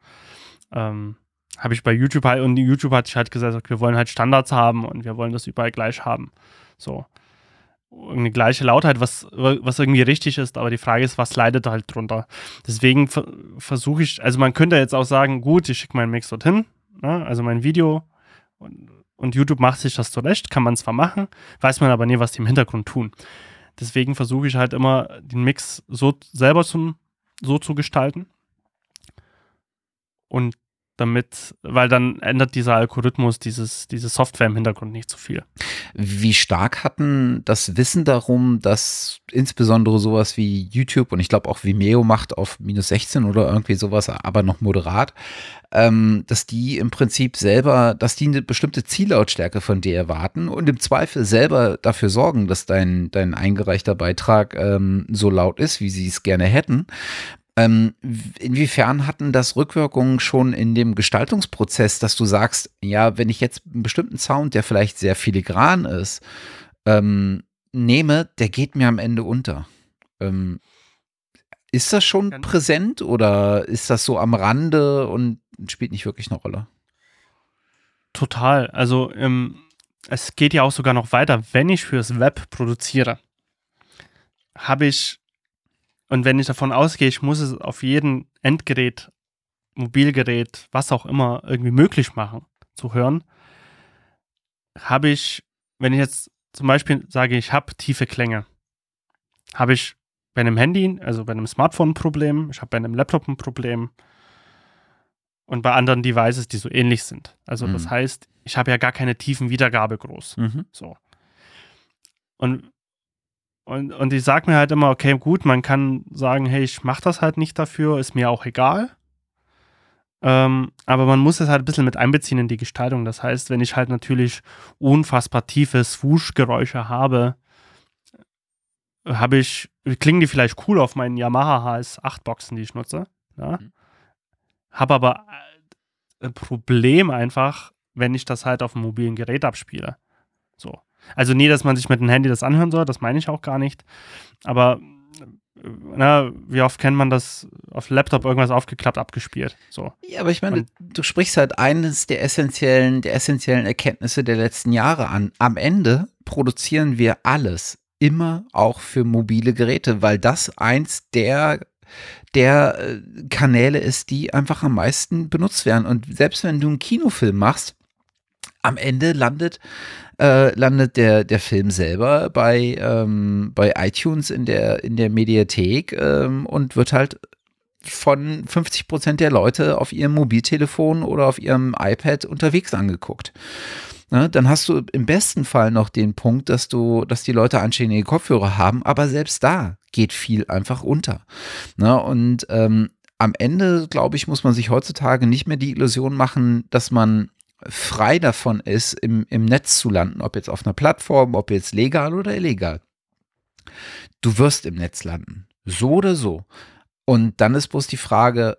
Ähm, 0.72 1.18
habe 1.58 1.74
ich 1.74 1.84
bei 1.84 1.94
YouTube 1.94 2.26
halt, 2.26 2.42
und 2.42 2.58
YouTube 2.58 2.92
hat 2.92 3.08
sich 3.08 3.16
halt 3.16 3.32
gesagt, 3.32 3.70
wir 3.70 3.80
wollen 3.80 3.96
halt 3.96 4.10
Standards 4.10 4.52
haben 4.52 4.86
und 4.86 5.06
wir 5.06 5.16
wollen 5.18 5.32
das 5.32 5.48
überall 5.48 5.72
gleich 5.72 6.04
haben. 6.04 6.32
So 6.78 7.06
eine 8.10 8.32
gleiche 8.32 8.64
Lautheit, 8.64 9.00
was, 9.00 9.28
was 9.32 9.80
irgendwie 9.80 10.02
richtig 10.02 10.38
ist, 10.38 10.58
aber 10.58 10.70
die 10.70 10.78
Frage 10.78 11.04
ist, 11.04 11.18
was 11.18 11.36
leidet 11.36 11.68
halt 11.68 11.86
drunter. 11.88 12.28
Deswegen 12.68 13.08
versuche 13.58 14.04
ich, 14.04 14.24
also 14.24 14.40
man 14.40 14.54
könnte 14.54 14.76
jetzt 14.76 14.94
auch 14.94 15.04
sagen, 15.04 15.42
gut, 15.42 15.70
ich 15.70 15.80
schicke 15.80 15.98
meinen 15.98 16.12
Mix 16.12 16.30
dorthin, 16.30 16.66
ne, 17.02 17.26
also 17.26 17.44
mein 17.44 17.64
Video 17.64 18.04
und, 18.58 18.90
und 19.16 19.36
YouTube 19.36 19.60
macht 19.60 19.80
sich 19.80 19.96
das 19.96 20.12
zurecht, 20.12 20.50
kann 20.50 20.64
man 20.64 20.76
zwar 20.76 20.94
machen, 20.94 21.28
weiß 21.62 21.82
man 21.82 21.92
aber 21.92 22.06
nie, 22.06 22.20
was 22.20 22.32
die 22.32 22.40
im 22.40 22.48
Hintergrund 22.48 22.88
tun. 22.88 23.12
Deswegen 23.80 24.16
versuche 24.16 24.48
ich 24.48 24.56
halt 24.56 24.74
immer, 24.74 25.10
den 25.22 25.44
Mix 25.44 25.84
so 25.88 26.14
selber 26.32 26.64
zum, 26.64 26.96
so 27.42 27.58
zu 27.58 27.76
gestalten 27.76 28.28
und 30.28 30.56
damit, 30.98 31.56
weil 31.62 31.90
dann 31.90 32.20
ändert 32.20 32.56
dieser 32.56 32.76
Algorithmus, 32.76 33.40
dieses, 33.40 33.88
diese 33.88 34.10
Software 34.10 34.48
im 34.48 34.56
Hintergrund 34.56 34.92
nicht 34.92 35.10
so 35.10 35.18
viel. 35.18 35.44
Wie 35.94 36.34
stark 36.34 36.84
hatten 36.84 37.42
das 37.46 37.78
Wissen 37.78 38.06
darum, 38.06 38.60
dass 38.62 39.20
insbesondere 39.32 40.00
sowas 40.00 40.38
wie 40.38 40.64
YouTube 40.64 41.12
und 41.12 41.20
ich 41.20 41.30
glaube 41.30 41.50
auch 41.50 41.64
Vimeo 41.64 42.04
macht 42.04 42.38
auf 42.38 42.60
minus 42.60 42.90
16 42.90 43.26
oder 43.26 43.52
irgendwie 43.52 43.76
sowas, 43.76 44.10
aber 44.10 44.44
noch 44.44 44.62
moderat, 44.62 45.14
ähm, 45.72 46.24
dass 46.28 46.46
die 46.46 46.78
im 46.78 46.90
Prinzip 46.90 47.36
selber, 47.36 47.94
dass 47.94 48.16
die 48.16 48.28
eine 48.28 48.42
bestimmte 48.42 48.84
Ziellautstärke 48.84 49.62
von 49.62 49.82
dir 49.82 49.96
erwarten 49.98 50.48
und 50.48 50.70
im 50.70 50.80
Zweifel 50.80 51.26
selber 51.26 51.78
dafür 51.82 52.10
sorgen, 52.10 52.48
dass 52.48 52.66
dein, 52.66 53.12
dein 53.12 53.34
eingereichter 53.34 53.96
Beitrag 53.96 54.56
ähm, 54.56 55.06
so 55.12 55.30
laut 55.30 55.60
ist, 55.60 55.82
wie 55.82 55.90
sie 55.90 56.08
es 56.08 56.24
gerne 56.24 56.46
hätten. 56.46 56.88
Ähm, 57.58 57.96
inwiefern 58.40 59.08
hatten 59.08 59.32
das 59.32 59.56
Rückwirkungen 59.56 60.20
schon 60.20 60.52
in 60.52 60.76
dem 60.76 60.94
Gestaltungsprozess, 60.94 62.00
dass 62.00 62.16
du 62.16 62.26
sagst, 62.26 62.70
ja, 62.82 63.18
wenn 63.18 63.30
ich 63.30 63.40
jetzt 63.40 63.62
einen 63.72 63.84
bestimmten 63.84 64.18
Sound, 64.18 64.54
der 64.54 64.64
vielleicht 64.64 64.98
sehr 65.00 65.16
filigran 65.16 65.86
ist, 65.86 66.22
ähm, 66.86 67.44
nehme, 67.72 68.30
der 68.40 68.50
geht 68.50 68.76
mir 68.76 68.88
am 68.88 69.00
Ende 69.00 69.24
unter. 69.24 69.68
Ähm, 70.20 70.60
ist 71.72 71.94
das 71.94 72.04
schon 72.04 72.30
präsent 72.42 73.02
oder 73.02 73.68
ist 73.68 73.90
das 73.90 74.06
so 74.06 74.20
am 74.20 74.34
Rande 74.34 75.08
und 75.08 75.40
spielt 75.68 75.92
nicht 75.92 76.06
wirklich 76.06 76.32
eine 76.32 76.40
Rolle? 76.40 76.68
Total. 78.14 78.68
Also 78.68 79.14
ähm, 79.14 79.58
es 80.08 80.36
geht 80.36 80.54
ja 80.54 80.64
auch 80.64 80.72
sogar 80.72 80.94
noch 80.94 81.12
weiter. 81.12 81.44
Wenn 81.52 81.70
ich 81.70 81.86
fürs 81.86 82.20
Web 82.20 82.50
produziere, 82.50 83.20
habe 84.58 84.86
ich 84.86 85.20
und 86.10 86.26
wenn 86.26 86.40
ich 86.40 86.48
davon 86.48 86.72
ausgehe, 86.72 87.08
ich 87.08 87.22
muss 87.22 87.40
es 87.40 87.58
auf 87.58 87.84
jedem 87.84 88.28
Endgerät, 88.42 89.12
Mobilgerät, 89.76 90.68
was 90.72 90.92
auch 90.92 91.06
immer, 91.06 91.42
irgendwie 91.46 91.72
möglich 91.72 92.16
machen 92.16 92.46
zu 92.76 92.94
hören, 92.94 93.24
habe 94.80 95.10
ich, 95.10 95.44
wenn 95.80 95.94
ich 95.94 96.00
jetzt 96.00 96.32
zum 96.54 96.68
Beispiel 96.68 97.06
sage, 97.10 97.38
ich 97.38 97.52
habe 97.52 97.76
tiefe 97.76 98.06
Klänge, 98.06 98.46
habe 99.54 99.74
ich 99.74 99.96
bei 100.34 100.42
einem 100.42 100.58
Handy, 100.58 101.00
also 101.02 101.26
bei 101.26 101.32
einem 101.32 101.48
Smartphone 101.48 101.90
ein 101.90 101.94
Problem, 101.94 102.50
ich 102.52 102.62
habe 102.62 102.70
bei 102.70 102.78
einem 102.78 102.94
Laptop 102.94 103.28
ein 103.28 103.38
Problem 103.38 103.90
und 105.46 105.62
bei 105.62 105.74
anderen 105.74 106.04
Devices, 106.04 106.48
die 106.48 106.58
so 106.58 106.70
ähnlich 106.70 107.04
sind. 107.04 107.38
Also 107.46 107.68
mhm. 107.68 107.74
das 107.74 107.90
heißt, 107.90 108.28
ich 108.44 108.58
habe 108.58 108.72
ja 108.72 108.78
gar 108.78 108.92
keine 108.92 109.18
tiefen 109.18 109.50
Wiedergabe 109.50 109.98
groß. 109.98 110.38
Mhm. 110.38 110.66
So. 110.72 110.98
Und 112.38 112.72
und, 113.66 113.92
und 113.92 114.14
ich 114.14 114.24
sage 114.24 114.50
mir 114.50 114.58
halt 114.58 114.72
immer, 114.72 114.92
okay, 114.92 115.18
gut, 115.18 115.44
man 115.44 115.62
kann 115.64 116.06
sagen, 116.12 116.46
hey, 116.46 116.64
ich 116.64 116.84
mache 116.84 117.02
das 117.02 117.22
halt 117.22 117.38
nicht 117.38 117.58
dafür, 117.58 118.00
ist 118.00 118.14
mir 118.14 118.30
auch 118.30 118.46
egal. 118.46 118.96
Ähm, 120.22 120.72
aber 120.86 121.06
man 121.06 121.20
muss 121.20 121.40
es 121.40 121.50
halt 121.50 121.64
ein 121.64 121.66
bisschen 121.66 121.86
mit 121.86 121.98
einbeziehen 121.98 122.38
in 122.38 122.48
die 122.48 122.58
Gestaltung. 122.58 123.06
Das 123.06 123.24
heißt, 123.24 123.50
wenn 123.50 123.62
ich 123.62 123.76
halt 123.76 123.90
natürlich 123.90 124.42
unfassbar 124.78 125.48
tiefe 125.48 125.84
Swoosh-Geräusche 125.84 126.90
habe, 126.90 127.36
habe 129.08 129.38
ich, 129.38 129.70
klingen 130.00 130.20
die 130.20 130.28
vielleicht 130.28 130.68
cool 130.68 130.80
auf 130.80 130.96
meinen 130.96 131.18
Yamaha 131.18 131.78
HS8-Boxen, 131.78 132.56
die 132.56 132.64
ich 132.64 132.74
nutze. 132.76 133.06
Ja? 133.38 133.58
Mhm. 133.58 133.72
Habe 134.72 134.94
aber 134.94 135.26
ein 136.20 136.34
Problem 136.34 137.10
einfach, 137.10 137.72
wenn 137.94 138.14
ich 138.14 138.26
das 138.26 138.46
halt 138.46 138.62
auf 138.62 138.76
einem 138.76 138.86
mobilen 138.86 139.16
Gerät 139.16 139.44
abspiele. 139.44 139.98
So. 140.58 140.80
Also 141.16 141.34
nie, 141.34 141.48
dass 141.48 141.64
man 141.64 141.76
sich 141.76 141.90
mit 141.90 142.00
dem 142.00 142.10
Handy 142.10 142.30
das 142.30 142.44
anhören 142.44 142.72
soll, 142.72 142.86
das 142.86 143.02
meine 143.02 143.20
ich 143.20 143.30
auch 143.30 143.42
gar 143.42 143.60
nicht. 143.60 143.84
Aber 144.44 144.80
na, 145.96 146.32
wie 146.48 146.62
oft 146.62 146.80
kennt 146.80 146.98
man 146.98 147.10
das 147.10 147.48
auf 147.72 147.90
Laptop 147.90 148.26
irgendwas 148.26 148.52
aufgeklappt, 148.52 148.98
abgespielt? 148.98 149.56
So. 149.70 149.94
Ja, 150.08 150.22
aber 150.22 150.32
ich 150.32 150.42
meine, 150.42 150.66
du 150.80 151.04
sprichst 151.04 151.38
halt 151.38 151.58
eines 151.58 152.08
der 152.08 152.24
essentiellen, 152.24 153.02
der 153.02 153.16
essentiellen 153.16 153.66
Erkenntnisse 153.66 154.24
der 154.24 154.36
letzten 154.36 154.72
Jahre 154.74 155.10
an. 155.10 155.32
Am 155.40 155.58
Ende 155.58 156.08
produzieren 156.26 156.98
wir 156.98 157.18
alles 157.24 157.80
immer 158.00 158.46
auch 158.52 158.80
für 158.80 159.04
mobile 159.04 159.54
Geräte, 159.54 160.02
weil 160.02 160.20
das 160.20 160.56
eins 160.58 161.10
der 161.12 161.60
der 162.34 162.78
äh, 162.80 163.02
Kanäle 163.30 163.80
ist, 163.80 164.10
die 164.10 164.34
einfach 164.34 164.64
am 164.64 164.76
meisten 164.76 165.30
benutzt 165.30 165.66
werden. 165.66 165.86
Und 165.86 166.06
selbst 166.14 166.44
wenn 166.44 166.60
du 166.60 166.68
einen 166.68 166.80
Kinofilm 166.80 167.38
machst, 167.38 167.76
am 168.62 168.78
Ende 168.78 169.14
landet 169.14 169.60
äh, 170.20 170.58
landet 170.58 170.98
der, 170.98 171.24
der 171.24 171.40
Film 171.40 171.72
selber 171.72 172.30
bei, 172.30 172.76
ähm, 172.80 173.52
bei 173.54 173.74
iTunes 173.78 174.30
in 174.30 174.46
der, 174.46 174.84
in 174.84 174.96
der 174.96 175.10
Mediathek 175.10 175.94
ähm, 175.94 176.46
und 176.46 176.76
wird 176.76 176.94
halt 176.94 177.20
von 177.82 178.46
50 178.48 178.88
Prozent 178.88 179.20
der 179.20 179.32
Leute 179.32 179.80
auf 179.80 179.92
ihrem 179.94 180.14
Mobiltelefon 180.14 181.04
oder 181.04 181.28
auf 181.28 181.40
ihrem 181.40 181.76
iPad 181.78 182.26
unterwegs 182.26 182.74
angeguckt. 182.74 183.34
Ne, 184.12 184.30
dann 184.30 184.48
hast 184.48 184.70
du 184.70 184.84
im 184.92 185.08
besten 185.08 185.46
Fall 185.46 185.72
noch 185.72 185.90
den 185.90 186.14
Punkt, 186.14 186.50
dass 186.50 186.68
du, 186.68 187.06
dass 187.06 187.24
die 187.24 187.32
Leute 187.32 187.60
anständige 187.60 188.04
Kopfhörer 188.04 188.58
haben, 188.58 188.84
aber 188.84 189.08
selbst 189.08 189.44
da 189.44 189.78
geht 189.92 190.14
viel 190.14 190.46
einfach 190.48 190.84
unter. 190.84 191.26
Ne, 191.78 192.00
und 192.00 192.46
ähm, 192.50 192.92
am 193.18 193.34
Ende, 193.38 193.88
glaube 193.90 194.16
ich, 194.16 194.28
muss 194.28 194.44
man 194.44 194.54
sich 194.54 194.70
heutzutage 194.70 195.26
nicht 195.26 195.48
mehr 195.48 195.58
die 195.58 195.72
Illusion 195.72 196.14
machen, 196.14 196.66
dass 196.70 196.92
man 196.92 197.32
frei 197.70 198.20
davon 198.20 198.60
ist, 198.60 198.94
im, 198.94 199.26
im 199.30 199.46
Netz 199.46 199.80
zu 199.80 199.90
landen, 199.90 200.22
ob 200.22 200.36
jetzt 200.36 200.50
auf 200.50 200.66
einer 200.66 200.74
Plattform, 200.74 201.36
ob 201.36 201.52
jetzt 201.52 201.74
legal 201.74 202.14
oder 202.14 202.36
illegal. 202.36 202.82
Du 204.22 204.38
wirst 204.38 204.66
im 204.66 204.76
Netz 204.76 205.04
landen. 205.04 205.48
So 205.66 205.94
oder 205.94 206.16
so. 206.16 206.46
Und 207.06 207.40
dann 207.42 207.56
ist 207.56 207.68
bloß 207.68 207.88
die 207.88 207.98
Frage, 207.98 208.58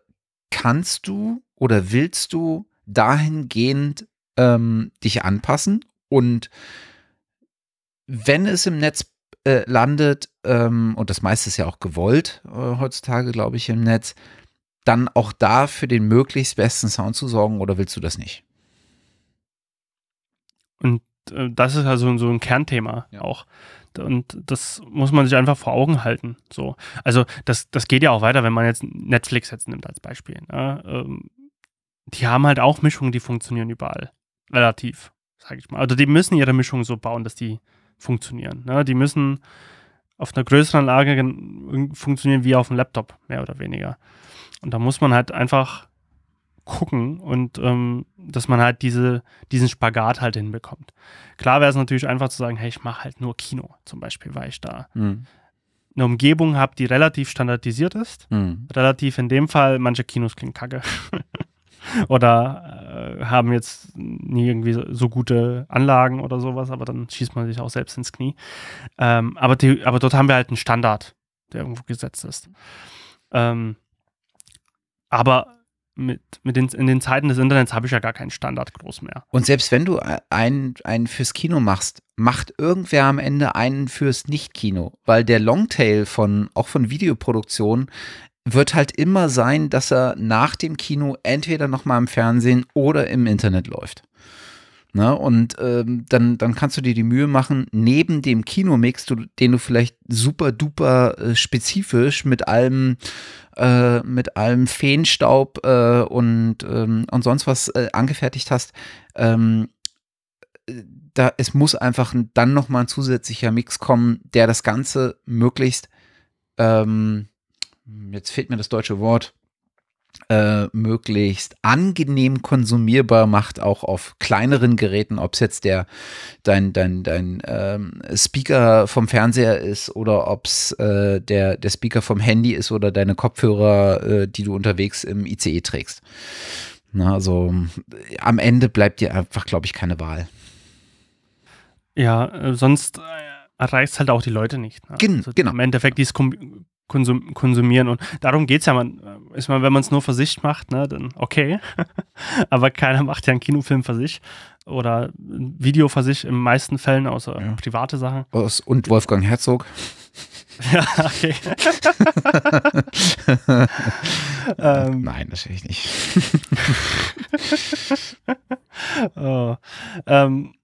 kannst 0.50 1.06
du 1.08 1.42
oder 1.54 1.92
willst 1.92 2.32
du 2.32 2.66
dahingehend 2.86 4.06
ähm, 4.36 4.92
dich 5.02 5.24
anpassen? 5.24 5.84
Und 6.08 6.50
wenn 8.06 8.46
es 8.46 8.66
im 8.66 8.78
Netz 8.78 9.06
äh, 9.44 9.68
landet, 9.70 10.28
ähm, 10.44 10.94
und 10.96 11.10
das 11.10 11.22
meiste 11.22 11.48
ist 11.48 11.56
ja 11.56 11.66
auch 11.66 11.80
gewollt 11.80 12.42
äh, 12.46 12.50
heutzutage, 12.50 13.32
glaube 13.32 13.56
ich, 13.56 13.68
im 13.68 13.82
Netz, 13.82 14.14
dann 14.84 15.08
auch 15.08 15.32
da 15.32 15.66
für 15.66 15.88
den 15.88 16.06
möglichst 16.06 16.56
besten 16.56 16.88
Sound 16.88 17.16
zu 17.16 17.26
sorgen 17.26 17.60
oder 17.60 17.76
willst 17.76 17.96
du 17.96 18.00
das 18.00 18.18
nicht? 18.18 18.44
Und 20.80 21.02
äh, 21.30 21.50
das 21.50 21.76
ist 21.76 21.86
also 21.86 22.16
so 22.18 22.28
ein 22.28 22.40
Kernthema 22.40 23.06
ja. 23.10 23.22
auch. 23.22 23.46
Und 23.98 24.38
das 24.44 24.82
muss 24.90 25.12
man 25.12 25.26
sich 25.26 25.36
einfach 25.36 25.56
vor 25.56 25.72
Augen 25.72 26.04
halten. 26.04 26.36
So. 26.52 26.76
Also 27.02 27.24
das, 27.44 27.70
das 27.70 27.88
geht 27.88 28.02
ja 28.02 28.10
auch 28.10 28.20
weiter, 28.20 28.42
wenn 28.42 28.52
man 28.52 28.66
jetzt 28.66 28.84
Netflix 28.84 29.50
jetzt 29.50 29.68
nimmt 29.68 29.86
als 29.86 30.00
Beispiel. 30.00 30.38
Ne? 30.50 30.82
Ähm, 30.86 31.30
die 32.06 32.26
haben 32.26 32.46
halt 32.46 32.60
auch 32.60 32.82
Mischungen, 32.82 33.12
die 33.12 33.20
funktionieren 33.20 33.70
überall. 33.70 34.12
Relativ, 34.52 35.12
sage 35.38 35.58
ich 35.58 35.70
mal. 35.70 35.80
Also 35.80 35.96
die 35.96 36.06
müssen 36.06 36.36
ihre 36.36 36.52
Mischung 36.52 36.84
so 36.84 36.96
bauen, 36.96 37.24
dass 37.24 37.34
die 37.34 37.58
funktionieren. 37.96 38.64
Ne? 38.66 38.84
Die 38.84 38.94
müssen 38.94 39.40
auf 40.18 40.34
einer 40.34 40.44
größeren 40.44 40.86
Lage 40.86 41.16
funktionieren 41.94 42.44
wie 42.44 42.54
auf 42.54 42.70
einem 42.70 42.78
Laptop, 42.78 43.18
mehr 43.28 43.42
oder 43.42 43.58
weniger. 43.58 43.98
Und 44.62 44.72
da 44.72 44.78
muss 44.78 45.00
man 45.00 45.12
halt 45.12 45.32
einfach 45.32 45.85
gucken 46.66 47.20
und 47.20 47.58
ähm, 47.58 48.04
dass 48.18 48.48
man 48.48 48.60
halt 48.60 48.82
diese, 48.82 49.22
diesen 49.52 49.68
Spagat 49.68 50.20
halt 50.20 50.36
hinbekommt. 50.36 50.92
Klar 51.38 51.60
wäre 51.60 51.70
es 51.70 51.76
natürlich 51.76 52.06
einfach 52.06 52.28
zu 52.28 52.38
sagen, 52.38 52.56
hey, 52.56 52.68
ich 52.68 52.84
mache 52.84 53.04
halt 53.04 53.20
nur 53.20 53.36
Kino 53.36 53.70
zum 53.84 54.00
Beispiel, 54.00 54.34
weil 54.34 54.48
ich 54.48 54.60
da 54.60 54.88
mhm. 54.92 55.26
eine 55.94 56.04
Umgebung 56.04 56.56
habe, 56.56 56.74
die 56.76 56.84
relativ 56.84 57.30
standardisiert 57.30 57.94
ist. 57.94 58.30
Mhm. 58.30 58.66
Relativ 58.74 59.16
in 59.18 59.28
dem 59.28 59.48
Fall, 59.48 59.78
manche 59.78 60.04
Kinos 60.04 60.34
klingen 60.34 60.54
kacke. 60.54 60.82
oder 62.08 63.18
äh, 63.20 63.24
haben 63.26 63.52
jetzt 63.52 63.96
nie 63.96 64.48
irgendwie 64.48 64.72
so, 64.72 64.82
so, 64.92 65.08
gute 65.08 65.66
Anlagen 65.68 66.18
oder 66.18 66.40
sowas, 66.40 66.72
aber 66.72 66.84
dann 66.84 67.08
schießt 67.08 67.36
man 67.36 67.46
sich 67.46 67.60
auch 67.60 67.70
selbst 67.70 67.96
ins 67.96 68.10
Knie. 68.10 68.34
Ähm, 68.98 69.36
aber, 69.36 69.54
die, 69.54 69.84
aber 69.84 70.00
dort 70.00 70.14
haben 70.14 70.28
wir 70.28 70.34
halt 70.34 70.48
einen 70.48 70.56
Standard, 70.56 71.14
der 71.52 71.60
irgendwo 71.60 71.84
gesetzt 71.86 72.24
ist. 72.24 72.50
Ähm, 73.30 73.76
aber 75.10 75.55
mit, 75.96 76.20
mit 76.42 76.56
den, 76.56 76.68
in 76.68 76.86
den 76.86 77.00
Zeiten 77.00 77.28
des 77.28 77.38
Internets 77.38 77.72
habe 77.72 77.86
ich 77.86 77.92
ja 77.92 77.98
gar 77.98 78.12
keinen 78.12 78.30
Standard 78.30 78.72
groß 78.74 79.02
mehr. 79.02 79.24
Und 79.30 79.46
selbst 79.46 79.72
wenn 79.72 79.84
du 79.84 79.98
einen, 80.30 80.74
einen 80.84 81.06
fürs 81.06 81.32
Kino 81.32 81.58
machst, 81.60 82.02
macht 82.16 82.54
irgendwer 82.58 83.04
am 83.04 83.18
Ende 83.18 83.54
einen 83.54 83.88
fürs 83.88 84.28
Nicht-Kino, 84.28 84.92
weil 85.04 85.24
der 85.24 85.40
Longtail 85.40 86.06
von, 86.06 86.48
auch 86.54 86.68
von 86.68 86.90
Videoproduktion 86.90 87.90
wird 88.44 88.74
halt 88.74 88.92
immer 88.96 89.28
sein, 89.28 89.70
dass 89.70 89.90
er 89.90 90.14
nach 90.16 90.54
dem 90.54 90.76
Kino 90.76 91.16
entweder 91.24 91.66
nochmal 91.66 91.98
im 91.98 92.06
Fernsehen 92.06 92.64
oder 92.74 93.08
im 93.08 93.26
Internet 93.26 93.66
läuft. 93.66 94.02
Ne? 94.96 95.14
Und 95.14 95.56
ähm, 95.58 96.06
dann, 96.08 96.38
dann 96.38 96.54
kannst 96.54 96.78
du 96.78 96.80
dir 96.80 96.94
die 96.94 97.02
Mühe 97.02 97.26
machen, 97.26 97.66
neben 97.70 98.22
dem 98.22 98.46
Kinomix, 98.46 99.04
du, 99.04 99.16
den 99.38 99.52
du 99.52 99.58
vielleicht 99.58 99.94
super 100.08 100.52
duper 100.52 101.18
äh, 101.18 101.36
spezifisch 101.36 102.24
mit 102.24 102.48
allem 102.48 102.96
äh, 103.58 104.00
mit 104.00 104.38
allem 104.38 104.66
Feenstaub 104.66 105.60
äh, 105.66 106.00
und, 106.00 106.62
ähm, 106.62 107.04
und 107.10 107.24
sonst 107.24 107.46
was 107.46 107.68
äh, 107.68 107.90
angefertigt 107.92 108.50
hast, 108.50 108.72
ähm, 109.16 109.68
da, 111.12 111.30
es 111.36 111.52
muss 111.52 111.74
einfach 111.74 112.14
dann 112.32 112.54
nochmal 112.54 112.84
ein 112.84 112.88
zusätzlicher 112.88 113.52
Mix 113.52 113.78
kommen, 113.78 114.20
der 114.32 114.46
das 114.46 114.62
Ganze 114.62 115.20
möglichst 115.26 115.90
ähm, 116.56 117.28
jetzt 118.12 118.30
fehlt 118.30 118.48
mir 118.48 118.56
das 118.56 118.70
deutsche 118.70 118.98
Wort, 118.98 119.34
äh, 120.28 120.66
möglichst 120.72 121.56
angenehm 121.62 122.42
konsumierbar 122.42 123.26
macht, 123.26 123.60
auch 123.60 123.84
auf 123.84 124.16
kleineren 124.18 124.76
Geräten, 124.76 125.18
ob 125.18 125.34
es 125.34 125.40
jetzt 125.40 125.64
der 125.64 125.86
dein, 126.42 126.72
dein, 126.72 127.02
dein 127.02 127.42
ähm, 127.46 128.02
Speaker 128.14 128.86
vom 128.86 129.08
Fernseher 129.08 129.58
ist 129.58 129.94
oder 129.94 130.28
ob 130.28 130.46
es 130.46 130.72
äh, 130.72 131.20
der, 131.20 131.56
der 131.56 131.70
Speaker 131.70 132.02
vom 132.02 132.20
Handy 132.20 132.52
ist 132.52 132.72
oder 132.72 132.90
deine 132.90 133.14
Kopfhörer, 133.14 134.02
äh, 134.02 134.28
die 134.28 134.42
du 134.42 134.54
unterwegs 134.54 135.04
im 135.04 135.26
ICE 135.26 135.60
trägst. 135.60 136.02
Na, 136.92 137.14
also 137.14 137.52
am 138.20 138.38
Ende 138.38 138.68
bleibt 138.68 139.00
dir 139.00 139.14
einfach, 139.14 139.44
glaube 139.44 139.66
ich, 139.66 139.72
keine 139.72 140.00
Wahl. 140.00 140.28
Ja, 141.94 142.26
äh, 142.26 142.54
sonst 142.54 142.98
äh, 142.98 143.00
erreicht 143.58 143.94
es 143.94 143.98
halt 143.98 144.10
auch 144.10 144.22
die 144.22 144.30
Leute 144.30 144.58
nicht. 144.58 144.88
Ne? 144.88 144.96
Gen 144.98 145.16
also 145.18 145.32
genau. 145.34 145.50
Im 145.50 145.60
Endeffekt 145.60 145.98
dieses 145.98 146.12
konsum 146.88 147.34
konsumieren. 147.34 147.88
Und 147.88 148.00
darum 148.20 148.46
geht 148.46 148.60
es 148.60 148.66
ja, 148.66 148.74
man, 148.74 149.00
ist 149.34 149.48
man, 149.48 149.62
wenn 149.62 149.72
man 149.72 149.80
es 149.80 149.90
nur 149.90 150.02
für 150.02 150.14
sich 150.14 150.42
macht, 150.42 150.70
ne, 150.70 150.86
dann 150.88 151.10
okay. 151.16 151.58
Aber 152.50 152.70
keiner 152.70 153.02
macht 153.02 153.26
ja 153.26 153.32
einen 153.32 153.40
Kinofilm 153.40 153.84
für 153.84 153.94
sich 153.94 154.20
oder 154.66 155.10
ein 155.18 155.54
Video 155.58 155.88
für 155.88 156.02
sich 156.02 156.24
in 156.24 156.30
den 156.30 156.40
meisten 156.40 156.78
Fällen, 156.78 157.06
außer 157.06 157.40
ja. 157.40 157.52
private 157.52 157.98
Sachen. 157.98 158.24
Und 158.64 158.88
Wolfgang 158.88 159.24
Herzog. 159.24 159.64
ja, 160.72 160.84
okay. 161.04 161.34
ähm, 164.58 165.02
Nein, 165.02 165.28
natürlich 165.28 165.64
nicht. 165.64 165.88
oh. 169.16 169.56
ähm, 170.06 170.54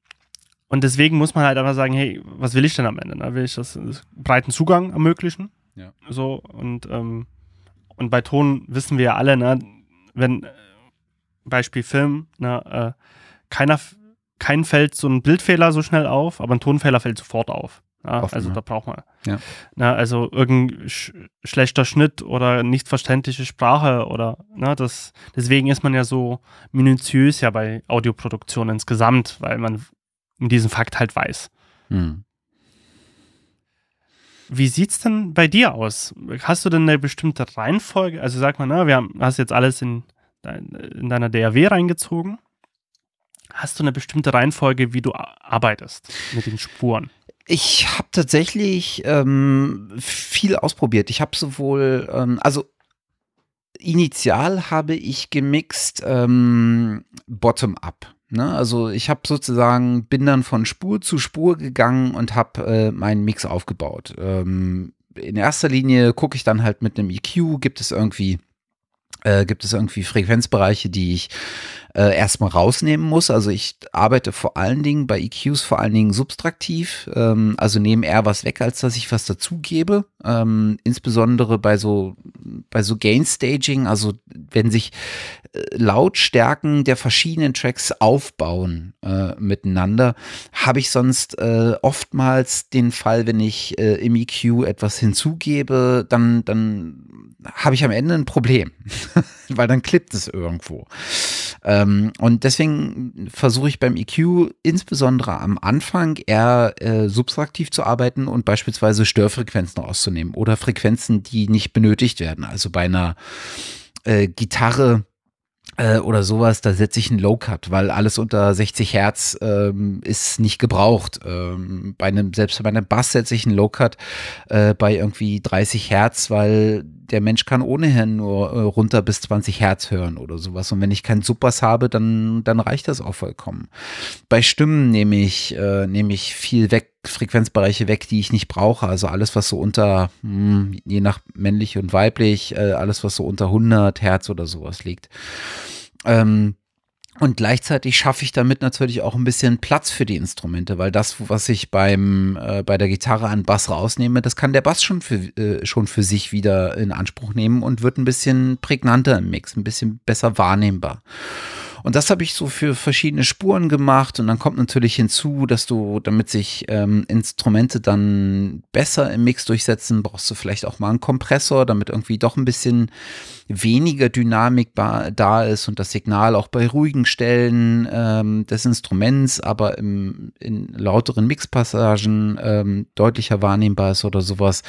und 0.69 0.85
deswegen 0.85 1.19
muss 1.19 1.35
man 1.35 1.45
halt 1.45 1.59
einfach 1.59 1.75
sagen, 1.75 1.93
hey, 1.93 2.21
was 2.25 2.55
will 2.55 2.65
ich 2.65 2.75
denn 2.75 2.87
am 2.87 2.99
Ende? 2.99 3.19
Ne? 3.19 3.35
Will 3.35 3.45
ich 3.45 3.55
das, 3.55 3.79
das 3.85 4.03
breiten 4.17 4.51
Zugang 4.51 4.93
ermöglichen? 4.93 5.51
Ja. 5.75 5.93
So, 6.09 6.35
und, 6.35 6.87
ähm, 6.91 7.27
und 7.97 8.11
bei 8.11 8.21
Ton 8.21 8.65
wissen 8.69 8.99
wir 8.99 9.05
ja 9.05 9.15
alle, 9.17 9.37
ne, 9.37 9.59
wenn, 10.15 10.43
äh, 10.43 10.51
Beispiel 11.45 11.83
Film, 11.83 12.27
ne, 12.39 12.95
äh, 12.97 13.03
keiner, 13.51 13.81
kein 14.39 14.65
fällt 14.65 14.95
so 14.95 15.09
ein 15.09 15.23
Bildfehler 15.23 15.73
so 15.73 15.83
schnell 15.83 16.07
auf, 16.07 16.41
aber 16.41 16.55
ein 16.55 16.61
Tonfehler 16.61 17.01
fällt 17.01 17.19
sofort 17.19 17.51
auf. 17.51 17.83
Ja, 18.05 18.25
Offen, 18.25 18.35
also 18.35 18.49
ja. 18.49 18.55
da 18.57 18.61
braucht 18.61 18.89
man. 18.89 19.03
Ja. 19.27 19.39
Na, 19.77 19.95
also 19.95 20.29
irgendein 20.33 20.89
sch 20.89 21.13
schlechter 21.45 21.85
Schnitt 21.85 22.23
oder 22.23 22.65
nicht 22.65 22.89
verständliche 22.89 23.47
Sprache 23.47 24.07
oder 24.09 24.39
na, 24.57 24.75
das 24.75 25.13
deswegen 25.37 25.69
ist 25.69 25.85
man 25.85 25.95
ja 25.95 26.03
so 26.03 26.41
minutiös 26.73 27.41
ja 27.41 27.51
bei 27.51 27.85
Audioproduktion 27.87 28.69
insgesamt, 28.71 29.37
weil 29.41 29.59
man 29.59 29.85
diesen 30.39 30.69
Fakt 30.69 30.99
halt 30.99 31.15
weiß. 31.15 31.51
Hm. 31.89 32.25
Wie 34.49 34.69
sieht's 34.69 35.01
denn 35.01 35.35
bei 35.35 35.49
dir 35.49 35.75
aus? 35.75 36.15
Hast 36.41 36.65
du 36.65 36.71
denn 36.71 36.83
eine 36.83 36.99
bestimmte 36.99 37.47
Reihenfolge? 37.57 38.21
Also 38.21 38.39
sag 38.39 38.59
mal, 38.59 38.67
na, 38.67 38.87
wir 38.87 38.97
haben, 38.97 39.15
hast 39.21 39.39
jetzt 39.39 39.53
alles 39.53 39.83
in, 39.83 40.03
in 40.45 41.09
deiner 41.09 41.29
DAW 41.29 41.67
reingezogen. 41.67 42.39
Hast 43.53 43.79
du 43.79 43.85
eine 43.85 43.93
bestimmte 43.93 44.33
Reihenfolge, 44.33 44.93
wie 44.95 45.03
du 45.03 45.13
arbeitest 45.15 46.13
mit 46.35 46.47
den 46.47 46.59
Spuren? 46.59 47.11
Ich 47.47 47.87
habe 47.99 48.09
tatsächlich 48.13 49.03
ähm, 49.05 49.93
viel 49.99 50.57
ausprobiert. 50.57 51.11
Ich 51.11 51.21
habe 51.21 51.37
sowohl, 51.37 52.09
ähm, 52.13 52.39
also 52.43 52.71
initial 53.79 54.71
habe 54.71 54.95
ich 54.95 55.31
gemixt 55.31 56.03
ähm, 56.07 57.05
bottom-up. 57.27 58.15
Ne? 58.33 58.55
Also 58.55 58.89
ich 58.89 59.11
habe 59.11 59.21
sozusagen, 59.27 60.05
bin 60.07 60.27
dann 60.27 60.43
von 60.43 60.65
Spur 60.65 61.01
zu 61.01 61.19
Spur 61.19 61.59
gegangen 61.59 62.15
und 62.15 62.35
habe 62.35 62.67
äh, 62.67 62.91
meinen 62.91 63.25
Mix 63.25 63.45
aufgebaut. 63.45 64.15
Ähm, 64.19 64.95
in 65.15 65.37
erster 65.37 65.69
Linie 65.69 66.15
gucke 66.15 66.37
ich 66.37 66.45
dann 66.45 66.63
halt 66.63 66.81
mit 66.81 66.99
einem 66.99 67.11
EQ, 67.11 67.61
gibt 67.61 67.81
es 67.81 67.91
irgendwie 67.91 68.39
äh, 69.25 69.45
gibt 69.45 69.65
es 69.65 69.73
irgendwie 69.73 70.03
Frequenzbereiche, 70.03 70.89
die 70.89 71.13
ich 71.15 71.29
äh, 71.95 72.17
erstmal 72.17 72.51
rausnehmen 72.51 73.07
muss. 73.07 73.31
Also 73.31 73.51
ich 73.51 73.77
arbeite 73.93 74.33
vor 74.33 74.57
allen 74.57 74.83
Dingen 74.83 75.07
bei 75.07 75.21
EQs 75.21 75.63
vor 75.63 75.81
allen 75.81 75.95
Dingen 75.95 76.13
subtraktiv, 76.13 77.11
ähm, 77.15 77.55
also 77.59 77.79
nehme 77.79 78.07
eher 78.07 78.25
was 78.25 78.45
weg, 78.45 78.61
als 78.61 78.81
dass 78.81 78.97
ich 78.97 79.11
was 79.13 79.25
dazugebe. 79.25 80.07
Ähm, 80.25 80.79
insbesondere 80.85 81.59
bei 81.59 81.77
so 81.77 82.17
bei 82.71 82.83
so 82.83 82.97
Gain 82.97 83.25
Staging, 83.25 83.87
also 83.87 84.15
wenn 84.27 84.71
sich 84.71 84.93
äh, 85.53 85.61
Lautstärken 85.77 86.85
der 86.85 86.97
verschiedenen 86.97 87.55
Tracks 87.55 87.93
aufbauen 87.93 88.95
äh, 89.03 89.35
miteinander, 89.39 90.15
habe 90.53 90.79
ich 90.79 90.91
sonst 90.91 91.39
äh, 91.39 91.75
oftmals 91.83 92.69
den 92.71 92.93
Fall, 92.93 93.27
wenn 93.27 93.41
ich 93.41 93.79
äh, 93.79 93.95
im 93.97 94.17
EQ 94.17 94.65
etwas 94.67 94.99
hinzugebe, 94.99 96.07
dann 96.09 96.45
dann 96.45 97.33
habe 97.55 97.75
ich 97.75 97.85
am 97.85 97.91
Ende 97.91 98.15
ein 98.15 98.25
Problem, 98.25 98.71
weil 99.49 99.69
dann 99.69 99.83
klippt 99.83 100.15
es 100.15 100.29
irgendwo. 100.29 100.87
Ähm, 101.65 101.82
und 101.83 102.45
deswegen 102.45 103.29
versuche 103.33 103.69
ich 103.69 103.81
beim 103.81 103.97
EQ 103.97 104.53
insbesondere 104.63 105.41
am 105.41 105.59
Anfang 105.61 106.19
eher 106.27 106.75
äh, 106.79 107.09
subtraktiv 107.09 107.71
zu 107.71 107.85
arbeiten 107.85 108.29
und 108.29 108.45
beispielsweise 108.45 109.05
Störfrequenzen 109.05 109.83
auszunehmen 109.83 110.35
oder 110.35 110.57
Frequenzen, 110.57 111.23
die 111.23 111.49
nicht 111.49 111.73
benötigt 111.73 112.21
werden. 112.21 112.45
Also 112.45 112.71
bei 112.71 112.83
einer 112.83 113.17
äh, 114.05 114.29
Gitarre 114.29 115.05
äh, 115.77 115.99
oder 115.99 116.23
sowas, 116.23 116.61
da 116.61 116.75
setze 116.75 117.01
ich 117.01 117.11
einen 117.11 117.21
Low-Cut, 117.21 117.71
weil 117.71 117.91
alles 117.91 118.19
unter 118.19 118.55
60 118.55 118.93
Hertz 118.93 119.39
ähm, 119.41 120.01
ist 120.05 120.39
nicht 120.39 120.59
gebraucht. 120.59 121.21
Ähm, 121.25 121.95
bei 121.97 122.07
einem, 122.07 122.35
selbst 122.35 122.63
bei 122.63 122.69
einem 122.69 122.87
Bass 122.87 123.13
setze 123.13 123.35
ich 123.35 123.47
einen 123.47 123.57
Low-Cut 123.57 123.97
äh, 124.49 124.75
bei 124.75 124.95
irgendwie 124.95 125.41
30 125.41 125.91
Hertz, 125.91 126.31
weil 126.31 126.85
der 127.13 127.21
Mensch 127.21 127.45
kann 127.45 127.63
ohnehin 127.63 128.17
nur 128.17 128.53
äh, 128.53 128.61
runter 128.61 129.03
bis 129.03 129.21
20 129.21 129.61
Hertz 129.61 129.91
hören 129.91 130.17
oder 130.17 130.39
sowas. 130.39 130.73
Und 130.73 130.81
wenn 130.81 130.91
ich 130.91 131.03
keinen 131.03 131.23
Subbass 131.23 131.63
habe, 131.63 131.89
dann, 131.89 132.43
dann 132.43 132.59
reicht 132.59 132.89
das 132.89 133.01
auch 133.01 133.15
vollkommen. 133.15 133.69
Bei 134.29 134.43
Stimmen 134.43 134.91
nehme 134.91 135.17
ich, 135.17 135.55
äh, 135.55 135.87
nehme 135.87 136.15
ich 136.15 136.35
viel 136.35 136.71
weg, 136.71 136.95
Frequenzbereiche 137.05 137.87
weg, 137.87 138.09
die 138.09 138.19
ich 138.19 138.33
nicht 138.33 138.49
brauche. 138.49 138.87
Also 138.87 139.09
alles, 139.09 139.37
was 139.37 139.49
so 139.49 139.59
unter, 139.59 140.11
mh, 140.23 140.31
hm, 140.31 140.81
je 140.85 141.01
nach 141.01 141.21
männlich 141.35 141.77
und 141.77 141.93
weiblich, 141.93 142.57
äh, 142.57 142.73
alles, 142.73 143.05
was 143.05 143.17
so 143.17 143.25
unter 143.25 143.47
100 143.47 144.01
Hertz 144.01 144.31
oder 144.31 144.47
sowas 144.47 144.85
liegt. 144.85 145.09
Ähm, 146.05 146.55
und 147.23 147.37
gleichzeitig 147.37 147.97
schaffe 147.97 148.25
ich 148.25 148.33
damit 148.33 148.63
natürlich 148.63 149.01
auch 149.01 149.15
ein 149.15 149.23
bisschen 149.23 149.59
Platz 149.59 149.93
für 149.93 150.05
die 150.05 150.17
Instrumente, 150.17 150.79
weil 150.79 150.91
das, 150.91 151.15
was 151.29 151.49
ich 151.49 151.71
beim, 151.71 152.37
äh, 152.37 152.65
bei 152.65 152.77
der 152.77 152.89
Gitarre 152.89 153.29
an 153.29 153.45
Bass 153.45 153.71
rausnehme, 153.71 154.23
das 154.23 154.35
kann 154.35 154.53
der 154.53 154.61
Bass 154.61 154.83
schon 154.83 155.03
für, 155.03 155.15
äh, 155.39 155.65
schon 155.65 155.87
für 155.87 156.03
sich 156.03 156.33
wieder 156.33 156.77
in 156.77 156.91
Anspruch 156.91 157.33
nehmen 157.33 157.63
und 157.63 157.81
wird 157.81 157.97
ein 157.97 158.05
bisschen 158.05 158.59
prägnanter 158.61 159.19
im 159.19 159.31
Mix, 159.31 159.57
ein 159.57 159.63
bisschen 159.63 160.01
besser 160.05 160.37
wahrnehmbar. 160.37 161.01
Und 161.85 161.97
das 161.97 162.11
habe 162.11 162.23
ich 162.23 162.35
so 162.35 162.47
für 162.47 162.75
verschiedene 162.75 163.25
Spuren 163.25 163.69
gemacht. 163.69 164.21
Und 164.21 164.29
dann 164.29 164.39
kommt 164.39 164.57
natürlich 164.57 164.95
hinzu, 164.95 165.47
dass 165.47 165.67
du, 165.67 166.01
damit 166.01 166.31
sich 166.31 166.65
ähm, 166.69 167.05
Instrumente 167.09 167.81
dann 167.81 168.63
besser 168.73 169.13
im 169.13 169.25
Mix 169.25 169.45
durchsetzen, 169.45 170.03
brauchst 170.03 170.31
du 170.31 170.35
vielleicht 170.35 170.65
auch 170.65 170.79
mal 170.79 170.91
einen 170.91 171.01
Kompressor, 171.01 171.67
damit 171.67 171.89
irgendwie 171.89 172.19
doch 172.19 172.37
ein 172.37 172.45
bisschen 172.45 172.91
weniger 173.53 174.09
Dynamik 174.09 174.75
da 174.75 175.45
ist 175.45 175.69
und 175.69 175.79
das 175.79 175.91
Signal 175.91 176.35
auch 176.35 176.49
bei 176.49 176.67
ruhigen 176.67 177.05
Stellen 177.05 177.89
ähm, 177.91 178.47
des 178.47 178.65
Instruments, 178.65 179.41
aber 179.41 179.79
im, 179.79 180.33
in 180.39 180.69
lauteren 180.69 181.27
Mixpassagen 181.27 182.39
ähm, 182.43 182.87
deutlicher 182.95 183.43
wahrnehmbar 183.43 183.93
ist 183.93 184.05
oder 184.05 184.21
sowas. 184.21 184.63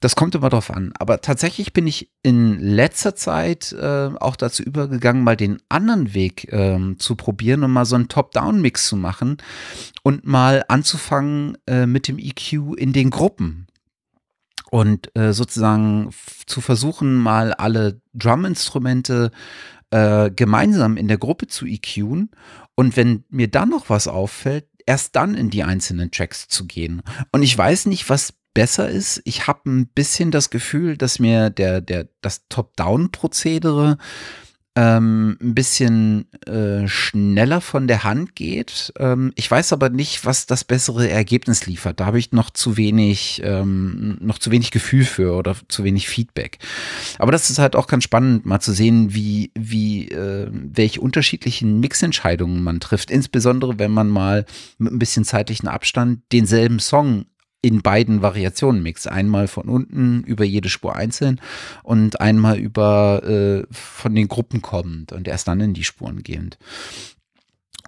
Das 0.00 0.16
kommt 0.16 0.34
immer 0.34 0.50
drauf 0.50 0.70
an. 0.70 0.92
Aber 0.98 1.20
tatsächlich 1.20 1.72
bin 1.72 1.86
ich 1.86 2.10
in 2.22 2.58
letzter 2.58 3.14
Zeit 3.14 3.72
äh, 3.72 4.10
auch 4.18 4.36
dazu 4.36 4.62
übergegangen, 4.62 5.24
mal 5.24 5.36
den 5.36 5.58
anderen 5.68 6.14
Weg 6.14 6.52
äh, 6.52 6.78
zu 6.98 7.16
probieren 7.16 7.64
und 7.64 7.72
mal 7.72 7.84
so 7.84 7.96
einen 7.96 8.08
Top-Down-Mix 8.08 8.88
zu 8.88 8.96
machen 8.96 9.38
und 10.02 10.26
mal 10.26 10.64
anzufangen 10.68 11.56
äh, 11.66 11.86
mit 11.86 12.08
dem 12.08 12.18
EQ 12.18 12.76
in 12.76 12.92
den 12.92 13.10
Gruppen 13.10 13.66
und 14.74 15.16
äh, 15.16 15.32
sozusagen 15.32 16.10
zu 16.46 16.60
versuchen, 16.60 17.14
mal 17.14 17.52
alle 17.52 18.00
Drum-Instrumente 18.12 19.30
äh, 19.90 20.32
gemeinsam 20.32 20.96
in 20.96 21.06
der 21.06 21.16
Gruppe 21.16 21.46
zu 21.46 21.64
EQen 21.64 22.32
und 22.74 22.96
wenn 22.96 23.22
mir 23.28 23.46
dann 23.46 23.68
noch 23.68 23.88
was 23.88 24.08
auffällt, 24.08 24.66
erst 24.84 25.14
dann 25.14 25.36
in 25.36 25.48
die 25.48 25.62
einzelnen 25.62 26.10
Tracks 26.10 26.48
zu 26.48 26.66
gehen. 26.66 27.02
Und 27.30 27.44
ich 27.44 27.56
weiß 27.56 27.86
nicht, 27.86 28.10
was 28.10 28.34
besser 28.52 28.88
ist. 28.88 29.22
Ich 29.24 29.46
habe 29.46 29.60
ein 29.70 29.86
bisschen 29.86 30.32
das 30.32 30.50
Gefühl, 30.50 30.96
dass 30.96 31.20
mir 31.20 31.50
der, 31.50 31.80
der, 31.80 32.08
das 32.20 32.48
Top-Down-Prozedere 32.48 33.96
ähm, 34.76 35.36
ein 35.40 35.54
bisschen 35.54 36.26
äh, 36.46 36.88
schneller 36.88 37.60
von 37.60 37.86
der 37.86 38.02
Hand 38.02 38.34
geht. 38.34 38.92
Ähm, 38.98 39.32
ich 39.36 39.48
weiß 39.48 39.72
aber 39.72 39.88
nicht, 39.88 40.26
was 40.26 40.46
das 40.46 40.64
bessere 40.64 41.08
Ergebnis 41.08 41.66
liefert. 41.66 42.00
Da 42.00 42.06
habe 42.06 42.18
ich 42.18 42.32
noch 42.32 42.50
zu 42.50 42.76
wenig, 42.76 43.40
ähm, 43.44 44.16
noch 44.20 44.38
zu 44.38 44.50
wenig 44.50 44.72
Gefühl 44.72 45.04
für 45.04 45.36
oder 45.36 45.54
zu 45.68 45.84
wenig 45.84 46.08
Feedback. 46.08 46.58
Aber 47.18 47.30
das 47.30 47.50
ist 47.50 47.60
halt 47.60 47.76
auch 47.76 47.86
ganz 47.86 48.02
spannend, 48.02 48.46
mal 48.46 48.60
zu 48.60 48.72
sehen, 48.72 49.14
wie, 49.14 49.52
wie, 49.54 50.08
äh, 50.08 50.48
welche 50.50 51.00
unterschiedlichen 51.00 51.78
Mixentscheidungen 51.78 52.62
man 52.62 52.80
trifft. 52.80 53.12
Insbesondere, 53.12 53.78
wenn 53.78 53.92
man 53.92 54.08
mal 54.08 54.44
mit 54.78 54.92
ein 54.92 54.98
bisschen 54.98 55.24
zeitlichen 55.24 55.68
Abstand 55.68 56.20
denselben 56.32 56.80
Song 56.80 57.26
in 57.64 57.80
beiden 57.80 58.20
Variationen 58.20 58.82
mixt. 58.82 59.08
Einmal 59.08 59.48
von 59.48 59.70
unten 59.70 60.22
über 60.24 60.44
jede 60.44 60.68
Spur 60.68 60.94
einzeln 60.94 61.40
und 61.82 62.20
einmal 62.20 62.58
über 62.58 63.22
äh, 63.24 63.64
von 63.70 64.14
den 64.14 64.28
Gruppen 64.28 64.60
kommend 64.60 65.12
und 65.12 65.26
erst 65.26 65.48
dann 65.48 65.60
in 65.60 65.72
die 65.72 65.82
Spuren 65.82 66.22
gehend. 66.22 66.58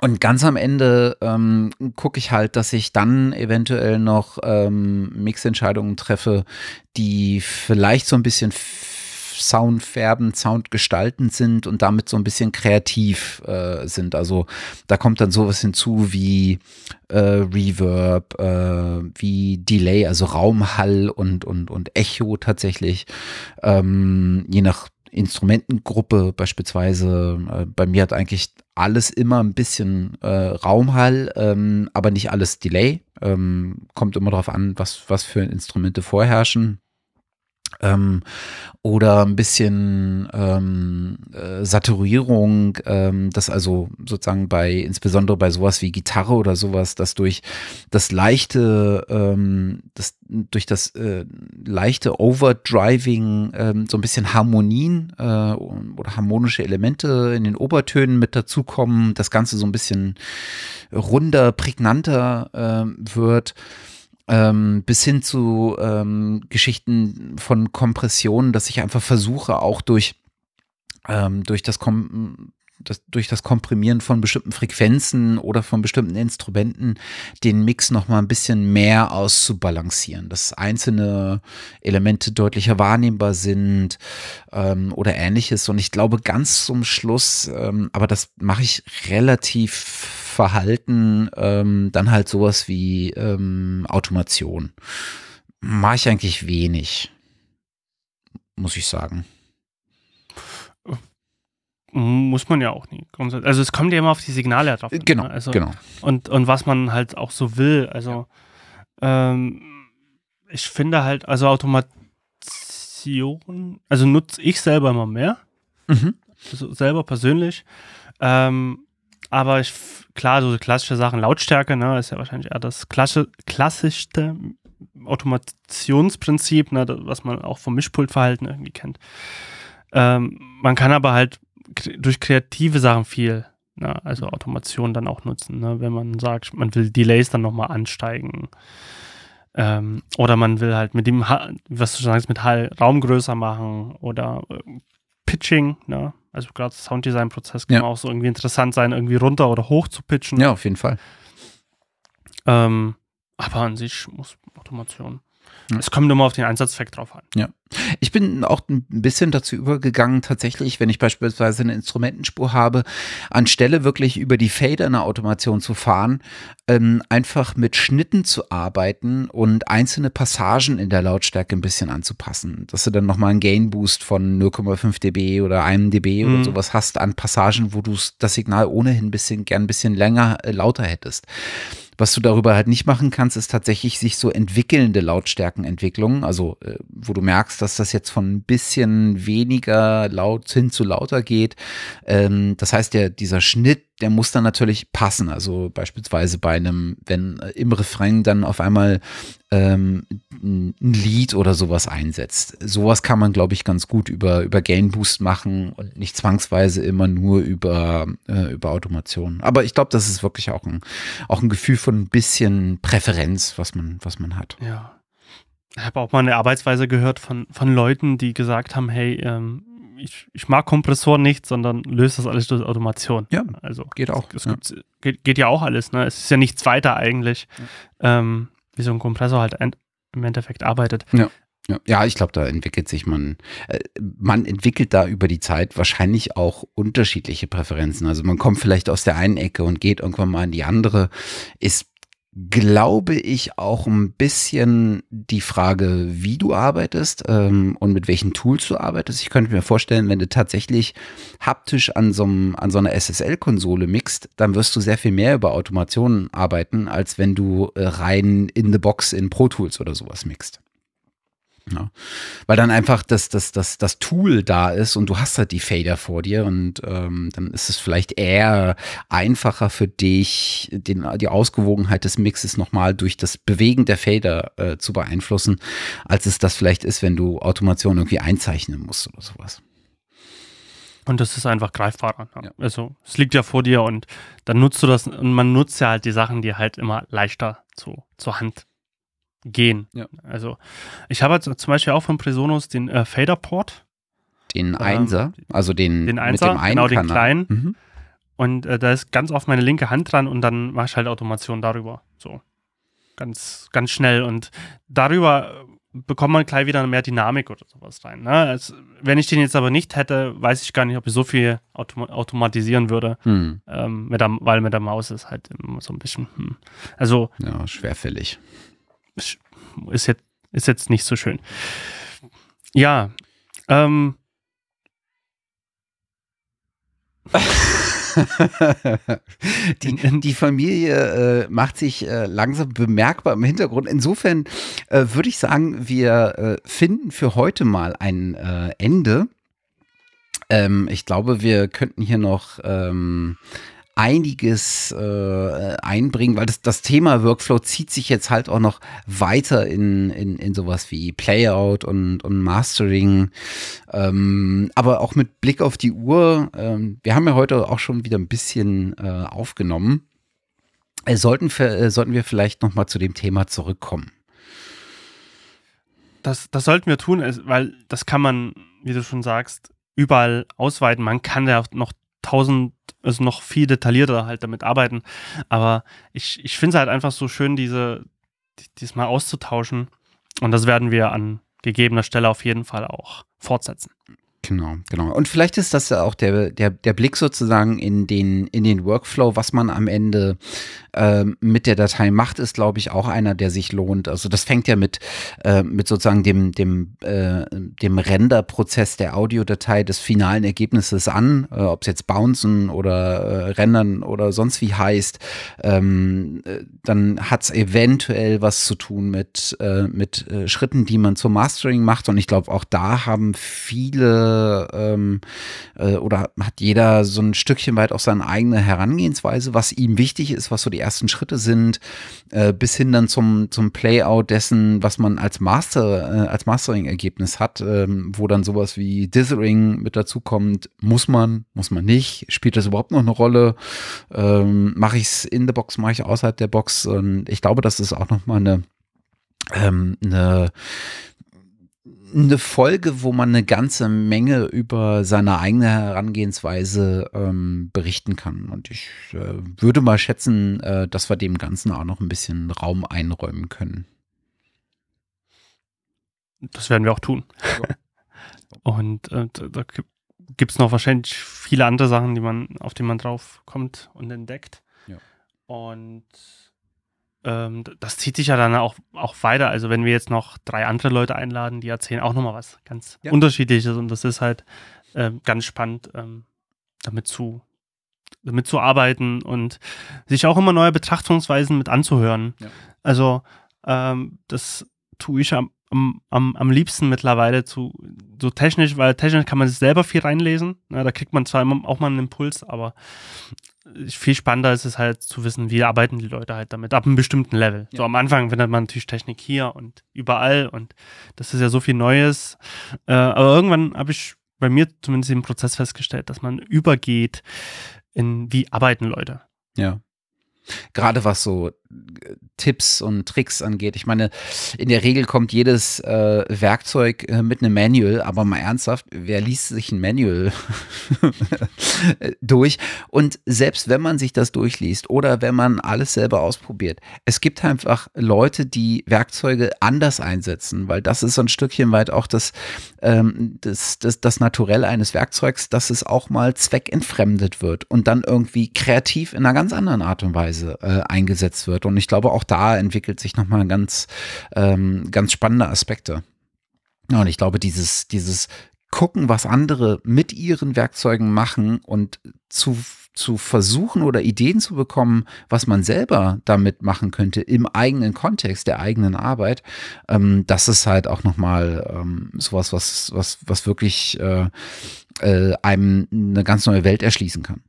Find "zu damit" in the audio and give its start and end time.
477.09-478.47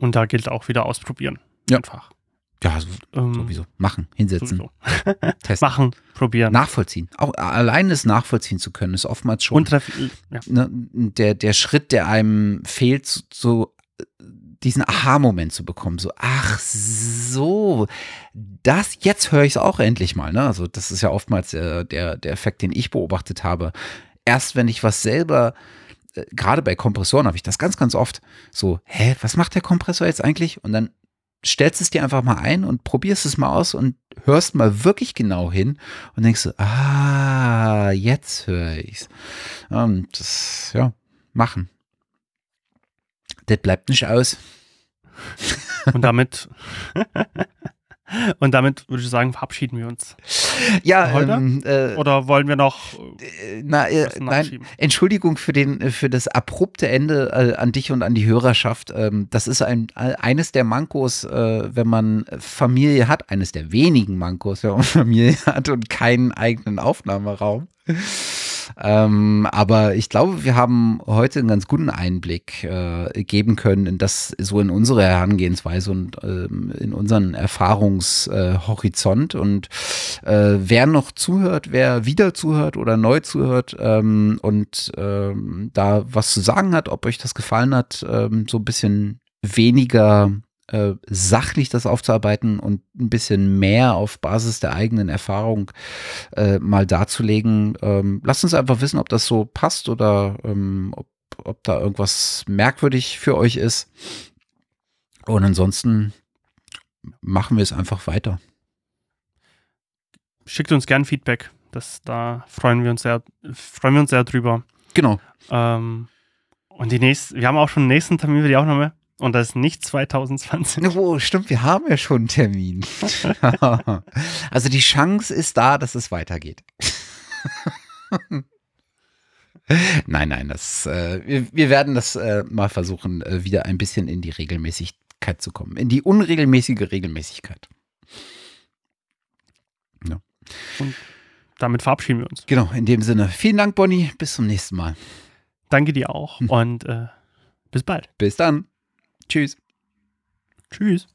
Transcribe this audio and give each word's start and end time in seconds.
Und 0.00 0.16
da 0.16 0.26
gilt 0.26 0.48
auch 0.48 0.68
wieder 0.68 0.86
ausprobieren. 0.86 1.38
Ja. 1.68 1.76
Einfach. 1.76 2.10
Ja, 2.62 2.78
ähm, 3.14 3.32
sowieso. 3.32 3.64
Machen, 3.78 4.08
hinsetzen. 4.14 4.62
testen. 5.42 5.66
Machen, 5.66 5.90
probieren. 6.14 6.52
Nachvollziehen. 6.52 7.08
Auch 7.16 7.32
allein 7.34 7.90
es 7.90 8.04
nachvollziehen 8.04 8.58
zu 8.58 8.70
können, 8.70 8.92
ist 8.92 9.06
oftmals 9.06 9.44
schon 9.44 9.58
Und 9.58 9.70
ja. 9.70 9.80
ne, 10.46 10.68
der, 10.70 11.34
der 11.34 11.52
Schritt, 11.54 11.90
der 11.90 12.06
einem 12.06 12.62
fehlt, 12.66 13.24
so 13.32 13.74
diesen 14.62 14.86
Aha-Moment 14.86 15.54
zu 15.54 15.64
bekommen. 15.64 15.98
So, 15.98 16.12
ach 16.16 16.58
so, 16.58 17.86
das, 18.62 18.98
jetzt 19.00 19.32
höre 19.32 19.44
ich 19.44 19.52
es 19.52 19.56
auch 19.56 19.80
endlich 19.80 20.14
mal. 20.14 20.32
Ne? 20.32 20.42
Also, 20.42 20.66
das 20.66 20.90
ist 20.90 21.00
ja 21.00 21.10
oftmals 21.10 21.54
äh, 21.54 21.86
der, 21.86 22.18
der 22.18 22.32
Effekt, 22.32 22.60
den 22.60 22.72
ich 22.72 22.90
beobachtet 22.90 23.42
habe. 23.42 23.72
Erst 24.26 24.54
wenn 24.54 24.68
ich 24.68 24.82
was 24.84 25.00
selber 25.00 25.54
äh, 25.54 25.79
gerade 26.30 26.62
bei 26.62 26.74
Kompressoren 26.74 27.26
habe 27.26 27.36
ich 27.36 27.42
das 27.42 27.58
ganz, 27.58 27.76
ganz 27.76 27.94
oft 27.94 28.20
so, 28.50 28.80
hä, 28.84 29.16
was 29.20 29.36
macht 29.36 29.54
der 29.54 29.62
Kompressor 29.62 30.06
jetzt 30.06 30.22
eigentlich? 30.22 30.62
Und 30.64 30.72
dann 30.72 30.90
stellst 31.44 31.80
es 31.80 31.90
dir 31.90 32.02
einfach 32.02 32.22
mal 32.22 32.36
ein 32.36 32.64
und 32.64 32.84
probierst 32.84 33.24
es 33.24 33.38
mal 33.38 33.54
aus 33.54 33.74
und 33.74 33.96
hörst 34.24 34.54
mal 34.54 34.84
wirklich 34.84 35.14
genau 35.14 35.50
hin 35.50 35.78
und 36.16 36.22
denkst 36.22 36.40
so, 36.40 36.52
ah, 36.58 37.90
jetzt 37.92 38.46
höre 38.46 38.76
ich's. 38.78 39.08
Und 39.70 40.08
das, 40.18 40.72
ja, 40.74 40.92
machen. 41.32 41.70
Das 43.46 43.58
bleibt 43.58 43.88
nicht 43.88 44.06
aus. 44.06 44.36
Und 45.92 46.02
damit 46.02 46.48
Und 48.38 48.52
damit 48.52 48.88
würde 48.88 49.02
ich 49.02 49.08
sagen, 49.08 49.32
verabschieden 49.32 49.78
wir 49.78 49.86
uns. 49.86 50.16
Ja, 50.82 51.12
heute. 51.12 51.32
Ähm, 51.32 51.62
äh, 51.64 51.94
oder 51.94 52.28
wollen 52.28 52.48
wir 52.48 52.56
noch? 52.56 52.94
Äh, 52.94 53.62
na, 53.64 53.88
äh, 53.88 54.08
nein, 54.18 54.60
Entschuldigung 54.76 55.36
für 55.36 55.52
den 55.52 55.90
für 55.90 56.10
das 56.10 56.28
abrupte 56.28 56.88
Ende 56.88 57.30
äh, 57.32 57.54
an 57.56 57.72
dich 57.72 57.92
und 57.92 58.02
an 58.02 58.14
die 58.14 58.26
Hörerschaft. 58.26 58.92
Ähm, 58.94 59.28
das 59.30 59.46
ist 59.48 59.62
ein 59.62 59.88
eines 59.94 60.52
der 60.52 60.64
Mankos, 60.64 61.24
äh, 61.24 61.74
wenn 61.74 61.86
man 61.86 62.24
Familie 62.38 63.08
hat, 63.08 63.30
eines 63.30 63.52
der 63.52 63.72
wenigen 63.72 64.18
Mankos, 64.18 64.62
wenn 64.62 64.72
man 64.72 64.82
Familie 65.00 65.36
hat 65.46 65.68
und 65.68 65.88
keinen 65.88 66.32
eigenen 66.32 66.78
Aufnahmeraum. 66.78 67.68
Ähm, 68.78 69.46
aber 69.50 69.94
ich 69.94 70.08
glaube, 70.08 70.44
wir 70.44 70.56
haben 70.56 71.00
heute 71.06 71.38
einen 71.38 71.48
ganz 71.48 71.66
guten 71.66 71.90
Einblick 71.90 72.64
äh, 72.64 73.24
geben 73.24 73.56
können 73.56 73.86
in 73.86 73.98
das, 73.98 74.34
so 74.38 74.60
in 74.60 74.70
unsere 74.70 75.02
Herangehensweise 75.02 75.90
und 75.90 76.16
ähm, 76.22 76.72
in 76.78 76.92
unseren 76.92 77.34
Erfahrungshorizont. 77.34 79.34
Äh, 79.34 79.38
und 79.38 79.68
äh, 80.22 80.56
wer 80.58 80.86
noch 80.86 81.12
zuhört, 81.12 81.72
wer 81.72 82.06
wieder 82.06 82.34
zuhört 82.34 82.76
oder 82.76 82.96
neu 82.96 83.20
zuhört 83.20 83.76
ähm, 83.78 84.38
und 84.42 84.92
ähm, 84.96 85.70
da 85.72 86.04
was 86.06 86.32
zu 86.32 86.40
sagen 86.40 86.74
hat, 86.74 86.88
ob 86.88 87.06
euch 87.06 87.18
das 87.18 87.34
gefallen 87.34 87.74
hat, 87.74 88.04
ähm, 88.08 88.46
so 88.48 88.58
ein 88.58 88.64
bisschen 88.64 89.20
weniger 89.42 90.30
äh, 90.70 90.94
sachlich 91.08 91.68
das 91.68 91.86
aufzuarbeiten 91.86 92.60
und 92.60 92.82
ein 92.98 93.10
bisschen 93.10 93.58
mehr 93.58 93.94
auf 93.94 94.20
Basis 94.20 94.60
der 94.60 94.72
eigenen 94.72 95.08
Erfahrung 95.08 95.70
äh, 96.36 96.58
mal 96.58 96.86
darzulegen. 96.86 97.76
Ähm, 97.82 98.20
lasst 98.24 98.44
uns 98.44 98.54
einfach 98.54 98.80
wissen, 98.80 98.98
ob 98.98 99.08
das 99.08 99.26
so 99.26 99.44
passt 99.44 99.88
oder 99.88 100.36
ähm, 100.44 100.94
ob, 100.96 101.08
ob 101.44 101.62
da 101.64 101.80
irgendwas 101.80 102.44
merkwürdig 102.46 103.18
für 103.18 103.36
euch 103.36 103.56
ist. 103.56 103.90
Und 105.26 105.44
ansonsten 105.44 106.12
machen 107.20 107.56
wir 107.56 107.62
es 107.62 107.72
einfach 107.72 108.06
weiter. 108.06 108.40
Schickt 110.46 110.72
uns 110.72 110.86
gern 110.86 111.04
Feedback. 111.04 111.50
Das, 111.72 112.00
da 112.02 112.44
freuen 112.48 112.82
wir 112.82 112.90
uns 112.90 113.02
sehr, 113.02 113.22
freuen 113.52 113.94
wir 113.94 114.00
uns 114.00 114.10
sehr 114.10 114.24
drüber. 114.24 114.64
Genau. 114.94 115.20
Ähm, 115.50 116.08
und 116.68 116.92
die 116.92 116.98
nächste, 116.98 117.36
wir 117.36 117.46
haben 117.46 117.56
auch 117.56 117.68
schon 117.68 117.84
den 117.84 117.88
nächsten 117.88 118.18
Termin 118.18 118.42
für 118.42 118.48
die 118.48 118.56
Aufnahme. 118.56 118.92
Und 119.20 119.34
das 119.34 119.50
ist 119.50 119.56
nicht 119.56 119.84
2020. 119.84 120.96
Oh, 120.96 121.18
stimmt, 121.18 121.50
wir 121.50 121.62
haben 121.62 121.84
ja 121.90 121.98
schon 121.98 122.22
einen 122.22 122.28
Termin. 122.28 122.86
also 124.50 124.70
die 124.70 124.78
Chance 124.78 125.34
ist 125.34 125.58
da, 125.58 125.76
dass 125.76 125.94
es 125.94 126.10
weitergeht. 126.10 126.64
nein, 130.06 130.30
nein, 130.30 130.48
das, 130.48 130.86
äh, 130.86 131.20
wir, 131.26 131.46
wir, 131.52 131.68
werden 131.68 131.94
das 131.94 132.16
äh, 132.16 132.44
mal 132.48 132.70
versuchen, 132.70 133.20
äh, 133.20 133.44
wieder 133.44 133.66
ein 133.66 133.76
bisschen 133.76 134.08
in 134.08 134.22
die 134.22 134.30
Regelmäßigkeit 134.30 135.42
zu 135.42 135.52
kommen. 135.52 135.76
In 135.76 135.90
die 135.90 136.00
unregelmäßige 136.00 136.90
Regelmäßigkeit. 136.90 137.68
Ja. 140.08 140.22
Und 140.78 140.94
damit 141.58 141.82
verabschieden 141.82 142.20
wir 142.20 142.30
uns. 142.30 142.46
Genau, 142.46 142.70
in 142.74 142.86
dem 142.86 143.02
Sinne. 143.02 143.28
Vielen 143.28 143.58
Dank, 143.58 143.74
Bonnie. 143.74 144.12
Bis 144.16 144.32
zum 144.32 144.46
nächsten 144.46 144.76
Mal. 144.76 144.96
Danke 145.68 145.92
dir 145.92 146.08
auch 146.08 146.40
und 146.40 146.84
äh, 146.86 147.08
bis 147.70 147.82
bald. 147.82 148.08
Bis 148.16 148.36
dann. 148.36 148.69
Tschüss. 149.30 149.56
Tschüss. 150.70 151.06